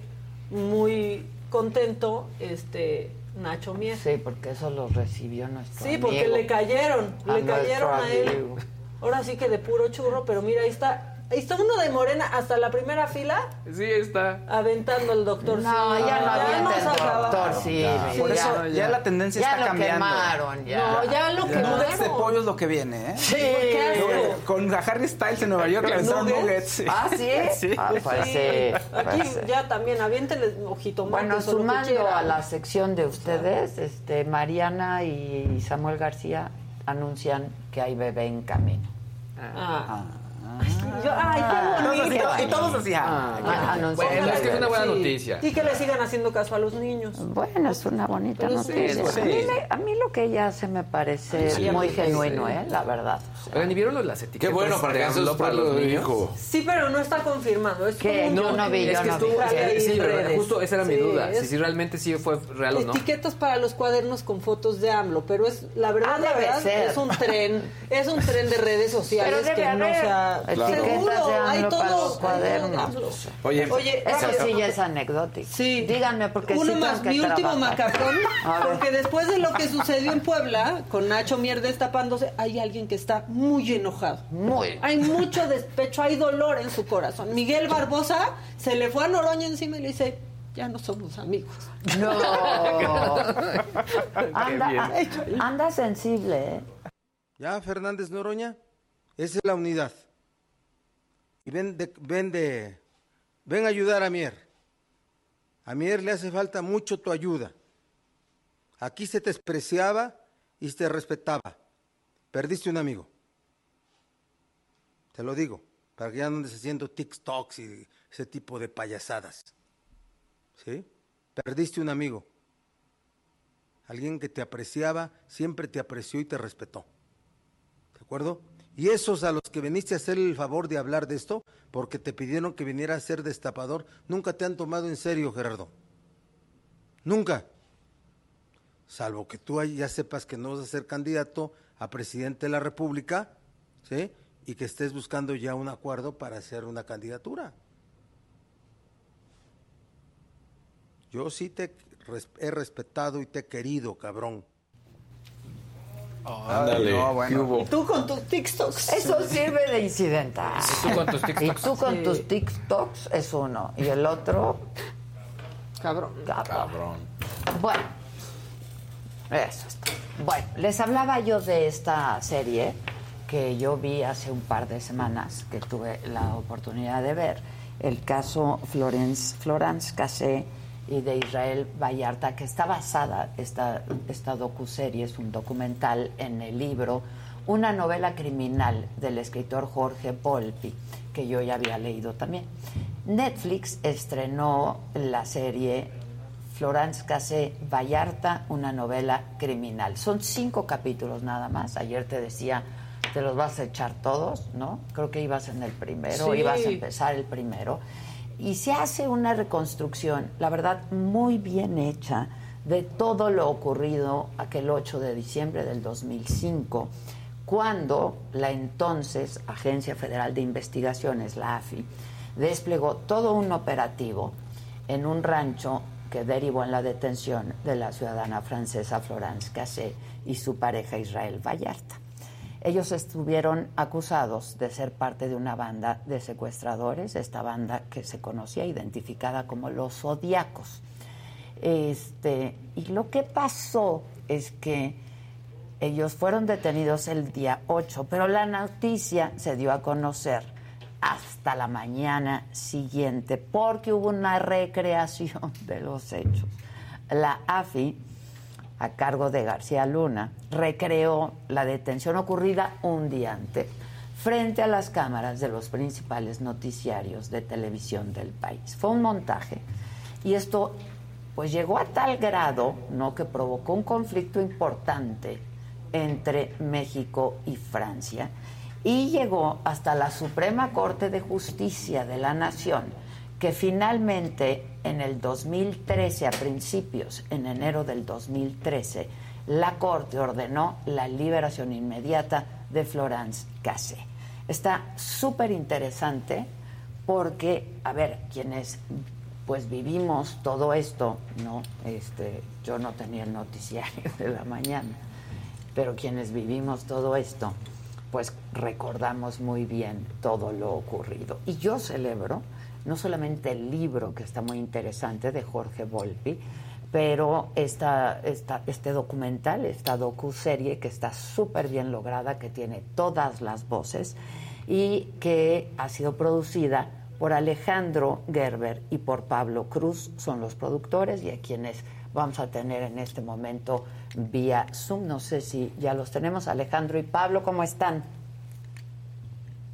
muy 0.49 1.25
contento 1.49 2.27
este 2.39 3.11
Nacho 3.41 3.73
Mier. 3.73 3.97
Sí, 3.97 4.19
porque 4.23 4.51
eso 4.51 4.69
lo 4.69 4.87
recibió 4.89 5.47
nuestro 5.47 5.85
Sí, 5.85 5.97
porque 5.97 6.21
amigo. 6.21 6.37
le 6.37 6.45
cayeron, 6.47 7.15
A 7.27 7.33
le 7.37 7.45
cayeron 7.45 7.93
a 7.93 8.11
él. 8.11 8.45
Ahora 9.01 9.23
sí 9.23 9.37
que 9.37 9.49
de 9.49 9.57
puro 9.59 9.87
churro, 9.89 10.25
pero 10.25 10.41
mira, 10.41 10.61
ahí 10.63 10.69
está. 10.69 11.10
Está 11.31 11.55
uno 11.55 11.77
de 11.77 11.89
Morena 11.89 12.25
hasta 12.33 12.57
la 12.57 12.69
primera 12.71 13.07
fila 13.07 13.47
Sí, 13.73 13.83
está. 13.85 14.39
aventando 14.49 15.13
el 15.13 15.23
doctor 15.23 15.59
No, 15.59 15.95
Simi. 15.95 16.07
ya 16.09 16.19
no 16.21 16.31
avienta 16.31 16.63
nos 16.63 16.77
el 16.77 17.07
doctor 17.07 17.53
Sí, 17.63 17.85
Por 18.19 18.29
ya. 18.29 18.35
eso 18.35 18.67
ya, 18.67 18.89
la 18.89 19.01
tendencia 19.03 19.41
Ya 19.41 19.47
está 19.51 19.59
lo 19.61 19.65
cambiando. 19.67 20.05
quemaron, 20.05 20.65
ya. 20.65 20.77
No, 20.77 21.03
ya 21.11 21.29
lo 21.31 21.47
que 21.47 21.55
Nuggets 21.55 21.99
de 21.99 22.09
pollo 22.09 22.39
es 22.39 22.45
lo 22.45 22.55
que 22.55 22.67
viene, 22.67 23.11
¿eh? 23.11 23.15
Sí. 23.17 23.35
Qué. 23.35 24.35
Con 24.45 24.73
Harry 24.73 25.07
Styles 25.07 25.41
en 25.43 25.49
Nueva 25.49 25.67
York 25.69 25.87
le 25.87 25.93
aventaron 25.95 26.27
¿Nuggets? 26.27 26.79
nuggets. 26.79 26.83
¿Ah, 26.89 27.09
sí? 27.15 27.31
Sí. 27.57 27.75
Ah, 27.77 27.93
pues 28.03 28.25
Sí. 28.25 28.31
sí. 28.33 28.73
Aquí 28.93 29.17
pues 29.17 29.29
sí. 29.29 29.39
ya 29.47 29.67
también, 29.67 30.01
aviéntenle 30.01 30.55
ojito 30.65 31.05
Bueno, 31.05 31.41
sumando 31.41 32.07
a 32.07 32.23
la 32.23 32.41
sección 32.43 32.95
de 32.95 33.05
ustedes, 33.05 33.77
este, 33.77 34.25
Mariana 34.25 35.03
y 35.03 35.61
Samuel 35.61 35.97
García 35.97 36.51
anuncian 36.85 37.47
que 37.71 37.81
hay 37.81 37.95
bebé 37.95 38.25
en 38.25 38.41
camino. 38.41 38.87
Ah. 39.39 40.03
Yo- 41.03 41.11
ay, 41.15 41.41
qué 41.41 41.83
Todos 41.83 41.97
bonito. 42.07 42.27
así, 42.29 42.43
y 42.43 42.47
todos 42.47 42.75
así. 42.75 42.93
ah, 42.93 43.39
Ah, 43.43 43.73
anuncian 43.73 43.95
Bueno, 44.09 44.33
es 44.33 44.39
que 44.41 44.49
es 44.49 44.55
una 44.55 44.67
buena 44.67 44.83
Sí. 44.83 44.89
noticia. 44.91 45.39
Y 45.41 45.51
que 45.53 45.63
le 45.63 45.75
sigan 45.75 45.99
haciendo 45.99 46.31
caso 46.31 46.53
a 46.55 46.59
los 46.59 46.73
niños. 46.75 47.15
Bueno, 47.33 47.71
es 47.71 47.85
una 47.85 48.05
bonita 48.05 48.47
Pero 48.47 48.61
sí, 48.63 48.69
noticia. 48.73 49.07
sí. 49.11 49.19
A, 49.19 49.23
mí 49.25 49.33
me- 49.33 49.67
a 49.69 49.77
mí 49.77 49.95
lo 49.95 50.11
que 50.11 50.25
ella 50.25 50.47
hace 50.47 50.67
me 50.67 50.83
parece 50.83 51.49
Sí, 51.51 51.69
muy 51.71 51.89
genuino, 51.89 52.45
sí. 52.47 52.53
¿eh? 52.53 52.65
La 52.69 52.83
verdad. 52.83 53.19
O 53.19 53.43
sea, 53.45 53.53
Oigan, 53.55 53.71
¿y 53.71 53.73
vieron 53.73 54.07
las 54.07 54.21
etiquetas? 54.21 54.47
Qué 54.49 54.53
bueno 54.53 54.79
para 54.79 54.93
que 54.93 55.07
eso 55.07 55.37
para 55.37 55.53
los 55.53 55.75
niños? 55.75 56.03
hijo. 56.03 56.31
Sí, 56.37 56.63
pero 56.65 56.89
no 56.91 56.99
está 56.99 57.17
confirmado. 57.23 57.87
Es 57.87 57.97
Yo 57.97 58.09
un- 58.11 58.57
no 58.57 58.69
vi, 58.69 58.87
Es 58.87 58.93
yo 58.97 59.01
que 59.03 59.07
no 59.09 59.17
vi. 59.17 59.25
estuvo, 59.25 59.41
ahí 59.41 59.81
sí, 59.81 59.95
pero 59.97 60.35
justo 60.35 60.61
esa 60.61 60.75
era 60.75 60.85
mi 60.85 60.95
duda, 60.97 61.31
es- 61.31 61.39
si, 61.39 61.47
si 61.47 61.57
realmente 61.57 61.97
sí 61.97 62.13
fue 62.15 62.39
real 62.55 62.77
o 62.77 62.81
no. 62.81 62.91
Etiquetas 62.91 63.33
para 63.33 63.57
los 63.57 63.73
cuadernos 63.73 64.21
con 64.23 64.41
fotos 64.41 64.79
de 64.81 64.91
AMLO, 64.91 65.21
pero 65.25 65.47
es 65.47 65.65
la 65.75 65.91
verdad, 65.91 66.11
Ah, 66.15 66.19
la 66.19 66.33
verdad 66.33 66.59
ser. 66.61 66.89
es 66.91 66.97
un 66.97 67.09
tren, 67.09 67.63
es 67.89 68.07
un 68.07 68.19
tren 68.19 68.49
de 68.49 68.57
redes 68.57 68.91
sociales 68.91 69.49
que 69.55 69.65
no 69.73 69.85
se 69.85 70.07
ha 70.07 70.40
etiquetas 70.47 70.69
seguro, 70.71 71.27
de 71.27 71.33
hay 71.33 71.57
AMLO 71.59 71.69
para 71.69 71.87
todo, 71.87 72.07
los 72.07 72.17
cuadernos. 72.19 72.93
todo. 72.93 73.09
Oye, 73.43 73.71
Oye, 73.71 74.03
Eso 74.07 74.27
sí 74.45 74.53
ya 74.57 74.67
es 74.67 74.79
anecdótico. 74.79 75.47
Sí. 75.51 75.81
Díganme, 75.85 76.29
porque 76.29 76.53
Uno 76.53 76.73
sí 76.73 76.79
más, 76.79 76.99
que 76.99 77.09
mi 77.09 77.19
último 77.19 77.51
trabajar. 77.51 77.93
ver. 77.97 78.17
porque 78.71 78.91
después 78.91 79.27
de 79.27 79.39
lo 79.39 79.53
que 79.53 79.67
sucedió 79.67 80.11
en 80.13 80.21
Puebla, 80.21 80.83
con 80.89 81.07
Nacho 81.09 81.37
Mier 81.37 81.61
destapándose, 81.61 82.33
hay 82.37 82.59
alguien 82.59 82.87
que 82.87 82.95
está 82.95 83.25
muy 83.27 83.73
enojado. 83.73 84.19
Muy. 84.31 84.79
Hay 84.81 84.97
mucho 84.97 85.47
despecho, 85.47 86.01
hay 86.03 86.15
dolor 86.15 86.59
en 86.59 86.69
su 86.69 86.85
corazón. 86.85 87.33
Miguel 87.33 87.67
Barbosa 87.67 88.31
se 88.57 88.75
le 88.75 88.89
fue 88.89 89.05
a 89.05 89.07
Noroña 89.07 89.47
encima 89.47 89.77
y 89.77 89.81
le 89.81 89.87
dice, 89.89 90.19
ya 90.53 90.67
no 90.67 90.79
somos 90.79 91.17
amigos. 91.17 91.55
No. 91.97 92.11
anda, 94.33 94.91
anda 95.39 95.71
sensible, 95.71 96.55
¿eh? 96.55 96.61
Ya, 97.37 97.59
Fernández 97.61 98.11
Noroña, 98.11 98.55
esa 99.17 99.37
es 99.39 99.41
la 99.43 99.55
unidad. 99.55 99.91
Ven 101.51 101.75
de, 101.75 101.91
ven 101.99 102.31
de, 102.31 102.79
ven 103.43 103.65
a 103.65 103.67
ayudar 103.67 104.03
a 104.03 104.09
Mier. 104.09 104.33
A 105.65 105.75
Mier 105.75 106.01
le 106.01 106.11
hace 106.11 106.31
falta 106.31 106.61
mucho 106.61 106.97
tu 106.97 107.11
ayuda. 107.11 107.53
Aquí 108.79 109.05
se 109.05 109.19
te 109.19 109.31
despreciaba 109.31 110.17
y 110.61 110.69
se 110.69 110.77
te 110.77 110.87
respetaba. 110.87 111.57
Perdiste 112.31 112.69
un 112.69 112.77
amigo. 112.77 113.05
Te 115.11 115.23
lo 115.23 115.35
digo, 115.35 115.61
para 115.95 116.09
que 116.09 116.19
ya 116.19 116.29
no 116.29 116.37
andes 116.37 116.55
haciendo 116.55 116.89
TikToks 116.89 117.59
y 117.59 117.85
ese 118.09 118.25
tipo 118.25 118.57
de 118.57 118.69
payasadas. 118.69 119.53
¿Sí? 120.63 120.85
Perdiste 121.33 121.81
un 121.81 121.89
amigo. 121.89 122.25
Alguien 123.87 124.21
que 124.21 124.29
te 124.29 124.41
apreciaba, 124.41 125.11
siempre 125.27 125.67
te 125.67 125.79
apreció 125.79 126.21
y 126.21 126.25
te 126.25 126.37
respetó. 126.37 126.85
¿De 127.93 128.05
acuerdo? 128.05 128.41
Y 128.75 128.89
esos 128.89 129.23
a 129.23 129.31
los 129.31 129.43
que 129.51 129.61
viniste 129.61 129.93
a 129.93 129.97
hacer 129.97 130.17
el 130.17 130.35
favor 130.35 130.67
de 130.67 130.77
hablar 130.77 131.07
de 131.07 131.15
esto, 131.15 131.43
porque 131.71 131.99
te 131.99 132.13
pidieron 132.13 132.53
que 132.53 132.63
viniera 132.63 132.95
a 132.95 132.99
ser 132.99 133.23
destapador, 133.23 133.85
nunca 134.07 134.33
te 134.33 134.45
han 134.45 134.57
tomado 134.57 134.87
en 134.87 134.95
serio, 134.95 135.33
Gerardo. 135.33 135.69
Nunca. 137.03 137.45
Salvo 138.87 139.27
que 139.27 139.37
tú 139.37 139.61
ya 139.63 139.89
sepas 139.89 140.25
que 140.25 140.37
no 140.37 140.51
vas 140.51 140.59
a 140.59 140.65
ser 140.65 140.87
candidato 140.87 141.53
a 141.77 141.89
presidente 141.89 142.45
de 142.45 142.51
la 142.51 142.59
República, 142.59 143.37
¿sí? 143.83 144.11
Y 144.45 144.55
que 144.55 144.65
estés 144.65 144.93
buscando 144.93 145.35
ya 145.35 145.55
un 145.55 145.69
acuerdo 145.69 146.17
para 146.17 146.37
hacer 146.37 146.65
una 146.65 146.85
candidatura. 146.85 147.53
Yo 151.11 151.29
sí 151.29 151.49
te 151.49 151.75
he 152.39 152.51
respetado 152.51 153.21
y 153.21 153.25
te 153.25 153.39
he 153.39 153.45
querido, 153.45 153.95
cabrón. 153.97 154.45
Ándale. 156.25 156.91
no, 157.31 157.65
tú 157.69 157.85
con 157.85 158.05
tus 158.05 158.21
TikToks. 158.27 158.89
Eso 158.93 159.21
sirve 159.27 159.65
de 159.71 159.81
incidental. 159.81 160.61
Y 160.61 160.89
tú 160.89 160.95
con 160.95 161.05
tus 161.07 161.21
Y 161.23 161.33
TikToks. 161.33 161.61
tú 161.61 161.75
con 161.77 161.95
Sí. 161.97 162.03
tus 162.03 162.27
TikToks 162.27 163.09
es 163.13 163.33
uno. 163.33 163.73
Y 163.77 163.87
el 163.87 164.05
otro, 164.05 164.57
Cabrón. 165.81 166.11
cabrón. 166.25 166.45
Cabrón. 166.55 166.97
Bueno, 167.61 167.81
eso 169.31 169.67
está. 169.67 169.91
Bueno, 170.23 170.45
les 170.57 170.79
hablaba 170.79 171.19
yo 171.21 171.41
de 171.41 171.67
esta 171.67 172.21
serie 172.21 172.73
que 173.27 173.57
yo 173.57 173.77
vi 173.77 174.03
hace 174.03 174.29
un 174.29 174.41
par 174.41 174.67
de 174.67 174.79
semanas, 174.81 175.45
que 175.49 175.59
tuve 175.59 175.99
la 176.05 176.35
oportunidad 176.35 177.01
de 177.01 177.13
ver, 177.13 177.41
el 177.79 178.03
caso 178.03 178.59
Florence, 178.71 179.35
Florence 179.37 179.95
Cassé 179.95 180.45
y 180.87 181.01
de 181.01 181.17
Israel 181.17 181.67
Vallarta, 181.81 182.35
que 182.35 182.43
está 182.43 182.65
basada, 182.65 183.29
esta, 183.37 183.83
esta 184.07 184.35
docuserie, 184.35 185.05
es 185.05 185.17
un 185.17 185.31
documental 185.31 186.11
en 186.17 186.41
el 186.41 186.57
libro, 186.57 187.01
una 187.47 187.71
novela 187.71 188.13
criminal 188.15 188.87
del 188.97 189.17
escritor 189.17 189.67
Jorge 189.71 190.11
Volpi, 190.11 190.73
que 191.13 191.27
yo 191.27 191.41
ya 191.41 191.55
había 191.55 191.77
leído 191.77 192.13
también. 192.13 192.45
Netflix 193.05 193.79
estrenó 193.83 194.77
la 194.93 195.25
serie 195.25 195.87
Florence 196.55 197.03
Cassé 197.05 197.53
Vallarta, 197.71 198.45
una 198.49 198.71
novela 198.71 199.23
criminal. 199.39 199.97
Son 199.97 200.21
cinco 200.21 200.67
capítulos 200.67 201.23
nada 201.23 201.49
más. 201.49 201.77
Ayer 201.77 202.05
te 202.05 202.21
decía, 202.21 202.63
te 203.13 203.21
los 203.21 203.35
vas 203.35 203.59
a 203.59 203.63
echar 203.63 203.93
todos, 204.03 204.49
¿no? 204.53 204.79
Creo 204.93 205.09
que 205.09 205.21
ibas 205.21 205.49
en 205.49 205.63
el 205.63 205.71
primero, 205.71 206.31
Sí. 206.31 206.39
ibas 206.39 206.59
a 206.59 206.69
empezar 206.69 207.15
el 207.15 207.23
primero. 207.23 207.79
Y 208.41 208.55
se 208.55 208.71
hace 208.71 209.07
una 209.07 209.35
reconstrucción, 209.35 210.31
la 210.39 210.49
verdad, 210.49 210.89
muy 210.91 211.37
bien 211.37 211.77
hecha 211.77 212.27
de 212.65 212.81
todo 212.81 213.29
lo 213.29 213.47
ocurrido 213.47 214.29
aquel 214.39 214.71
8 214.71 214.99
de 214.99 215.13
diciembre 215.13 215.63
del 215.63 215.83
2005, 215.83 216.87
cuando 217.45 218.17
la 218.33 218.49
entonces 218.49 219.41
Agencia 219.45 219.95
Federal 219.95 220.33
de 220.33 220.41
Investigaciones, 220.41 221.37
la 221.37 221.57
AFI, 221.57 221.85
desplegó 222.35 222.95
todo 222.95 223.33
un 223.33 223.51
operativo 223.51 224.31
en 224.87 225.05
un 225.05 225.21
rancho 225.21 225.83
que 226.09 226.23
derivó 226.25 226.63
en 226.63 226.71
la 226.71 226.81
detención 226.81 227.53
de 227.63 227.75
la 227.75 227.91
ciudadana 227.91 228.41
francesa 228.41 229.01
Florence 229.01 229.51
Cassé 229.53 229.93
y 230.25 230.33
su 230.33 230.55
pareja 230.55 230.97
Israel 230.97 231.39
Vallarta. 231.45 232.00
Ellos 232.63 232.91
estuvieron 232.91 233.69
acusados 233.75 234.57
de 234.59 234.69
ser 234.69 234.91
parte 234.91 235.27
de 235.27 235.35
una 235.35 235.55
banda 235.55 236.01
de 236.05 236.21
secuestradores, 236.21 237.15
esta 237.15 237.41
banda 237.41 237.83
que 237.89 238.03
se 238.03 238.21
conocía 238.21 238.65
identificada 238.65 239.47
como 239.47 239.69
los 239.71 240.01
Zodíacos. 240.01 240.81
Este, 241.61 242.55
y 242.75 242.85
lo 242.87 243.09
que 243.09 243.23
pasó 243.23 244.03
es 244.27 244.51
que 244.51 244.95
ellos 245.79 246.13
fueron 246.13 246.45
detenidos 246.45 247.07
el 247.07 247.31
día 247.31 247.61
8, 247.65 248.05
pero 248.09 248.27
la 248.27 248.45
noticia 248.45 249.31
se 249.37 249.55
dio 249.55 249.71
a 249.71 249.81
conocer 249.81 250.43
hasta 251.01 251.55
la 251.55 251.67
mañana 251.67 252.45
siguiente 252.51 253.37
porque 253.37 253.91
hubo 253.91 254.09
una 254.09 254.37
recreación 254.37 255.51
de 255.65 255.79
los 255.79 256.13
hechos. 256.13 256.45
La 257.09 257.39
AFI, 257.47 257.97
a 258.81 258.89
cargo 258.89 259.29
de 259.29 259.43
García 259.43 259.85
Luna, 259.85 260.31
recreó 260.49 261.33
la 261.47 261.65
detención 261.65 262.15
ocurrida 262.15 262.73
un 262.81 263.09
día 263.09 263.33
antes. 263.33 263.67
frente 264.17 264.61
a 264.61 264.67
las 264.67 264.91
cámaras 264.91 265.39
de 265.39 265.47
los 265.47 265.69
principales 265.69 266.41
noticiarios 266.41 267.31
de 267.31 267.41
televisión 267.41 268.13
del 268.13 268.29
país. 268.29 268.75
Fue 268.75 268.91
un 268.91 269.01
montaje 269.01 269.57
y 270.23 270.35
esto 270.35 270.75
pues 271.33 271.51
llegó 271.51 271.79
a 271.79 271.85
tal 271.85 272.17
grado, 272.17 272.75
¿no? 272.91 273.15
que 273.15 273.25
provocó 273.25 273.73
un 273.73 273.81
conflicto 273.81 274.39
importante 274.39 275.39
entre 275.91 276.53
México 276.59 277.37
y 277.47 277.55
Francia 277.55 278.29
y 278.83 279.09
llegó 279.09 279.59
hasta 279.63 279.95
la 279.95 280.11
Suprema 280.11 280.71
Corte 280.71 281.09
de 281.09 281.19
Justicia 281.19 282.05
de 282.05 282.17
la 282.17 282.35
Nación, 282.35 282.85
que 283.41 283.51
finalmente 283.53 284.63
en 284.83 285.01
el 285.01 285.19
2013, 285.19 286.27
a 286.27 286.29
principios, 286.29 287.25
en 287.31 287.47
enero 287.47 287.83
del 287.83 288.05
2013, 288.05 289.09
la 289.47 289.79
Corte 289.79 290.19
ordenó 290.19 290.77
la 290.85 291.07
liberación 291.07 291.73
inmediata 291.73 292.45
de 292.69 292.85
Florence 292.85 293.47
Cassé. 293.63 293.97
Está 294.47 294.93
súper 294.95 295.49
interesante 295.49 296.45
porque, 297.07 297.79
a 297.83 297.93
ver, 297.93 298.19
quienes 298.31 298.77
pues 299.47 299.67
vivimos 299.67 300.37
todo 300.43 300.75
esto, 300.75 301.17
¿no? 301.43 301.63
Este, 301.83 302.43
yo 302.63 302.77
no 302.77 302.91
tenía 302.91 303.23
el 303.23 303.33
noticiario 303.33 304.03
de 304.19 304.29
la 304.29 304.43
mañana, 304.43 304.95
pero 305.73 305.95
quienes 305.95 306.31
vivimos 306.31 306.83
todo 306.83 307.15
esto, 307.15 307.53
pues 308.11 308.33
recordamos 308.53 309.39
muy 309.39 309.65
bien 309.65 310.05
todo 310.21 310.51
lo 310.51 310.73
ocurrido. 310.73 311.39
Y 311.47 311.57
yo 311.57 311.79
celebro 311.79 312.43
no 312.85 312.95
solamente 312.95 313.51
el 313.51 313.69
libro, 313.69 314.13
que 314.13 314.23
está 314.23 314.41
muy 314.41 314.57
interesante, 314.57 315.31
de 315.31 315.41
Jorge 315.41 315.85
Volpi, 315.85 316.39
pero 316.91 317.49
esta, 317.55 318.19
esta, 318.23 318.61
este 318.67 318.91
documental, 318.91 319.65
esta 319.65 319.97
docu-serie 319.97 320.79
que 320.79 320.87
está 320.87 321.13
súper 321.13 321.69
bien 321.69 321.91
lograda, 321.91 322.37
que 322.37 322.49
tiene 322.49 322.83
todas 322.95 323.41
las 323.41 323.67
voces 323.67 324.15
y 324.67 325.07
que 325.19 325.71
ha 325.77 325.89
sido 325.89 326.17
producida 326.17 326.89
por 327.17 327.33
Alejandro 327.33 328.21
Gerber 328.31 328.81
y 328.89 328.97
por 328.97 329.23
Pablo 329.23 329.69
Cruz, 329.69 330.11
son 330.17 330.41
los 330.41 330.55
productores 330.55 331.23
y 331.23 331.29
a 331.29 331.39
quienes 331.39 331.83
vamos 332.13 332.39
a 332.39 332.47
tener 332.47 332.83
en 332.83 332.99
este 332.99 333.21
momento 333.21 333.85
vía 334.15 334.65
Zoom. 334.73 335.07
No 335.07 335.19
sé 335.19 335.41
si 335.41 335.71
ya 335.79 335.93
los 335.93 336.11
tenemos. 336.11 336.47
Alejandro 336.47 336.97
y 336.99 337.03
Pablo, 337.03 337.43
¿cómo 337.43 337.63
están? 337.63 338.03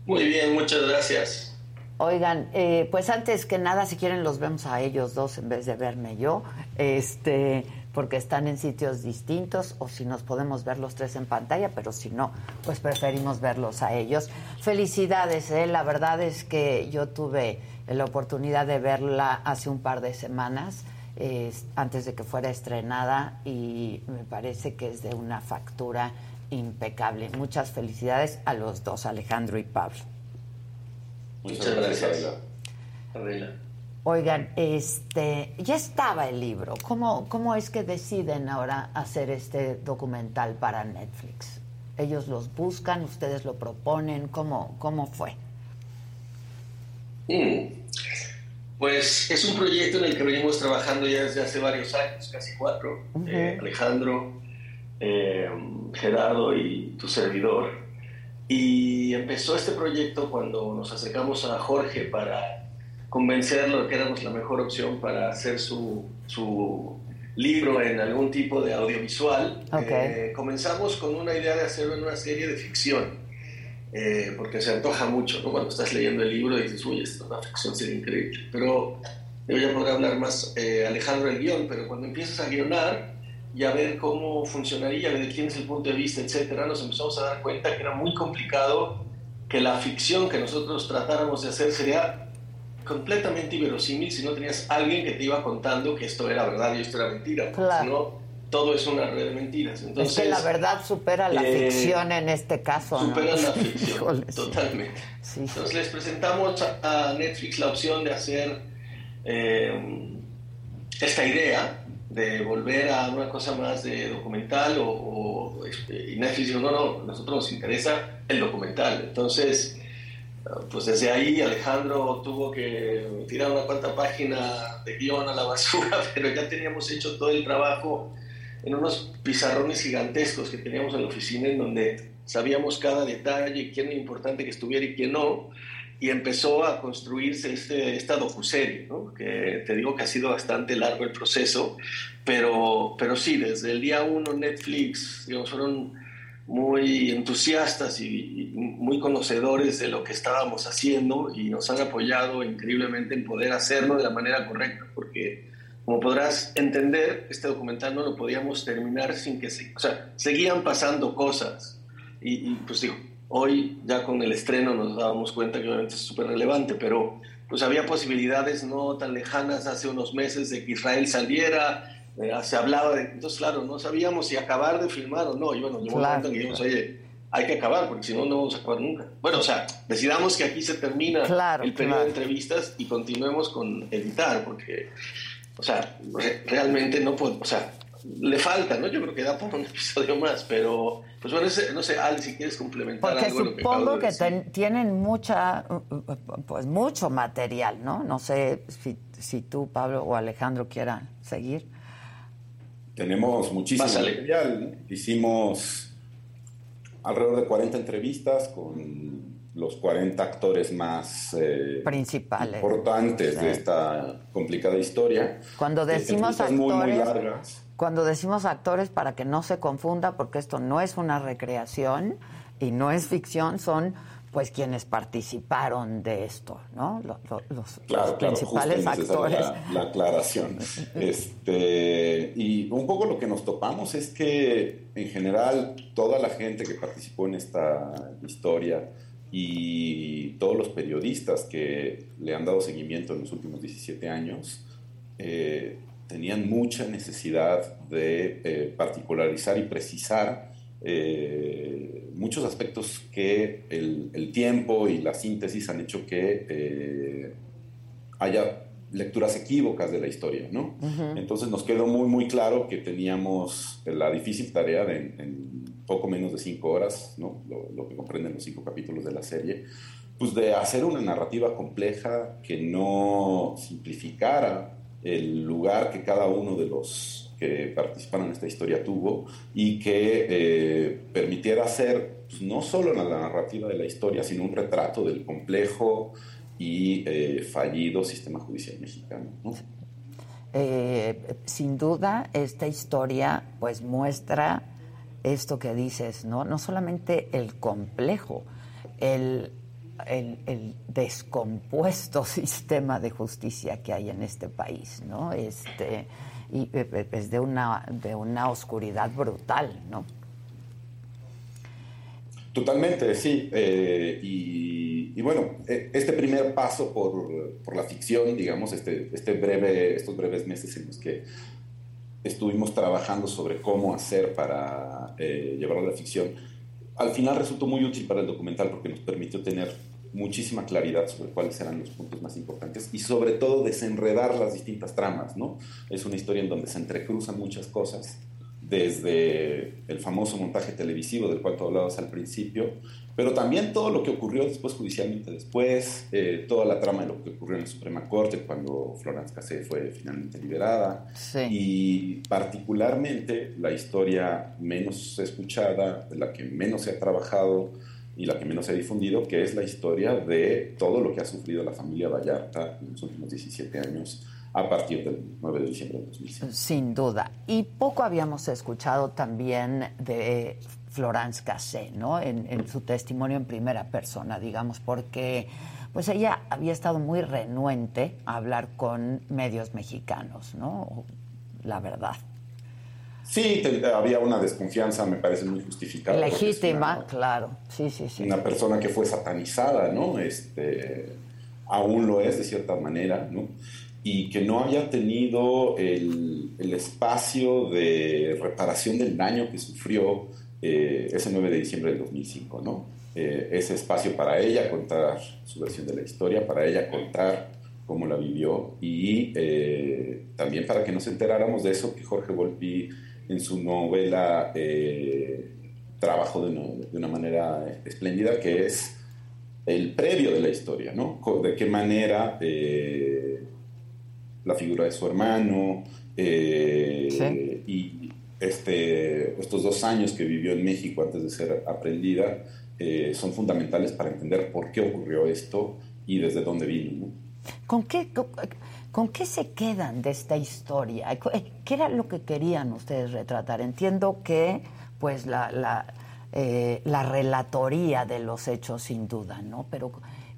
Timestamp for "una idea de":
71.15-71.63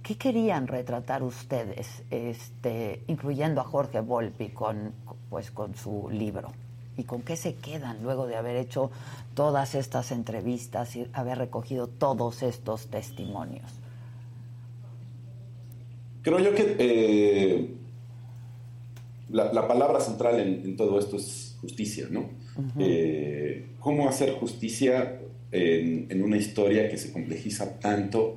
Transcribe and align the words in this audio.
¿qué 0.04 0.18
querían 0.18 0.68
retratar 0.68 1.24
ustedes, 1.24 2.04
este, 2.10 3.02
incluyendo 3.08 3.62
a 3.62 3.64
Jorge 3.64 4.02
Volpi 4.02 4.50
con, 4.50 4.92
pues, 5.30 5.52
con 5.52 5.74
su 5.76 6.10
libro? 6.12 6.52
¿Y 6.98 7.06
con 7.06 7.22
qué 7.22 7.38
se 7.38 7.56
quedan 7.56 8.04
luego 8.04 8.28
de 8.28 8.36
haber 8.36 8.58
hecho 8.58 8.92
todas 9.36 9.74
estas 9.74 10.12
entrevistas 10.12 10.98
y 10.98 11.10
haber 11.14 11.38
recogido 11.38 11.88
todos 11.88 12.44
estos 12.44 12.88
testimonios? 12.88 13.72
Creo 16.22 16.40
yo 16.40 16.54
que 16.54 16.76
eh, 16.78 17.79
la, 19.32 19.54
la 19.54 19.68
palabra 19.68 20.00
central 20.00 20.40
en, 20.40 20.62
en 20.66 20.76
todo 20.76 21.00
esto 21.00 21.18
es 21.18 21.58
justicia, 21.62 22.08
¿no? 22.10 22.30
Eh, 22.78 23.68
¿Cómo 23.80 24.10
hacer 24.10 24.32
justicia 24.34 25.20
en, 25.52 26.08
en 26.10 26.24
una 26.24 26.38
historia 26.38 26.90
que 26.90 26.98
se 26.98 27.12
complejiza 27.12 27.80
tanto 27.80 28.36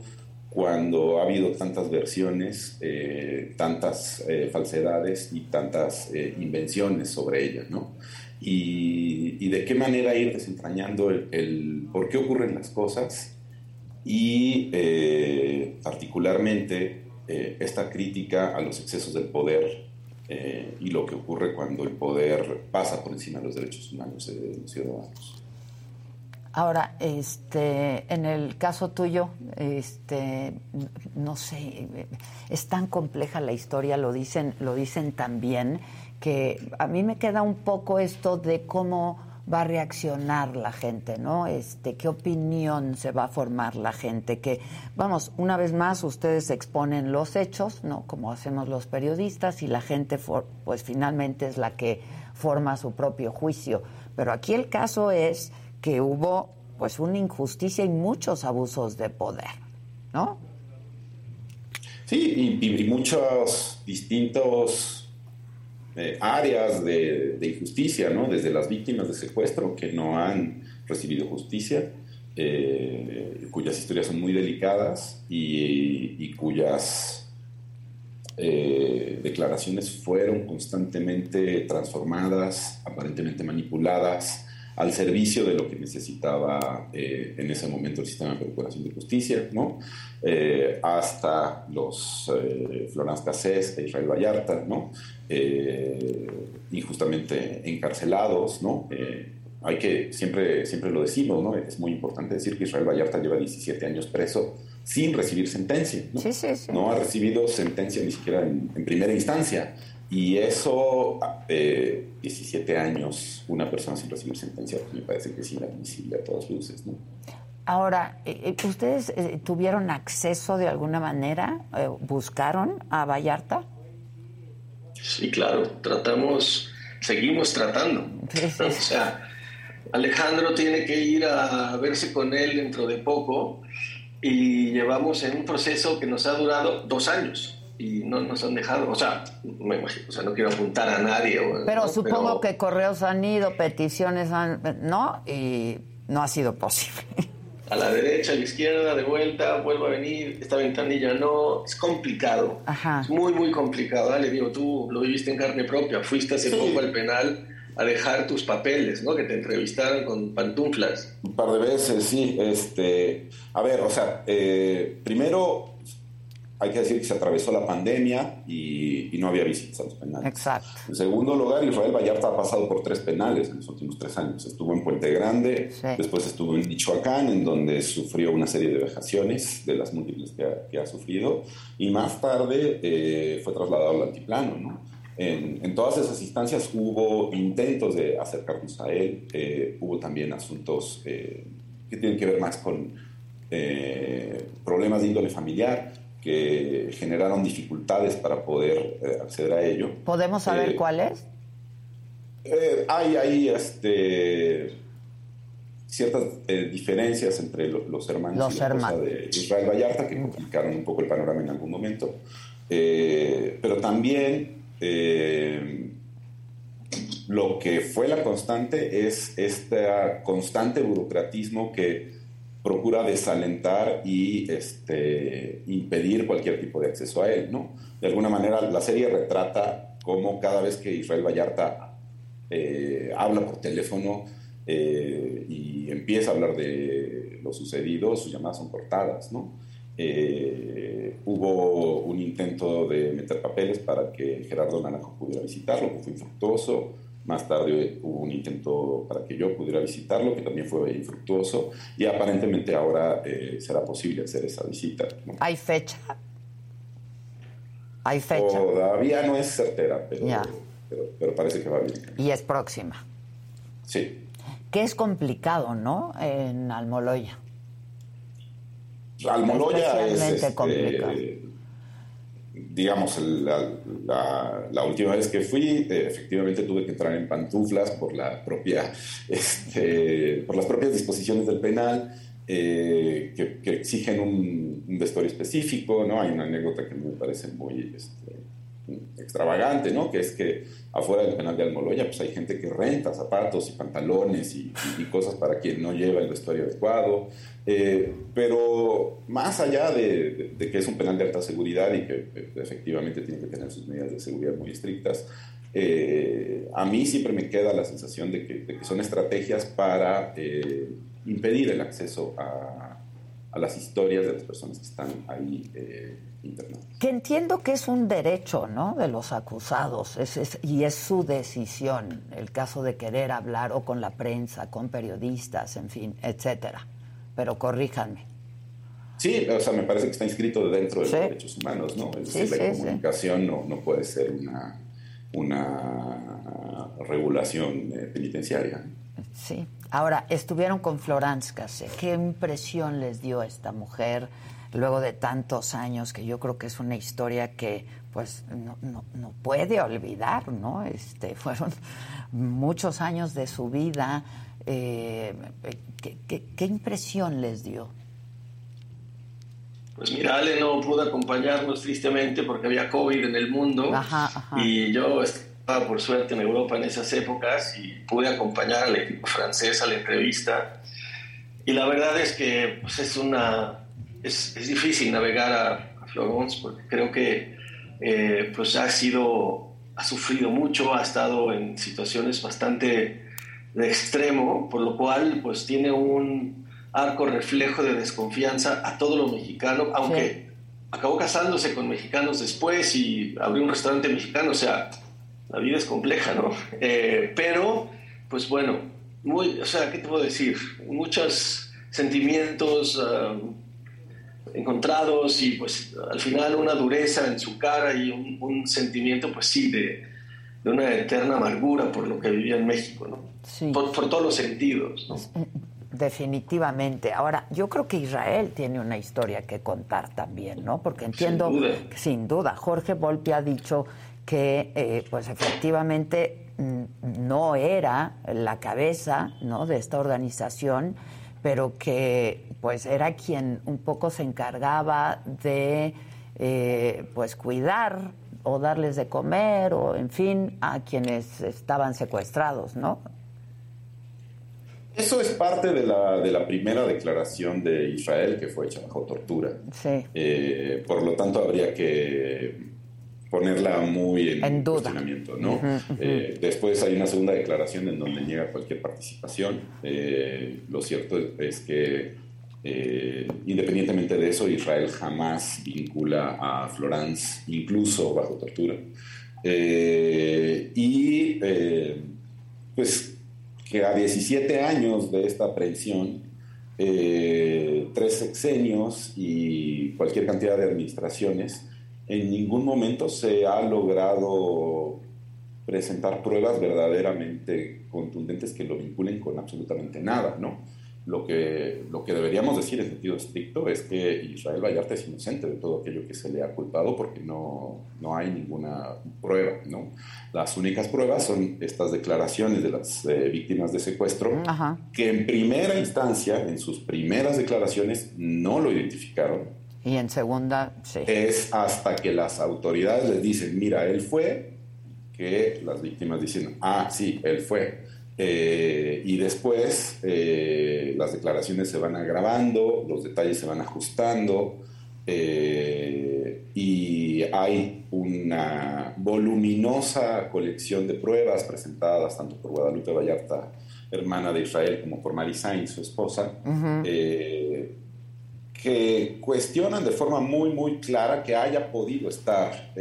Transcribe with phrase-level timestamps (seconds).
[0.49, 7.97] cuando ha habido tantas versiones, eh, tantas eh, falsedades y tantas invenciones sobre ella, ¿no?
[8.41, 13.37] Y, y de qué manera ir desentrañando el, el por qué ocurren las cosas
[14.05, 14.71] y
[15.83, 19.92] particularmente esta crítica a los excesos del poder
[20.35, 24.27] eh, y lo que ocurre cuando el poder pasa por encima de los derechos humanos
[24.27, 25.43] de los ciudadanos.
[26.55, 30.55] Ahora, este, en el caso tuyo, este,
[31.15, 31.89] no sé,
[32.49, 35.81] es tan compleja la historia, lo dicen, lo dicen tan bien,
[36.19, 39.19] que a mí me queda un poco esto de cómo,
[39.51, 41.47] va a reaccionar la gente, ¿no?
[41.47, 44.61] Este, qué opinión se va a formar la gente, que
[44.95, 48.05] vamos, una vez más ustedes exponen los hechos, ¿no?
[48.07, 50.19] Como hacemos los periodistas y la gente
[50.65, 52.03] pues finalmente es la que
[52.35, 53.83] forma su propio juicio,
[54.17, 59.51] pero aquí el caso es que hubo pues una injusticia y muchos abusos de poder,
[60.13, 60.39] ¿no?
[62.05, 65.02] Sí, y muchos distintos
[65.97, 68.29] eh, áreas de, injusticia, ¿no?
[68.29, 71.91] Desde las víctimas de secuestro que no han recibido justicia,
[72.37, 77.23] eh, cuyas historias son muy delicadas y, y cuyas
[78.39, 87.51] eh, declaraciones fueron constantemente transformadas, aparentemente manipuladas, al servicio de lo que necesitaba eh, en
[87.51, 89.79] ese momento el sistema de procuración de justicia, ¿no?
[90.23, 94.93] Eh, hasta los eh, Florence Cassés e Israel Vallarta, ¿no?
[95.29, 96.27] Eh,
[96.73, 98.89] injustamente encarcelados, ¿no?
[98.91, 99.33] Eh,
[99.65, 101.55] hay que, siempre, siempre lo decimos, ¿no?
[101.57, 106.21] Es muy importante decir que Israel Vallarta lleva 17 años preso sin recibir sentencia, ¿no?
[106.73, 109.75] No ha recibido sentencia ni siquiera en, en primera instancia.
[110.13, 111.19] Y eso,
[111.49, 116.25] eh, 17 años, una persona sin recibir sentencia, pues me parece que es inadmisible a
[116.25, 116.93] todas luces, ¿no?
[117.65, 121.63] Ahora, eh, eh, ¿ustedes eh, tuvieron acceso de alguna manera?
[122.01, 123.63] ¿Buscaron a Vallarta?
[125.01, 126.71] Sí, claro, tratamos,
[127.01, 128.05] seguimos tratando.
[128.67, 129.31] O sea,
[129.93, 133.63] Alejandro tiene que ir a verse con él dentro de poco
[134.21, 138.55] y llevamos en un proceso que nos ha durado dos años y no nos han
[138.55, 141.41] dejado, o sea, me imagino, o sea, no quiero apuntar a nadie.
[141.67, 141.89] Pero ¿no?
[141.89, 144.61] supongo que correos han ido, peticiones han...
[144.83, 145.23] ¿No?
[145.27, 145.79] Y
[146.09, 147.03] no ha sido posible.
[147.71, 151.75] a la derecha, a la izquierda, de vuelta, vuelvo a venir, esta ventanilla no, es
[151.75, 152.61] complicado.
[153.01, 154.13] Es muy, muy complicado.
[154.13, 156.57] Ale, digo, tú lo viviste en carne propia, fuiste hace Sí.
[156.57, 159.17] poco al penal a dejar tus papeles, ¿no?
[159.17, 161.17] Que te entrevistaron con pantuflas.
[161.23, 162.37] Un par de veces, sí.
[162.39, 165.72] Este, a ver, o sea, eh, primero
[166.63, 169.95] hay que decir que se atravesó la pandemia y, y no había visitas a los
[169.95, 170.29] penales.
[170.29, 170.69] Exacto.
[170.89, 174.47] En segundo lugar, Israel Vallarta ha pasado por tres penales en los últimos tres años.
[174.47, 179.67] Estuvo en Puente Grande, después estuvo en Michoacán, en donde sufrió una serie de vejaciones
[179.67, 181.43] de las múltiples que ha, que ha sufrido,
[181.79, 184.81] y más tarde eh, fue trasladado al altiplano, ¿no?
[185.17, 191.03] En, en todas esas instancias hubo intentos de acercarnos a él, eh, hubo también asuntos
[191.05, 191.45] eh,
[191.91, 192.95] que tienen que ver más con
[193.51, 199.91] eh, problemas de índole familiar que generaron dificultades para poder eh, acceder a ello.
[200.05, 201.25] ¿Podemos saber Eh, cuál es?
[202.45, 204.73] eh, hay hay este,
[205.89, 209.05] ciertas diferencias entre lo- los hermanos Los y la esposa hermanos.
[209.05, 212.15] de Israel Vallarta que complicaron un poco el panorama en algún momento.
[212.69, 214.63] Pero también
[217.29, 219.87] lo que fue la constante es este
[220.23, 222.22] constante burocratismo que
[222.63, 227.73] procura desalentar y este, impedir cualquier tipo de acceso a él, ¿no?
[228.01, 231.99] De alguna manera, la serie retrata cómo cada vez que Israel Vallarta
[232.51, 234.25] eh, habla por teléfono
[234.67, 239.53] eh, y empieza a hablar de lo sucedido, sus llamadas son cortadas, ¿no?
[239.97, 246.13] Eh, hubo un intento de meter papeles para que Gerardo Naranjo pudiera visitarlo, que fue
[246.13, 246.93] infructuoso.
[247.25, 251.71] Más tarde hubo un intento para que yo pudiera visitarlo, que también fue infructuoso.
[251.97, 255.07] Y aparentemente ahora eh, será posible hacer esa visita.
[255.25, 255.35] ¿no?
[255.39, 255.99] ¿Hay fecha?
[258.05, 258.59] ¿Hay fecha?
[258.59, 260.27] Todavía no es certera, pero,
[260.89, 261.95] pero, pero parece que va bien.
[262.17, 263.07] Y es próxima.
[263.87, 264.27] Sí.
[264.73, 266.13] Que es complicado, ¿no?
[266.21, 267.39] En Almoloya.
[269.29, 271.13] Almoloya es, este, complicado.
[272.55, 277.93] Digamos, la, la- la última vez que fui, eh, efectivamente tuve que entrar en pantuflas
[277.93, 278.93] por la propia,
[279.29, 282.15] este, por las propias disposiciones del penal,
[282.47, 286.21] eh, que, exigen un, un vestuario específico, ¿no?
[286.21, 288.42] Hay una anécdota que me parece muy este,
[289.17, 290.11] extravagante, ¿no?
[290.11, 293.73] Que es que afuera del penal de Almoloya, pues hay gente que renta zapatos y
[293.73, 294.73] pantalones y,
[295.11, 297.29] cosas para quien no lleva el vestuario adecuado.
[297.67, 302.53] Eh, pero más allá de, que es un penal de alta seguridad y que eh,
[302.57, 305.29] efectivamente tiene que tener sus medidas de seguridad muy estrictas,
[305.75, 310.35] eh, a mí siempre me queda la sensación de que, son estrategias para
[311.27, 312.99] impedir el acceso a,
[313.55, 315.71] las historias de las personas que están ahí.
[316.99, 318.95] Que entiendo que es un derecho, ¿no?
[318.99, 323.85] De los acusados es- es- y es su decisión el caso de querer hablar o
[323.85, 326.87] con la prensa, con periodistas, en fin, etcétera.
[327.37, 328.25] Pero corríjanme.
[329.19, 331.13] Sí, o sea, me parece que está inscrito dentro de Sí.
[331.13, 332.11] los derechos humanos, ¿no?
[332.21, 334.81] Es Sí, decir, la sí, comunicación no, no puede ser una,
[335.35, 338.85] una regulación eh, penitenciaria.
[339.35, 339.67] Sí.
[339.91, 340.99] Ahora, estuvieron con
[341.55, 341.87] Cassé.
[342.01, 344.29] ¿Qué impresión les dio esta mujer
[344.79, 346.13] luego de tantos años?
[346.13, 350.85] Que yo creo que es una historia que pues no, no, no puede olvidar, ¿no?
[350.85, 351.73] Este, fueron
[352.31, 354.25] muchos años de su vida.
[354.67, 355.35] Eh,
[356.01, 357.89] ¿qué, qué, qué impresión les dio?
[359.97, 364.57] Pues mira, Ale no pudo acompañarnos tristemente porque había COVID en el mundo Ajá, ajá.
[364.61, 369.27] y yo estaba por suerte en Europa en esas épocas y pude acompañar al equipo
[369.27, 370.83] francés a la entrevista
[371.65, 373.82] y la verdad es que pues, es una
[374.23, 377.57] es, es difícil navegar a, a, Florence porque creo que
[378.01, 383.27] eh, pues ha sido ha sufrido mucho ha estado en situaciones bastante
[383.75, 386.63] de extremo por lo cual pues tiene un
[386.93, 390.55] arco reflejo de desconfianza a todo lo mexicano, aunque sí.
[390.91, 394.91] acabó casándose con mexicanos después y abrió un restaurante mexicano, o sea,
[395.49, 396.51] la vida es compleja, ¿no?
[396.81, 397.91] Eh, pero,
[398.29, 398.79] pues bueno,
[399.23, 400.59] muy, o sea, ¿qué te puedo decir?
[400.87, 403.55] Muchos sentimientos uh,
[404.55, 409.47] encontrados y pues al final una dureza en su cara y un, un sentimiento, pues
[409.47, 410.07] sí, de,
[410.63, 413.19] de, una eterna amargura por lo que vivía en México, ¿no?
[413.43, 413.71] Sí.
[413.73, 415.17] Por, por todos los sentidos, ¿no?
[415.93, 417.13] Definitivamente.
[417.13, 420.83] Ahora, yo creo que Israel tiene una historia que contar también, ¿no?
[420.83, 423.87] Porque entiendo, sin duda, sin duda Jorge Volpi ha dicho
[424.25, 426.43] que, eh, pues efectivamente,
[427.03, 429.67] no era la cabeza, ¿no?
[429.67, 430.97] De esta organización,
[431.43, 435.95] pero que, pues, era quien un poco se encargaba de,
[436.39, 438.13] eh, pues, cuidar
[438.45, 443.01] o darles de comer o, en fin, a quienes estaban secuestrados, ¿no?
[444.97, 449.03] Eso es parte de la, de la, primera declaración de Israel que fue hecha bajo
[449.03, 449.51] tortura.
[449.73, 450.05] Sí.
[450.13, 452.72] Eh, por lo tanto, habría que
[453.33, 454.83] ponerla muy en, en duda.
[454.83, 455.55] cuestionamiento, ¿no?
[455.55, 455.97] Uh -huh, uh -huh.
[455.99, 459.59] Eh, después hay una segunda declaración en donde niega cualquier participación.
[459.83, 462.15] Eh, lo cierto es que,
[463.47, 468.77] independientemente de eso, Israel jamás vincula a Florence, incluso bajo tortura.
[470.75, 471.41] y,
[472.77, 473.17] pues,
[473.71, 476.23] que a 17 años de esta aprehensión,
[476.79, 481.67] eh, tres sexenios y cualquier cantidad de administraciones,
[482.13, 485.01] en ningún momento se ha logrado
[485.65, 490.59] presentar pruebas verdaderamente contundentes que lo vinculen con absolutamente nada, ¿no?
[491.05, 495.49] Lo que, lo que deberíamos decir en sentido estricto es que Israel Vallarta es inocente
[495.49, 499.91] de todo aquello que se le ha culpado porque no, no hay ninguna prueba, ¿no?
[500.33, 504.79] Las únicas pruebas son estas declaraciones de las eh, víctimas de secuestro Ajá.
[504.93, 509.62] que en primera instancia, en sus primeras declaraciones, no lo identificaron.
[509.85, 511.01] Y en segunda, sí.
[511.07, 514.53] Es hasta que las autoridades les dicen, mira, él fue,
[515.17, 517.83] que las víctimas dicen, ah, sí, él fue.
[518.19, 524.63] Eh, y después eh, las declaraciones se van agravando, los detalles se van ajustando
[525.07, 533.51] eh, y hay una voluminosa colección de pruebas presentadas tanto por Guadalupe Vallarta,
[533.91, 537.69] hermana de Israel, como por Mary Sainz, su esposa, uh -huh.
[538.63, 542.73] Que cuestionan de forma muy, muy clara que haya podido estar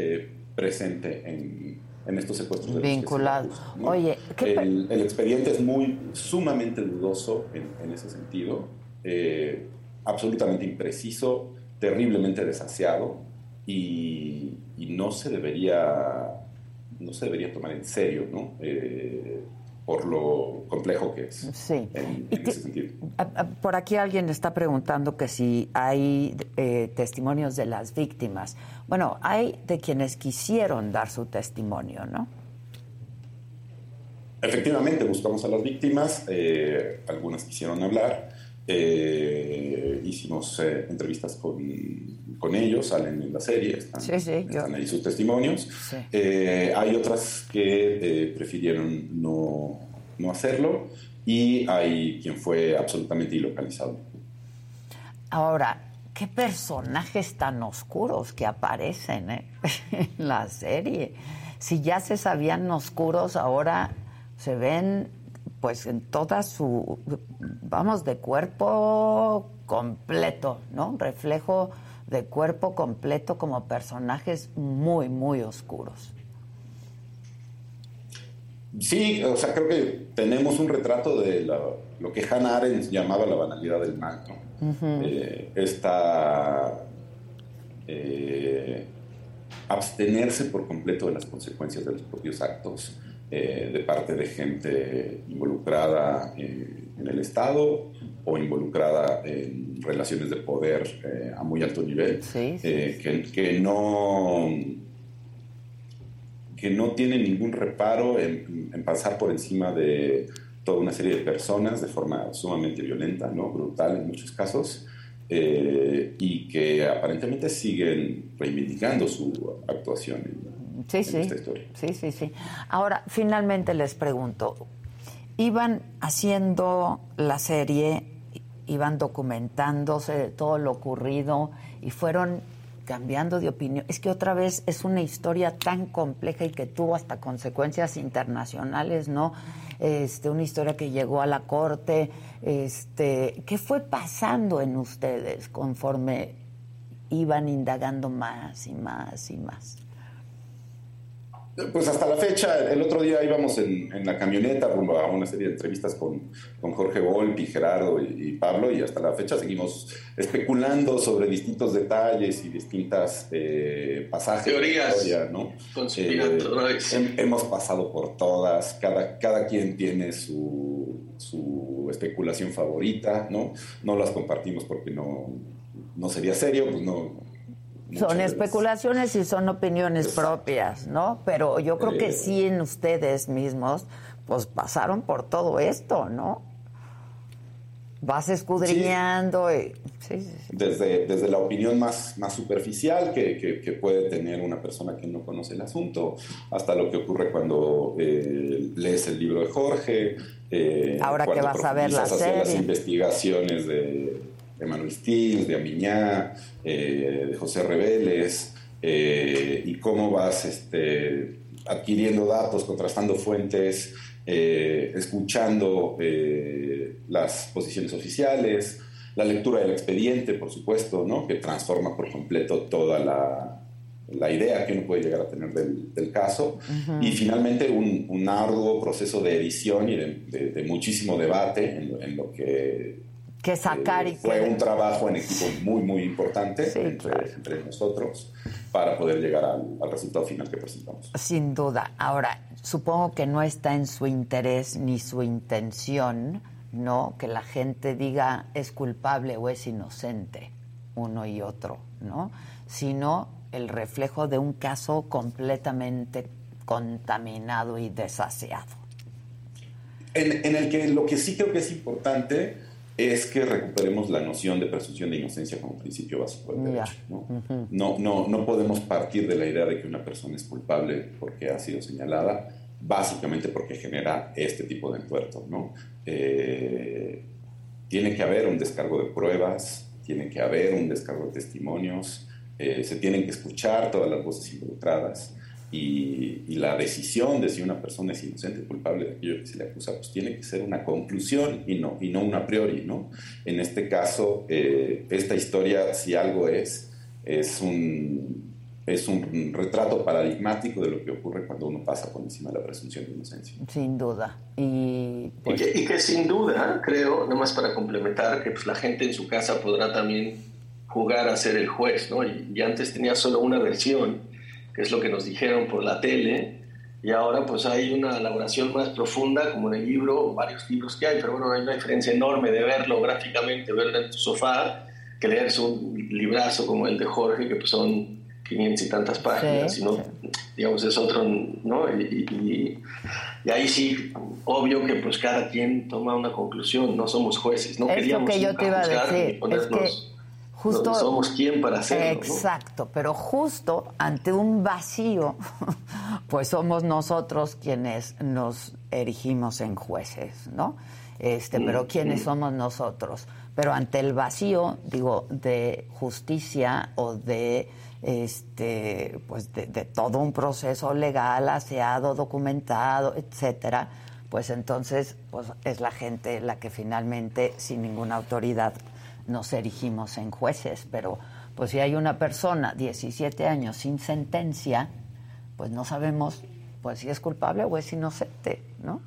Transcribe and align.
presente 0.55 1.23
en 1.25 1.81
en 2.05 2.17
estos 2.17 2.37
secuestros 2.37 2.75
de 2.75 2.81
vinculados. 2.81 3.61
¿no? 3.77 3.89
Oye, 3.89 4.17
el, 4.39 4.87
el, 4.89 5.01
expediente 5.01 5.51
es 5.51 5.61
muy 5.61 5.97
sumamente 6.13 6.81
dudoso 6.81 7.45
en, 7.53 7.69
en 7.83 7.91
ese 7.93 8.09
sentido, 8.09 8.67
eh, 9.03 9.67
absolutamente 10.05 10.65
impreciso, 10.65 11.53
terriblemente 11.79 12.43
desaseado 12.45 13.17
y, 13.65 14.57
y, 14.77 14.87
no 14.87 15.11
se 15.11 15.29
debería 15.29 16.37
no 16.99 17.13
se 17.13 17.25
debería 17.25 17.51
tomar 17.51 17.71
en 17.71 17.83
serio, 17.83 18.27
¿no? 18.31 18.53
Eh, 18.59 19.41
por 19.91 20.05
lo 20.05 20.63
complejo 20.69 21.13
que 21.13 21.25
es. 21.25 21.49
Sí. 21.53 21.89
En, 21.93 22.25
ese 22.31 22.61
sentido. 22.61 22.93
Por 23.61 23.75
aquí 23.75 23.97
alguien 23.97 24.29
está 24.29 24.53
preguntando 24.53 25.17
que 25.17 25.27
si 25.27 25.69
hay 25.73 26.37
eh, 26.55 26.93
testimonios 26.95 27.57
de 27.57 27.65
las 27.65 27.93
víctimas. 27.93 28.55
Bueno, 28.87 29.17
hay 29.21 29.59
de 29.67 29.79
quienes 29.79 30.15
quisieron 30.15 30.93
dar 30.93 31.09
su 31.09 31.25
testimonio, 31.25 32.05
¿no? 32.05 32.25
Efectivamente, 34.41 35.03
buscamos 35.03 35.43
a 35.43 35.49
las 35.49 35.61
víctimas, 35.61 36.25
eh, 36.29 37.01
algunas 37.09 37.43
quisieron 37.43 37.83
hablar, 37.83 38.29
eh, 38.65 40.01
hicimos 40.05 40.57
entrevistas 40.59 41.35
con, 41.35 41.57
con, 42.41 42.55
ellos, 42.55 42.87
salen 42.87 43.21
en 43.21 43.31
la 43.31 43.39
serie, 43.39 43.77
están, 43.77 44.01
sí, 44.01 44.19
sí, 44.19 44.31
están 44.31 44.73
ahí 44.75 44.87
sus 44.87 45.03
testimonios. 45.03 45.69
Sí. 45.89 46.17
hay 46.17 46.95
otras 46.95 47.45
que 47.51 48.33
prefirieron 48.35 49.21
no, 49.21 49.79
no 50.17 50.31
hacerlo 50.31 50.87
y 51.25 51.69
hay 51.69 52.19
quien 52.21 52.35
fue 52.37 52.77
absolutamente 52.77 53.35
ilocalizado. 53.35 53.97
Ahora, 55.29 55.91
qué 56.13 56.27
personajes 56.27 57.35
tan 57.37 57.63
oscuros 57.63 58.33
que 58.33 58.45
aparecen 58.45 59.29
¿eh? 59.29 59.45
en 59.91 60.27
la 60.27 60.49
serie. 60.49 61.15
Si 61.59 61.81
ya 61.81 61.99
se 61.99 62.17
sabían 62.17 62.69
oscuros, 62.71 63.35
ahora 63.35 63.91
se 64.37 64.55
ven 64.55 65.09
pues 65.59 65.85
en 65.85 66.01
toda 66.01 66.41
su, 66.41 66.99
vamos, 67.61 68.03
de 68.03 68.17
cuerpo 68.17 69.51
completo, 69.67 70.59
¿no? 70.73 70.95
Reflejo 70.97 71.69
de 72.11 72.25
cuerpo 72.25 72.75
completo 72.75 73.37
como 73.37 73.67
personajes 73.67 74.49
muy, 74.55 75.07
muy 75.07 75.41
oscuros. 75.41 76.11
Sí, 78.79 79.23
o 79.23 79.35
sea, 79.37 79.53
creo 79.53 79.67
que 79.69 80.07
tenemos 80.13 80.59
un 80.59 80.67
retrato 80.67 81.21
de 81.21 81.45
la, 81.45 81.59
lo 81.99 82.11
que 82.11 82.25
Hannah 82.29 82.57
Arendt 82.57 82.89
llamaba 82.89 83.25
la 83.25 83.35
banalidad 83.35 83.81
del 83.81 83.97
mal, 83.97 84.21
¿no? 84.27 84.67
Uh 84.67 84.73
-huh. 84.73 85.01
eh, 85.05 85.51
esta 85.55 86.83
eh, 87.87 88.85
abstenerse 89.69 90.45
por 90.45 90.67
completo 90.67 91.07
de 91.07 91.13
las 91.13 91.25
consecuencias 91.25 91.85
de 91.85 91.93
los 91.93 92.01
propios 92.01 92.41
actos, 92.41 92.97
eh, 93.31 93.69
de 93.71 93.79
parte 93.79 94.15
de 94.15 94.25
gente 94.25 95.23
involucrada 95.29 96.33
en 96.35 97.07
el 97.07 97.19
Estado 97.19 97.91
o 98.25 98.37
involucrada 98.37 99.21
en 99.25 99.81
relaciones 99.81 100.29
de 100.29 100.37
poder 100.37 100.83
eh, 101.03 101.31
a 101.35 101.43
muy 101.43 101.63
alto 101.63 101.81
nivel, 101.81 102.21
eh, 102.35 102.99
que, 103.01 103.23
que 103.31 103.59
no 103.59 104.49
que 106.55 106.69
no 106.69 106.91
tiene 106.91 107.17
ningún 107.17 107.51
reparo 107.51 108.19
en, 108.19 108.69
en 108.71 108.83
pasar 108.83 109.17
por 109.17 109.31
encima 109.31 109.71
de 109.71 110.27
toda 110.63 110.77
una 110.79 110.91
serie 110.91 111.15
de 111.15 111.21
personas 111.23 111.81
de 111.81 111.87
forma 111.87 112.31
sumamente 112.35 112.83
violenta, 112.83 113.31
¿no? 113.33 113.49
brutal 113.49 113.97
en 113.97 114.05
muchos 114.07 114.31
casos, 114.31 114.85
eh, 115.27 116.15
y 116.19 116.47
que 116.47 116.85
aparentemente 116.85 117.49
siguen 117.49 118.31
reivindicando 118.37 119.07
su 119.07 119.57
actuación 119.67 120.17
en, 120.19 120.85
Sí, 120.87 120.97
en 120.97 121.03
sí. 121.03 121.17
esta 121.17 121.35
historia. 121.35 121.63
Sí, 121.73 121.93
sí, 121.95 122.11
sí. 122.11 122.31
Ahora, 122.69 123.03
finalmente 123.07 123.73
les 123.73 123.95
pregunto, 123.95 124.67
iban 125.37 125.81
haciendo 125.99 126.99
la 127.17 127.39
serie, 127.39 128.03
iban 128.71 128.97
documentándose 128.97 130.13
de 130.13 130.29
todo 130.29 130.57
lo 130.57 130.71
ocurrido 130.71 131.51
y 131.81 131.91
fueron 131.91 132.41
cambiando 132.85 133.39
de 133.39 133.49
opinión. 133.49 133.85
Es 133.87 133.99
que 133.99 134.09
otra 134.09 134.33
vez 134.33 134.63
es 134.65 134.83
una 134.83 135.01
historia 135.01 135.57
tan 135.57 135.85
compleja 135.87 136.45
y 136.45 136.49
que 136.49 136.65
tuvo 136.65 136.95
hasta 136.95 137.19
consecuencias 137.19 137.97
internacionales, 137.97 139.07
¿no? 139.07 139.33
Este, 139.79 140.29
una 140.29 140.43
historia 140.43 140.77
que 140.77 140.89
llegó 140.89 141.21
a 141.21 141.25
la 141.25 141.41
corte. 141.41 142.11
Este, 142.41 143.43
¿qué 143.45 143.57
fue 143.57 143.81
pasando 143.81 144.61
en 144.61 144.77
ustedes 144.77 145.49
conforme 145.49 146.35
iban 147.09 147.49
indagando 147.49 148.09
más 148.09 148.67
y 148.67 148.73
más 148.73 149.29
y 149.31 149.37
más? 149.37 149.80
Pues 151.73 151.87
hasta 151.89 152.07
la 152.07 152.15
fecha, 152.15 152.71
el 152.71 152.81
otro 152.81 153.01
día 153.01 153.21
íbamos 153.23 153.57
en, 153.57 153.91
en 153.91 154.05
la 154.05 154.17
camioneta 154.17 154.69
rumbo 154.69 154.97
a 154.97 155.07
una 155.11 155.25
serie 155.25 155.47
de 155.47 155.53
entrevistas 155.53 155.95
con, 155.95 156.31
con 156.61 156.71
Jorge 156.71 157.01
Volpi, 157.01 157.45
Gerardo 157.45 158.01
y, 158.01 158.29
y 158.29 158.31
Pablo, 158.37 158.71
y 158.71 158.81
hasta 158.81 159.01
la 159.01 159.11
fecha 159.13 159.37
seguimos 159.37 159.93
especulando 160.15 160.97
sobre 160.97 161.27
distintos 161.27 161.73
detalles 161.73 162.45
y 162.45 162.49
distintas 162.49 163.27
eh, 163.31 164.07
pasajes 164.09 164.45
Teorías 164.45 165.03
de 165.03 165.09
historia, 165.09 165.29
¿no? 165.29 165.51
Eh, 165.97 166.39
hem- 166.95 167.19
hemos 167.19 167.43
pasado 167.43 167.91
por 167.91 168.15
todas, 168.15 168.75
cada, 168.75 169.19
cada 169.19 169.45
quien 169.45 169.75
tiene 169.75 170.13
su, 170.13 171.01
su 171.17 171.87
especulación 171.91 172.51
favorita, 172.53 173.27
¿no? 173.29 173.53
No 173.83 173.97
las 173.97 174.11
compartimos 174.11 174.63
porque 174.63 174.91
no, 174.91 175.27
no 175.97 176.09
sería 176.09 176.33
serio, 176.33 176.67
pues 176.71 176.81
no. 176.81 177.29
Son 177.97 178.21
especulaciones 178.21 179.15
y 179.15 179.25
son 179.25 179.49
opiniones 179.49 180.09
propias, 180.09 180.87
¿no? 180.87 181.21
Pero 181.25 181.59
yo 181.59 181.77
creo 181.77 181.97
que 181.97 182.07
Eh. 182.09 182.13
sí 182.13 182.45
en 182.45 182.61
ustedes 182.61 183.27
mismos, 183.29 183.85
pues 184.25 184.45
pasaron 184.45 185.01
por 185.01 185.23
todo 185.29 185.59
esto, 185.59 186.07
¿no? 186.09 186.41
Vas 188.03 188.29
escudriñando 188.29 189.53
y... 189.53 189.73
Sí, 189.99 190.19
sí, 190.19 190.21
sí. 190.21 190.47
desde, 190.51 191.05
desde 191.05 191.27
la 191.27 191.37
opinión 191.37 191.77
más, 191.77 192.17
más 192.17 192.33
superficial 192.33 193.13
que, 193.13 193.37
que- 193.37 193.61
que 193.61 193.73
puede 193.73 194.09
tener 194.09 194.41
una 194.41 194.59
persona 194.59 194.97
que 194.97 195.05
no 195.05 195.21
conoce 195.23 195.53
el 195.53 195.61
asunto, 195.61 196.15
hasta 196.49 196.73
lo 196.73 196.89
que 196.89 196.97
ocurre 196.97 197.31
cuando 197.31 197.95
eh, 197.99 198.71
lees 198.75 199.07
el 199.07 199.19
libro 199.19 199.41
de 199.41 199.47
Jorge. 199.51 200.15
eh, 200.49 200.97
Ahora 200.99 201.27
que 201.27 201.41
vas 201.41 201.63
a 201.63 201.73
ver 201.73 201.91
la 201.91 202.01
hacia 202.03 202.37
las 202.37 202.47
serie. 202.47 202.61
investigaciones 202.63 203.67
de 203.67 204.21
Emanuel 204.61 204.91
Stills, 204.91 205.47
de 205.47 205.55
Amiñá, 205.55 206.33
eh, 206.63 207.27
de 207.31 207.35
José 207.37 207.63
Reveles, 207.63 208.53
eh, 208.81 209.63
y 209.65 209.75
cómo 209.75 210.09
vas 210.11 210.45
este, 210.45 211.37
adquiriendo 211.67 212.25
datos, 212.25 212.63
contrastando 212.63 213.15
fuentes, 213.15 213.93
eh, 214.25 214.91
escuchando 214.95 215.97
las 217.09 217.51
posiciones 217.53 217.93
oficiales, 217.93 218.79
la 219.15 219.25
lectura 219.25 219.59
del 219.59 219.71
expediente, 219.71 220.33
por 220.35 220.49
supuesto, 220.51 221.05
¿no? 221.07 221.27
que 221.27 221.35
transforma 221.35 221.95
por 221.97 222.09
completo 222.11 222.61
toda 222.63 222.99
la, 222.99 223.61
la 224.13 224.31
idea 224.31 224.65
que 224.65 224.73
uno 224.73 224.83
puede 224.87 225.03
llegar 225.03 225.21
a 225.21 225.27
tener 225.27 225.53
del, 225.53 225.93
del 225.93 226.11
caso. 226.11 226.59
Y 227.01 227.11
finalmente 227.11 227.69
un, 227.69 228.05
un 228.09 228.29
arduo 228.29 228.79
proceso 228.79 229.21
de 229.21 229.35
edición 229.37 229.89
y 229.89 229.95
de, 229.97 230.05
de- 230.29 230.51
de 230.51 230.63
muchísimo 230.63 231.17
debate 231.17 231.75
en 231.75 232.15
lo 232.15 232.31
que 232.31 232.99
Que 233.41 233.55
sacar 233.55 234.07
y 234.07 234.15
fue 234.15 234.39
que... 234.39 234.49
un 234.49 234.57
trabajo 234.57 235.09
en 235.09 235.15
equipo 235.15 235.45
muy, 235.63 235.81
muy 235.81 236.03
importante 236.03 236.71
entre, 236.79 237.33
entre 237.33 237.63
nosotros 237.63 238.31
para 238.71 238.97
poder 238.97 239.19
llegar 239.19 239.43
al, 239.43 239.77
al 239.81 239.91
resultado 239.91 240.25
final 240.25 240.49
que 240.49 240.57
presentamos. 240.57 241.11
Sin 241.15 241.55
duda. 241.55 241.91
Ahora, 241.97 242.39
supongo 242.61 243.13
que 243.13 243.25
no 243.25 243.41
está 243.41 243.73
en 243.73 243.87
su 243.87 244.05
interés 244.05 244.77
ni 244.77 244.99
su 244.99 245.23
intención, 245.23 246.43
¿no? 246.71 247.15
Que 247.17 247.27
la 247.27 247.41
gente 247.41 247.95
diga 247.95 248.45
es 248.53 248.71
culpable 248.71 249.37
o 249.37 249.49
es 249.49 249.65
inocente, 249.65 250.51
uno 250.95 251.25
y 251.25 251.41
otro, 251.41 251.79
¿no? 251.99 252.31
Sino 252.67 253.29
el 253.51 253.67
reflejo 253.67 254.27
de 254.27 254.37
un 254.37 254.53
caso 254.53 255.05
completamente 255.09 256.29
contaminado 256.65 257.77
y 257.77 257.89
desaseado. 257.89 258.79
En, 260.13 260.45
en 260.45 260.55
el 260.55 260.69
que 260.69 260.87
lo 260.89 261.05
que 261.05 261.17
sí 261.17 261.35
creo 261.35 261.51
que 261.51 261.59
es 261.59 261.71
importante 261.71 262.70
es 262.97 263.25
que 263.25 263.45
recuperemos 263.45 264.09
la 264.09 264.21
noción 264.21 264.59
de 264.59 264.67
presunción 264.67 265.09
de 265.09 265.17
inocencia 265.17 265.59
como 265.59 265.77
principio 265.77 266.19
básico 266.19 266.53
del 266.53 266.73
derecho. 266.73 266.93
¿no? 267.09 267.25
No, 267.69 267.99
no, 267.99 268.27
no 268.27 268.45
podemos 268.45 268.79
partir 268.81 269.27
de 269.27 269.35
la 269.35 269.45
idea 269.45 269.65
de 269.65 269.81
que 269.81 269.87
una 269.87 270.03
persona 270.03 270.35
es 270.35 270.43
culpable 270.43 271.09
porque 271.19 271.49
ha 271.49 271.59
sido 271.59 271.81
señalada, 271.81 272.49
básicamente 272.81 273.49
porque 273.49 273.75
genera 273.75 274.33
este 274.35 274.63
tipo 274.65 274.91
de 274.91 275.01
entuerto. 275.01 275.45
¿no? 275.49 275.73
Eh, 276.05 277.23
tiene 277.87 278.15
que 278.15 278.23
haber 278.23 278.47
un 278.47 278.57
descargo 278.57 279.01
de 279.01 279.09
pruebas, 279.11 279.89
tiene 280.05 280.29
que 280.29 280.41
haber 280.41 280.73
un 280.73 280.89
descargo 280.89 281.27
de 281.27 281.31
testimonios, 281.31 282.27
eh, 282.57 282.83
se 282.83 282.97
tienen 282.97 283.23
que 283.23 283.31
escuchar 283.31 283.89
todas 283.91 284.09
las 284.09 284.23
voces 284.23 284.53
involucradas 284.53 285.35
y, 285.71 286.43
y 286.49 286.55
la 286.55 286.75
decisión 286.75 287.39
de 287.39 287.47
si 287.47 287.61
una 287.61 287.81
persona 287.81 288.11
es 288.11 288.23
inocente 288.23 288.61
o 288.61 288.67
culpable 288.67 289.05
de 289.05 289.11
aquello 289.11 289.39
que 289.39 289.47
se 289.47 289.57
le 289.57 289.63
acusa, 289.65 289.93
pues 289.93 290.11
tiene 290.11 290.35
que 290.35 290.43
ser 290.43 290.61
una 290.61 290.83
conclusión 290.83 291.63
y 291.65 291.75
no, 291.75 291.97
y 292.01 292.09
no 292.09 292.21
una 292.21 292.39
a 292.39 292.47
priori, 292.47 292.83
¿no? 292.85 293.09
En 293.45 293.59
este 293.59 293.87
caso, 293.87 294.45
eh, 294.49 295.05
esta 295.09 295.33
historia, 295.33 295.93
si 295.93 296.13
algo 296.13 296.49
es, 296.49 296.91
es 297.23 297.61
un, 297.61 298.51
es 298.85 299.07
un 299.07 299.53
retrato 299.53 300.03
paradigmático 300.03 300.81
de 300.81 300.89
lo 300.89 301.05
que 301.05 301.11
ocurre 301.11 301.47
cuando 301.47 301.67
uno 301.67 301.83
pasa 301.85 302.11
por 302.11 302.21
encima 302.21 302.51
de 302.51 302.59
la 302.59 302.65
presunción 302.65 303.05
de 303.05 303.11
inocencia. 303.11 303.55
Sin 303.69 303.97
duda. 303.97 304.37
Y, 304.57 305.31
Y 305.45 305.55
que, 305.55 305.71
y 305.73 305.85
que 305.85 305.99
sin 305.99 306.27
duda, 306.27 306.81
creo, 306.83 307.27
nomás 307.27 307.53
para 307.53 307.73
complementar, 307.73 308.43
que 308.43 308.51
pues 308.51 308.65
la 308.65 308.75
gente 308.75 309.05
en 309.05 309.13
su 309.13 309.25
casa 309.27 309.61
podrá 309.61 309.93
también 309.93 310.51
jugar 310.87 311.29
a 311.29 311.37
ser 311.37 311.55
el 311.55 311.67
juez, 311.67 312.11
¿no? 312.11 312.25
Y, 312.25 312.51
y 312.53 312.61
antes 312.61 312.91
tenía 312.91 313.15
solo 313.15 313.39
una 313.39 313.59
versión, 313.59 314.29
que 314.73 314.81
es 314.81 314.91
lo 314.91 314.99
que 314.99 315.09
nos 315.09 315.25
dijeron 315.25 315.67
por 315.67 315.83
la 315.83 315.99
tele, 316.01 316.59
y 317.03 317.11
ahora 317.11 317.45
pues 317.45 317.65
hay 317.65 317.93
una 317.93 318.17
elaboración 318.17 318.71
más 318.73 318.89
profunda, 318.89 319.51
como 319.53 319.73
en 319.73 319.81
el 319.81 319.87
libro, 319.87 320.33
varios 320.33 320.69
libros 320.69 320.95
que 320.97 321.07
hay, 321.07 321.19
pero 321.19 321.33
bueno, 321.33 321.51
hay 321.51 321.61
una 321.61 321.73
diferencia 321.73 322.13
enorme 322.13 322.51
de 322.51 322.61
verlo 322.63 323.01
gráficamente, 323.01 323.73
verlo 323.73 323.99
en 323.99 324.11
tu 324.11 324.17
sofá, 324.17 324.85
que 325.19 325.27
leerse 325.27 325.61
un 325.61 325.95
librazo 326.11 326.65
como 326.67 326.87
el 326.87 326.97
de 326.97 327.05
Jorge, 327.05 327.47
que 327.47 327.55
pues 327.55 327.69
son 327.71 328.21
500 328.47 328.85
y 328.85 328.89
tantas 328.89 329.19
páginas, 329.19 329.73
Sí, 329.73 329.79
sino, 329.79 329.97
digamos, 330.57 330.83
es 330.83 330.97
otro, 330.97 331.23
¿no? 331.23 331.85
Y, 331.99 332.03
y- 332.03 332.35
y- 332.35 332.79
y 333.45 333.49
ahí 333.49 333.67
sí, 333.67 334.11
obvio 334.45 334.83
que 334.85 334.95
pues 334.95 335.17
cada 335.17 335.49
quien 335.49 335.87
toma 335.87 336.15
una 336.15 336.31
conclusión, 336.31 336.95
no 336.97 337.07
somos 337.07 337.37
jueces, 337.37 337.79
no 337.79 337.85
Es 337.87 337.91
lo 337.91 337.95
queríamos 337.95 338.29
que 338.29 338.39
yo 338.39 338.55
te 338.55 338.65
iba 338.67 338.77
a 338.81 338.87
decir, 338.87 339.39
es 339.55 339.67
que 339.67 339.79
justo 340.61 340.91
no 340.91 340.95
somos 340.95 341.29
quien 341.29 341.59
para 341.59 341.79
hacerlo, 341.79 342.05
¿no? 342.05 342.11
Exacto, 342.11 342.89
pero 342.93 343.13
justo 343.13 343.93
ante 343.97 344.31
un 344.31 344.63
vacío, 344.63 345.35
pues 346.27 346.49
somos 346.49 346.83
nosotros 346.83 347.55
quienes 347.55 348.15
nos 348.21 348.73
erigimos 348.91 349.61
en 349.61 349.75
jueces, 349.75 350.47
¿no? 350.53 350.75
Este, 351.17 351.59
pero 351.59 351.83
Mm, 351.83 351.87
quiénes 351.87 352.21
mm. 352.21 352.23
somos 352.23 352.53
nosotros. 352.53 353.27
Pero 353.55 353.73
ante 353.73 353.99
el 353.99 354.13
vacío, 354.13 354.77
digo, 354.85 355.25
de 355.29 355.87
justicia 355.99 356.91
o 356.95 357.15
de 357.15 357.69
este, 358.01 359.19
pues 359.27 359.53
de, 359.53 359.65
de 359.67 359.85
todo 359.85 360.19
un 360.19 360.31
proceso 360.31 360.93
legal, 360.93 361.49
aseado, 361.49 362.15
documentado, 362.15 363.15
etcétera, 363.15 363.89
pues 364.29 364.49
entonces 364.49 365.15
pues 365.29 365.47
es 365.63 365.79
la 365.81 365.91
gente 365.91 366.39
la 366.39 366.55
que 366.55 366.69
finalmente, 366.69 367.53
sin 367.57 367.81
ninguna 367.81 368.15
autoridad, 368.15 368.73
nos 369.27 369.51
erigimos 369.53 370.17
en 370.17 370.31
jueces, 370.31 370.87
pero 370.91 371.19
pues 371.55 371.71
si 371.71 371.79
hay 371.79 371.95
una 371.95 372.17
persona 372.17 372.73
17 372.73 373.47
años 373.47 373.77
sin 373.77 373.99
sentencia, 373.99 374.89
pues 375.57 375.71
no 375.71 375.85
sabemos 375.85 376.43
pues 376.81 376.99
si 376.99 377.09
es 377.09 377.19
culpable 377.19 377.63
o 377.63 377.77
es 377.77 377.93
inocente, 377.93 378.63
¿no? 378.83 379.01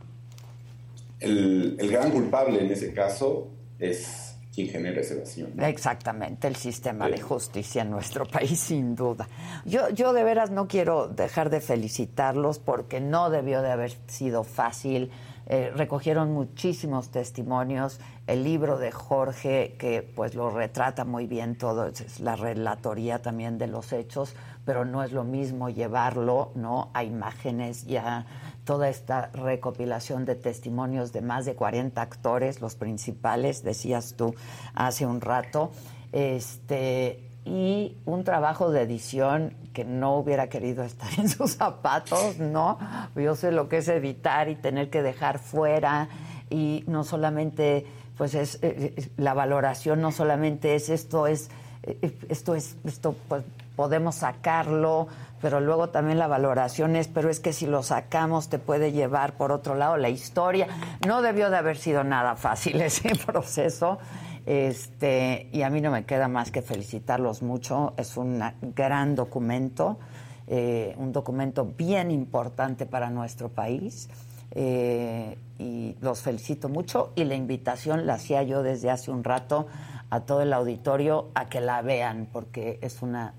El, 1.20 1.77
el 1.78 1.91
gran 1.91 2.11
culpable 2.11 2.65
en 2.65 2.70
ese 2.70 2.93
caso 2.93 3.49
es, 3.78 4.36
quien 4.55 4.69
genera 4.69 5.01
ese 5.01 5.19
vacío. 5.19 5.49
¿no? 5.53 5.65
Exactamente, 5.66 6.47
el 6.47 6.57
sistema 6.57 7.09
de 7.09 7.20
justicia 7.20 7.82
en 7.82 7.91
nuestro 7.91 8.27
país, 8.31 8.59
sin 8.59 8.95
duda. 8.95 9.28
Yo, 9.65 9.91
yo 9.91 10.12
de 10.12 10.23
veras 10.23 10.51
no 10.51 10.69
quiero 10.69 11.09
dejar 11.09 11.51
de 11.51 11.61
felicitarlos 11.61 12.59
porque 12.59 13.01
no 13.01 13.31
debió 13.31 13.62
de 13.62 13.70
haber 13.70 13.93
sido 14.07 14.45
fácil. 14.45 15.11
Eh, 15.47 15.71
recogieron 15.77 16.33
muchísimos 16.33 17.11
testimonios. 17.11 18.01
El 18.27 18.45
libro 18.45 18.79
de 18.79 18.91
Jorge, 18.91 19.77
que 19.79 20.03
pues 20.03 20.35
lo 20.35 20.51
retrata 20.51 21.05
muy 21.05 21.27
bien 21.27 21.57
todo, 21.59 21.87
es- 21.87 22.21
la 22.21 22.35
relatoría 22.37 23.21
también 23.21 23.59
de 23.59 23.66
los 23.66 23.93
hechos, 23.93 24.35
pero 24.65 24.87
no 24.87 25.03
es 25.03 25.12
lo 25.12 25.25
mismo 25.25 25.69
llevarlo, 25.69 26.51
¿no? 26.55 26.91
A 26.95 27.05
imágenes 27.05 27.85
ya 27.85 28.25
toda 28.65 28.89
esta 28.89 29.27
recopilación 29.35 30.25
de 30.25 30.37
testimonios 30.37 31.12
de 31.12 31.21
más 31.21 31.45
de 31.45 31.55
40 31.55 32.01
actores, 32.01 32.62
los 32.62 32.75
principales, 32.77 33.62
decías 33.62 34.15
tú 34.16 34.35
hace 34.75 35.05
un 35.05 35.21
rato, 35.21 35.71
este 36.12 37.29
y 37.45 37.99
un 38.07 38.25
trabajo 38.25 38.71
de 38.71 38.81
edición 38.83 39.55
que 39.75 39.85
no 39.85 40.17
hubiera 40.17 40.49
querido 40.49 40.83
estar 40.85 41.11
en 41.19 41.29
sus 41.29 41.57
zapatos, 41.57 42.39
¿no? 42.39 42.79
Yo 43.15 43.37
sé 43.37 43.53
lo 43.53 43.69
que 43.69 43.79
es 43.79 43.89
editar 43.89 44.49
y 44.49 44.55
tener 44.55 44.89
que 44.89 45.03
dejar 45.03 45.39
fuera 45.39 46.09
y 46.49 46.85
no 46.87 47.05
solamente 47.05 47.85
pues 48.17 48.35
es 48.35 48.55
eh, 48.63 48.95
eh, 48.97 49.09
la 49.17 49.35
valoración 49.35 50.01
no 50.01 50.13
solamente 50.13 50.77
es 50.77 50.89
esto 50.89 51.27
es 51.27 51.51
eh, 51.83 52.17
esto 52.29 52.55
es 52.55 52.77
esto 52.85 53.17
pues 53.29 53.43
podemos 53.77 54.17
sacarlo, 54.17 55.09
pero 55.43 55.61
luego 55.61 55.89
también 55.89 56.19
la 56.19 56.27
valoración 56.27 56.97
es, 56.97 57.09
pero 57.09 57.29
es 57.29 57.41
que 57.41 57.53
si 57.53 57.67
lo 57.67 57.83
sacamos 57.83 58.49
te 58.49 58.59
puede 58.59 58.93
llevar 58.93 59.35
por 59.35 59.53
otro 59.53 59.75
lado 59.75 59.97
la 59.97 60.09
historia. 60.09 60.69
No 61.07 61.23
debió 61.23 61.51
de 61.51 61.57
haber 61.57 61.77
sido 61.77 62.05
nada 62.05 62.37
fácil 62.37 62.81
ese 62.81 63.13
proceso. 63.27 63.99
Este, 64.47 65.49
y 65.53 65.62
a 65.62 65.71
mí 65.71 65.81
no 65.81 65.91
me 65.91 66.05
queda 66.05 66.29
más 66.29 66.51
que 66.51 66.62
felicitarlos 66.62 67.43
mucho. 67.43 67.95
Es 67.97 68.16
un 68.16 68.43
gran 68.75 69.15
documento, 69.15 69.99
eh, 70.47 70.95
un 70.99 71.12
documento 71.12 71.65
bien 71.65 72.11
importante 72.11 72.87
para 72.87 73.11
nuestro 73.11 73.49
país. 73.49 74.09
Eh, 74.57 75.37
y 75.59 75.97
los 76.01 76.21
felicito 76.21 76.69
mucho 76.69 77.12
y 77.16 77.25
la 77.25 77.35
invitación 77.35 78.07
la 78.07 78.15
hacía 78.15 78.45
yo 78.45 78.62
desde 78.62 78.89
hace 78.89 79.11
un 79.11 79.25
rato 79.25 79.66
a 80.11 80.21
todo 80.21 80.43
el 80.43 80.53
auditorio 80.53 81.31
a 81.35 81.49
que 81.49 81.61
la 81.61 81.83
vean 81.83 82.29
porque 82.33 82.79
es 82.81 83.03
una 83.03 83.35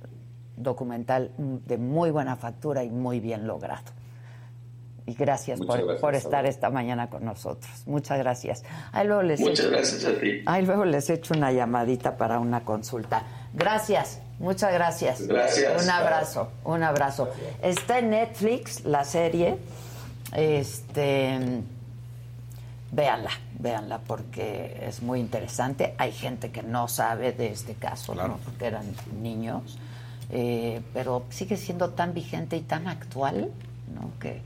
documental 0.58 1.32
de 1.38 1.78
muy 1.78 2.12
buena 2.12 2.36
factura 2.36 2.84
y 2.84 2.90
muy 2.90 3.20
bien 3.20 3.48
logrado. 3.48 3.92
Y 5.08 5.14
gracias, 5.14 5.60
por, 5.60 5.78
gracias, 5.78 6.00
por 6.02 6.16
estar 6.16 6.46
esta 6.48 6.70
mañana 6.72 7.10
con 7.10 7.24
nosotros. 7.26 7.72
Muchas 7.86 8.18
gracias. 8.18 8.64
Ahí 8.92 9.06
luego 9.06 9.22
les 9.22 9.40
Muchas 9.40 9.60
echo- 9.60 9.70
gracias 9.70 10.06
a 10.06 10.20
ti. 10.20 10.42
Ahí 10.48 10.66
luego 10.66 10.84
les 10.86 11.10
echo 11.10 11.34
una 11.36 11.52
llamadita 11.52 12.18
para 12.18 12.40
una 12.40 12.62
consulta. 12.66 13.22
Gracias, 13.54 14.20
muchas 14.40 14.74
gracias. 14.74 15.22
Gracias. 15.28 15.84
Un 15.84 15.90
abrazo, 15.90 16.50
un 16.64 16.82
abrazo. 16.84 17.30
Está 17.62 18.00
en 18.00 18.10
Netflix 18.10 18.84
la 18.86 19.04
serie. 19.04 19.58
Este 20.34 21.40
véanla, 22.92 23.30
véanla 23.60 24.00
porque 24.00 24.80
es 24.88 25.02
muy 25.02 25.20
interesante. 25.20 25.94
Hay 25.98 26.12
gente 26.14 26.52
que 26.52 26.64
no 26.64 26.88
sabe 26.88 27.32
de 27.32 27.48
este 27.52 27.74
caso, 27.76 28.16
¿no? 28.16 28.38
porque 28.44 28.66
eran 28.66 28.86
niños, 29.22 29.78
eh, 30.32 30.82
pero 30.94 31.24
sigue 31.30 31.58
siendo 31.58 31.90
tan 31.92 32.14
vigente 32.14 32.56
y 32.58 32.62
tan 32.62 32.88
actual, 32.88 33.52
¿no? 33.94 34.12
Que, 34.20 34.42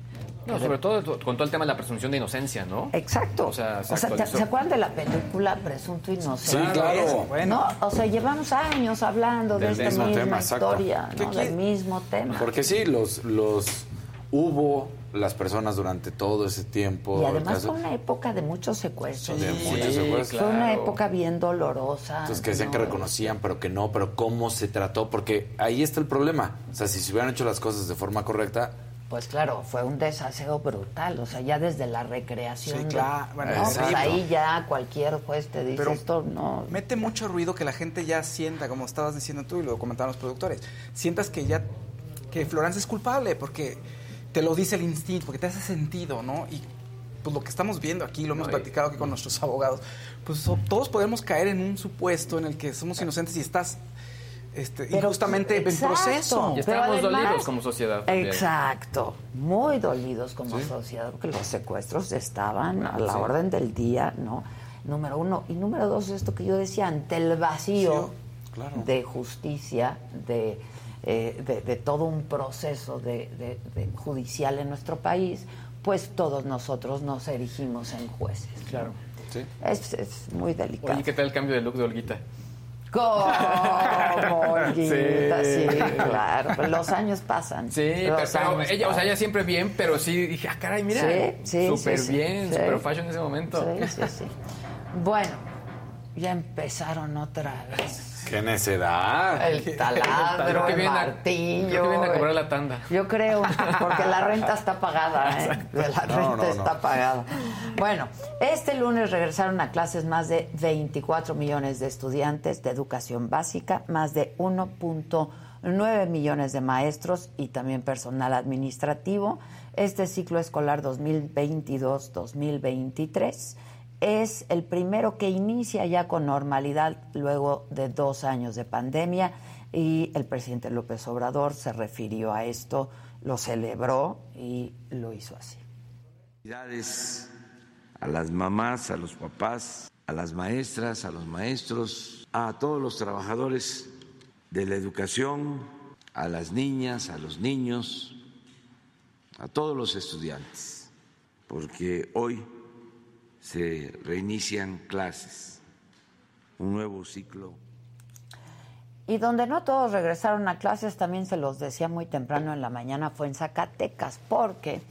No, 0.49 0.59
sobre 0.59 0.77
todo 0.77 1.19
con 1.19 1.35
todo 1.37 1.43
el 1.43 1.51
tema 1.51 1.63
de 1.65 1.67
la 1.67 1.77
presunción 1.77 2.11
de 2.11 2.17
inocencia, 2.17 2.65
¿no? 2.65 2.89
Exacto. 2.93 3.47
O 3.47 3.53
sea, 3.53 3.83
se 3.83 3.93
O 3.93 3.97
sea, 3.97 4.09
¿te- 4.09 4.13
actualizó. 4.15 4.37
¿se 4.37 4.43
acuerdan 4.43 4.69
de 4.69 4.77
la 4.77 4.89
película 4.89 5.55
Presunto 5.63 6.11
Inocente? 6.11 6.65
Sí, 6.67 6.73
claro. 6.73 7.27
No, 7.47 7.67
o 7.81 7.91
sea, 7.91 8.05
llevamos 8.05 8.51
años 8.53 9.03
hablando 9.03 9.59
de 9.59 9.67
Del 9.67 9.71
esta 9.73 9.85
mismo 9.85 10.05
misma 10.05 10.23
tema, 10.23 10.37
exacto. 10.37 10.65
historia, 10.71 11.09
¿no? 11.17 11.31
del 11.31 11.53
mismo 11.53 12.01
tema. 12.09 12.35
Porque 12.39 12.63
sí, 12.63 12.85
los, 12.85 13.23
los 13.23 13.85
hubo 14.31 14.89
las 15.13 15.33
personas 15.33 15.75
durante 15.75 16.11
todo 16.11 16.45
ese 16.45 16.63
tiempo. 16.63 17.21
Y 17.23 17.25
además 17.25 17.65
fue 17.65 17.71
una 17.75 17.93
época 17.95 18.31
de 18.31 18.43
muchos 18.43 18.77
secuestros. 18.77 19.39
De 19.41 19.51
muchos 19.53 19.95
secuestros. 19.95 20.41
Fue 20.41 20.49
una 20.51 20.73
época 20.73 21.07
bien 21.07 21.39
dolorosa. 21.39 22.19
Entonces 22.19 22.41
que 22.41 22.51
decían 22.51 22.69
que 22.69 22.77
¿no? 22.77 22.85
reconocían, 22.85 23.39
pero 23.41 23.59
que 23.59 23.69
no, 23.69 23.91
pero 23.91 24.15
cómo 24.15 24.51
se 24.51 24.67
trató, 24.67 25.09
porque 25.09 25.49
ahí 25.57 25.81
está 25.81 25.99
el 25.99 26.05
problema. 26.05 26.57
O 26.71 26.75
sea, 26.75 26.87
si 26.87 26.99
se 26.99 27.11
hubieran 27.11 27.31
hecho 27.31 27.43
las 27.43 27.59
cosas 27.59 27.87
de 27.87 27.95
forma 27.95 28.23
correcta, 28.23 28.71
Pues 29.09 29.27
claro, 29.27 29.63
fue 29.63 29.81
un 29.83 29.97
desaseo 29.97 30.59
brutal, 30.59 31.19
o 31.19 31.25
sea, 31.25 31.41
ya 31.41 31.57
desde 31.57 31.87
la 31.87 32.03
recreación. 32.03 32.77
Sí, 32.77 32.83
de- 32.83 32.89
claro, 32.89 33.27
bueno, 33.33 33.55
¿no? 33.55 33.63
Pues 33.63 33.77
ahí 33.95 34.27
ya 34.29 34.65
cualquier 34.67 35.15
juez 35.25 35.47
te 35.47 35.63
dice 35.65 35.77
Pero 35.77 35.91
esto, 35.93 36.21
no. 36.21 36.65
Mete 36.69 36.95
mucho 36.95 37.27
ruido 37.27 37.55
que 37.55 37.65
la 37.65 37.71
gente 37.73 38.05
ya 38.05 38.21
sienta, 38.21 38.69
como 38.69 38.85
estabas 38.85 39.15
diciendo 39.15 39.43
tú 39.45 39.57
y 39.61 39.63
lo 39.63 39.79
comentaban 39.79 40.09
los 40.09 40.17
productores, 40.17 40.61
sientas 40.93 41.31
que 41.31 41.45
ya, 41.47 41.63
que 42.29 42.45
Florence 42.45 42.77
es 42.77 42.85
culpable 42.85 43.35
porque 43.35 43.79
te 44.31 44.43
lo 44.43 44.53
dice 44.53 44.75
el 44.75 44.83
instinto, 44.83 45.25
porque 45.25 45.39
te 45.39 45.47
hace 45.47 45.59
sentido, 45.59 46.21
¿no? 46.21 46.45
Y 46.51 46.61
pues 47.23 47.33
lo 47.33 47.41
que 47.41 47.49
estamos 47.49 47.79
viendo 47.79 48.05
aquí, 48.05 48.27
lo 48.27 48.35
hemos 48.35 48.47
Ay. 48.49 48.53
platicado 48.53 48.89
aquí 48.89 48.97
con 48.97 49.09
nuestros 49.09 49.41
abogados, 49.41 49.81
pues 50.23 50.37
so- 50.39 50.59
todos 50.69 50.87
podemos 50.87 51.23
caer 51.23 51.47
en 51.47 51.61
un 51.63 51.79
supuesto 51.79 52.37
en 52.37 52.45
el 52.45 52.57
que 52.57 52.75
somos 52.75 53.01
inocentes 53.01 53.35
y 53.37 53.39
estás 53.39 53.79
este, 54.53 54.85
Pero- 54.85 54.97
injustamente 55.07 55.57
en 55.57 55.63
exacto. 55.67 55.87
proceso. 55.95 56.53
Y 56.57 56.61
además- 56.61 57.01
dolidos 57.01 57.45
como 57.45 57.61
sociedad. 57.61 58.03
también. 58.05 58.27
Exacto, 58.27 59.15
muy 59.35 59.79
dolidos 59.79 60.33
como 60.33 60.57
Sí. 60.59 60.65
sociedad, 60.65 61.11
porque 61.11 61.27
los 61.27 61.45
secuestros 61.45 62.11
estaban 62.11 62.85
a 62.85 62.97
la 62.97 63.13
sí. 63.13 63.19
orden 63.19 63.49
del 63.49 63.73
día, 63.73 64.13
¿no? 64.17 64.43
Número 64.85 65.17
uno. 65.17 65.43
Y 65.49 65.53
número 65.53 65.87
dos, 65.87 66.09
esto 66.09 66.33
que 66.33 66.45
yo 66.45 66.57
decía, 66.57 66.87
ante 66.87 67.17
el 67.17 67.35
vacío 67.37 68.09
de 68.85 69.03
justicia, 69.03 69.97
de, 70.27 70.59
eh, 71.03 71.41
de, 71.45 71.61
de 71.61 71.75
todo 71.75 72.05
un 72.05 72.23
proceso 72.23 72.99
de, 72.99 73.29
de- 73.37 73.59
de 73.75 73.89
judicial 73.95 74.57
en 74.59 74.69
nuestro 74.69 74.97
país, 74.97 75.45
pues 75.83 76.09
todos 76.15 76.43
nosotros 76.45 77.01
nos 77.03 77.27
erigimos 77.27 77.93
en 77.93 78.07
jueces. 78.07 78.49
Claro. 78.69 78.91
Sí. 79.31 79.45
Es, 79.63 79.93
es 79.93 80.33
muy 80.33 80.53
delicado. 80.55 80.93
Oye, 80.93 81.03
¿qué 81.03 81.13
tal 81.13 81.25
el 81.27 81.31
cambio 81.33 81.55
de 81.55 81.61
look 81.61 81.75
de 81.75 81.83
Olguita? 81.83 82.17
¿Cómo, 82.91 84.41
Olguita? 84.51 85.43
Sí, 85.43 85.67
Sí. 85.69 85.77
claro. 85.95 86.67
Los 86.67 86.89
años 86.89 87.21
pasan. 87.21 87.71
Sí, 87.71 87.91
pero, 87.95 88.17
pero 88.31 88.61
ella, 88.63 88.87
o 88.89 88.93
sea, 88.93 89.03
ella 89.03 89.15
siempre 89.15 89.43
bien, 89.43 89.73
pero 89.77 89.97
sí 89.99 90.27
dije, 90.27 90.47
ah, 90.49 90.57
caray, 90.59 90.83
mira. 90.83 91.01
Sí, 91.01 91.33
sí, 91.43 91.67
Súper 91.67 91.97
sí, 91.97 92.11
bien, 92.13 92.49
súper 92.51 92.79
fashion 92.79 93.05
en 93.05 93.11
ese 93.11 93.19
momento. 93.19 93.65
Sí, 93.79 93.87
sí, 93.87 94.01
sí. 94.19 94.25
Bueno, 95.03 95.29
ya 96.15 96.31
empezaron 96.31 97.15
otra 97.17 97.65
vez. 97.77 98.08
¡Qué 98.29 98.41
necedad! 98.41 99.49
El 99.49 99.75
taladro, 99.77 100.67
el 100.67 100.83
martillo. 100.83 101.67
creo 101.69 101.83
que 101.83 101.89
viene 101.89 102.05
a 102.05 102.13
cobrar 102.13 102.31
eh. 102.31 102.35
la 102.35 102.49
tanda. 102.49 102.79
Yo 102.89 103.07
creo, 103.07 103.41
porque 103.79 104.05
la 104.05 104.27
renta 104.27 104.53
está 104.53 104.79
pagada, 104.79 105.43
¿eh? 105.43 105.49
La 105.73 105.83
renta 105.87 106.05
No, 106.07 106.35
no, 106.35 106.37
no. 106.37 106.43
está 106.43 106.79
pagada. 106.79 107.23
Bueno, 107.77 108.07
este 108.39 108.75
lunes 108.75 109.09
regresaron 109.11 109.59
a 109.61 109.71
clases 109.71 110.05
más 110.05 110.27
de 110.29 110.47
24 110.53 111.33
millones 111.33 111.79
de 111.79 111.87
estudiantes 111.87 112.61
de 112.61 112.69
educación 112.69 113.29
básica, 113.29 113.83
más 113.87 114.13
de 114.13 114.35
1.9 114.37 116.07
millones 116.07 116.51
de 116.53 116.61
maestros 116.61 117.31
y 117.37 117.47
también 117.47 117.81
personal 117.81 118.33
administrativo. 118.33 119.39
Este 119.75 120.05
ciclo 120.07 120.37
escolar 120.39 120.81
2022-2023 120.83 123.55
es 124.01 124.45
el 124.49 124.63
primero 124.63 125.17
que 125.17 125.29
inicia 125.29 125.85
ya 125.85 126.07
con 126.07 126.25
normalidad 126.25 127.03
luego 127.13 127.67
de 127.69 127.89
dos 127.89 128.23
años 128.23 128.55
de 128.55 128.65
pandemia 128.65 129.33
y 129.71 130.11
el 130.15 130.25
presidente 130.25 130.69
López 130.69 131.07
Obrador 131.07 131.53
se 131.53 131.73
refirió 131.73 132.33
a 132.33 132.45
esto, 132.45 132.89
lo 133.21 133.37
celebró 133.37 134.19
y 134.35 134.73
lo 134.89 135.13
hizo 135.13 135.35
así. 135.35 135.57
Felicidades 136.43 137.29
a 137.99 138.07
las 138.07 138.31
mamás, 138.31 138.89
a 138.89 138.97
los 138.97 139.13
papás, 139.13 139.91
a 140.07 140.13
las 140.13 140.33
maestras, 140.33 141.05
a 141.05 141.11
los 141.11 141.25
maestros, 141.25 142.27
a 142.31 142.57
todos 142.57 142.81
los 142.81 142.97
trabajadores 142.97 143.89
de 144.49 144.65
la 144.65 144.75
educación, 144.75 145.61
a 146.13 146.27
las 146.27 146.51
niñas, 146.51 147.09
a 147.09 147.17
los 147.17 147.39
niños, 147.39 148.15
a 149.37 149.47
todos 149.47 149.75
los 149.75 149.95
estudiantes, 149.95 150.89
porque 151.47 152.09
hoy 152.15 152.43
se 153.49 153.91
reinician 154.03 154.77
clases, 154.87 155.59
un 156.59 156.71
nuevo 156.71 157.03
ciclo 157.03 157.53
Y 159.07 159.17
donde 159.17 159.47
no 159.47 159.63
todos 159.63 159.91
regresaron 159.91 160.47
a 160.47 160.59
clases, 160.59 160.97
también 160.97 161.25
se 161.25 161.35
los 161.35 161.57
decía 161.57 161.87
muy 161.87 162.05
temprano 162.05 162.53
en 162.53 162.61
la 162.61 162.69
mañana, 162.69 163.09
fue 163.09 163.25
en 163.25 163.33
Zacatecas, 163.33 164.19
porque 164.29 164.81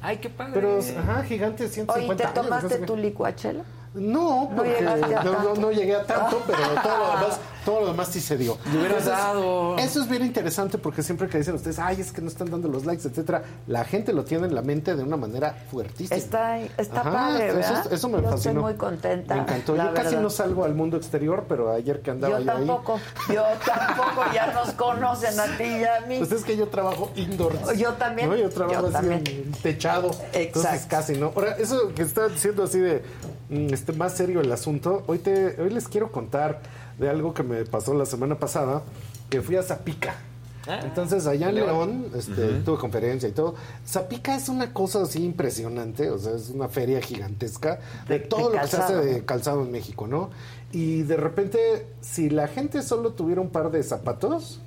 Ay, 0.00 0.18
qué 0.18 0.30
padre. 0.30 0.52
Pero, 0.54 0.78
ajá, 0.78 1.24
Gigante 1.24 1.66
150 1.68 2.24
Oye, 2.24 2.32
¿te 2.32 2.40
tomaste 2.40 2.78
qué. 2.78 2.86
tu 2.86 2.96
licuachela? 2.96 3.64
No, 3.94 4.50
porque 4.56 4.82
no, 4.82 5.42
no- 5.42 5.54
no 5.54 5.70
llegué 5.70 5.94
a 5.94 6.04
tanto, 6.04 6.42
pero 6.46 6.58
todo 6.82 6.98
lo 6.98 7.06
demás, 7.20 7.40
todo 7.64 7.80
lo 7.80 7.86
demás 7.86 8.08
sí 8.08 8.20
se 8.20 8.36
dio. 8.36 8.58
Entonces, 8.66 9.06
dado. 9.06 9.76
Eso 9.78 10.02
es 10.02 10.08
bien 10.08 10.24
interesante 10.24 10.78
porque 10.78 11.02
siempre 11.04 11.28
que 11.28 11.38
dicen 11.38 11.54
ustedes, 11.54 11.78
ay, 11.78 12.00
es 12.00 12.10
que 12.10 12.20
no 12.20 12.26
están 12.28 12.50
dando 12.50 12.66
los 12.68 12.84
likes, 12.86 13.06
etcétera, 13.06 13.44
la 13.68 13.84
gente 13.84 14.12
lo 14.12 14.24
tiene 14.24 14.48
en 14.48 14.54
la 14.54 14.62
mente 14.62 14.96
de 14.96 15.02
una 15.04 15.16
manera 15.16 15.54
fuertísima. 15.70 16.16
Está, 16.16 16.58
está 16.58 17.02
Ajá, 17.02 17.12
padre, 17.12 17.46
eso- 17.48 17.56
¿verdad? 17.56 17.92
eso 17.92 18.08
me 18.08 18.16
Yo 18.22 18.30
fascinó. 18.30 18.36
estoy 18.36 18.54
muy 18.54 18.74
contenta. 18.74 19.34
Me 19.36 19.40
encantó. 19.42 19.76
Yo 19.76 19.82
casi 19.94 20.06
verdad. 20.08 20.20
no 20.22 20.30
salgo 20.30 20.64
al 20.64 20.74
mundo 20.74 20.96
exterior, 20.96 21.44
pero 21.48 21.72
ayer 21.72 22.00
que 22.02 22.10
andaba 22.10 22.40
Yo 22.40 22.44
yo 22.44 22.50
ahí. 22.50 22.56
tampoco, 22.58 23.00
yo 23.32 23.42
tampoco, 23.64 24.22
ya 24.34 24.52
nos 24.52 24.70
conocen 24.72 25.38
a 25.38 25.44
ti 25.56 25.64
y 25.64 25.84
a 25.84 26.00
mí. 26.08 26.18
Pues 26.18 26.32
es 26.32 26.42
que 26.44 26.56
yo 26.56 26.66
trabajo 26.66 27.12
indoors. 27.14 27.78
Yo 27.78 27.92
también, 27.92 28.28
¿no? 28.28 28.36
Yo 28.36 28.50
trabajo 28.50 28.80
yo 28.80 28.86
así 28.88 28.92
también. 28.92 29.22
en 29.26 29.52
techado. 29.52 30.10
Entonces 30.32 30.72
Exacto. 30.72 30.86
casi, 30.90 31.12
¿no? 31.14 31.32
Ahora, 31.36 31.52
eso 31.58 31.94
que 31.94 32.02
está 32.02 32.28
diciendo 32.28 32.64
así 32.64 32.78
de 32.80 33.02
mm, 33.50 33.72
este 33.84 33.92
más 33.98 34.14
serio 34.14 34.40
el 34.40 34.50
asunto, 34.50 35.04
hoy 35.06 35.18
te, 35.18 35.60
hoy 35.60 35.68
les 35.68 35.88
quiero 35.88 36.10
contar 36.10 36.62
de 36.98 37.10
algo 37.10 37.34
que 37.34 37.42
me 37.42 37.66
pasó 37.66 37.92
la 37.92 38.06
semana 38.06 38.38
pasada, 38.38 38.80
que 39.28 39.42
fui 39.42 39.56
a 39.56 39.62
Zapica. 39.62 40.14
Entonces, 40.66 41.26
allá 41.26 41.50
en 41.50 41.56
León, 41.56 42.06
este, 42.16 42.60
tuve 42.64 42.78
conferencia 42.78 43.28
y 43.28 43.32
todo. 43.32 43.56
Zapica 43.86 44.36
es 44.36 44.48
una 44.48 44.72
cosa 44.72 45.02
así 45.02 45.22
impresionante, 45.22 46.10
o 46.10 46.16
sea, 46.18 46.32
es 46.32 46.48
una 46.48 46.68
feria 46.68 47.02
gigantesca 47.02 47.80
de, 48.08 48.20
todo 48.20 48.48
lo 48.48 48.58
que 48.58 48.68
se 48.68 48.78
hace 48.78 48.96
de 48.96 49.24
calzado 49.26 49.60
en 49.60 49.70
México, 49.70 50.06
¿no? 50.06 50.30
Y 50.72 51.02
de 51.02 51.18
repente, 51.18 51.86
si 52.00 52.30
la 52.30 52.48
gente 52.48 52.80
solo 52.80 53.12
tuviera 53.12 53.42
un 53.42 53.50
par 53.50 53.70
de 53.70 53.82
zapatos, 53.82 54.60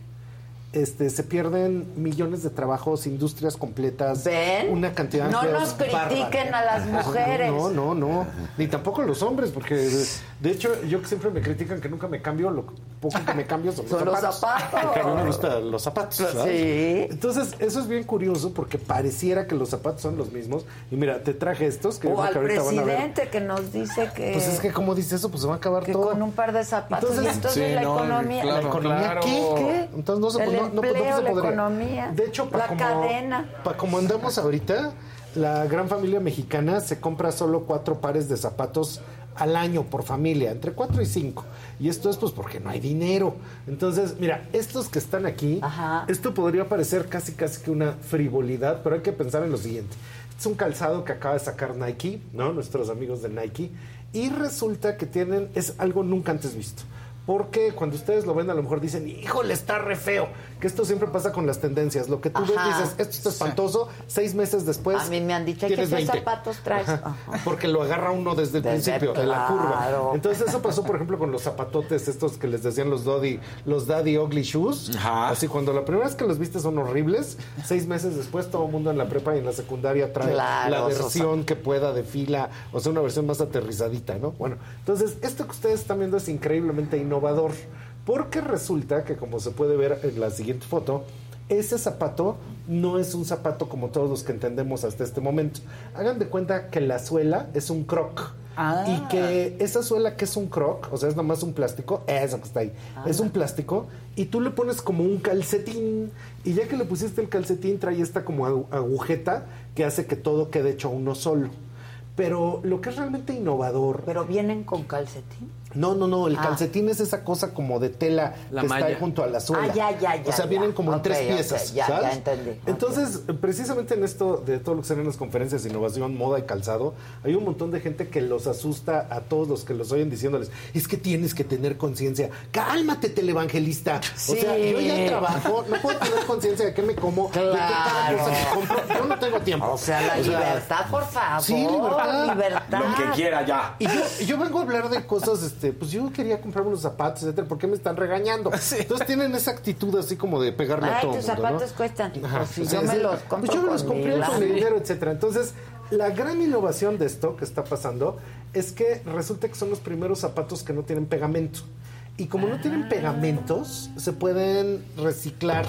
este, 0.82 1.10
se 1.10 1.24
pierden 1.24 1.88
millones 1.96 2.44
de 2.44 2.50
trabajos, 2.50 3.08
industrias 3.08 3.58
completas, 3.58 4.24
¿Ven? 4.24 4.70
una 4.70 4.94
cantidad 4.94 5.30
No 5.30 5.42
de 5.42 5.52
nos 5.52 5.74
critiquen 5.74 6.54
a 6.54 6.64
las 6.64 6.86
mujeres. 6.86 7.52
No, 7.52 7.70
no, 7.70 7.96
no, 7.96 8.28
ni 8.58 8.68
tampoco 8.68 9.02
los 9.04 9.22
hombres, 9.22 9.52
porque 9.52 9.76
de, 9.76 10.52
hecho 10.52 10.84
yo 10.84 11.02
que 11.02 11.08
siempre 11.08 11.30
me 11.30 11.42
critican 11.42 11.82
que 11.82 11.90
nunca 11.90 12.08
me 12.08 12.22
cambio, 12.22 12.50
lo 12.50 12.66
poco 13.10 13.26
que 13.26 13.34
me 13.34 13.46
cambio 13.46 13.72
son, 13.72 13.88
Son 13.88 14.06
los 14.06 14.20
zapatos. 14.20 14.80
Porque 14.84 15.00
a 15.00 15.04
mí 15.04 15.14
me 15.16 15.26
gustan 15.26 15.72
los 15.72 15.82
zapatos. 15.82 16.16
¿sabes? 16.18 16.44
Sí. 16.44 17.08
Entonces, 17.12 17.56
eso 17.60 17.80
es 17.80 17.88
bien 17.88 18.04
curioso 18.04 18.54
porque 18.54 18.78
pareciera 18.78 19.48
que 19.48 19.56
los 19.56 19.70
zapatos 19.70 20.02
son 20.02 20.18
los 20.18 20.32
mismos. 20.32 20.66
Y 20.92 20.96
mira, 20.96 21.22
te 21.24 21.34
traje 21.34 21.66
estos 21.68 22.00
que 22.00 22.08
O 22.08 22.22
al 22.22 22.32
que 22.34 22.40
ahorita 22.40 22.62
van 22.64 22.80
a 22.80 22.84
ver. 22.84 22.96
presidente 22.96 23.30
que 23.30 23.42
nos 23.42 23.72
dice 23.72 24.10
que, 24.16 24.32
Pues 24.34 24.48
es 24.48 24.60
que 24.60 24.72
como 24.72 24.96
dice 24.96 25.16
eso, 25.16 25.30
pues 25.30 25.42
se 25.42 25.48
va 25.48 25.56
a 25.56 25.58
acabar 25.58 25.84
que 25.84 25.92
todo. 25.94 26.10
con 26.12 26.22
un 26.22 26.32
par 26.32 26.54
de 26.54 26.64
zapatos. 26.64 27.10
Entonces- 27.10 27.34
y 27.34 27.36
entonces 27.36 27.68
Sí, 27.70 27.74
la 27.76 27.82
no, 27.82 27.96
economía. 27.98 28.46
¿La 28.46 28.62
economía 28.62 28.98
claro. 28.98 29.22
qué? 29.22 29.54
¿Qué? 29.56 29.90
Entonces 29.96 30.22
no 30.22 30.30
se, 30.32 30.44
El 30.44 30.54
no, 30.56 30.70
no, 30.70 30.82
pues, 30.82 30.92
no 30.92 30.98
empleo, 30.98 31.18
se 31.18 31.24
la 31.24 31.30
podría. 31.32 31.50
economía, 31.52 32.12
De 32.14 32.26
hecho, 32.26 32.50
para 32.50 32.64
la 32.64 32.68
como, 32.68 32.80
cadena. 33.02 33.50
para 33.64 33.78
como 33.78 33.98
andamos 33.98 34.38
ahorita, 34.38 34.92
la 35.36 35.66
gran 35.66 35.88
familia 35.88 36.20
mexicana 36.20 36.80
se 36.82 37.00
compra 37.00 37.32
solo 37.32 37.62
cuatro 37.66 38.00
pares 38.02 38.28
de 38.30 38.38
zapatos 38.38 39.02
al 39.38 39.56
año 39.56 39.84
por 39.84 40.04
familia, 40.04 40.52
entre 40.52 40.74
cuatro 40.74 41.02
y 41.02 41.06
cinco. 41.06 41.46
Y 41.80 41.90
esto 41.90 42.10
es 42.10 42.18
pues 42.18 42.32
porque 42.32 42.60
no 42.60 42.70
hay 42.70 42.80
dinero. 42.80 43.36
Entonces, 43.68 44.16
mira, 44.20 44.48
estos 44.54 44.90
que 44.90 45.00
están 45.00 45.26
aquí, 45.26 45.62
esto 46.08 46.34
podría 46.34 46.68
parecer 46.68 47.08
casi 47.08 47.34
casi 47.34 47.62
que 47.62 47.72
una 47.72 47.94
frivolidad, 47.94 48.82
pero 48.84 48.96
hay 48.96 49.02
que 49.02 49.12
pensar 49.12 49.44
en 49.44 49.52
lo 49.52 49.58
siguiente. 49.58 49.96
Es 50.38 50.46
un 50.46 50.56
calzado 50.56 51.04
que 51.04 51.14
acaba 51.14 51.34
de 51.34 51.40
sacar 51.40 51.76
Nike, 51.76 52.22
¿no? 52.34 52.54
Nuestros 52.54 52.90
amigos 52.90 53.22
de 53.22 53.30
Nike. 53.30 53.72
Y 54.14 54.30
resulta 54.30 54.98
que 54.98 55.06
tienen, 55.06 55.50
es 55.56 55.76
algo 55.80 56.04
nunca 56.04 56.32
antes 56.32 56.56
visto. 56.56 56.84
Porque 57.26 57.74
cuando 57.74 57.98
ustedes 57.98 58.26
lo 58.26 58.34
ven, 58.34 58.50
a 58.50 58.54
lo 58.54 58.64
mejor 58.64 58.80
dicen, 58.80 59.06
híjole, 59.08 59.54
está 59.54 59.80
re 59.80 59.98
feo. 59.98 60.30
Que 60.60 60.68
esto 60.68 60.86
siempre 60.86 61.08
pasa 61.10 61.32
con 61.32 61.46
las 61.46 61.60
tendencias. 61.60 62.10
Lo 62.10 62.20
que 62.20 62.30
tú 62.32 62.42
ves, 62.42 62.58
Ajá. 62.58 62.80
dices, 62.82 62.96
esto 62.98 63.18
está 63.18 63.30
espantoso. 63.30 63.90
Seis 64.08 64.34
meses 64.34 64.66
después. 64.66 65.00
A 65.00 65.06
mí 65.06 65.22
me 65.22 65.34
han 65.34 65.46
dicho, 65.46 65.62
¿qué 65.68 65.76
tienes 65.76 65.92
20. 65.92 66.18
zapatos 66.18 66.58
traes? 66.64 66.90
Ajá. 66.90 67.16
Ajá. 67.28 67.42
Porque 67.44 67.68
lo 67.68 67.84
agarra 67.84 68.12
uno 68.12 68.34
desde 68.34 68.58
el 68.58 68.64
Desde- 68.64 68.92
principio, 68.94 69.14
de 69.14 69.28
la 69.28 69.48
curva. 69.48 69.68
claro. 69.78 70.12
Entonces, 70.16 70.48
eso 70.48 70.62
pasó, 70.62 70.84
por 70.84 70.96
ejemplo, 70.96 71.20
con 71.20 71.32
los 71.32 71.44
zapatotes, 71.44 72.08
estos 72.08 72.38
que 72.40 72.48
les 72.48 72.64
decían 72.64 72.90
los 72.90 73.06
Daddy, 73.06 73.40
los 73.66 73.86
Daddy 73.86 74.18
Ugly 74.18 74.42
Shoes. 74.42 74.92
Así, 75.04 75.48
cuando 75.48 75.74
la 75.74 75.86
primera 75.86 76.06
vez 76.08 76.16
que 76.16 76.26
los 76.26 76.40
viste 76.40 76.60
son 76.60 76.78
horribles, 76.80 77.38
seis 77.64 77.86
meses 77.86 78.16
después, 78.16 78.50
todo 78.50 78.66
el 78.66 78.72
mundo 78.72 78.90
en 78.90 78.98
la 78.98 79.08
prepa 79.10 79.36
y 79.36 79.40
en 79.40 79.46
la 79.46 79.54
secundaria 79.54 80.12
trae 80.12 80.32
Claro, 80.34 80.72
la 80.72 80.86
versión 80.88 81.44
que 81.44 81.56
pueda 81.56 81.94
de 81.94 82.04
fila, 82.04 82.50
o 82.74 82.80
sea, 82.80 82.92
una 82.92 83.02
versión 83.02 83.28
más 83.28 83.42
aterrizadita, 83.42 84.18
¿no? 84.18 84.32
Bueno, 84.32 84.56
entonces, 84.80 85.18
esto 85.22 85.46
que 85.46 85.52
ustedes 85.52 85.82
están 85.82 86.00
viendo 86.00 86.18
es 86.18 86.28
increíblemente 86.30 86.98
innovador, 86.98 87.52
porque 88.08 88.42
resulta 88.42 89.04
que, 89.04 89.18
como 89.18 89.40
se 89.40 89.52
puede 89.52 89.76
ver 89.78 90.00
en 90.02 90.20
la 90.20 90.32
siguiente 90.32 90.66
foto, 90.66 91.04
ese 91.50 91.78
zapato 91.78 92.38
no 92.68 92.98
es 93.00 93.14
un 93.14 93.26
zapato 93.26 93.70
como 93.70 93.90
todos 93.90 94.10
los 94.10 94.24
que 94.24 94.32
entendemos 94.32 94.84
hasta 94.86 95.04
este 95.04 95.22
momento. 95.22 95.60
Hagan 95.94 96.18
de 96.18 96.28
cuenta 96.28 96.70
que 96.70 96.82
la 96.82 96.98
suela 97.00 97.48
es 97.54 97.70
un 97.70 97.84
croc. 97.84 98.32
Y 98.88 99.00
que 99.10 99.56
esa 99.60 99.84
suela 99.84 100.16
que 100.16 100.26
es 100.26 100.36
un 100.36 100.48
croc, 100.48 100.88
o 100.92 100.98
sea, 100.98 101.10
es 101.10 101.16
nomás 101.16 101.44
un 101.44 101.54
plástico, 101.54 102.02
eso 102.08 102.38
que 102.40 102.44
está 102.48 102.62
ahí, 102.62 102.74
es 103.06 103.20
un 103.20 103.30
plástico, 103.30 103.86
y 104.16 104.26
tú 104.26 104.42
le 104.42 104.50
pones 104.50 104.82
como 104.82 105.04
un 105.04 105.18
calcetín, 105.20 106.10
y 106.44 106.54
ya 106.54 106.68
que 106.68 106.76
le 106.76 106.86
pusiste 106.86 107.22
el 107.22 107.30
calcetín, 107.30 107.78
trae 107.78 108.02
esta 108.02 108.26
como 108.26 108.48
agu- 108.48 108.66
agujeta 108.72 109.46
que 109.76 109.86
hace 109.86 110.08
que 110.08 110.16
todo 110.16 110.50
quede 110.50 110.72
hecho 110.72 110.90
uno 110.90 111.14
solo. 111.14 111.50
Pero 112.16 112.62
lo 112.64 112.82
que 112.82 112.90
es 112.90 112.96
realmente 112.96 113.34
innovador. 113.34 114.02
Pero 114.08 114.26
vienen 114.26 114.64
con 114.64 114.84
calcetín. 114.86 115.52
No, 115.74 115.96
no, 115.96 116.08
no, 116.08 116.28
el 116.28 116.38
Ah. 116.38 116.42
calcetín 116.44 116.88
es 116.90 117.00
esa 117.00 117.24
cosa 117.24 117.54
como 117.54 117.80
de 117.80 117.90
tela 117.90 118.36
La 118.52 118.62
que 118.62 118.68
malla. 118.68 118.80
está 118.88 118.94
ahí 118.96 119.00
junto 119.00 119.24
a 119.24 119.28
la 119.28 119.40
suela. 119.40 119.72
Ah, 119.72 119.76
ya, 119.76 119.92
ya, 120.00 120.16
ya, 120.16 120.30
O 120.30 120.32
sea, 120.34 120.46
ya. 120.46 120.50
vienen 120.50 120.72
como 120.72 120.94
en 120.94 121.02
tres 121.02 121.18
piezas, 121.20 121.74
ya, 121.74 121.88
¿sabes? 121.88 122.04
ya 122.04 122.14
entendí. 122.14 122.60
Entonces, 122.66 123.22
precisamente 123.42 123.94
en 123.94 124.04
esto 124.04 124.38
de 124.46 124.60
todo 124.60 124.76
lo 124.76 124.82
que 124.82 124.88
se 124.88 124.94
en 124.94 125.06
las 125.06 125.18
conferencias 125.18 125.64
de 125.64 125.70
innovación, 125.70 126.18
moda 126.18 126.40
y 126.40 126.44
calzado, 126.44 126.94
hay 127.24 127.36
un 127.36 127.44
montón 127.44 127.72
de 127.72 127.80
gente 127.82 128.08
que 128.08 128.22
los 128.22 128.48
asusta 128.48 129.08
a 129.10 129.20
todos 129.22 129.48
los 129.48 129.64
que 129.66 129.74
los 129.74 129.92
oyen 129.92 130.10
diciéndoles, 130.10 130.52
es 130.74 130.88
que 130.88 130.98
tienes 130.98 131.34
que 131.36 131.44
tener 131.44 131.78
conciencia. 131.78 132.30
Cálmate, 132.52 133.10
televangelista. 133.10 134.02
Sí. 134.16 134.32
O 134.32 134.36
sea, 134.36 134.58
yo 134.58 134.80
ya 134.80 135.06
trabajo, 135.08 135.66
no 135.70 135.82
puedo 135.82 136.00
tener 136.00 136.26
conciencia 136.26 136.66
de 136.66 136.74
qué 136.74 136.82
me 136.82 136.96
como, 136.96 137.26
de 137.28 137.34
qué 137.34 137.40
cada 137.52 137.58
Claro. 137.58 138.18
cosa 138.18 138.32
que 138.32 138.56
compro. 138.56 138.78
Yo 138.98 139.06
no 139.06 139.20
tengo 139.20 139.40
tiempo. 139.42 139.72
O 139.74 139.78
sea, 139.78 140.02
la 140.02 140.16
libertad, 140.18 140.86
por 140.90 141.06
favor. 141.06 141.44
Sí, 141.44 141.54
libertad. 141.56 142.28
Libertad. 142.34 142.80
Lo 142.80 142.96
que 142.96 143.12
quiera 143.16 143.46
ya. 143.46 143.76
Y 143.80 143.86
yo, 143.86 144.26
yo 144.26 144.38
vengo 144.38 144.60
a 144.60 144.62
hablar 144.64 144.90
de 144.90 145.06
cosas, 145.06 145.44
este, 145.58 145.74
pues 145.74 145.90
yo 145.90 146.14
quería 146.14 146.40
comprarme 146.40 146.70
unos 146.70 146.82
zapatos, 146.84 147.24
etcétera, 147.24 147.48
¿por 147.48 147.58
qué 147.58 147.66
me 147.66 147.76
están 147.76 147.98
regañando? 147.98 148.52
Entonces 148.80 149.08
tienen 149.08 149.34
esa 149.34 149.50
actitud 149.50 149.98
así 149.98 150.16
como 150.16 150.40
de 150.40 150.52
pegarle 150.52 150.88
a 150.88 150.98
Ay, 150.98 151.02
todo 151.02 151.16
tus 151.16 151.28
mundo, 151.28 151.42
¿no? 151.42 151.50
zapatos 151.50 151.74
cuestan. 151.74 152.14
Ajá. 152.24 152.38
Pues 152.38 152.50
si 152.52 152.62
O 152.62 152.66
sea, 152.66 152.82
yo 152.82 152.88
me 152.88 152.98
los 153.00 153.12
pues 153.12 153.24
compro 153.28 153.54
yo 153.56 153.62
me 153.64 153.72
los 153.72 153.84
compré 153.84 154.20
con 154.22 154.40
mi 154.40 154.46
dinero, 154.46 154.78
etcétera. 154.78 155.12
Entonces, 155.12 155.56
la 155.90 156.12
gran 156.12 156.40
innovación 156.40 157.00
de 157.00 157.08
esto 157.08 157.36
que 157.38 157.44
está 157.44 157.64
pasando 157.64 158.20
es 158.54 158.72
que 158.72 159.02
resulta 159.06 159.48
que 159.48 159.56
son 159.56 159.72
los 159.72 159.80
primeros 159.80 160.20
zapatos 160.20 160.62
que 160.62 160.74
no 160.74 160.84
tienen 160.84 161.08
pegamento. 161.08 161.62
Y 162.18 162.28
como 162.28 162.48
no 162.48 162.62
tienen 162.62 162.88
pegamentos, 162.88 163.90
se 163.98 164.14
pueden 164.14 164.86
reciclar 164.96 165.66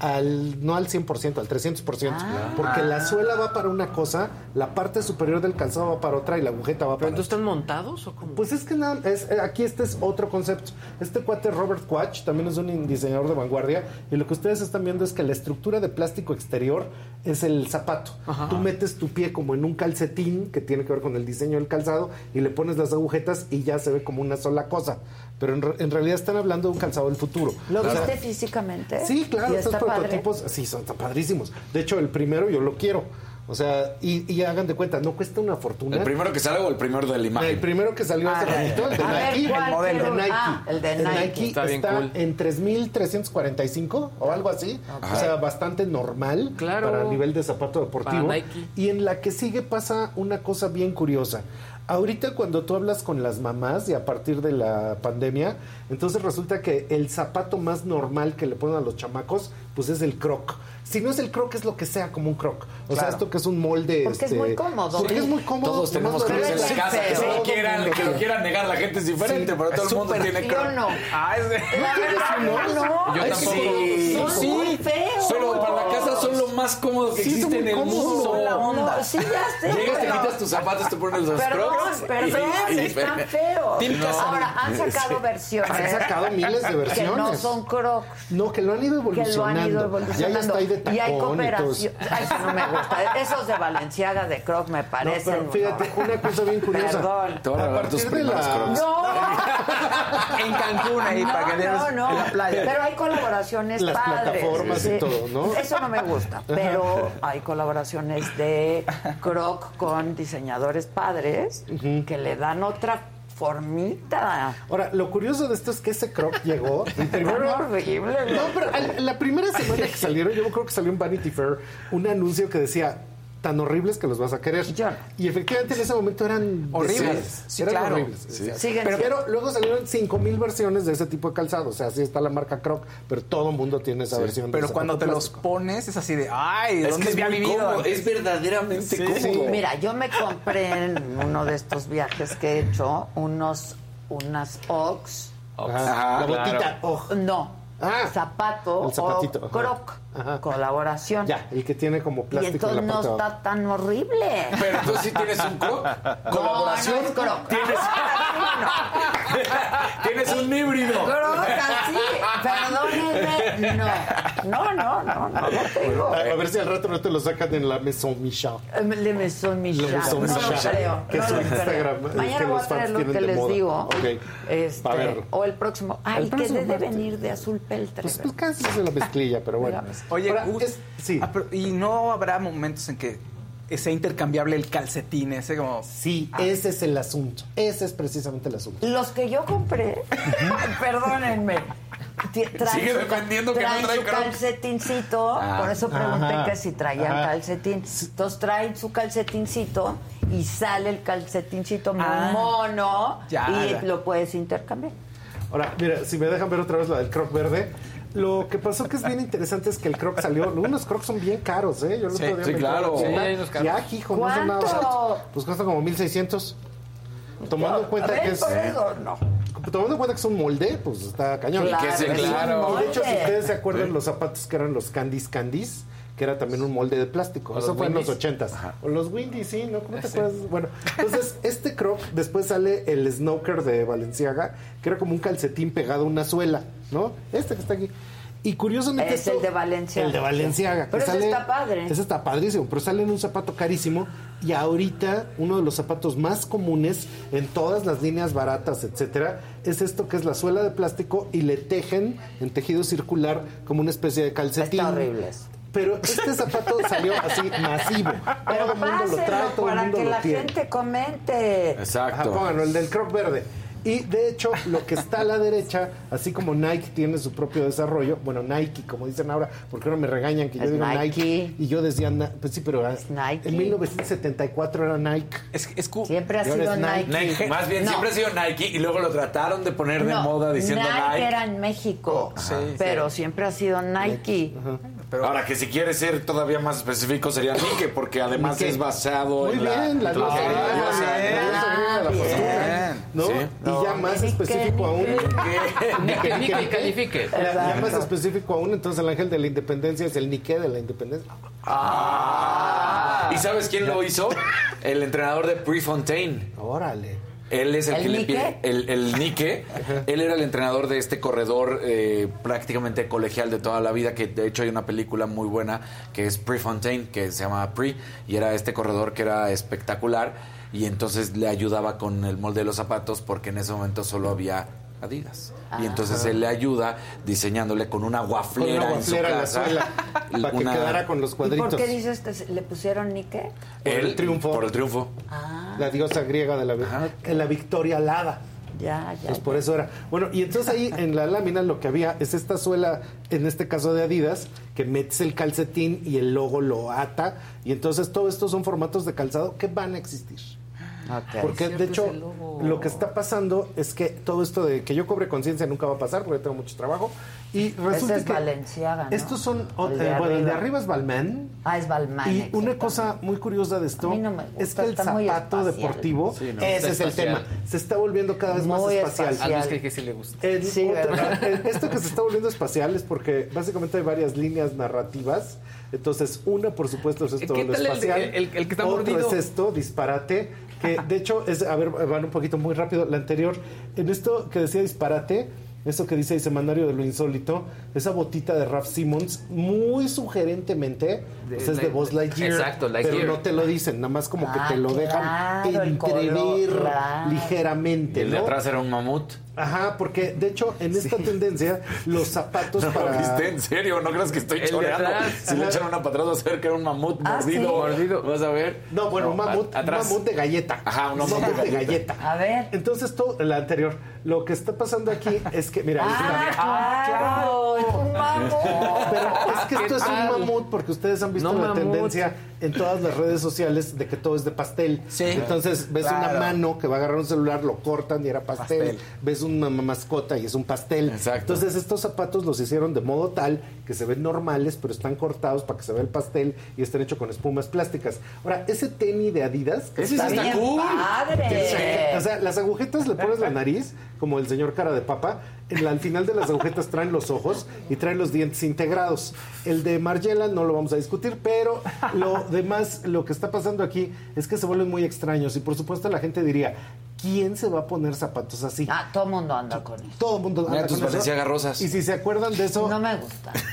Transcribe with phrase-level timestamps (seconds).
[0.00, 2.52] al no al 100%, al 300%, Ah.
[2.56, 6.38] porque la suela va para una cosa, la parte superior del calzado va para otra
[6.38, 8.34] y la agujeta va para ¿Pero entonces están montados o cómo?
[8.34, 10.72] pues es que nada, es, eh, aquí este es otro concepto.
[11.00, 14.84] Este cuate Robert Quach también es un diseñador de vanguardia y lo que ustedes están
[14.84, 16.86] viendo es que la estructura de plástico exterior
[17.24, 18.12] es el zapato.
[18.48, 21.58] Tú metes tu pie como en un calcetín que tiene que ver con el diseño
[21.58, 24.98] del calzado y le pones las agujetas y ya se ve como una sola cosa.
[25.40, 27.52] Pero en, en realidad están hablando de un calzado del futuro.
[27.70, 29.04] ¿Lo O sea, viste físicamente?
[29.06, 30.02] Sí, claro, ¿Y estos está padre?
[30.02, 31.50] prototipos sí son tan padrísimos.
[31.72, 33.04] De hecho, el primero yo lo quiero.
[33.48, 35.96] O sea, y, y hagan de cuenta, no cuesta una fortuna.
[35.96, 37.50] ¿El primero que sale o el primero de la imagen?
[37.50, 40.30] El primero que salió hace ratito, el de a Nike, ¿cuál el modelo de Nike.
[40.32, 41.46] Ah, el de Nike.
[41.48, 42.10] Está, Está bien cool.
[42.14, 44.78] en 3.345 o algo así.
[45.02, 45.14] Ajá.
[45.14, 46.90] O sea, bastante normal Claro.
[46.90, 48.26] para el nivel de zapato deportivo.
[48.28, 48.66] Para Nike.
[48.76, 51.42] Y en la que sigue pasa una cosa bien curiosa.
[51.90, 55.56] Ahorita cuando tú hablas con las mamás y a partir de la pandemia,
[55.88, 60.00] entonces resulta que el zapato más normal que le ponen a los chamacos, pues es
[60.00, 60.54] el croc.
[60.90, 62.66] Si no es el croc, es lo que sea como un croc.
[62.88, 64.00] O sea, esto que es un molde...
[64.02, 64.98] Porque es este, muy cómodo.
[64.98, 65.20] Porque Sí.
[65.20, 65.72] es muy cómodo.
[65.72, 67.00] Todos tenemos crocs en la casa.
[67.00, 70.14] Que, lo quieran, que lo quieran negar, la gente es diferente, pero todo el mundo
[70.14, 70.74] tiene Yo crocs.
[70.74, 70.88] no.
[71.12, 71.58] Ah, es de...
[71.80, 72.38] La verdad,
[72.74, 73.14] no.
[73.14, 73.52] Yo tampoco.
[73.52, 74.14] sí.
[74.18, 74.46] Son Sí.
[74.48, 75.28] muy feos.
[75.28, 78.22] Solo para la casa son lo más cómodo que existe en el mundo.
[78.24, 78.96] Son la onda.
[78.96, 79.72] No, sí, ya sé.
[79.80, 82.00] Llegas, te quitas tus zapatos, te pones los Perdón, crocs.
[82.08, 84.16] perdón, y- están feos.
[84.20, 85.70] Ahora, han sacado versiones.
[85.70, 87.38] Han sacado miles de Que no versiones.
[87.40, 88.06] son crocs.
[88.30, 89.60] No, que lo han ido Que lo evolucionando.
[89.60, 90.34] han ido Ya, evolucionando.
[90.34, 91.94] ya está ahí de tacón y hay cooperación.
[92.00, 92.08] eso.
[92.10, 93.14] Ay, eso no me gusta.
[93.20, 95.34] Esos de Valenciaga de Croc me No, parecen.
[95.40, 96.98] pero fíjate, una cosa bien curiosa.
[96.98, 97.40] Perdón.
[97.42, 98.80] Te van a tus primeros la- crocs.
[98.80, 99.04] No,
[100.44, 102.10] En Cancún ahí, para que veas no, no.
[102.10, 102.62] en la playa.
[102.66, 104.22] Pero hay colaboraciones Las padres.
[104.42, 105.54] plataformas y todo, ¿no?
[105.54, 106.42] Eso no me gusta.
[106.46, 108.84] Pero hay colaboraciones de
[109.20, 111.64] Croc con diseñadores padres
[112.06, 113.02] que le dan otra
[113.40, 114.54] formita.
[114.68, 116.84] Ahora, lo curioso de esto es que ese croc llegó.
[116.98, 118.16] y horrible.
[118.34, 121.58] No, pero la primera semana que salieron, yo creo que salió en Vanity Fair
[121.90, 122.98] un anuncio que decía
[123.40, 124.66] tan horribles que los vas a querer.
[125.16, 127.44] Y efectivamente en ese momento eran Horribles.
[127.46, 127.94] Sí, eran claro.
[127.94, 128.26] horribles.
[128.28, 128.50] Sí.
[128.84, 131.70] Pero, luego salieron 5000 versiones de ese tipo de calzado.
[131.70, 134.46] O sea, así está la marca Croc, pero todo el mundo tiene esa versión.
[134.46, 137.28] de Pero cuando te los pones es así de, ay, Es ¿dónde que es había
[137.28, 137.58] vivido?
[137.64, 139.04] cómodo, es verdaderamente Sí.
[139.32, 139.50] cómodo.
[139.50, 143.76] Mira, yo me compré en uno de estos viajes que he hecho unos
[144.10, 145.30] unas Ox.
[145.56, 146.78] Ajá, la botita.
[146.82, 147.06] oh.
[147.16, 147.52] No.
[147.80, 149.58] Ah, zapato el zapatito, o ajá.
[149.58, 149.92] croc.
[150.12, 150.40] Ajá.
[150.40, 151.26] Colaboración.
[151.26, 153.16] Ya, el que tiene como Y plástico en entonces la no abajo.
[153.16, 154.46] está tan horrible.
[154.58, 155.86] Pero tú sí tienes un croc.
[156.30, 156.96] Colaboración.
[157.00, 157.48] No, no es croc.
[157.48, 157.78] Tienes,
[160.02, 161.04] tienes un híbrido.
[161.04, 161.96] Croc así.
[162.42, 163.76] Perdónenme.
[163.76, 163.84] No.
[164.44, 166.14] No, no, no, no lo tengo.
[166.14, 168.52] A, ver si al rato no te lo sacan en la Maison Michel.
[168.74, 169.90] Eh, Le Maison Michel.
[169.90, 171.02] Le Maison No lo Michel, creo.
[171.10, 171.30] que no es.
[171.30, 173.52] Instagram, eh, Mañana que voy a traer lo que les moda.
[173.52, 173.78] digo.
[173.82, 173.94] Ok,
[174.48, 176.00] Este, a o el próximo.
[176.04, 176.90] Ay, El que próximo debe martes.
[176.90, 178.02] venir de azul peltre.
[178.02, 179.82] Pues, pues casi es la mezclilla, pero bueno.
[180.08, 181.20] Oye, Ahora, Gus, es- sí.
[181.22, 183.18] ah, y no habrá momentos en que
[183.76, 185.82] sea intercambiable el calcetín, ese como...
[185.84, 187.44] Sí, ese es el asunto.
[187.54, 188.84] Ese es precisamente el asunto.
[188.86, 190.02] Los que yo compré,
[190.80, 191.54] perdónenme.
[192.32, 194.20] traen Sigue su- defendiendo que no trae su Crocs.
[194.24, 195.58] calcetincito, Ah.
[195.60, 196.44] por eso pregunté Ajá.
[196.50, 197.26] que si traían Ajá.
[197.28, 197.84] calcetín.
[198.02, 199.98] Entonces traen su calcetincito
[200.32, 202.30] y sale el calcetincito muy Ah.
[202.32, 203.82] mono Ya, y ya.
[203.82, 204.92] lo puedes intercambiar.
[205.52, 207.72] Ahora, mira, si me dejan ver otra vez la del croc verde.
[208.14, 210.52] Lo que pasó que es bien interesante es que el croc salió.
[210.52, 211.98] Unos crocs son bien caros, ¿eh?
[212.00, 212.96] Yo el Sí, otro día sí, me claro.
[212.98, 213.64] Sí, unos caros.
[213.64, 215.24] Ya, hijo, no son nada.
[215.32, 216.56] Pues cuesta como 1600.
[217.48, 218.42] Tomando en cuenta que es.
[218.42, 219.16] Eso, no.
[219.70, 221.66] Tomando en cuenta que es un molde, pues está cañón.
[221.66, 222.76] Claro, que claro.
[222.76, 225.84] De hecho, si ustedes se acuerdan, los zapatos que eran los Candies Candies,
[226.20, 227.58] que era también un molde de plástico.
[227.58, 228.16] Eso fue en los Windies.
[228.18, 228.52] ochentas.
[228.82, 229.78] O los Windy, sí, ¿no?
[229.80, 230.32] ¿Cómo te acuerdas?
[230.50, 230.68] Bueno,
[230.98, 236.02] entonces, este croc, después sale el Snoker de Valenciaga, que era como un calcetín pegado
[236.02, 237.12] a una suela, ¿no?
[237.32, 237.88] Este que está aquí.
[238.42, 240.06] Y curiosamente Es esto- el de Valenciaga.
[240.08, 240.88] El de Valenciaga.
[240.90, 241.86] Pero ese sale- está padre.
[241.86, 244.06] Ese está padrísimo, pero sale en un zapato carísimo.
[244.42, 249.80] Y ahorita, uno de los zapatos más comunes en todas las líneas baratas, etcétera, es
[249.80, 253.90] esto que es la suela de plástico y le tejen en tejido circular como una
[253.90, 254.80] especie de calcetín.
[254.80, 255.30] Está horrible.
[255.72, 258.10] Pero este zapato salió así masivo.
[258.46, 260.38] Pero todo el mundo lo trae, todo el para mundo que lo la tiene.
[260.38, 261.70] gente comente.
[261.72, 262.32] Ajá, Exacto.
[262.32, 263.44] pónganlo, el del croc verde.
[263.82, 267.64] Y de hecho, lo que está a la derecha, así como Nike tiene su propio
[267.64, 271.00] desarrollo, bueno, Nike, como dicen ahora, porque ahora me regañan que yo Es digo Nike.
[271.22, 271.54] Nike.
[271.58, 273.48] y yo decía, pues sí, pero ah, Nike.
[273.48, 275.34] en 1974 era Nike.
[275.54, 277.06] Es, es cu- Siempre ha sido es Nike.
[277.08, 277.26] Nike.
[277.30, 277.90] Nike, más bien, No.
[277.92, 281.26] siempre ha sido Nike y luego lo trataron de poner de No, moda diciendo Nike.
[281.26, 284.52] era en México, Sí, pero siempre ha sido Nike.
[285.12, 288.70] Ahora que si quieres ser todavía más específico sería Nike, porque además Nike.
[288.70, 289.80] es basado Muy en la...
[289.80, 293.26] bien, la Ah, la la ¿no?
[293.26, 293.32] Sí.
[293.32, 295.06] Y ya más específico aún.
[296.04, 297.28] Nike, Nike, califique.
[297.32, 300.78] Ya, más específico aún, entonces el ángel de la independencia es el Nike de la
[300.78, 301.30] independencia.
[303.32, 304.28] ¿Y sabes quién lo hizo?
[304.82, 306.52] El entrenador de Prefontaine.
[306.58, 307.18] Órale.
[307.50, 308.32] Él es el, ¿El que le Nike?
[308.32, 308.58] pide.
[308.62, 309.64] El, el Nike.
[310.06, 314.14] Él era el entrenador de este corredor eh, prácticamente colegial de toda la vida.
[314.14, 315.80] Que de hecho hay una película muy buena
[316.12, 317.96] que es Prefontaine, que se llama Pre.
[318.28, 320.34] Y era este corredor que era espectacular.
[320.72, 324.30] Y entonces le ayudaba con el molde de los zapatos porque en ese momento solo
[324.30, 324.68] había
[325.02, 325.52] Adidas.
[325.70, 325.78] Ah.
[325.80, 329.38] y entonces él le ayuda diseñándole con una guaflera, Con una en su guaflera en
[329.38, 329.88] la suela,
[330.30, 331.74] para que quedara con los ¿Y cuadritos.
[331.74, 333.50] por qué dices que le pusieron ni qué?
[333.84, 334.52] Por el triunfo.
[334.52, 335.08] Por el triunfo.
[335.78, 338.40] La diosa griega de la, en la victoria alada.
[338.78, 339.28] Ya, ya.
[339.28, 339.90] Pues por eso era.
[340.10, 343.68] Bueno, y entonces ahí en la lámina lo que había es esta suela, en este
[343.68, 347.36] caso de Adidas, que metes el calcetín y el logo lo ata.
[347.64, 350.38] Y entonces todo esto son formatos de calzado que van a existir.
[351.42, 352.12] Porque de hecho
[352.62, 355.94] lo que está pasando es que todo esto de que yo cobre conciencia nunca va
[355.94, 357.10] a pasar porque tengo mucho trabajo
[357.52, 358.24] y resulta Ese es
[359.10, 360.78] que estos son El de eh, bueno, el de arriba.
[360.78, 362.48] es Balmain Ah, es Balmain.
[362.52, 365.64] y una cosa muy curiosa de esto no gusta, es que el zapato espacial.
[365.74, 367.26] deportivo, Sí, no, ese es el espacial.
[367.44, 369.36] tema, se está volviendo cada vez más espacial.
[369.40, 370.46] A Luis cree que sí le gusta.
[370.46, 371.44] El Sí, otra- ¿verdad?
[371.44, 375.58] el- esto que se está volviendo espacial es porque básicamente hay varias líneas narrativas.
[375.92, 378.20] Entonces, una, por supuesto, es esto ¿Qué lo tal el espacial.
[378.22, 379.26] el- el que está Otro mordido?
[379.26, 380.50] es esto, disparate.
[380.80, 383.04] Que de hecho es, a ver, van un poquito muy rápido.
[383.04, 383.56] La anterior,
[383.96, 385.48] en esto que decía disparate,
[385.84, 391.22] eso que dice el semanario de lo insólito, esa botita de Ralph Simmons, muy sugerentemente,
[391.48, 392.50] pues es de Buzz Lightyear.
[392.52, 393.26] Exacto, Pero Lightyear.
[393.26, 396.70] no te lo dicen, nada más como Ah, que te lo dejan claro, el entrever
[397.30, 398.20] ligeramente.
[398.20, 399.32] Y el de atrás era un mamut.
[399.60, 403.16] Ajá, porque de hecho en esta tendencia los zapatos ¿No para...
[403.18, 403.48] viste?
[403.48, 404.00] ¿En serio?
[404.00, 405.08] ¿No crees que estoy El choreando?
[405.44, 407.60] Si le echan una para atrás, vas a ver que era un mamut Ah, mordido.
[407.62, 407.66] ¿sí?
[407.66, 408.22] Mordido.
[408.22, 408.80] Vas a ver.
[408.90, 410.06] No, bueno, un No, mamut, a- atrás.
[410.06, 410.80] un mamut de galleta.
[410.84, 412.16] Ajá, un mamut de de galleta.
[412.22, 412.68] A ver.
[412.72, 416.50] Entonces, todo, la anterior, lo que está pasando aquí es que, mira, ahí está.
[416.58, 419.10] Ah, claro, es un mamut.
[419.10, 421.82] Pero es que esto es un mamut porque ustedes han visto No la mamut.
[421.82, 425.02] tendencia en todas las redes sociales de que todo es de pastel.
[425.08, 425.24] Sí.
[425.24, 426.30] Entonces ves Claro.
[426.30, 428.78] una mano que va a agarrar un celular, lo cortan y era pastel.
[428.78, 428.98] Pastel.
[429.22, 431.08] Ves una ma- mascota y es un pastel.
[431.10, 431.54] Exacto.
[431.54, 435.62] Entonces estos zapatos los hicieron de modo tal que se ven normales, pero están cortados
[435.64, 438.18] para que se vea el pastel y estén hechos con espumas plásticas.
[438.44, 439.90] Ahora, ese tenis de Adidas...
[439.90, 440.80] que Ese Está está bien cool.
[440.80, 442.16] padre.
[442.16, 445.40] o sea, las agujetas le pones la nariz, como el señor cara de papa.
[445.70, 449.34] En la- al final de las agujetas traen los ojos y traen los dientes integrados.
[449.64, 451.82] El de Margiela no lo vamos a discutir, pero
[452.14, 455.54] lo demás, lo que está pasando aquí es que se vuelven muy extraños.
[455.56, 456.74] Y por supuesto la gente diría,
[457.20, 458.86] ¿quién se va a poner zapatos así?
[458.90, 460.10] Ah, todo el mundo anda con eso.
[460.18, 461.12] Todo el mundo Mira anda tus con eso.
[461.12, 461.80] Balenciaga rosas.
[461.80, 463.52] Y si se acuerdan de eso, No me gusta.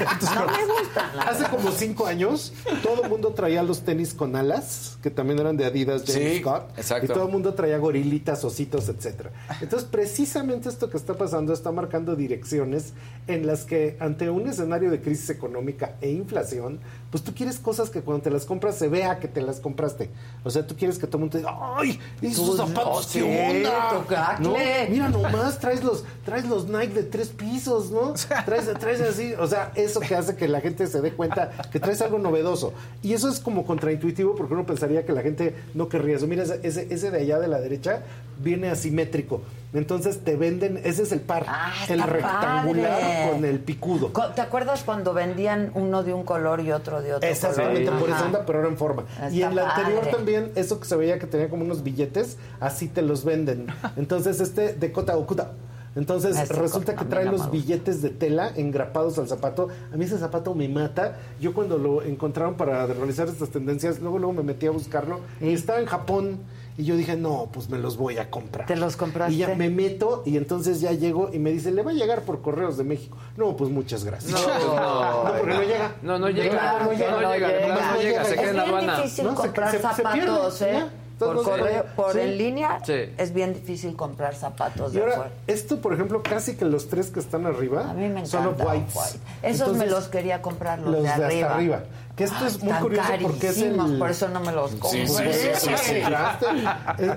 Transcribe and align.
entonces, 0.00 0.30
No 0.34 0.46
me 0.46 0.66
gustan. 0.82 1.16
la 1.16 1.22
Hace 1.24 1.42
verdad. 1.42 1.56
como 1.56 1.70
cinco 1.72 2.06
años, 2.06 2.52
todo 2.82 3.02
el 3.04 3.10
mundo 3.10 3.32
traía 3.34 3.62
los 3.62 3.80
tenis 3.82 4.14
con 4.14 4.36
alas, 4.36 4.98
que 5.02 5.10
también 5.10 5.38
eran 5.38 5.56
de 5.56 5.64
Adidas, 5.66 6.04
James 6.06 6.32
Sí, 6.34 6.38
Scott. 6.40 6.70
exacto. 6.78 7.06
Y 7.06 7.14
todo 7.14 7.26
el 7.26 7.32
mundo 7.32 7.54
traía 7.54 7.78
gorilitas, 7.78 8.44
ositos, 8.44 8.88
etcétera. 8.88 9.30
Entonces, 9.60 9.88
precisamente 9.90 10.68
esto 10.68 10.88
que 10.90 10.96
está 10.96 11.14
pasando 11.14 11.52
está 11.52 11.72
marcando 11.72 12.16
direcciones 12.16 12.92
en 13.26 13.46
las 13.46 13.64
que, 13.64 13.96
ante 14.00 14.30
un 14.30 14.46
escenario 14.48 14.90
de 14.90 15.00
crisis 15.00 15.30
económica 15.30 15.96
e 16.00 16.10
inflación, 16.10 16.80
pues 17.10 17.22
tú 17.22 17.32
quieres 17.34 17.58
cosas 17.58 17.88
que 17.90 18.00
cuando 18.02 18.22
te 18.22 18.30
las 18.30 18.44
compras 18.44 18.76
se 18.76 18.88
vea 18.88 19.18
que 19.20 19.28
te 19.28 19.40
las 19.40 19.60
compraste. 19.60 20.10
O 20.44 20.50
sea, 20.50 20.66
tú 20.66 20.76
quieres 20.76 20.98
que 20.98 21.06
todo 21.06 21.18
el 21.18 21.20
mundo 21.20 21.32
te 21.32 21.38
diga, 21.38 21.56
¡ay! 21.76 21.98
¿Esos 22.20 22.56
zapatos 22.56 23.06
qué 23.12 23.22
onda? 23.62 24.04
¿No? 24.40 24.52
Mira 24.90 25.08
nomás, 25.08 25.58
traes 25.58 25.82
los, 25.84 26.04
traes 26.24 26.44
los 26.46 26.66
Nike 26.68 26.94
de 26.94 27.02
tres 27.04 27.28
pisos, 27.28 27.90
¿no? 27.90 28.12
Traes, 28.44 28.72
traes 28.78 29.00
así, 29.00 29.32
o 29.34 29.46
sea, 29.46 29.72
eso 29.74 30.00
que 30.00 30.14
hace 30.14 30.36
que 30.36 30.48
la 30.48 30.60
gente 30.60 30.86
se 30.86 31.00
dé 31.00 31.12
cuenta 31.12 31.52
que 31.72 31.80
traes 31.80 32.00
algo 32.02 32.18
novedoso. 32.18 32.72
Y 33.02 33.12
eso 33.12 33.28
es 33.28 33.38
como 33.40 33.64
contraintuitivo 33.64 34.34
porque 34.34 34.54
uno 34.54 34.66
pensaría 34.66 35.04
que 35.06 35.12
la 35.12 35.22
gente 35.22 35.54
no 35.74 35.88
querría 35.88 36.16
eso. 36.16 36.26
Mira, 36.26 36.42
ese- 36.42 36.86
ese 36.90 37.10
de 37.10 37.20
allá 37.20 37.38
de 37.38 37.48
la 37.48 37.58
derecha 37.60 38.02
viene 38.38 38.68
asimétrico. 38.68 39.42
Entonces 39.72 40.24
te 40.24 40.36
venden, 40.36 40.80
ese 40.84 41.02
es 41.02 41.12
el 41.12 41.20
par, 41.20 41.44
Ah, 41.48 41.72
el 41.88 42.02
rectangular 42.02 43.00
padre. 43.00 43.30
con 43.32 43.44
el 43.44 43.60
picudo. 43.60 44.10
¿Te 44.34 44.40
acuerdas 44.40 44.82
cuando 44.84 45.12
vendían 45.12 45.70
uno 45.74 46.02
de 46.02 46.14
un 46.14 46.24
color 46.24 46.60
y 46.60 46.72
otro 46.72 47.02
de 47.02 47.14
otro 47.14 47.28
Exactamente 47.28 47.84
color? 47.86 48.00
por 48.00 48.10
esa 48.10 48.24
onda, 48.26 48.44
pero 48.46 48.58
ahora 48.60 48.70
en 48.70 48.76
forma. 48.78 49.04
y 49.30 49.42
en 49.42 49.54
la 49.54 49.70
anterior 49.70 50.06
también, 50.06 50.52
eso 50.54 50.80
que 50.80 50.86
se 50.86 50.96
veía 50.96 51.18
que 51.18 51.26
tenía 51.26 51.48
como 51.50 51.64
unos 51.64 51.82
billetes, 51.82 52.38
así 52.60 52.88
te 52.88 53.02
los 53.02 53.24
venden. 53.24 53.66
Entonces, 53.96 54.40
este 54.40 54.72
de 54.74 54.92
Kota 54.92 55.16
Okuta. 55.16 55.52
Entonces, 55.94 56.50
resulta 56.50 56.94
que 56.94 57.06
trae 57.06 57.24
no 57.24 57.32
los 57.32 57.50
billetes 57.50 58.02
de 58.02 58.10
tela 58.10 58.52
engrapados 58.54 59.18
al 59.18 59.28
zapato. 59.28 59.68
A 59.92 59.96
mí 59.96 60.04
ese 60.04 60.18
zapato 60.18 60.54
me 60.54 60.68
mata. 60.68 61.16
Yo 61.40 61.54
cuando 61.54 61.78
lo 61.78 62.02
encontraron 62.02 62.54
para 62.56 62.84
realizar 62.86 63.28
estas 63.28 63.48
tendencias, 63.48 63.98
luego 64.00 64.18
luego 64.18 64.34
me 64.34 64.42
metí 64.42 64.66
a 64.66 64.72
buscarlo 64.72 65.20
y 65.40 65.54
estaba 65.54 65.78
en 65.80 65.86
Japón. 65.86 66.40
Y 66.78 66.84
yo 66.84 66.94
dije, 66.96 67.16
no, 67.16 67.48
pues 67.52 67.70
me 67.70 67.78
los 67.78 67.96
voy 67.96 68.18
a 68.18 68.30
comprar. 68.30 68.66
¿Te 68.66 68.76
los 68.76 68.96
compraste? 68.96 69.32
Y 69.34 69.38
ya 69.38 69.54
me 69.54 69.70
meto 69.70 70.22
y 70.26 70.36
entonces 70.36 70.80
ya 70.80 70.92
llego 70.92 71.30
y 71.32 71.38
me 71.38 71.50
dice, 71.50 71.70
le 71.70 71.82
va 71.82 71.90
a 71.92 71.94
llegar 71.94 72.22
por 72.22 72.42
correos 72.42 72.76
de 72.76 72.84
México. 72.84 73.16
No, 73.36 73.56
pues 73.56 73.70
muchas 73.70 74.04
gracias. 74.04 74.32
No, 74.32 74.46
no. 74.58 75.24
No, 75.26 75.32
porque 75.38 75.54
no 75.54 75.62
llega. 75.62 75.94
No, 76.02 76.18
no 76.18 76.28
llega. 76.28 76.78
No, 76.84 76.92
ya 76.92 77.10
no 77.12 77.20
no 77.22 77.32
llega. 77.32 77.48
llega. 77.48 77.96
llega. 77.98 78.24
Se 78.24 78.34
Es 78.34 78.40
queda 78.40 78.50
en 78.50 78.56
la 78.56 78.64
bien 78.64 78.74
aduana. 78.76 78.96
difícil 78.98 79.26
comprar 79.28 79.70
se- 79.70 79.76
se 79.78 79.82
zapatos, 79.82 80.62
¿eh? 80.62 80.72
ya. 80.74 80.90
Por, 81.18 81.42
correo, 81.42 81.86
por 81.96 82.12
sí. 82.12 82.18
en 82.20 82.36
línea 82.36 82.78
Sí. 82.84 82.92
es 83.16 83.32
bien 83.32 83.54
difícil 83.54 83.96
comprar 83.96 84.34
zapatos 84.34 84.92
Y 84.92 84.96
de 84.96 85.00
ahora, 85.00 85.12
afuera. 85.14 85.30
esto, 85.46 85.80
por 85.80 85.94
ejemplo, 85.94 86.22
casi 86.22 86.56
que 86.56 86.66
los 86.66 86.88
tres 86.88 87.06
que 87.10 87.20
están 87.20 87.46
arriba 87.46 87.88
A 87.88 87.94
mí 87.94 88.06
me 88.10 88.26
son 88.26 88.42
encanta 88.42 88.64
off-whites. 88.64 88.96
Off-White. 88.96 89.18
Esos 89.42 89.74
me 89.78 89.86
los 89.86 90.08
quería 90.08 90.42
comprar 90.42 90.78
los, 90.78 90.92
los 90.92 91.02
de 91.04 91.08
de 91.08 91.42
hasta 91.42 91.54
arriba. 91.54 91.84
Que 92.16 92.24
esto 92.24 92.36
Ay, 92.40 92.46
es 92.46 92.62
muy 92.62 92.72
curioso 92.72 93.08
porque 93.20 93.48
es 93.48 93.58
el... 93.58 93.98
por 93.98 94.10
eso 94.10 94.28
no 94.28 94.40
me 94.40 94.50
los 94.50 94.70
compro. 94.70 94.88
Sí, 94.90 95.06
sí, 95.06 95.22
sí, 95.32 95.48
eso 95.48 95.60
sí, 95.60 95.70
me 95.70 95.78
sí. 95.78 96.00
compraste. 96.00 96.46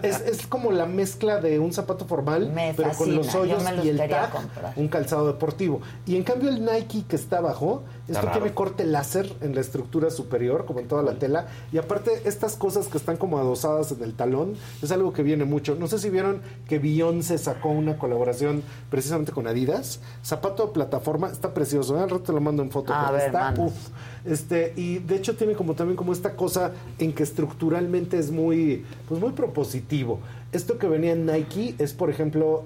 Es, 0.09 0.19
es 0.19 0.45
como 0.47 0.73
la 0.73 0.85
mezcla 0.85 1.39
de 1.39 1.57
un 1.57 1.71
zapato 1.71 2.05
formal, 2.05 2.51
Me 2.51 2.73
pero 2.75 2.91
con 2.91 3.15
los 3.15 3.31
yo 3.31 3.41
hoyos 3.41 3.63
los 3.63 3.85
y 3.85 3.89
el 3.89 3.97
tag, 3.97 4.29
comprar. 4.29 4.73
un 4.75 4.87
calzado 4.89 5.27
deportivo. 5.27 5.79
Y 6.05 6.17
en 6.17 6.23
cambio 6.23 6.49
el 6.49 6.65
Nike 6.65 7.05
que 7.07 7.15
está 7.15 7.37
abajo, 7.37 7.83
esto 8.09 8.23
raro. 8.23 8.39
tiene 8.39 8.53
corte 8.53 8.85
láser 8.85 9.31
en 9.39 9.55
la 9.55 9.61
estructura 9.61 10.09
superior, 10.09 10.65
como 10.65 10.81
en 10.81 10.89
toda 10.89 11.01
la 11.01 11.13
tela. 11.13 11.47
Y 11.71 11.77
aparte, 11.77 12.21
estas 12.25 12.55
cosas 12.57 12.87
que 12.87 12.97
están 12.97 13.15
como 13.15 13.37
adosadas 13.39 13.93
en 13.93 14.03
el 14.03 14.15
talón, 14.15 14.55
es 14.81 14.91
algo 14.91 15.13
que 15.13 15.23
viene 15.23 15.45
mucho. 15.45 15.75
No 15.75 15.87
sé 15.87 15.99
si 15.99 16.09
vieron 16.09 16.41
que 16.67 16.77
Beyoncé 16.77 17.37
sacó 17.37 17.69
una 17.69 17.97
colaboración 17.97 18.63
precisamente 18.89 19.31
con 19.31 19.47
Adidas. 19.47 20.01
Zapato 20.25 20.67
de 20.67 20.73
plataforma, 20.73 21.29
está 21.29 21.53
precioso. 21.53 21.97
¿eh? 21.97 22.01
Al 22.03 22.09
rato 22.09 22.23
te 22.23 22.33
lo 22.33 22.41
mando 22.41 22.63
en 22.63 22.71
foto. 22.71 22.93
A 22.93 23.11
ver, 23.11 23.27
está, 23.27 23.51
manda. 23.51 23.71
Este, 24.25 24.73
y 24.75 24.99
de 24.99 25.15
hecho 25.15 25.35
tiene 25.35 25.53
como 25.53 25.73
también 25.73 25.95
como 25.95 26.11
esta 26.11 26.35
cosa 26.35 26.73
en 26.97 27.13
que 27.13 27.23
estructuralmente 27.23 28.17
es 28.17 28.31
muy, 28.31 28.83
pues 29.07 29.19
muy 29.19 29.31
propositivo. 29.31 30.19
Esto 30.51 30.77
que 30.77 30.87
venía 30.87 31.13
en 31.13 31.25
Nike 31.25 31.75
es, 31.77 31.93
por 31.93 32.09
ejemplo, 32.09 32.63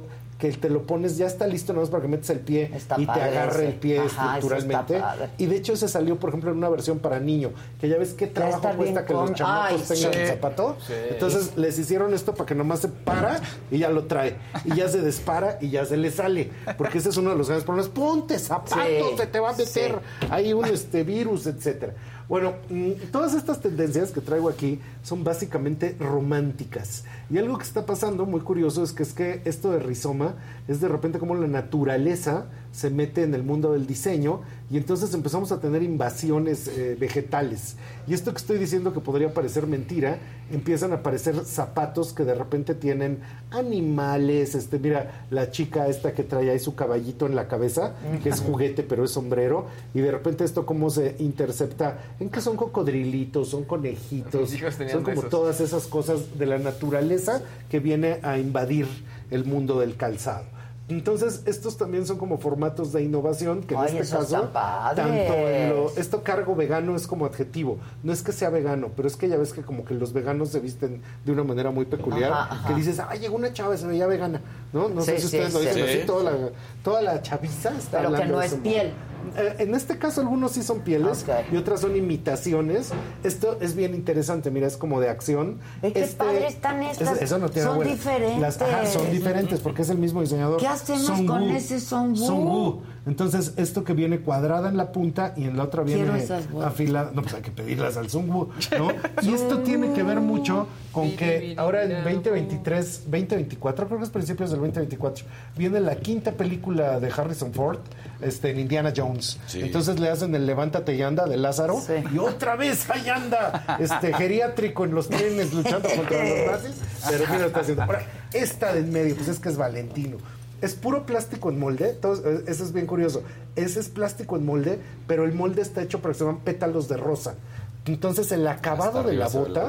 que 0.51 0.57
te 0.57 0.69
lo 0.69 0.81
pones, 0.85 1.15
ya 1.15 1.25
está 1.27 1.47
listo 1.47 1.71
nada 1.71 1.83
más 1.83 1.89
para 1.89 2.01
que 2.03 2.09
metes 2.09 2.29
el 2.29 2.39
pie 2.41 2.69
Está 2.75 2.99
y 2.99 3.05
te 3.05 3.11
agarre 3.13 3.63
ese. 3.63 3.67
el 3.69 3.75
pie 3.75 3.99
Ajá, 3.99 4.37
estructuralmente. 4.39 5.01
Y 5.37 5.45
de 5.45 5.55
hecho 5.55 5.77
se 5.77 5.87
salió, 5.87 6.17
por 6.19 6.31
ejemplo, 6.31 6.51
en 6.51 6.57
una 6.57 6.67
versión 6.67 6.99
para 6.99 7.19
niño, 7.21 7.51
que 7.79 7.87
ya 7.87 7.97
ves 7.97 8.13
qué 8.13 8.27
trabajo 8.27 8.67
cuesta 8.75 9.05
que 9.05 9.13
los 9.13 9.33
chamacos 9.33 9.89
Ay, 9.89 9.95
tengan 9.95 10.13
sí. 10.13 10.19
el 10.19 10.27
zapato. 10.27 10.75
Sí. 10.85 10.93
Entonces 11.11 11.55
les 11.55 11.79
hicieron 11.79 12.13
esto 12.13 12.33
para 12.33 12.45
que 12.45 12.55
nomás 12.55 12.81
se 12.81 12.89
para 12.89 13.39
y 13.71 13.77
ya 13.77 13.89
lo 13.89 14.03
trae. 14.03 14.35
Y 14.65 14.75
ya 14.75 14.89
se 14.89 15.01
dispara 15.01 15.57
y 15.61 15.69
ya 15.69 15.85
se 15.85 15.95
le 15.95 16.11
sale. 16.11 16.51
Porque 16.77 16.97
ese 16.97 17.07
es 17.09 17.15
uno 17.17 17.29
de 17.29 17.37
los 17.37 17.47
grandes 17.47 17.63
problemas. 17.65 17.89
Ponte 17.89 18.37
zapatos, 18.37 18.77
Sí. 18.83 19.17
se 19.17 19.27
te 19.27 19.39
va 19.39 19.51
a 19.51 19.55
meter 19.55 19.99
ahí 20.29 20.51
un 20.51 20.65
este 20.65 21.03
virus, 21.05 21.47
etcétera. 21.47 21.93
Bueno, 22.29 22.53
mm, 22.69 22.91
todas 23.11 23.33
estas 23.33 23.59
tendencias 23.61 24.11
que 24.11 24.21
traigo 24.21 24.47
aquí 24.49 24.79
son 25.03 25.23
básicamente 25.23 25.95
románticas. 25.99 27.03
Y 27.29 27.37
algo 27.37 27.57
que 27.57 27.63
está 27.63 27.85
pasando 27.85 28.25
muy 28.25 28.41
curioso 28.41 28.83
es 28.83 28.91
que 28.91 29.03
es 29.03 29.13
que 29.13 29.41
esto 29.45 29.71
de 29.71 29.79
rizoma 29.79 30.35
es 30.67 30.81
de 30.81 30.87
repente 30.87 31.19
como 31.19 31.35
la 31.35 31.47
naturaleza 31.47 32.45
se 32.73 32.89
mete 32.89 33.23
en 33.23 33.33
el 33.35 33.43
mundo 33.43 33.71
del 33.71 33.85
diseño 33.85 34.41
y 34.71 34.77
entonces 34.77 35.13
empezamos 35.13 35.51
a 35.51 35.59
tener 35.59 35.83
invasiones 35.83 36.67
eh, 36.67 36.97
vegetales. 36.99 37.75
Y 38.07 38.15
esto 38.15 38.31
que 38.31 38.37
estoy 38.37 38.57
diciendo 38.57 38.91
que 38.91 38.99
podría 38.99 39.31
parecer 39.33 39.67
mentira, 39.67 40.17
empiezan 40.51 40.91
a 40.91 40.95
aparecer 40.95 41.45
zapatos 41.45 42.13
que 42.13 42.25
de 42.25 42.33
repente 42.33 42.73
tienen 42.73 43.19
animales, 43.51 44.55
este, 44.55 44.79
mira, 44.79 45.25
la 45.29 45.51
chica 45.51 45.87
esta 45.87 46.13
que 46.13 46.23
trae 46.23 46.49
ahí 46.49 46.59
su 46.59 46.73
caballito 46.73 47.27
en 47.27 47.35
la 47.35 47.47
cabeza, 47.47 47.93
que 48.23 48.29
es 48.29 48.41
juguete 48.41 48.81
pero 48.81 49.03
es 49.03 49.11
sombrero, 49.11 49.67
y 49.93 49.99
de 49.99 50.11
repente 50.11 50.43
esto 50.43 50.65
cómo 50.65 50.89
se 50.89 51.15
intercepta 51.19 51.99
en 52.19 52.29
que 52.29 52.41
son 52.41 52.57
cocodrilitos, 52.57 53.49
son 53.49 53.65
conejitos, 53.65 54.49
son 54.91 55.03
como 55.03 55.19
esos. 55.19 55.29
todas 55.29 55.61
esas 55.61 55.85
cosas 55.85 56.39
de 56.39 56.47
la 56.47 56.57
naturaleza 56.57 57.12
que 57.69 57.79
viene 57.79 58.19
a 58.23 58.37
invadir 58.37 58.87
el 59.31 59.45
mundo 59.45 59.79
del 59.79 59.95
calzado. 59.95 60.45
Entonces, 60.89 61.43
estos 61.45 61.77
también 61.77 62.05
son 62.05 62.17
como 62.17 62.37
formatos 62.37 62.91
de 62.91 63.01
innovación 63.03 63.61
que 63.63 63.73
en 63.73 63.79
Ay, 63.79 63.87
este 63.87 63.99
esos 64.01 64.29
caso, 64.29 64.49
tanto 64.95 65.33
en 65.33 65.69
lo- 65.69 65.89
esto 65.95 66.23
cargo 66.23 66.55
vegano 66.57 66.95
es 66.97 67.07
como 67.07 67.25
adjetivo. 67.25 67.77
No 68.03 68.11
es 68.11 68.21
que 68.21 68.33
sea 68.33 68.49
vegano, 68.49 68.89
pero 68.93 69.07
es 69.07 69.15
que 69.15 69.29
ya 69.29 69.37
ves 69.37 69.53
que 69.53 69.61
como 69.61 69.85
que 69.85 69.93
los 69.93 70.11
veganos 70.11 70.49
se 70.49 70.59
visten 70.59 71.01
de 71.25 71.31
una 71.31 71.45
manera 71.45 71.71
muy 71.71 71.85
peculiar, 71.85 72.33
Ajá, 72.33 72.53
ajá. 72.53 72.67
que 72.67 72.75
dices, 72.75 72.99
ay, 73.07 73.19
llegó 73.19 73.37
una 73.37 73.53
chava, 73.53 73.77
se 73.77 73.87
veía 73.87 74.07
vegana, 74.07 74.41
¿no? 74.73 74.89
No 74.89 75.01
sé 75.01 75.15
Sí, 75.15 75.21
si 75.21 75.27
sí, 75.29 75.37
ustedes 75.37 75.53
lo 75.53 75.59
sí. 75.61 75.67
dicen 75.67 75.85
Sí. 75.87 75.97
así, 75.99 76.05
toda 76.05 76.23
la, 76.31 76.37
toda 76.83 77.01
la 77.01 77.21
chaviza 77.21 77.69
está 77.77 77.99
Pero 77.99 78.13
que 78.13 78.25
no 78.25 78.39
de 78.39 78.45
es 78.45 78.53
piel. 78.55 78.87
modo. 78.87 79.12
Eh, 79.37 79.55
en 79.59 79.73
este 79.75 79.97
caso 79.97 80.21
algunos 80.21 80.51
sí 80.51 80.63
son 80.63 80.81
pieles 80.81 81.25
y 81.51 81.55
otras 81.57 81.81
son 81.81 81.95
imitaciones. 81.95 82.91
Esto 83.23 83.57
es 83.61 83.75
bien 83.75 83.93
interesante, 83.95 84.51
mira, 84.51 84.67
es 84.67 84.77
como 84.77 84.99
de 84.99 85.09
acción. 85.09 85.59
Qué 85.81 85.87
Este- 85.95 86.15
padre 86.15 86.47
están 86.47 86.81
estas. 86.83 87.17
es- 87.17 87.21
eso 87.23 87.37
no 87.39 87.49
tiene 87.49 87.67
Son 87.67 87.83
diferentes. 87.83 88.39
Las- 88.39 88.61
ajá, 88.61 88.85
son 88.85 89.11
diferentes 89.11 89.59
porque 89.59 89.81
es 89.83 89.89
el 89.89 89.97
mismo 89.97 90.21
diseñador. 90.21 90.59
¿Qué 90.59 90.67
hacemos 90.67 91.03
Song 91.05 91.25
con 91.25 91.41
Woo. 91.43 91.55
ese 91.55 91.79
Song 91.79 92.09
Woo? 92.17 92.27
Song 92.27 92.45
Woo. 92.45 92.81
Entonces, 93.05 93.53
esto 93.57 93.83
que 93.83 93.93
viene 93.93 94.19
cuadrada 94.19 94.69
en 94.69 94.77
la 94.77 94.91
punta 94.91 95.33
y 95.35 95.43
en 95.43 95.57
la 95.57 95.63
otra 95.63 95.83
viene 95.83 96.25
afilada. 96.63 97.11
No, 97.13 97.21
pues 97.21 97.33
hay 97.33 97.41
que 97.41 97.51
pedirlas 97.51 97.97
al 97.97 98.07
Woo, 98.07 98.49
¿no? 98.77 98.89
y 99.21 99.33
esto 99.33 99.59
tiene 99.59 99.91
que 99.93 100.03
ver 100.03 100.21
mucho 100.21 100.67
con 100.91 101.11
que 101.15 101.55
ahora 101.57 101.83
en 101.83 102.03
2023, 102.03 103.03
2024, 103.05 103.87
creo 103.87 103.97
que 103.97 104.05
es 104.05 104.09
principios 104.11 104.51
del 104.51 104.59
2024, 104.59 105.25
viene 105.57 105.79
la 105.79 105.95
quinta 105.95 106.31
película 106.31 106.99
de 106.99 107.11
Harrison 107.11 107.51
Ford, 107.51 107.79
este, 108.21 108.51
en 108.51 108.59
Indiana 108.59 108.93
Jones. 108.95 109.39
Sí. 109.47 109.61
Entonces 109.61 109.99
le 109.99 110.09
hacen 110.09 110.33
el 110.35 110.45
Levántate 110.45 110.95
y 110.95 111.01
anda 111.01 111.25
de 111.25 111.37
Lázaro 111.37 111.81
y 112.13 112.17
otra 112.19 112.55
vez 112.55 112.89
ahí 112.89 113.09
anda, 113.09 113.77
este, 113.79 114.13
geriátrico 114.13 114.85
en 114.85 114.93
los 114.93 115.09
trenes 115.09 115.53
luchando 115.53 115.89
contra 115.89 116.23
los 116.23 116.51
nazis. 116.51 116.81
Pero 117.09 117.25
mira, 117.31 117.45
está 117.47 117.59
haciendo. 117.59 117.83
Ahora, 117.83 118.03
esta 118.31 118.73
de 118.73 118.79
en 118.83 118.91
medio, 118.91 119.15
pues 119.15 119.27
es 119.27 119.39
que 119.39 119.49
es 119.49 119.57
Valentino. 119.57 120.17
Es 120.63 120.73
puro 120.75 121.05
plástico 121.05 121.49
en 121.49 121.59
molde, 121.59 121.93
todo- 121.93 122.15
eh, 122.27 122.45
eso 122.47 122.63
es 122.63 122.71
bien 122.73 122.87
curioso. 122.87 123.21
Ese 123.55 123.79
es 123.81 123.89
plástico 123.89 124.37
en 124.37 124.45
molde, 124.45 124.79
pero 125.07 125.25
el 125.25 125.33
molde 125.33 125.61
está 125.61 125.81
hecho 125.83 125.99
para 126.01 126.13
que 126.13 126.19
se 126.19 126.25
llaman 126.25 126.41
pétalos 126.41 126.87
de 126.87 126.97
rosa. 126.97 127.35
Entonces 127.85 128.31
el 128.31 128.47
acabado 128.47 129.03
de 129.03 129.13
la 129.13 129.25
bota. 129.27 129.61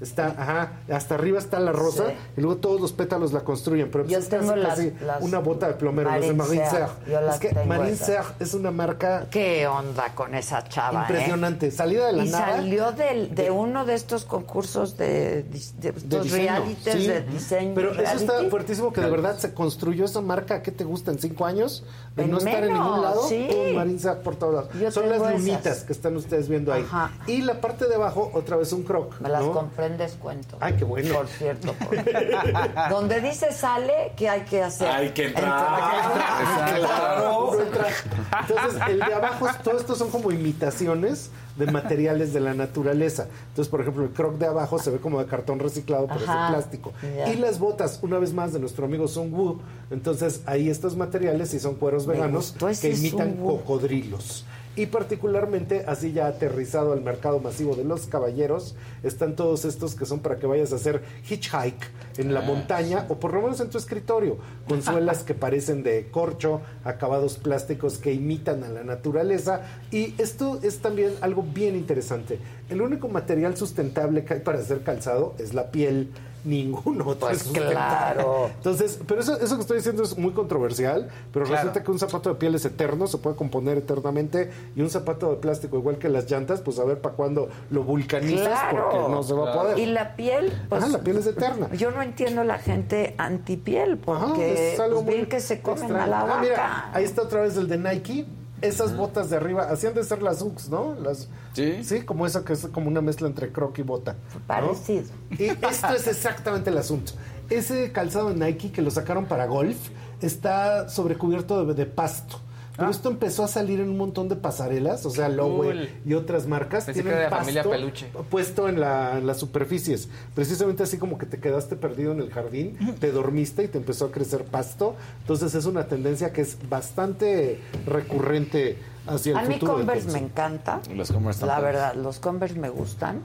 Está, 0.00 0.26
ajá, 0.36 0.72
hasta 0.90 1.14
arriba 1.14 1.38
está 1.38 1.58
la 1.60 1.72
rosa 1.72 2.06
Sí. 2.08 2.14
y 2.36 2.40
luego 2.40 2.56
todos 2.58 2.80
los 2.80 2.92
pétalos 2.92 3.32
la 3.32 3.40
construyen. 3.40 3.90
Pero 3.90 4.06
Yo 4.06 4.18
es 4.18 4.28
tengo 4.28 4.48
casi, 4.48 4.60
las- 4.60 4.68
casi 4.76 4.92
las 5.04 5.22
una 5.22 5.38
bota 5.40 5.68
de 5.68 5.74
plomero, 5.74 6.10
las 6.10 6.20
de 6.20 6.32
Marine 6.32 6.60
Marine 6.60 6.70
Serre. 6.70 6.86
Serre. 6.86 7.10
Yo 7.12 7.20
las 7.20 7.34
Es 7.34 7.40
que 7.40 7.48
tengo 7.48 7.64
Marine 7.66 7.90
esas. 7.90 8.06
Serre 8.06 8.34
es 8.40 8.54
una 8.54 8.70
marca 8.70 9.26
¿Qué 9.30 9.66
onda 9.66 10.14
con 10.14 10.34
esa 10.34 10.64
chava? 10.68 11.00
eh? 11.00 11.04
impresionante, 11.08 11.70
salida 11.70 12.06
de 12.06 12.12
la 12.14 12.24
y 12.24 12.30
nada. 12.30 12.46
salió 12.56 12.92
del- 12.92 13.34
de, 13.34 13.50
uno 13.50 13.84
de 13.84 13.94
estos 13.94 14.24
concursos 14.24 14.96
de, 14.96 15.42
de 15.42 15.60
de 15.80 15.88
estos 15.90 16.30
realities 16.30 16.94
sí. 16.94 17.06
de 17.06 17.20
diseño. 17.22 17.72
Pero 17.74 17.92
eso 17.92 18.16
está 18.16 18.48
fuertísimo 18.48 18.92
que 18.92 19.00
de 19.00 19.10
verdad 19.10 19.36
se 19.38 19.52
construyó 19.54 20.04
esa 20.04 20.20
marca. 20.20 20.62
¿Qué 20.62 20.70
te 20.72 20.84
gusta 20.84 21.10
en 21.10 21.18
cinco 21.18 21.44
años? 21.46 21.84
De 22.16 22.24
En 22.24 22.30
no 22.30 22.38
estar 22.38 22.64
en 22.64 22.72
ningún 22.72 23.02
lado. 23.02 23.26
sí. 23.28 23.48
Marine 23.74 23.98
Serre 23.98 24.20
por 24.22 24.36
todos 24.36 24.54
lados. 24.54 24.70
Yo 24.80 24.90
Son 24.90 25.08
las 25.08 25.18
esas. 25.20 25.32
lunitas 25.34 25.84
que 25.84 25.92
están 25.92 26.16
ustedes 26.16 26.48
viendo 26.48 26.72
ahí. 26.72 26.82
Ajá. 26.82 27.10
Y 27.26 27.42
la 27.42 27.60
parte 27.60 27.86
de 27.86 27.94
abajo, 27.96 28.30
otra 28.34 28.56
vez 28.56 28.72
un 28.72 28.82
croc. 28.82 29.20
Me 29.20 29.28
las 29.28 29.42
¿no? 29.44 29.52
compré 29.52 29.89
en 29.90 29.98
descuento. 29.98 30.56
Ay, 30.60 30.74
qué 30.74 30.84
bueno. 30.84 31.14
Por 31.14 31.28
cierto. 31.28 31.72
por- 31.74 31.96
Donde 32.90 33.20
dice 33.20 33.52
sale, 33.52 34.12
¿qué 34.16 34.28
hay 34.28 34.42
que 34.42 34.62
hacer? 34.62 34.88
Hay 34.88 35.10
que 35.10 35.26
entrar. 35.26 36.76
Claro. 36.76 37.52
Entonces, 37.60 38.80
el 38.88 38.98
de 38.98 39.14
abajo, 39.14 39.46
todo 39.62 39.78
esto 39.78 39.94
son 39.94 40.10
como 40.10 40.30
imitaciones 40.30 41.30
de 41.56 41.66
materiales 41.66 42.32
de 42.32 42.40
la 42.40 42.54
naturaleza. 42.54 43.26
Entonces, 43.48 43.68
por 43.70 43.80
ejemplo, 43.80 44.04
el 44.04 44.10
croc 44.10 44.34
de 44.38 44.46
abajo 44.46 44.78
se 44.78 44.90
ve 44.90 44.98
como 44.98 45.18
de 45.18 45.26
cartón 45.26 45.58
reciclado, 45.58 46.06
pero 46.06 46.20
Ajá. 46.20 46.32
es 46.32 46.48
de 46.48 46.54
plástico. 46.54 46.92
Y 47.32 47.36
las 47.36 47.58
botas, 47.58 47.98
una 48.02 48.18
vez 48.18 48.32
más, 48.32 48.52
de 48.52 48.60
nuestro 48.60 48.86
amigo 48.86 49.08
Sung 49.08 49.32
Woo. 49.32 49.60
Entonces, 49.90 50.42
ahí 50.46 50.70
estos 50.70 50.96
materiales 50.96 51.50
sí 51.50 51.60
son 51.60 51.74
cueros 51.74 52.06
veganos 52.06 52.54
que 52.80 52.90
imitan 52.90 53.34
cocodrilos. 53.34 54.44
Y 54.76 54.86
particularmente, 54.86 55.84
así 55.86 56.12
ya 56.12 56.26
aterrizado 56.26 56.92
al 56.92 57.00
mercado 57.00 57.40
masivo 57.40 57.74
de 57.74 57.84
los 57.84 58.06
caballeros, 58.06 58.76
están 59.02 59.34
todos 59.34 59.64
estos 59.64 59.94
que 59.94 60.06
son 60.06 60.20
para 60.20 60.38
que 60.38 60.46
vayas 60.46 60.72
a 60.72 60.76
hacer 60.76 61.02
hitchhike 61.28 61.90
en 62.18 62.32
la 62.32 62.40
Ah, 62.40 62.42
montaña 62.42 63.06
o 63.08 63.18
por 63.18 63.34
lo 63.34 63.42
menos 63.42 63.60
en 63.60 63.68
tu 63.68 63.78
escritorio, 63.78 64.38
con 64.68 64.82
suelas 64.84 65.22
que 65.24 65.34
parecen 65.34 65.82
de 65.82 66.08
corcho, 66.10 66.60
acabados 66.84 67.36
plásticos 67.36 67.98
que 67.98 68.12
imitan 68.12 68.62
a 68.64 68.68
la 68.68 68.84
naturaleza. 68.84 69.62
Y 69.90 70.14
esto 70.18 70.60
es 70.62 70.78
también 70.78 71.14
algo 71.20 71.42
bien 71.42 71.74
interesante. 71.76 72.38
El 72.68 72.80
único 72.80 73.08
material 73.08 73.56
sustentable 73.56 74.24
que 74.24 74.34
hay 74.34 74.40
para 74.40 74.60
hacer 74.60 74.82
calzado 74.82 75.34
es 75.38 75.52
la 75.52 75.70
piel. 75.70 76.10
Ningún 76.44 77.00
otro 77.02 77.28
Pues 77.28 77.42
claro. 77.44 78.50
Entonces, 78.56 78.98
pero 79.06 79.20
eso, 79.20 79.38
eso 79.40 79.56
que 79.56 79.60
estoy 79.60 79.76
diciendo 79.78 80.02
es 80.02 80.16
muy 80.16 80.32
controversial, 80.32 81.08
pero 81.32 81.44
Claro. 81.44 81.62
resulta 81.62 81.82
que 81.84 81.90
un 81.90 81.98
zapato 81.98 82.30
de 82.30 82.34
piel 82.36 82.54
es 82.54 82.64
eterno, 82.64 83.06
se 83.06 83.18
puede 83.18 83.36
componer 83.36 83.76
eternamente, 83.78 84.50
y 84.74 84.80
un 84.80 84.90
zapato 84.90 85.30
de 85.30 85.36
plástico, 85.36 85.76
igual 85.78 85.98
que 85.98 86.08
las 86.08 86.30
llantas, 86.30 86.60
pues 86.62 86.78
a 86.78 86.84
ver 86.84 87.00
para 87.00 87.14
cuándo 87.14 87.48
lo 87.70 87.82
vulcanizas, 87.84 88.46
Claro. 88.48 88.88
porque 88.90 89.08
no 89.12 89.22
se 89.22 89.34
va 89.34 89.50
a 89.50 89.54
poder. 89.54 89.78
Y 89.78 89.86
la 89.86 90.16
piel, 90.16 90.52
pues. 90.68 90.82
Ajá, 90.82 90.90
la 90.92 91.00
piel 91.00 91.18
es 91.18 91.26
eterna. 91.26 91.68
Yo 91.74 91.90
no 91.90 92.00
entiendo 92.02 92.42
la 92.44 92.58
gente 92.58 93.14
antipiel, 93.18 93.98
porque 93.98 94.72
es 94.74 94.80
algo 94.80 94.96
pues, 95.02 95.06
bien 95.06 95.18
muy 95.20 95.28
que 95.28 95.40
se 95.40 95.60
comen 95.60 95.82
extraño. 95.84 96.02
a 96.04 96.06
la 96.06 96.20
Ah, 96.20 96.24
vaca. 96.24 96.40
mira, 96.40 96.90
ahí 96.92 97.04
está 97.04 97.22
otra 97.22 97.42
vez 97.42 97.56
el 97.56 97.68
de 97.68 97.78
Nike. 97.78 98.26
Esas 98.62 98.96
botas 98.96 99.30
de 99.30 99.36
arriba, 99.36 99.68
hacían 99.70 99.94
de 99.94 100.04
ser 100.04 100.22
las 100.22 100.42
Ux, 100.42 100.68
¿no? 100.68 100.94
Las, 100.94 101.28
Sí. 101.54 101.82
Sí, 101.82 102.02
como 102.02 102.26
esa 102.26 102.44
que 102.44 102.52
es 102.52 102.66
como 102.66 102.88
una 102.88 103.00
mezcla 103.00 103.26
entre 103.26 103.50
croc 103.50 103.78
y 103.78 103.82
bota. 103.82 104.12
¿no? 104.34 104.40
Parecido. 104.46 105.04
Y 105.30 105.44
esto 105.44 105.88
es 105.94 106.06
exactamente 106.06 106.70
el 106.70 106.78
asunto. 106.78 107.12
Ese 107.48 107.90
calzado 107.90 108.32
de 108.32 108.36
Nike 108.36 108.70
que 108.70 108.82
lo 108.82 108.90
sacaron 108.90 109.26
para 109.26 109.46
golf 109.46 109.76
está 110.20 110.88
sobrecubierto 110.88 111.64
de, 111.64 111.74
de 111.74 111.86
pasto. 111.86 112.40
Pero 112.80 112.88
Ah. 112.88 112.94
esto 112.94 113.10
empezó 113.10 113.44
a 113.44 113.48
salir 113.48 113.78
en 113.78 113.90
un 113.90 113.98
montón 113.98 114.30
de 114.30 114.36
pasarelas, 114.36 115.04
o 115.04 115.10
sea, 115.10 115.28
Lowe 115.28 115.56
Cool. 115.66 115.88
y 116.06 116.14
otras 116.14 116.46
marcas. 116.46 116.86
Pensé 116.86 117.00
que 117.02 117.08
tienen 117.10 117.20
era 117.20 117.30
de 117.30 117.36
familia 117.36 117.62
pasto 117.62 117.70
Peluche. 117.76 118.06
puesto 118.30 118.68
en, 118.70 118.80
la- 118.80 119.18
en 119.18 119.26
las 119.26 119.36
superficies. 119.38 120.08
Precisamente 120.34 120.82
así 120.82 120.96
como 120.96 121.18
que 121.18 121.26
te 121.26 121.38
quedaste 121.38 121.76
perdido 121.76 122.12
en 122.12 122.20
el 122.20 122.30
jardín, 122.32 122.78
te 122.98 123.12
dormiste 123.12 123.64
y 123.64 123.68
te 123.68 123.76
empezó 123.78 124.06
a 124.06 124.10
crecer 124.10 124.44
pasto. 124.44 124.96
Entonces 125.20 125.54
es 125.54 125.66
una 125.66 125.84
tendencia 125.88 126.32
que 126.32 126.40
es 126.40 126.56
bastante 126.70 127.60
recurrente 127.86 128.78
hacia 129.06 129.32
el 129.32 129.38
A 129.38 129.42
mí 129.42 129.54
futuro. 129.54 129.76
del 129.76 129.86
Converse 129.86 130.10
me 130.12 130.18
encanta. 130.18 130.80
Los 130.94 131.12
Converse 131.12 131.44
La 131.46 131.60
verdad, 131.60 131.94
los 131.94 132.18
Converse 132.18 132.58
me 132.58 132.70
gustan, 132.70 133.20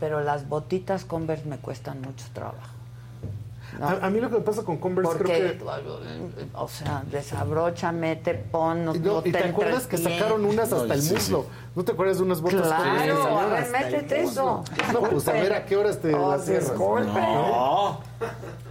pero 0.00 0.20
las 0.20 0.48
botitas 0.48 1.04
Converse 1.06 1.46
me 1.46 1.56
cuestan 1.56 2.00
mucho 2.02 2.26
trabajo. 2.34 2.76
¿No? 3.78 3.86
A, 3.86 4.06
a 4.06 4.10
mí 4.10 4.20
lo 4.20 4.28
que 4.28 4.36
me 4.36 4.40
pasa 4.42 4.62
con 4.64 4.78
Converse 4.78 5.12
Porque, 5.18 5.56
creo 5.58 5.80
que... 5.98 6.46
o 6.54 6.68
sea, 6.68 7.02
desabrocha, 7.10 7.92
mete, 7.92 8.34
pon, 8.34 8.84
no, 8.84 8.94
no 8.94 9.22
y 9.24 9.32
te 9.32 9.38
acuerdas 9.44 9.86
que 9.86 9.98
sacaron 9.98 10.44
unas 10.44 10.70
No, 10.70 10.76
hasta 10.76 10.94
el 10.94 11.02
sí, 11.02 11.08
sí. 11.08 11.14
muslo. 11.14 11.46
¿No 11.74 11.84
te 11.84 11.92
acuerdas 11.92 12.18
de 12.18 12.24
unas 12.24 12.40
botas 12.40 12.62
Claro, 12.66 13.22
que 13.22 13.28
a 13.28 13.46
ver, 13.46 13.70
métete 13.70 14.22
eso. 14.22 14.62
No, 14.92 15.00
pues 15.02 15.26
a 15.28 15.32
ver 15.32 15.52
a 15.54 15.64
qué 15.64 15.76
horas 15.76 15.98
te 16.00 16.14
Oh, 16.14 16.30
las 16.32 16.44
cierras. 16.44 16.68
disculpe. 16.70 17.20
No. 17.20 18.00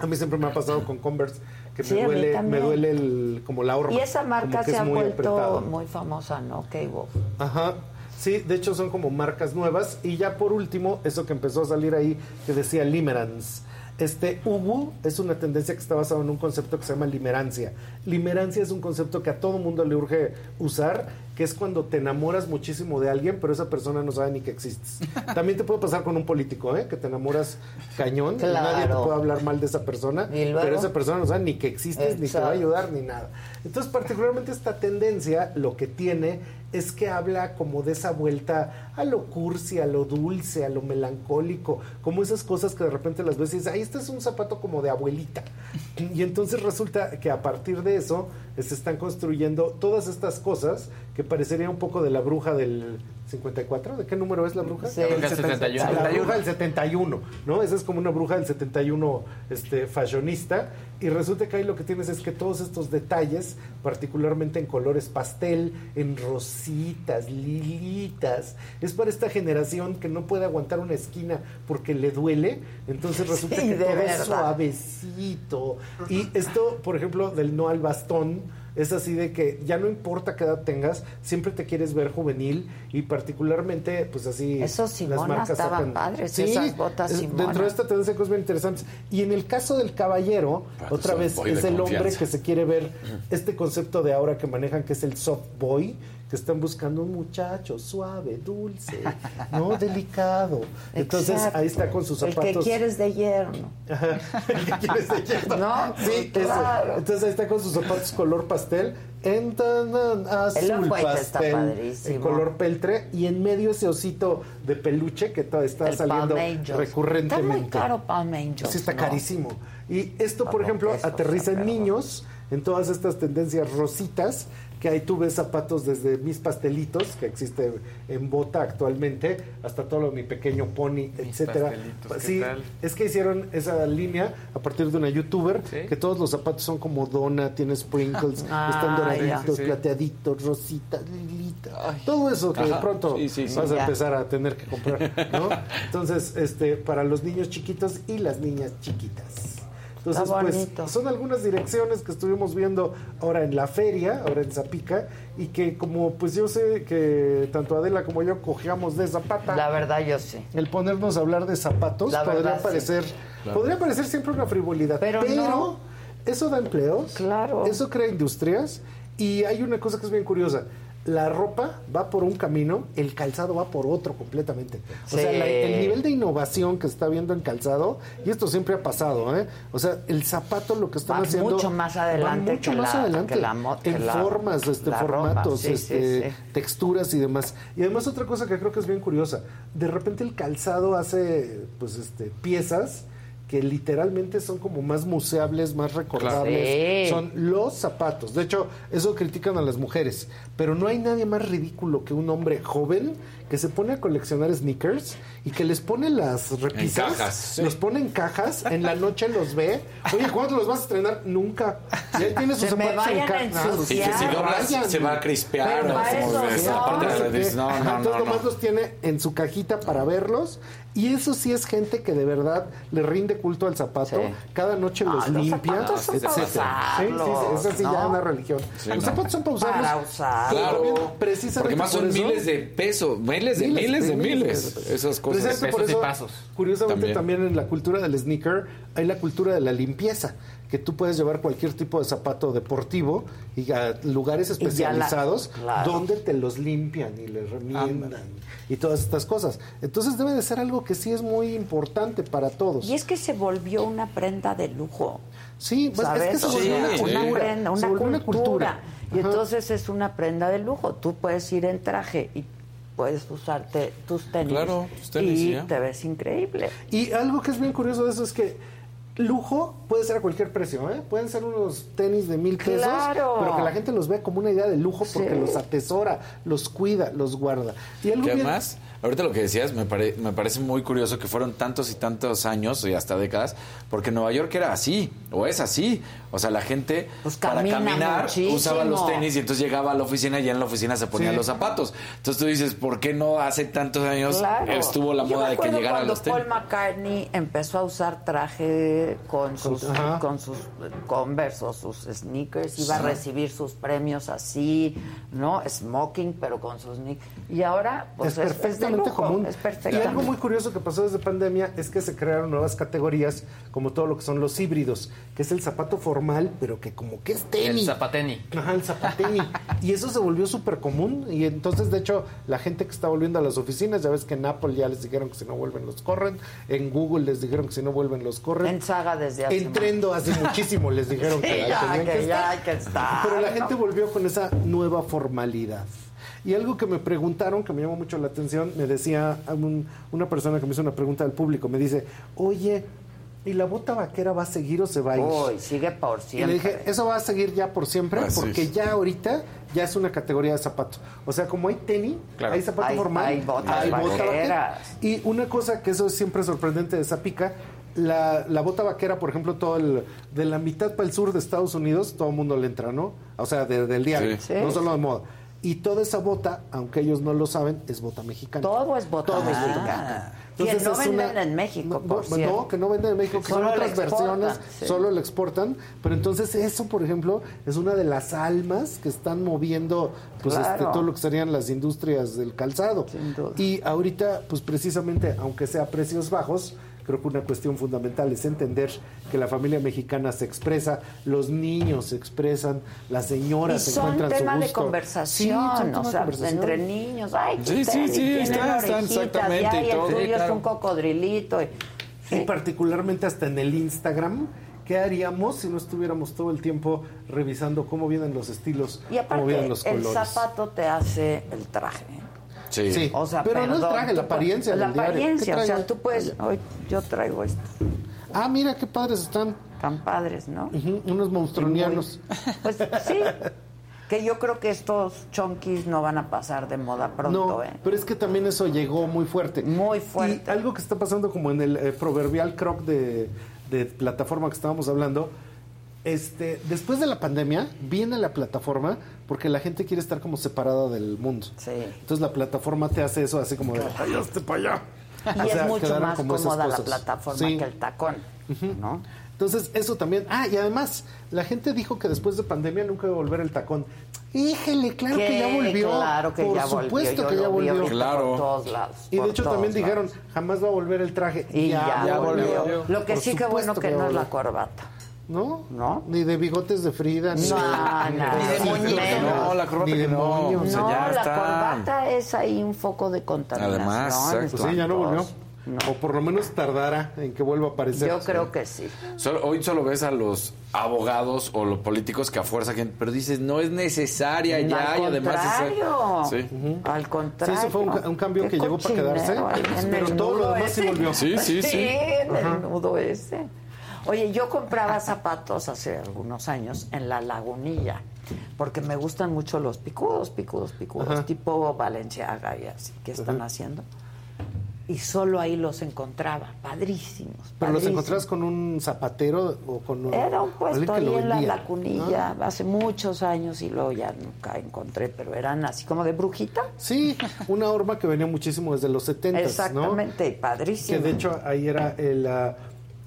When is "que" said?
1.76-1.84, 11.26-11.34, 12.46-12.54, 15.76-15.80, 16.80-16.86, 19.22-19.30, 21.36-21.44, 24.42-24.50, 26.90-26.98, 31.60-31.68, 35.78-35.86, 36.92-37.10, 42.76-42.84, 47.20-47.30, 51.16-51.24, 61.48-61.58, 61.76-61.84, 62.20-62.32, 69.96-70.10, 73.70-73.78, 79.32-79.60, 92.12-92.26, 94.38-94.48, 94.84-94.94, 96.32-96.38, 102.54-102.60, 104.66-104.72, 115.34-115.42, 124.82-124.90, 127.20-127.28, 132.96-133.06, 135.62-135.96, 142.52-142.64, 144.58-144.66, 152.02-152.12, 155.48-155.78, 156.86-157.48, 170.00-170.08, 176.78-176.86, 180.92-181.00, 182.72-182.78, 183.34-183.40, 183.82-183.90, 188.46-188.60, 188.72-188.80, 193.52-193.62, 202.06-202.14, 203.50-203.58, 205.52-205.66, 213.90-214.14, 222.04-222.12, 240.72-240.80, 250.86-250.96, 253.04-253.18, 256.32-256.38, 267.42-267.52, 268.32-268.56, 273.58-273.62, 278.26-278.34, 279.32-279.42, 281.20-281.28, 295.58-295.70, 310.72-310.80, 311.90-312.02, 314.18-314.24, 315.36-315.42, 316.80-316.94, 317.24-317.34, 322.86-322.92, 324.26-324.36, 325.30-325.36, 327.68-327.74, 331.48-331.64, 332.06-332.12, 332.12-332.28, 332.64-332.72, 336.76-336.88, 337.64-337.72, 340.60-340.66, 355.82-355.92, 371.06-371.12, 372.68-372.78, 373.42-373.48, 379.02-379.10, 381.14-381.20, 387.22-387.28, 389.32-389.38, 424.08-424.24, 424.60-424.70, 428.04-428.14, 430.74-430.82, 434.50-434.56, 447.58-447.64, 451.98-452.10, 455.16-455.28, 455.28-455.40, 456.34-456.44, 457.30-457.36, 463.06-463.14, 463.34-463.46, 463.76-463.92, 470.06-470.12, 477.36-477.44, 478.52-478.66, 482.32-482.40, 488.50-488.58, 503.04-503.12, 518.00-518.08, 520.98-521.04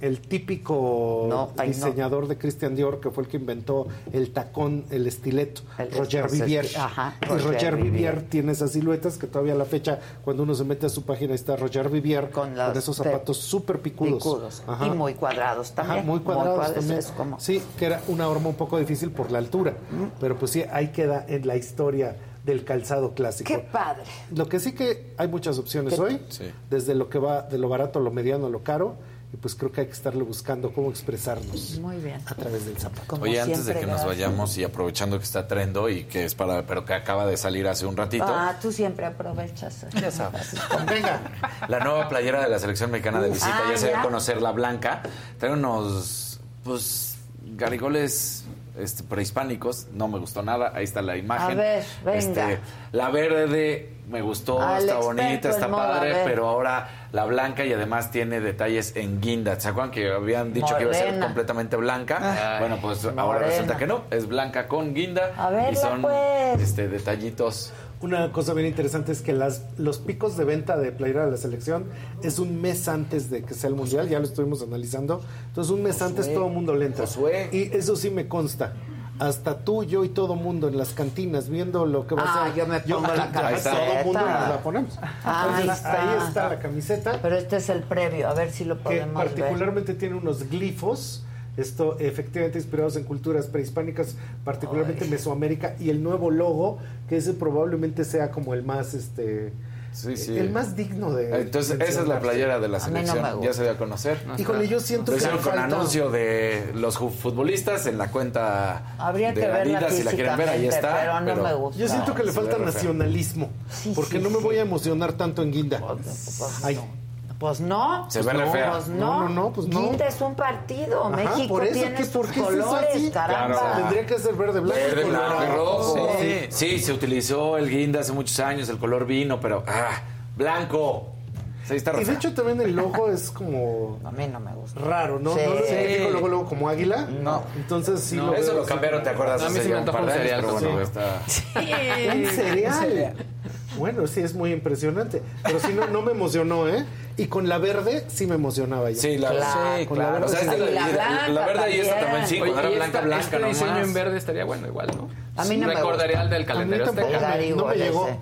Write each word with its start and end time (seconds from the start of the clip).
el 0.00 0.20
típico 0.20 1.26
No, 1.28 1.50
ahí 1.56 1.70
no. 1.70 1.74
diseñador 1.74 2.28
de 2.28 2.36
Christian 2.36 2.74
Dior 2.76 3.00
que 3.00 3.10
fue 3.10 3.24
el 3.24 3.28
que 3.28 3.36
inventó 3.38 3.86
el 4.12 4.30
tacón, 4.32 4.84
el 4.90 5.06
estileto, 5.06 5.62
El- 5.78 5.92
Roger 5.92 6.30
Vivier. 6.30 6.66
ajá, 6.76 7.16
y 7.22 7.24
Roger 7.26 7.44
Roger, 7.52 7.76
Vivier. 7.76 7.92
Vivier. 7.92 8.22
tiene 8.28 8.52
esas 8.52 8.72
siluetas 8.72 9.16
que 9.18 9.26
todavía 9.26 9.54
a 9.54 9.56
la 9.56 9.64
fecha, 9.64 9.98
cuando 10.24 10.42
uno 10.42 10.54
se 10.54 10.64
mete 10.64 10.86
a 10.86 10.88
su 10.88 11.02
página, 11.04 11.34
está 11.34 11.56
Roger 11.56 11.88
Vivier 11.88 12.30
con, 12.30 12.56
las 12.56 12.76
esos 12.76 12.98
de- 12.98 13.04
zapatos 13.04 13.38
súper 13.38 13.80
picudos. 13.80 14.14
picudos. 14.22 14.62
Ajá. 14.66 14.86
Y 14.86 14.90
muy 14.90 15.14
cuadrados 15.14 15.72
también. 15.72 15.98
Ajá, 16.00 16.06
muy 16.06 16.20
cuadrados 16.20 16.56
cuadra- 16.58 16.74
también. 16.74 16.98
es 16.98 17.06
como- 17.12 17.40
Sí, 17.40 17.62
que 17.78 17.86
era 17.86 18.02
una 18.08 18.28
horma 18.28 18.48
un 18.48 18.56
poco 18.56 18.78
difícil 18.78 19.10
por 19.10 19.30
la 19.30 19.38
altura, 19.38 19.74
pero 20.20 20.36
pues 20.36 20.50
sí, 20.50 20.64
ahí 20.72 20.88
queda 20.88 21.24
en 21.28 21.46
la 21.46 21.56
historia 21.56 22.16
del 22.44 22.64
calzado 22.64 23.14
clásico. 23.14 23.48
Qué 23.48 23.58
padre. 23.58 24.02
Lo 24.34 24.48
que 24.50 24.60
sí 24.60 24.72
que 24.72 25.14
hay 25.16 25.28
muchas 25.28 25.58
opciones 25.58 25.94
¿Qué? 25.94 26.00
hoy, 26.00 26.20
Sí. 26.28 26.44
desde 26.68 26.94
lo 26.94 27.08
que 27.08 27.18
va 27.18 27.40
de 27.42 27.56
lo 27.56 27.70
barato 27.70 27.98
a 28.00 28.02
lo 28.02 28.10
mediano 28.10 28.46
a 28.46 28.50
lo 28.50 28.62
caro, 28.62 28.96
y 29.34 29.36
pues 29.36 29.56
creo 29.56 29.72
que 29.72 29.80
hay 29.80 29.86
que 29.88 29.92
estarle 29.94 30.22
buscando 30.22 30.72
cómo 30.72 30.90
expresarnos 30.90 31.76
Muy 31.80 31.96
bien. 31.96 32.20
a 32.24 32.34
través 32.36 32.66
del 32.66 32.78
zapato. 32.78 33.02
Como 33.08 33.24
Oye, 33.24 33.40
antes 33.40 33.66
de 33.66 33.74
que 33.74 33.84
nos 33.84 34.06
vayamos 34.06 34.56
y 34.58 34.62
aprovechando 34.62 35.18
que 35.18 35.24
está 35.24 35.48
trendo 35.48 35.88
y 35.88 36.04
que 36.04 36.24
es 36.24 36.36
para, 36.36 36.62
pero 36.62 36.84
que 36.84 36.94
acaba 36.94 37.26
de 37.26 37.36
salir 37.36 37.66
hace 37.66 37.84
un 37.84 37.96
ratito, 37.96 38.24
Ah, 38.28 38.54
tú 38.62 38.70
siempre 38.70 39.06
aprovechas. 39.06 39.86
Ya 40.00 40.12
sabes. 40.12 40.54
Venga, 40.88 41.20
la 41.66 41.80
nueva 41.80 42.08
playera 42.08 42.42
de 42.44 42.48
la 42.48 42.60
selección 42.60 42.92
mexicana 42.92 43.20
de 43.20 43.30
visita 43.30 43.62
Ah, 43.66 43.70
ya 43.72 43.76
se 43.76 43.86
dio 43.86 43.94
ya. 43.96 44.00
a 44.00 44.04
conocer 44.04 44.40
la 44.40 44.52
blanca. 44.52 45.02
Trae 45.40 45.52
unos, 45.52 46.38
pues, 46.62 47.16
garigoles 47.56 48.43
este, 48.78 49.02
prehispánicos. 49.02 49.86
No 49.92 50.08
me 50.08 50.18
gustó 50.18 50.42
nada. 50.42 50.72
Ahí 50.74 50.84
está 50.84 51.02
la 51.02 51.16
imagen. 51.16 51.58
A 51.58 51.62
ver, 51.62 51.84
venga. 52.04 52.18
Este, 52.18 52.58
la 52.92 53.10
verde 53.10 53.94
me 54.08 54.20
gustó, 54.20 54.60
Al 54.60 54.82
está 54.82 54.96
bonita, 54.98 55.48
está 55.48 55.66
moda, 55.66 55.94
padre, 55.94 56.12
ver. 56.12 56.24
pero 56.26 56.46
ahora 56.46 57.06
la 57.12 57.24
blanca 57.24 57.64
y 57.64 57.72
además 57.72 58.10
tiene 58.10 58.40
detalles 58.40 58.94
en 58.96 59.20
guinda. 59.20 59.58
¿Se 59.58 59.68
acuerdan 59.68 59.90
que 59.90 60.10
habían 60.12 60.52
dicho 60.52 60.76
que 60.76 60.82
iba 60.82 60.92
a 60.92 60.94
ser 60.94 61.18
completamente 61.18 61.76
blanca? 61.76 62.18
Ay, 62.56 62.60
bueno, 62.60 62.78
pues 62.82 63.04
ahora 63.16 63.38
resulta 63.40 63.76
que 63.76 63.86
no, 63.86 64.02
es 64.10 64.28
blanca 64.28 64.68
con 64.68 64.94
guinda 64.94 65.32
A 65.36 65.50
verla, 65.50 65.70
y 65.70 65.76
son 65.76 66.02
pues. 66.02 66.60
este 66.60 66.88
detallitos. 66.88 67.72
Una 68.04 68.32
cosa 68.32 68.52
bien 68.52 68.66
interesante 68.66 69.12
es 69.12 69.22
que 69.22 69.32
las, 69.32 69.62
los 69.78 69.96
picos 69.98 70.36
de 70.36 70.44
venta 70.44 70.76
de 70.76 70.92
playera 70.92 71.24
de 71.24 71.30
la 71.30 71.36
selección 71.38 71.86
es 72.22 72.38
un 72.38 72.60
mes 72.60 72.86
antes 72.86 73.30
de 73.30 73.42
que 73.42 73.54
sea 73.54 73.70
el 73.70 73.76
mundial, 73.76 74.10
ya 74.10 74.18
lo 74.18 74.26
estuvimos 74.26 74.60
analizando. 74.62 75.22
Entonces, 75.46 75.72
un 75.72 75.82
mes 75.82 76.02
antes 76.02 76.32
todo 76.34 76.46
el 76.48 76.52
mundo 76.52 76.74
le 76.74 76.84
entra. 76.86 77.06
Y 77.50 77.74
eso 77.74 77.96
sí 77.96 78.10
me 78.10 78.28
consta. 78.28 78.74
Hasta 79.20 79.64
tú, 79.64 79.84
yo 79.84 80.04
y 80.04 80.08
todo 80.10 80.34
mundo 80.34 80.68
en 80.68 80.76
las 80.76 80.90
cantinas 80.92 81.48
viendo 81.48 81.86
lo 81.86 82.06
que 82.06 82.14
va 82.14 82.24
Ah, 82.26 82.44
a 82.44 82.46
ser. 82.48 82.56
yo 82.56 82.66
me 82.66 82.80
pongo 82.80 83.06
la 83.14 83.30
Ahí 83.46 83.54
está, 83.54 83.70
Todo 83.70 83.80
el 83.80 84.04
mundo 84.04 84.20
camiseta. 84.20 84.40
nos 84.40 84.48
la 84.50 84.58
ponemos. 84.62 84.98
Ahí 85.24 85.48
Entonces, 85.60 85.76
está. 85.76 86.02
ahí 86.02 86.28
está 86.28 86.48
la 86.50 86.58
camiseta. 86.58 87.18
Pero 87.22 87.36
este 87.38 87.56
es 87.56 87.68
el 87.70 87.82
previo, 87.84 88.28
a 88.28 88.34
ver 88.34 88.50
si 88.50 88.64
lo 88.64 88.76
que 88.78 88.82
podemos 88.82 89.14
ver. 89.14 89.32
particularmente 89.34 89.94
tiene 89.94 90.16
unos 90.16 90.50
glifos, 90.50 91.24
esto 91.56 91.96
efectivamente 92.00 92.58
inspirados 92.58 92.96
en 92.96 93.04
culturas 93.04 93.46
prehispánicas, 93.46 94.16
particularmente 94.44 95.04
Mesoamérica, 95.06 95.76
y 95.78 95.90
el 95.90 96.02
nuevo 96.02 96.30
logo, 96.30 96.78
que 97.08 97.16
ese 97.18 97.32
probablemente 97.34 98.04
sea 98.04 98.30
como 98.30 98.54
el 98.54 98.62
más 98.62 98.94
este 98.94 99.52
Sí, 99.92 100.16
sí. 100.16 100.36
el 100.36 100.50
más 100.50 100.74
digno 100.74 101.12
de. 101.12 101.42
Entonces, 101.42 101.78
esa 101.80 102.00
es 102.02 102.08
la 102.08 102.18
playera 102.18 102.58
de 102.58 102.66
la 102.66 102.78
no 102.80 102.84
selección. 102.84 103.40
ya 103.40 103.52
se 103.52 103.62
dio 103.62 103.70
a 103.70 103.76
conocer. 103.76 104.18
Híjole, 104.36 104.66
yo 104.66 104.80
siento 104.80 105.12
Lo 105.12 105.16
que 105.16 105.18
hicieron 105.18 105.38
le 105.38 105.44
con 105.44 105.52
falta- 105.54 105.76
anuncio 105.76 106.10
de 106.10 106.72
los 106.74 106.98
futbolistas 106.98 107.86
en 107.86 107.96
la 107.98 108.10
cuenta 108.10 108.96
Habría 108.98 109.28
de 109.32 109.40
que 109.40 109.46
verla 109.46 109.88
si 109.90 110.02
la 110.02 110.10
quieren 110.10 110.36
ver, 110.36 110.48
ahí 110.48 110.66
está. 110.66 111.20
pero 111.24 111.36
no 111.36 111.42
me 111.44 111.54
gusta. 111.54 111.80
Yo 111.80 111.86
siento 111.88 112.12
que 112.12 112.24
le 112.24 112.32
falta 112.32 112.58
nacionalismo. 112.58 113.50
porque 113.94 114.16
sí, 114.18 114.22
no 114.24 114.30
me 114.30 114.38
sí. 114.38 114.42
voy 114.42 114.56
a 114.56 114.62
emocionar 114.62 115.12
tanto 115.12 115.44
en 115.44 115.52
Guinda. 115.52 115.80
Ay. 116.64 116.80
Pues 117.44 117.60
no. 117.60 118.06
Se 118.10 118.22
Pues 118.22 118.26
ve 118.34 118.40
re 118.40 118.46
no, 118.46 118.52
fea. 118.52 118.70
Pues 118.70 118.88
no. 118.88 118.96
No, 118.96 119.20
no, 119.20 119.28
no, 119.28 119.52
pues 119.52 119.68
no. 119.68 119.80
Guinda 119.82 120.06
es 120.06 120.18
un 120.22 120.34
partido. 120.34 121.04
Ajá, 121.04 121.14
México 121.16 121.48
por 121.48 121.64
eso, 121.64 121.74
tiene 121.74 121.94
¿qué- 121.94 122.04
sus 122.04 122.12
por 122.14 122.24
es 122.24 122.32
colores, 122.32 122.88
así? 122.94 123.10
caramba. 123.10 123.58
Claro. 123.58 123.76
Tendría 123.82 124.06
que 124.06 124.18
ser 124.18 124.34
verde, 124.34 124.60
blanco. 124.60 124.80
Verde, 124.82 125.04
blanco 125.04 125.42
y 125.44 125.54
rojo. 125.54 126.08
Sí. 126.18 126.38
Sí. 126.48 126.78
se 126.78 126.92
utilizó 126.94 127.58
el 127.58 127.68
guinda 127.68 128.00
hace 128.00 128.12
muchos 128.12 128.40
años, 128.40 128.70
el 128.70 128.78
color 128.78 129.04
vino, 129.04 129.40
pero 129.40 129.62
¡ah! 129.66 130.00
¡Blanco! 130.38 131.10
Sí, 131.66 131.76
está 131.76 132.00
Y 132.00 132.04
de 132.04 132.12
hecho 132.14 132.32
también 132.32 132.60
el 132.62 132.74
logo 132.74 133.10
es 133.10 133.30
como 133.30 133.98
A 134.04 134.10
mí 134.10 134.26
no 134.26 134.40
me 134.40 134.52
gusta. 134.54 134.80
raro, 134.80 135.18
¿no? 135.18 135.34
Sí. 135.34 135.40
¿No 135.44 135.54
lo 135.54 135.66
identifico 135.66 136.10
luego, 136.12 136.28
luego 136.28 136.44
como 136.46 136.68
águila? 136.70 137.06
No. 137.22 137.42
Entonces 137.56 138.00
sí 138.00 138.16
No, 138.16 138.28
lo 138.28 138.34
eso 138.36 138.52
veo 138.52 138.60
lo 138.62 138.66
cambiaron, 138.66 139.02
¿te 139.02 139.10
acuerdas? 139.10 139.42
A 139.42 139.50
mí 139.50 139.60
sí 139.60 139.68
me 139.68 139.76
antoja 139.76 140.00
un 140.00 140.08
cereal 140.10 140.42
bueno, 140.46 140.80
eso. 140.80 140.80
está... 140.80 141.20
Un 142.14 142.26
cereal. 142.26 143.14
Bueno, 143.76 144.06
sí, 144.06 144.20
es 144.20 144.34
muy 144.34 144.52
impresionante. 144.52 145.22
Pero 145.42 145.58
sí, 145.60 145.72
no, 145.74 145.86
no 145.88 146.02
me 146.02 146.12
emocionó, 146.12 146.68
¿eh? 146.68 146.84
Y 147.16 147.26
con 147.26 147.48
la 147.48 147.58
verde 147.58 148.04
sí 148.08 148.26
me 148.26 148.34
emocionaba 148.34 148.90
ya. 148.90 149.00
Sí, 149.00 149.18
la, 149.18 149.30
Claro. 149.30 149.76
sí, 149.78 149.86
Con 149.86 149.98
la 149.98 150.04
claro. 150.08 150.26
verde 150.26 150.26
O 150.26 150.28
sea, 150.40 150.44
la 150.44 150.56
la, 150.56 150.88
blanca 150.88 151.28
la 151.28 151.46
verde 151.46 151.76
y 151.76 151.80
esta 151.80 151.90
también. 151.94 152.10
también 152.10 152.26
sí, 152.28 152.34
Oye, 152.40 152.52
cuando 152.52 152.60
era 152.60 152.70
y 152.70 152.74
blanca, 152.76 152.86
esta- 152.98 153.06
blanca, 153.06 153.24
este 153.24 153.38
no 153.38 153.46
diseño 153.48 153.70
más. 153.70 153.84
en 153.84 153.94
verde 153.94 154.16
estaría 154.18 154.44
bueno 154.44 154.66
igual, 154.66 154.86
¿no? 154.96 155.08
A 155.36 155.44
mí 155.44 155.56
no 155.56 155.66
me 155.68 155.74
Recordaría 155.74 156.22
el 156.22 156.30
del 156.30 156.36
A 156.36 156.38
mí 156.40 156.46
calendario 156.46 156.84
tampoco 156.86 157.08
me, 157.08 157.50
no 157.50 157.66
me 157.66 157.74
llegó. 157.76 158.08
ese, 158.08 158.18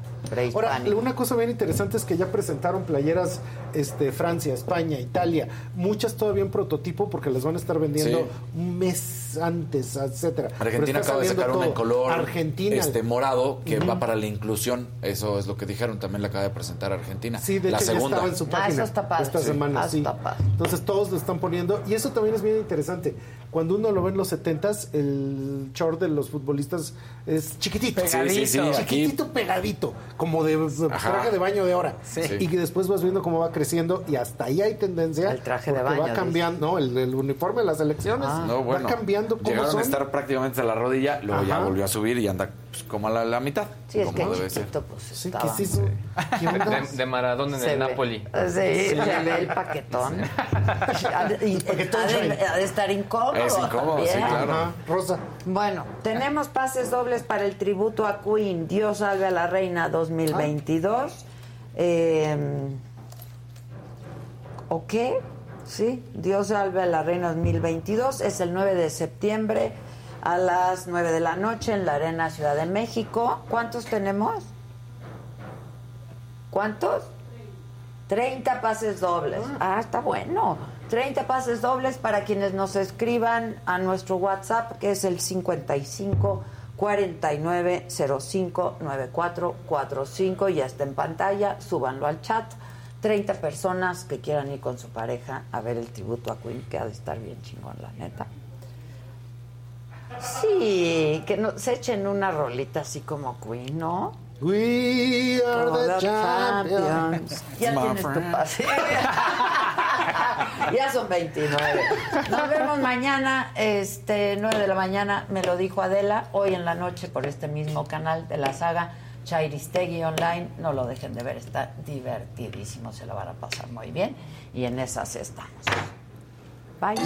Ahora, 0.54 0.80
una 0.96 1.14
cosa 1.14 1.36
bien 1.36 1.50
interesante 1.50 1.96
es 1.96 2.04
que 2.04 2.16
ya 2.16 2.32
presentaron 2.32 2.84
playeras 2.84 3.40
este, 3.74 4.12
Francia, 4.12 4.54
España, 4.54 4.98
Italia, 4.98 5.48
muchas 5.76 6.14
todavía 6.14 6.42
en 6.42 6.50
prototipo 6.50 7.10
porque 7.10 7.30
las 7.30 7.44
van 7.44 7.54
a 7.54 7.58
estar 7.58 7.78
vendiendo 7.78 8.18
Sí. 8.20 8.24
un 8.58 8.78
mes 8.78 9.36
antes, 9.40 9.96
etcétera. 9.96 10.48
Argentina 10.58 11.00
acaba 11.00 11.20
de 11.20 11.28
sacar 11.28 11.50
una 11.50 11.66
en 11.66 11.72
color 11.72 12.12
Argentina. 12.12 12.76
este 12.76 13.02
morado 13.02 13.60
que 13.64 13.78
va 13.78 13.98
para 13.98 14.16
la 14.16 14.26
inclusión. 14.26 14.88
Eso 15.02 15.38
es 15.38 15.46
lo 15.46 15.56
que 15.56 15.66
dijeron. 15.66 15.98
También 15.98 16.22
la 16.22 16.28
acaba 16.28 16.44
de 16.44 16.50
presentar 16.50 16.92
Argentina. 16.92 17.38
Sí, 17.38 17.58
de 17.58 17.70
la 17.70 17.78
hecho 17.78 17.86
segunda. 17.92 18.08
ya 18.22 18.26
estaba 18.26 18.28
en 18.28 18.36
su 18.36 18.44
Ah, 18.44 18.48
página 18.50 18.74
eso 18.74 18.82
está 18.84 19.18
esta 19.22 19.38
Sí. 19.38 19.44
semana, 19.46 19.82
Ah, 19.82 19.88
sí. 19.88 20.04
Entonces 20.50 20.80
todos 20.82 21.10
lo 21.10 21.16
están 21.16 21.38
poniendo 21.38 21.82
y 21.86 21.94
eso 21.94 22.10
también 22.10 22.34
es 22.34 22.42
bien 22.42 22.56
interesante. 22.58 23.14
Cuando 23.50 23.74
uno 23.74 23.90
lo 23.92 24.02
ve 24.02 24.10
en 24.12 24.16
los 24.16 24.28
70s, 24.32 24.88
el 24.94 25.70
short 25.74 26.00
de 26.00 26.08
los 26.08 26.30
futbolistas 26.30 26.94
es 27.26 27.58
chiquitito, 27.58 28.00
Sí, 28.06 28.16
sí, 28.28 28.46
sí, 28.46 28.58
aquí- 28.58 28.78
chiquitito 28.78 29.28
pegadito, 29.28 29.92
como 30.22 30.44
de 30.44 30.54
Ajá. 30.92 31.10
traje 31.10 31.30
de 31.32 31.38
baño 31.38 31.64
de 31.64 31.74
hora. 31.74 31.94
Sí. 32.04 32.20
Y 32.38 32.46
que 32.46 32.56
después 32.56 32.86
vas 32.86 33.02
viendo 33.02 33.22
cómo 33.22 33.40
va 33.40 33.50
creciendo 33.50 34.04
y 34.06 34.14
hasta 34.14 34.44
ahí 34.44 34.62
hay 34.62 34.74
tendencia. 34.74 35.32
El 35.32 35.40
traje 35.42 35.72
de 35.72 35.82
baño, 35.82 36.00
va 36.02 36.12
cambiando, 36.12 36.64
no, 36.64 36.78
el, 36.78 36.96
el 36.96 37.12
uniforme 37.16 37.62
de 37.62 37.66
las 37.66 37.80
elecciones 37.80 38.28
Ah. 38.30 38.44
No, 38.46 38.62
bueno. 38.62 38.84
va 38.88 38.94
cambiando 38.94 39.36
cómo 39.36 39.48
Llegaron 39.50 39.72
son. 39.72 39.80
a 39.80 39.82
estar 39.82 40.10
prácticamente 40.12 40.60
a 40.60 40.64
la 40.64 40.76
rodilla, 40.76 41.18
luego 41.24 41.42
ya 41.42 41.56
Ajá. 41.56 41.64
volvió 41.64 41.84
a 41.84 41.88
subir 41.88 42.18
y 42.18 42.28
anda 42.28 42.50
pues, 42.70 42.84
como 42.84 43.08
a 43.08 43.10
la, 43.10 43.24
la 43.24 43.40
mitad. 43.40 43.64
Sí, 43.88 43.98
es 44.00 44.12
que 44.12 44.24
debe 44.24 44.36
ser. 44.48 44.50
chiquito, 44.62 44.82
pues 44.82 45.02
Sí, 45.02 45.30
¿qué 45.32 45.46
es 45.48 45.60
eso? 45.70 45.82
¿Qué? 46.38 46.46
De, 46.46 46.96
de 46.96 47.06
Maradona 47.06 47.56
en 47.56 47.62
Se 47.62 47.72
el 47.72 47.78
ve. 47.80 47.88
Napoli. 47.88 48.18
Sí, 48.18 48.52
se 48.54 48.94
ve 48.94 49.38
el 49.40 49.46
paquetón. 49.48 50.20
Ha 51.12 51.24
de- 51.28 51.48
y- 51.48 51.58
paquetón 51.60 52.00
ha 52.00 52.06
de, 52.06 52.46
ha 52.46 52.56
de 52.56 52.62
estar 52.62 52.90
incómodo. 52.92 53.34
Es 53.34 53.58
incómodo, 53.58 53.98
sí, 53.98 54.06
también. 54.12 54.28
claro. 54.28 54.52
Ajá, 54.52 54.72
rosa. 54.86 55.18
Bueno, 55.44 55.84
tenemos 56.02 56.46
pases 56.48 56.90
dobles 56.90 57.22
para 57.24 57.44
el 57.44 57.56
tributo 57.56 58.06
a 58.06 58.20
Queen, 58.22 58.68
Dios 58.68 58.98
salve 58.98 59.26
a 59.26 59.30
la 59.32 59.48
reina 59.48 59.88
2022. 60.16 61.24
Eh, 61.76 62.68
¿O 64.68 64.86
qué? 64.86 65.20
Sí, 65.66 66.04
Dios 66.14 66.48
salve 66.48 66.82
a 66.82 66.86
la 66.86 67.02
reina 67.02 67.28
2022. 67.34 68.20
Es 68.20 68.40
el 68.40 68.52
9 68.52 68.74
de 68.74 68.90
septiembre 68.90 69.72
a 70.22 70.38
las 70.38 70.86
9 70.86 71.12
de 71.12 71.20
la 71.20 71.36
noche 71.36 71.72
en 71.72 71.84
la 71.84 71.96
Arena 71.96 72.30
Ciudad 72.30 72.56
de 72.56 72.66
México. 72.66 73.40
¿Cuántos 73.48 73.84
tenemos? 73.86 74.44
¿Cuántos? 76.50 77.04
30 78.08 78.60
pases 78.60 79.00
dobles. 79.00 79.40
Ah, 79.58 79.78
está 79.80 80.00
bueno. 80.00 80.58
30 80.90 81.26
pases 81.26 81.62
dobles 81.62 81.96
para 81.96 82.24
quienes 82.24 82.52
nos 82.52 82.76
escriban 82.76 83.56
a 83.64 83.78
nuestro 83.78 84.16
WhatsApp, 84.16 84.78
que 84.78 84.90
es 84.90 85.04
el 85.04 85.20
55 85.20 86.44
49 86.82 87.86
05 87.88 88.78
94 88.80 89.54
45. 89.68 90.48
Ya 90.48 90.66
está 90.66 90.82
en 90.82 90.94
pantalla. 90.94 91.60
Súbanlo 91.60 92.08
al 92.08 92.20
chat. 92.22 92.52
30 93.00 93.34
personas 93.34 94.02
que 94.02 94.18
quieran 94.18 94.50
ir 94.50 94.58
con 94.58 94.80
su 94.80 94.88
pareja 94.88 95.44
a 95.52 95.60
ver 95.60 95.76
el 95.76 95.86
tributo 95.86 96.32
a 96.32 96.38
Queen, 96.38 96.66
que 96.68 96.78
ha 96.78 96.84
de 96.84 96.90
estar 96.90 97.20
bien 97.20 97.40
chingón, 97.42 97.76
la 97.80 97.92
neta. 97.92 98.26
Sí, 100.18 101.22
que 101.24 101.36
nos 101.36 101.68
echen 101.68 102.04
una 102.08 102.32
rolita 102.32 102.80
así 102.80 103.02
como 103.02 103.38
Queen, 103.38 103.78
¿no? 103.78 104.14
We 104.42 105.40
are 105.44 105.70
the 105.70 105.86
the 105.86 106.00
champions. 106.00 106.82
champions. 106.82 107.44
Ya 107.60 107.72
My 107.72 107.82
tienes 107.82 108.02
tu 108.02 108.08
friend. 108.10 108.32
pase. 108.32 108.64
ya 110.76 110.92
son 110.92 111.08
29. 111.08 111.80
Nos 112.28 112.48
vemos 112.50 112.78
mañana, 112.80 113.52
este 113.54 114.36
9 114.40 114.58
de 114.58 114.66
la 114.66 114.74
mañana, 114.74 115.26
me 115.28 115.42
lo 115.42 115.56
dijo 115.56 115.80
Adela, 115.80 116.24
hoy 116.32 116.54
en 116.54 116.64
la 116.64 116.74
noche 116.74 117.06
por 117.06 117.24
este 117.26 117.46
mismo 117.46 117.84
canal 117.86 118.26
de 118.26 118.36
la 118.36 118.52
saga 118.52 118.94
Chairistegui 119.24 120.02
Online. 120.02 120.48
No 120.58 120.72
lo 120.72 120.86
dejen 120.86 121.14
de 121.14 121.22
ver, 121.22 121.36
está 121.36 121.70
divertidísimo, 121.86 122.92
se 122.92 123.06
lo 123.06 123.14
van 123.14 123.28
a 123.28 123.34
pasar 123.34 123.68
muy 123.68 123.92
bien. 123.92 124.16
Y 124.54 124.64
en 124.64 124.80
esas 124.80 125.14
estamos. 125.14 125.52
Bye. 126.80 126.96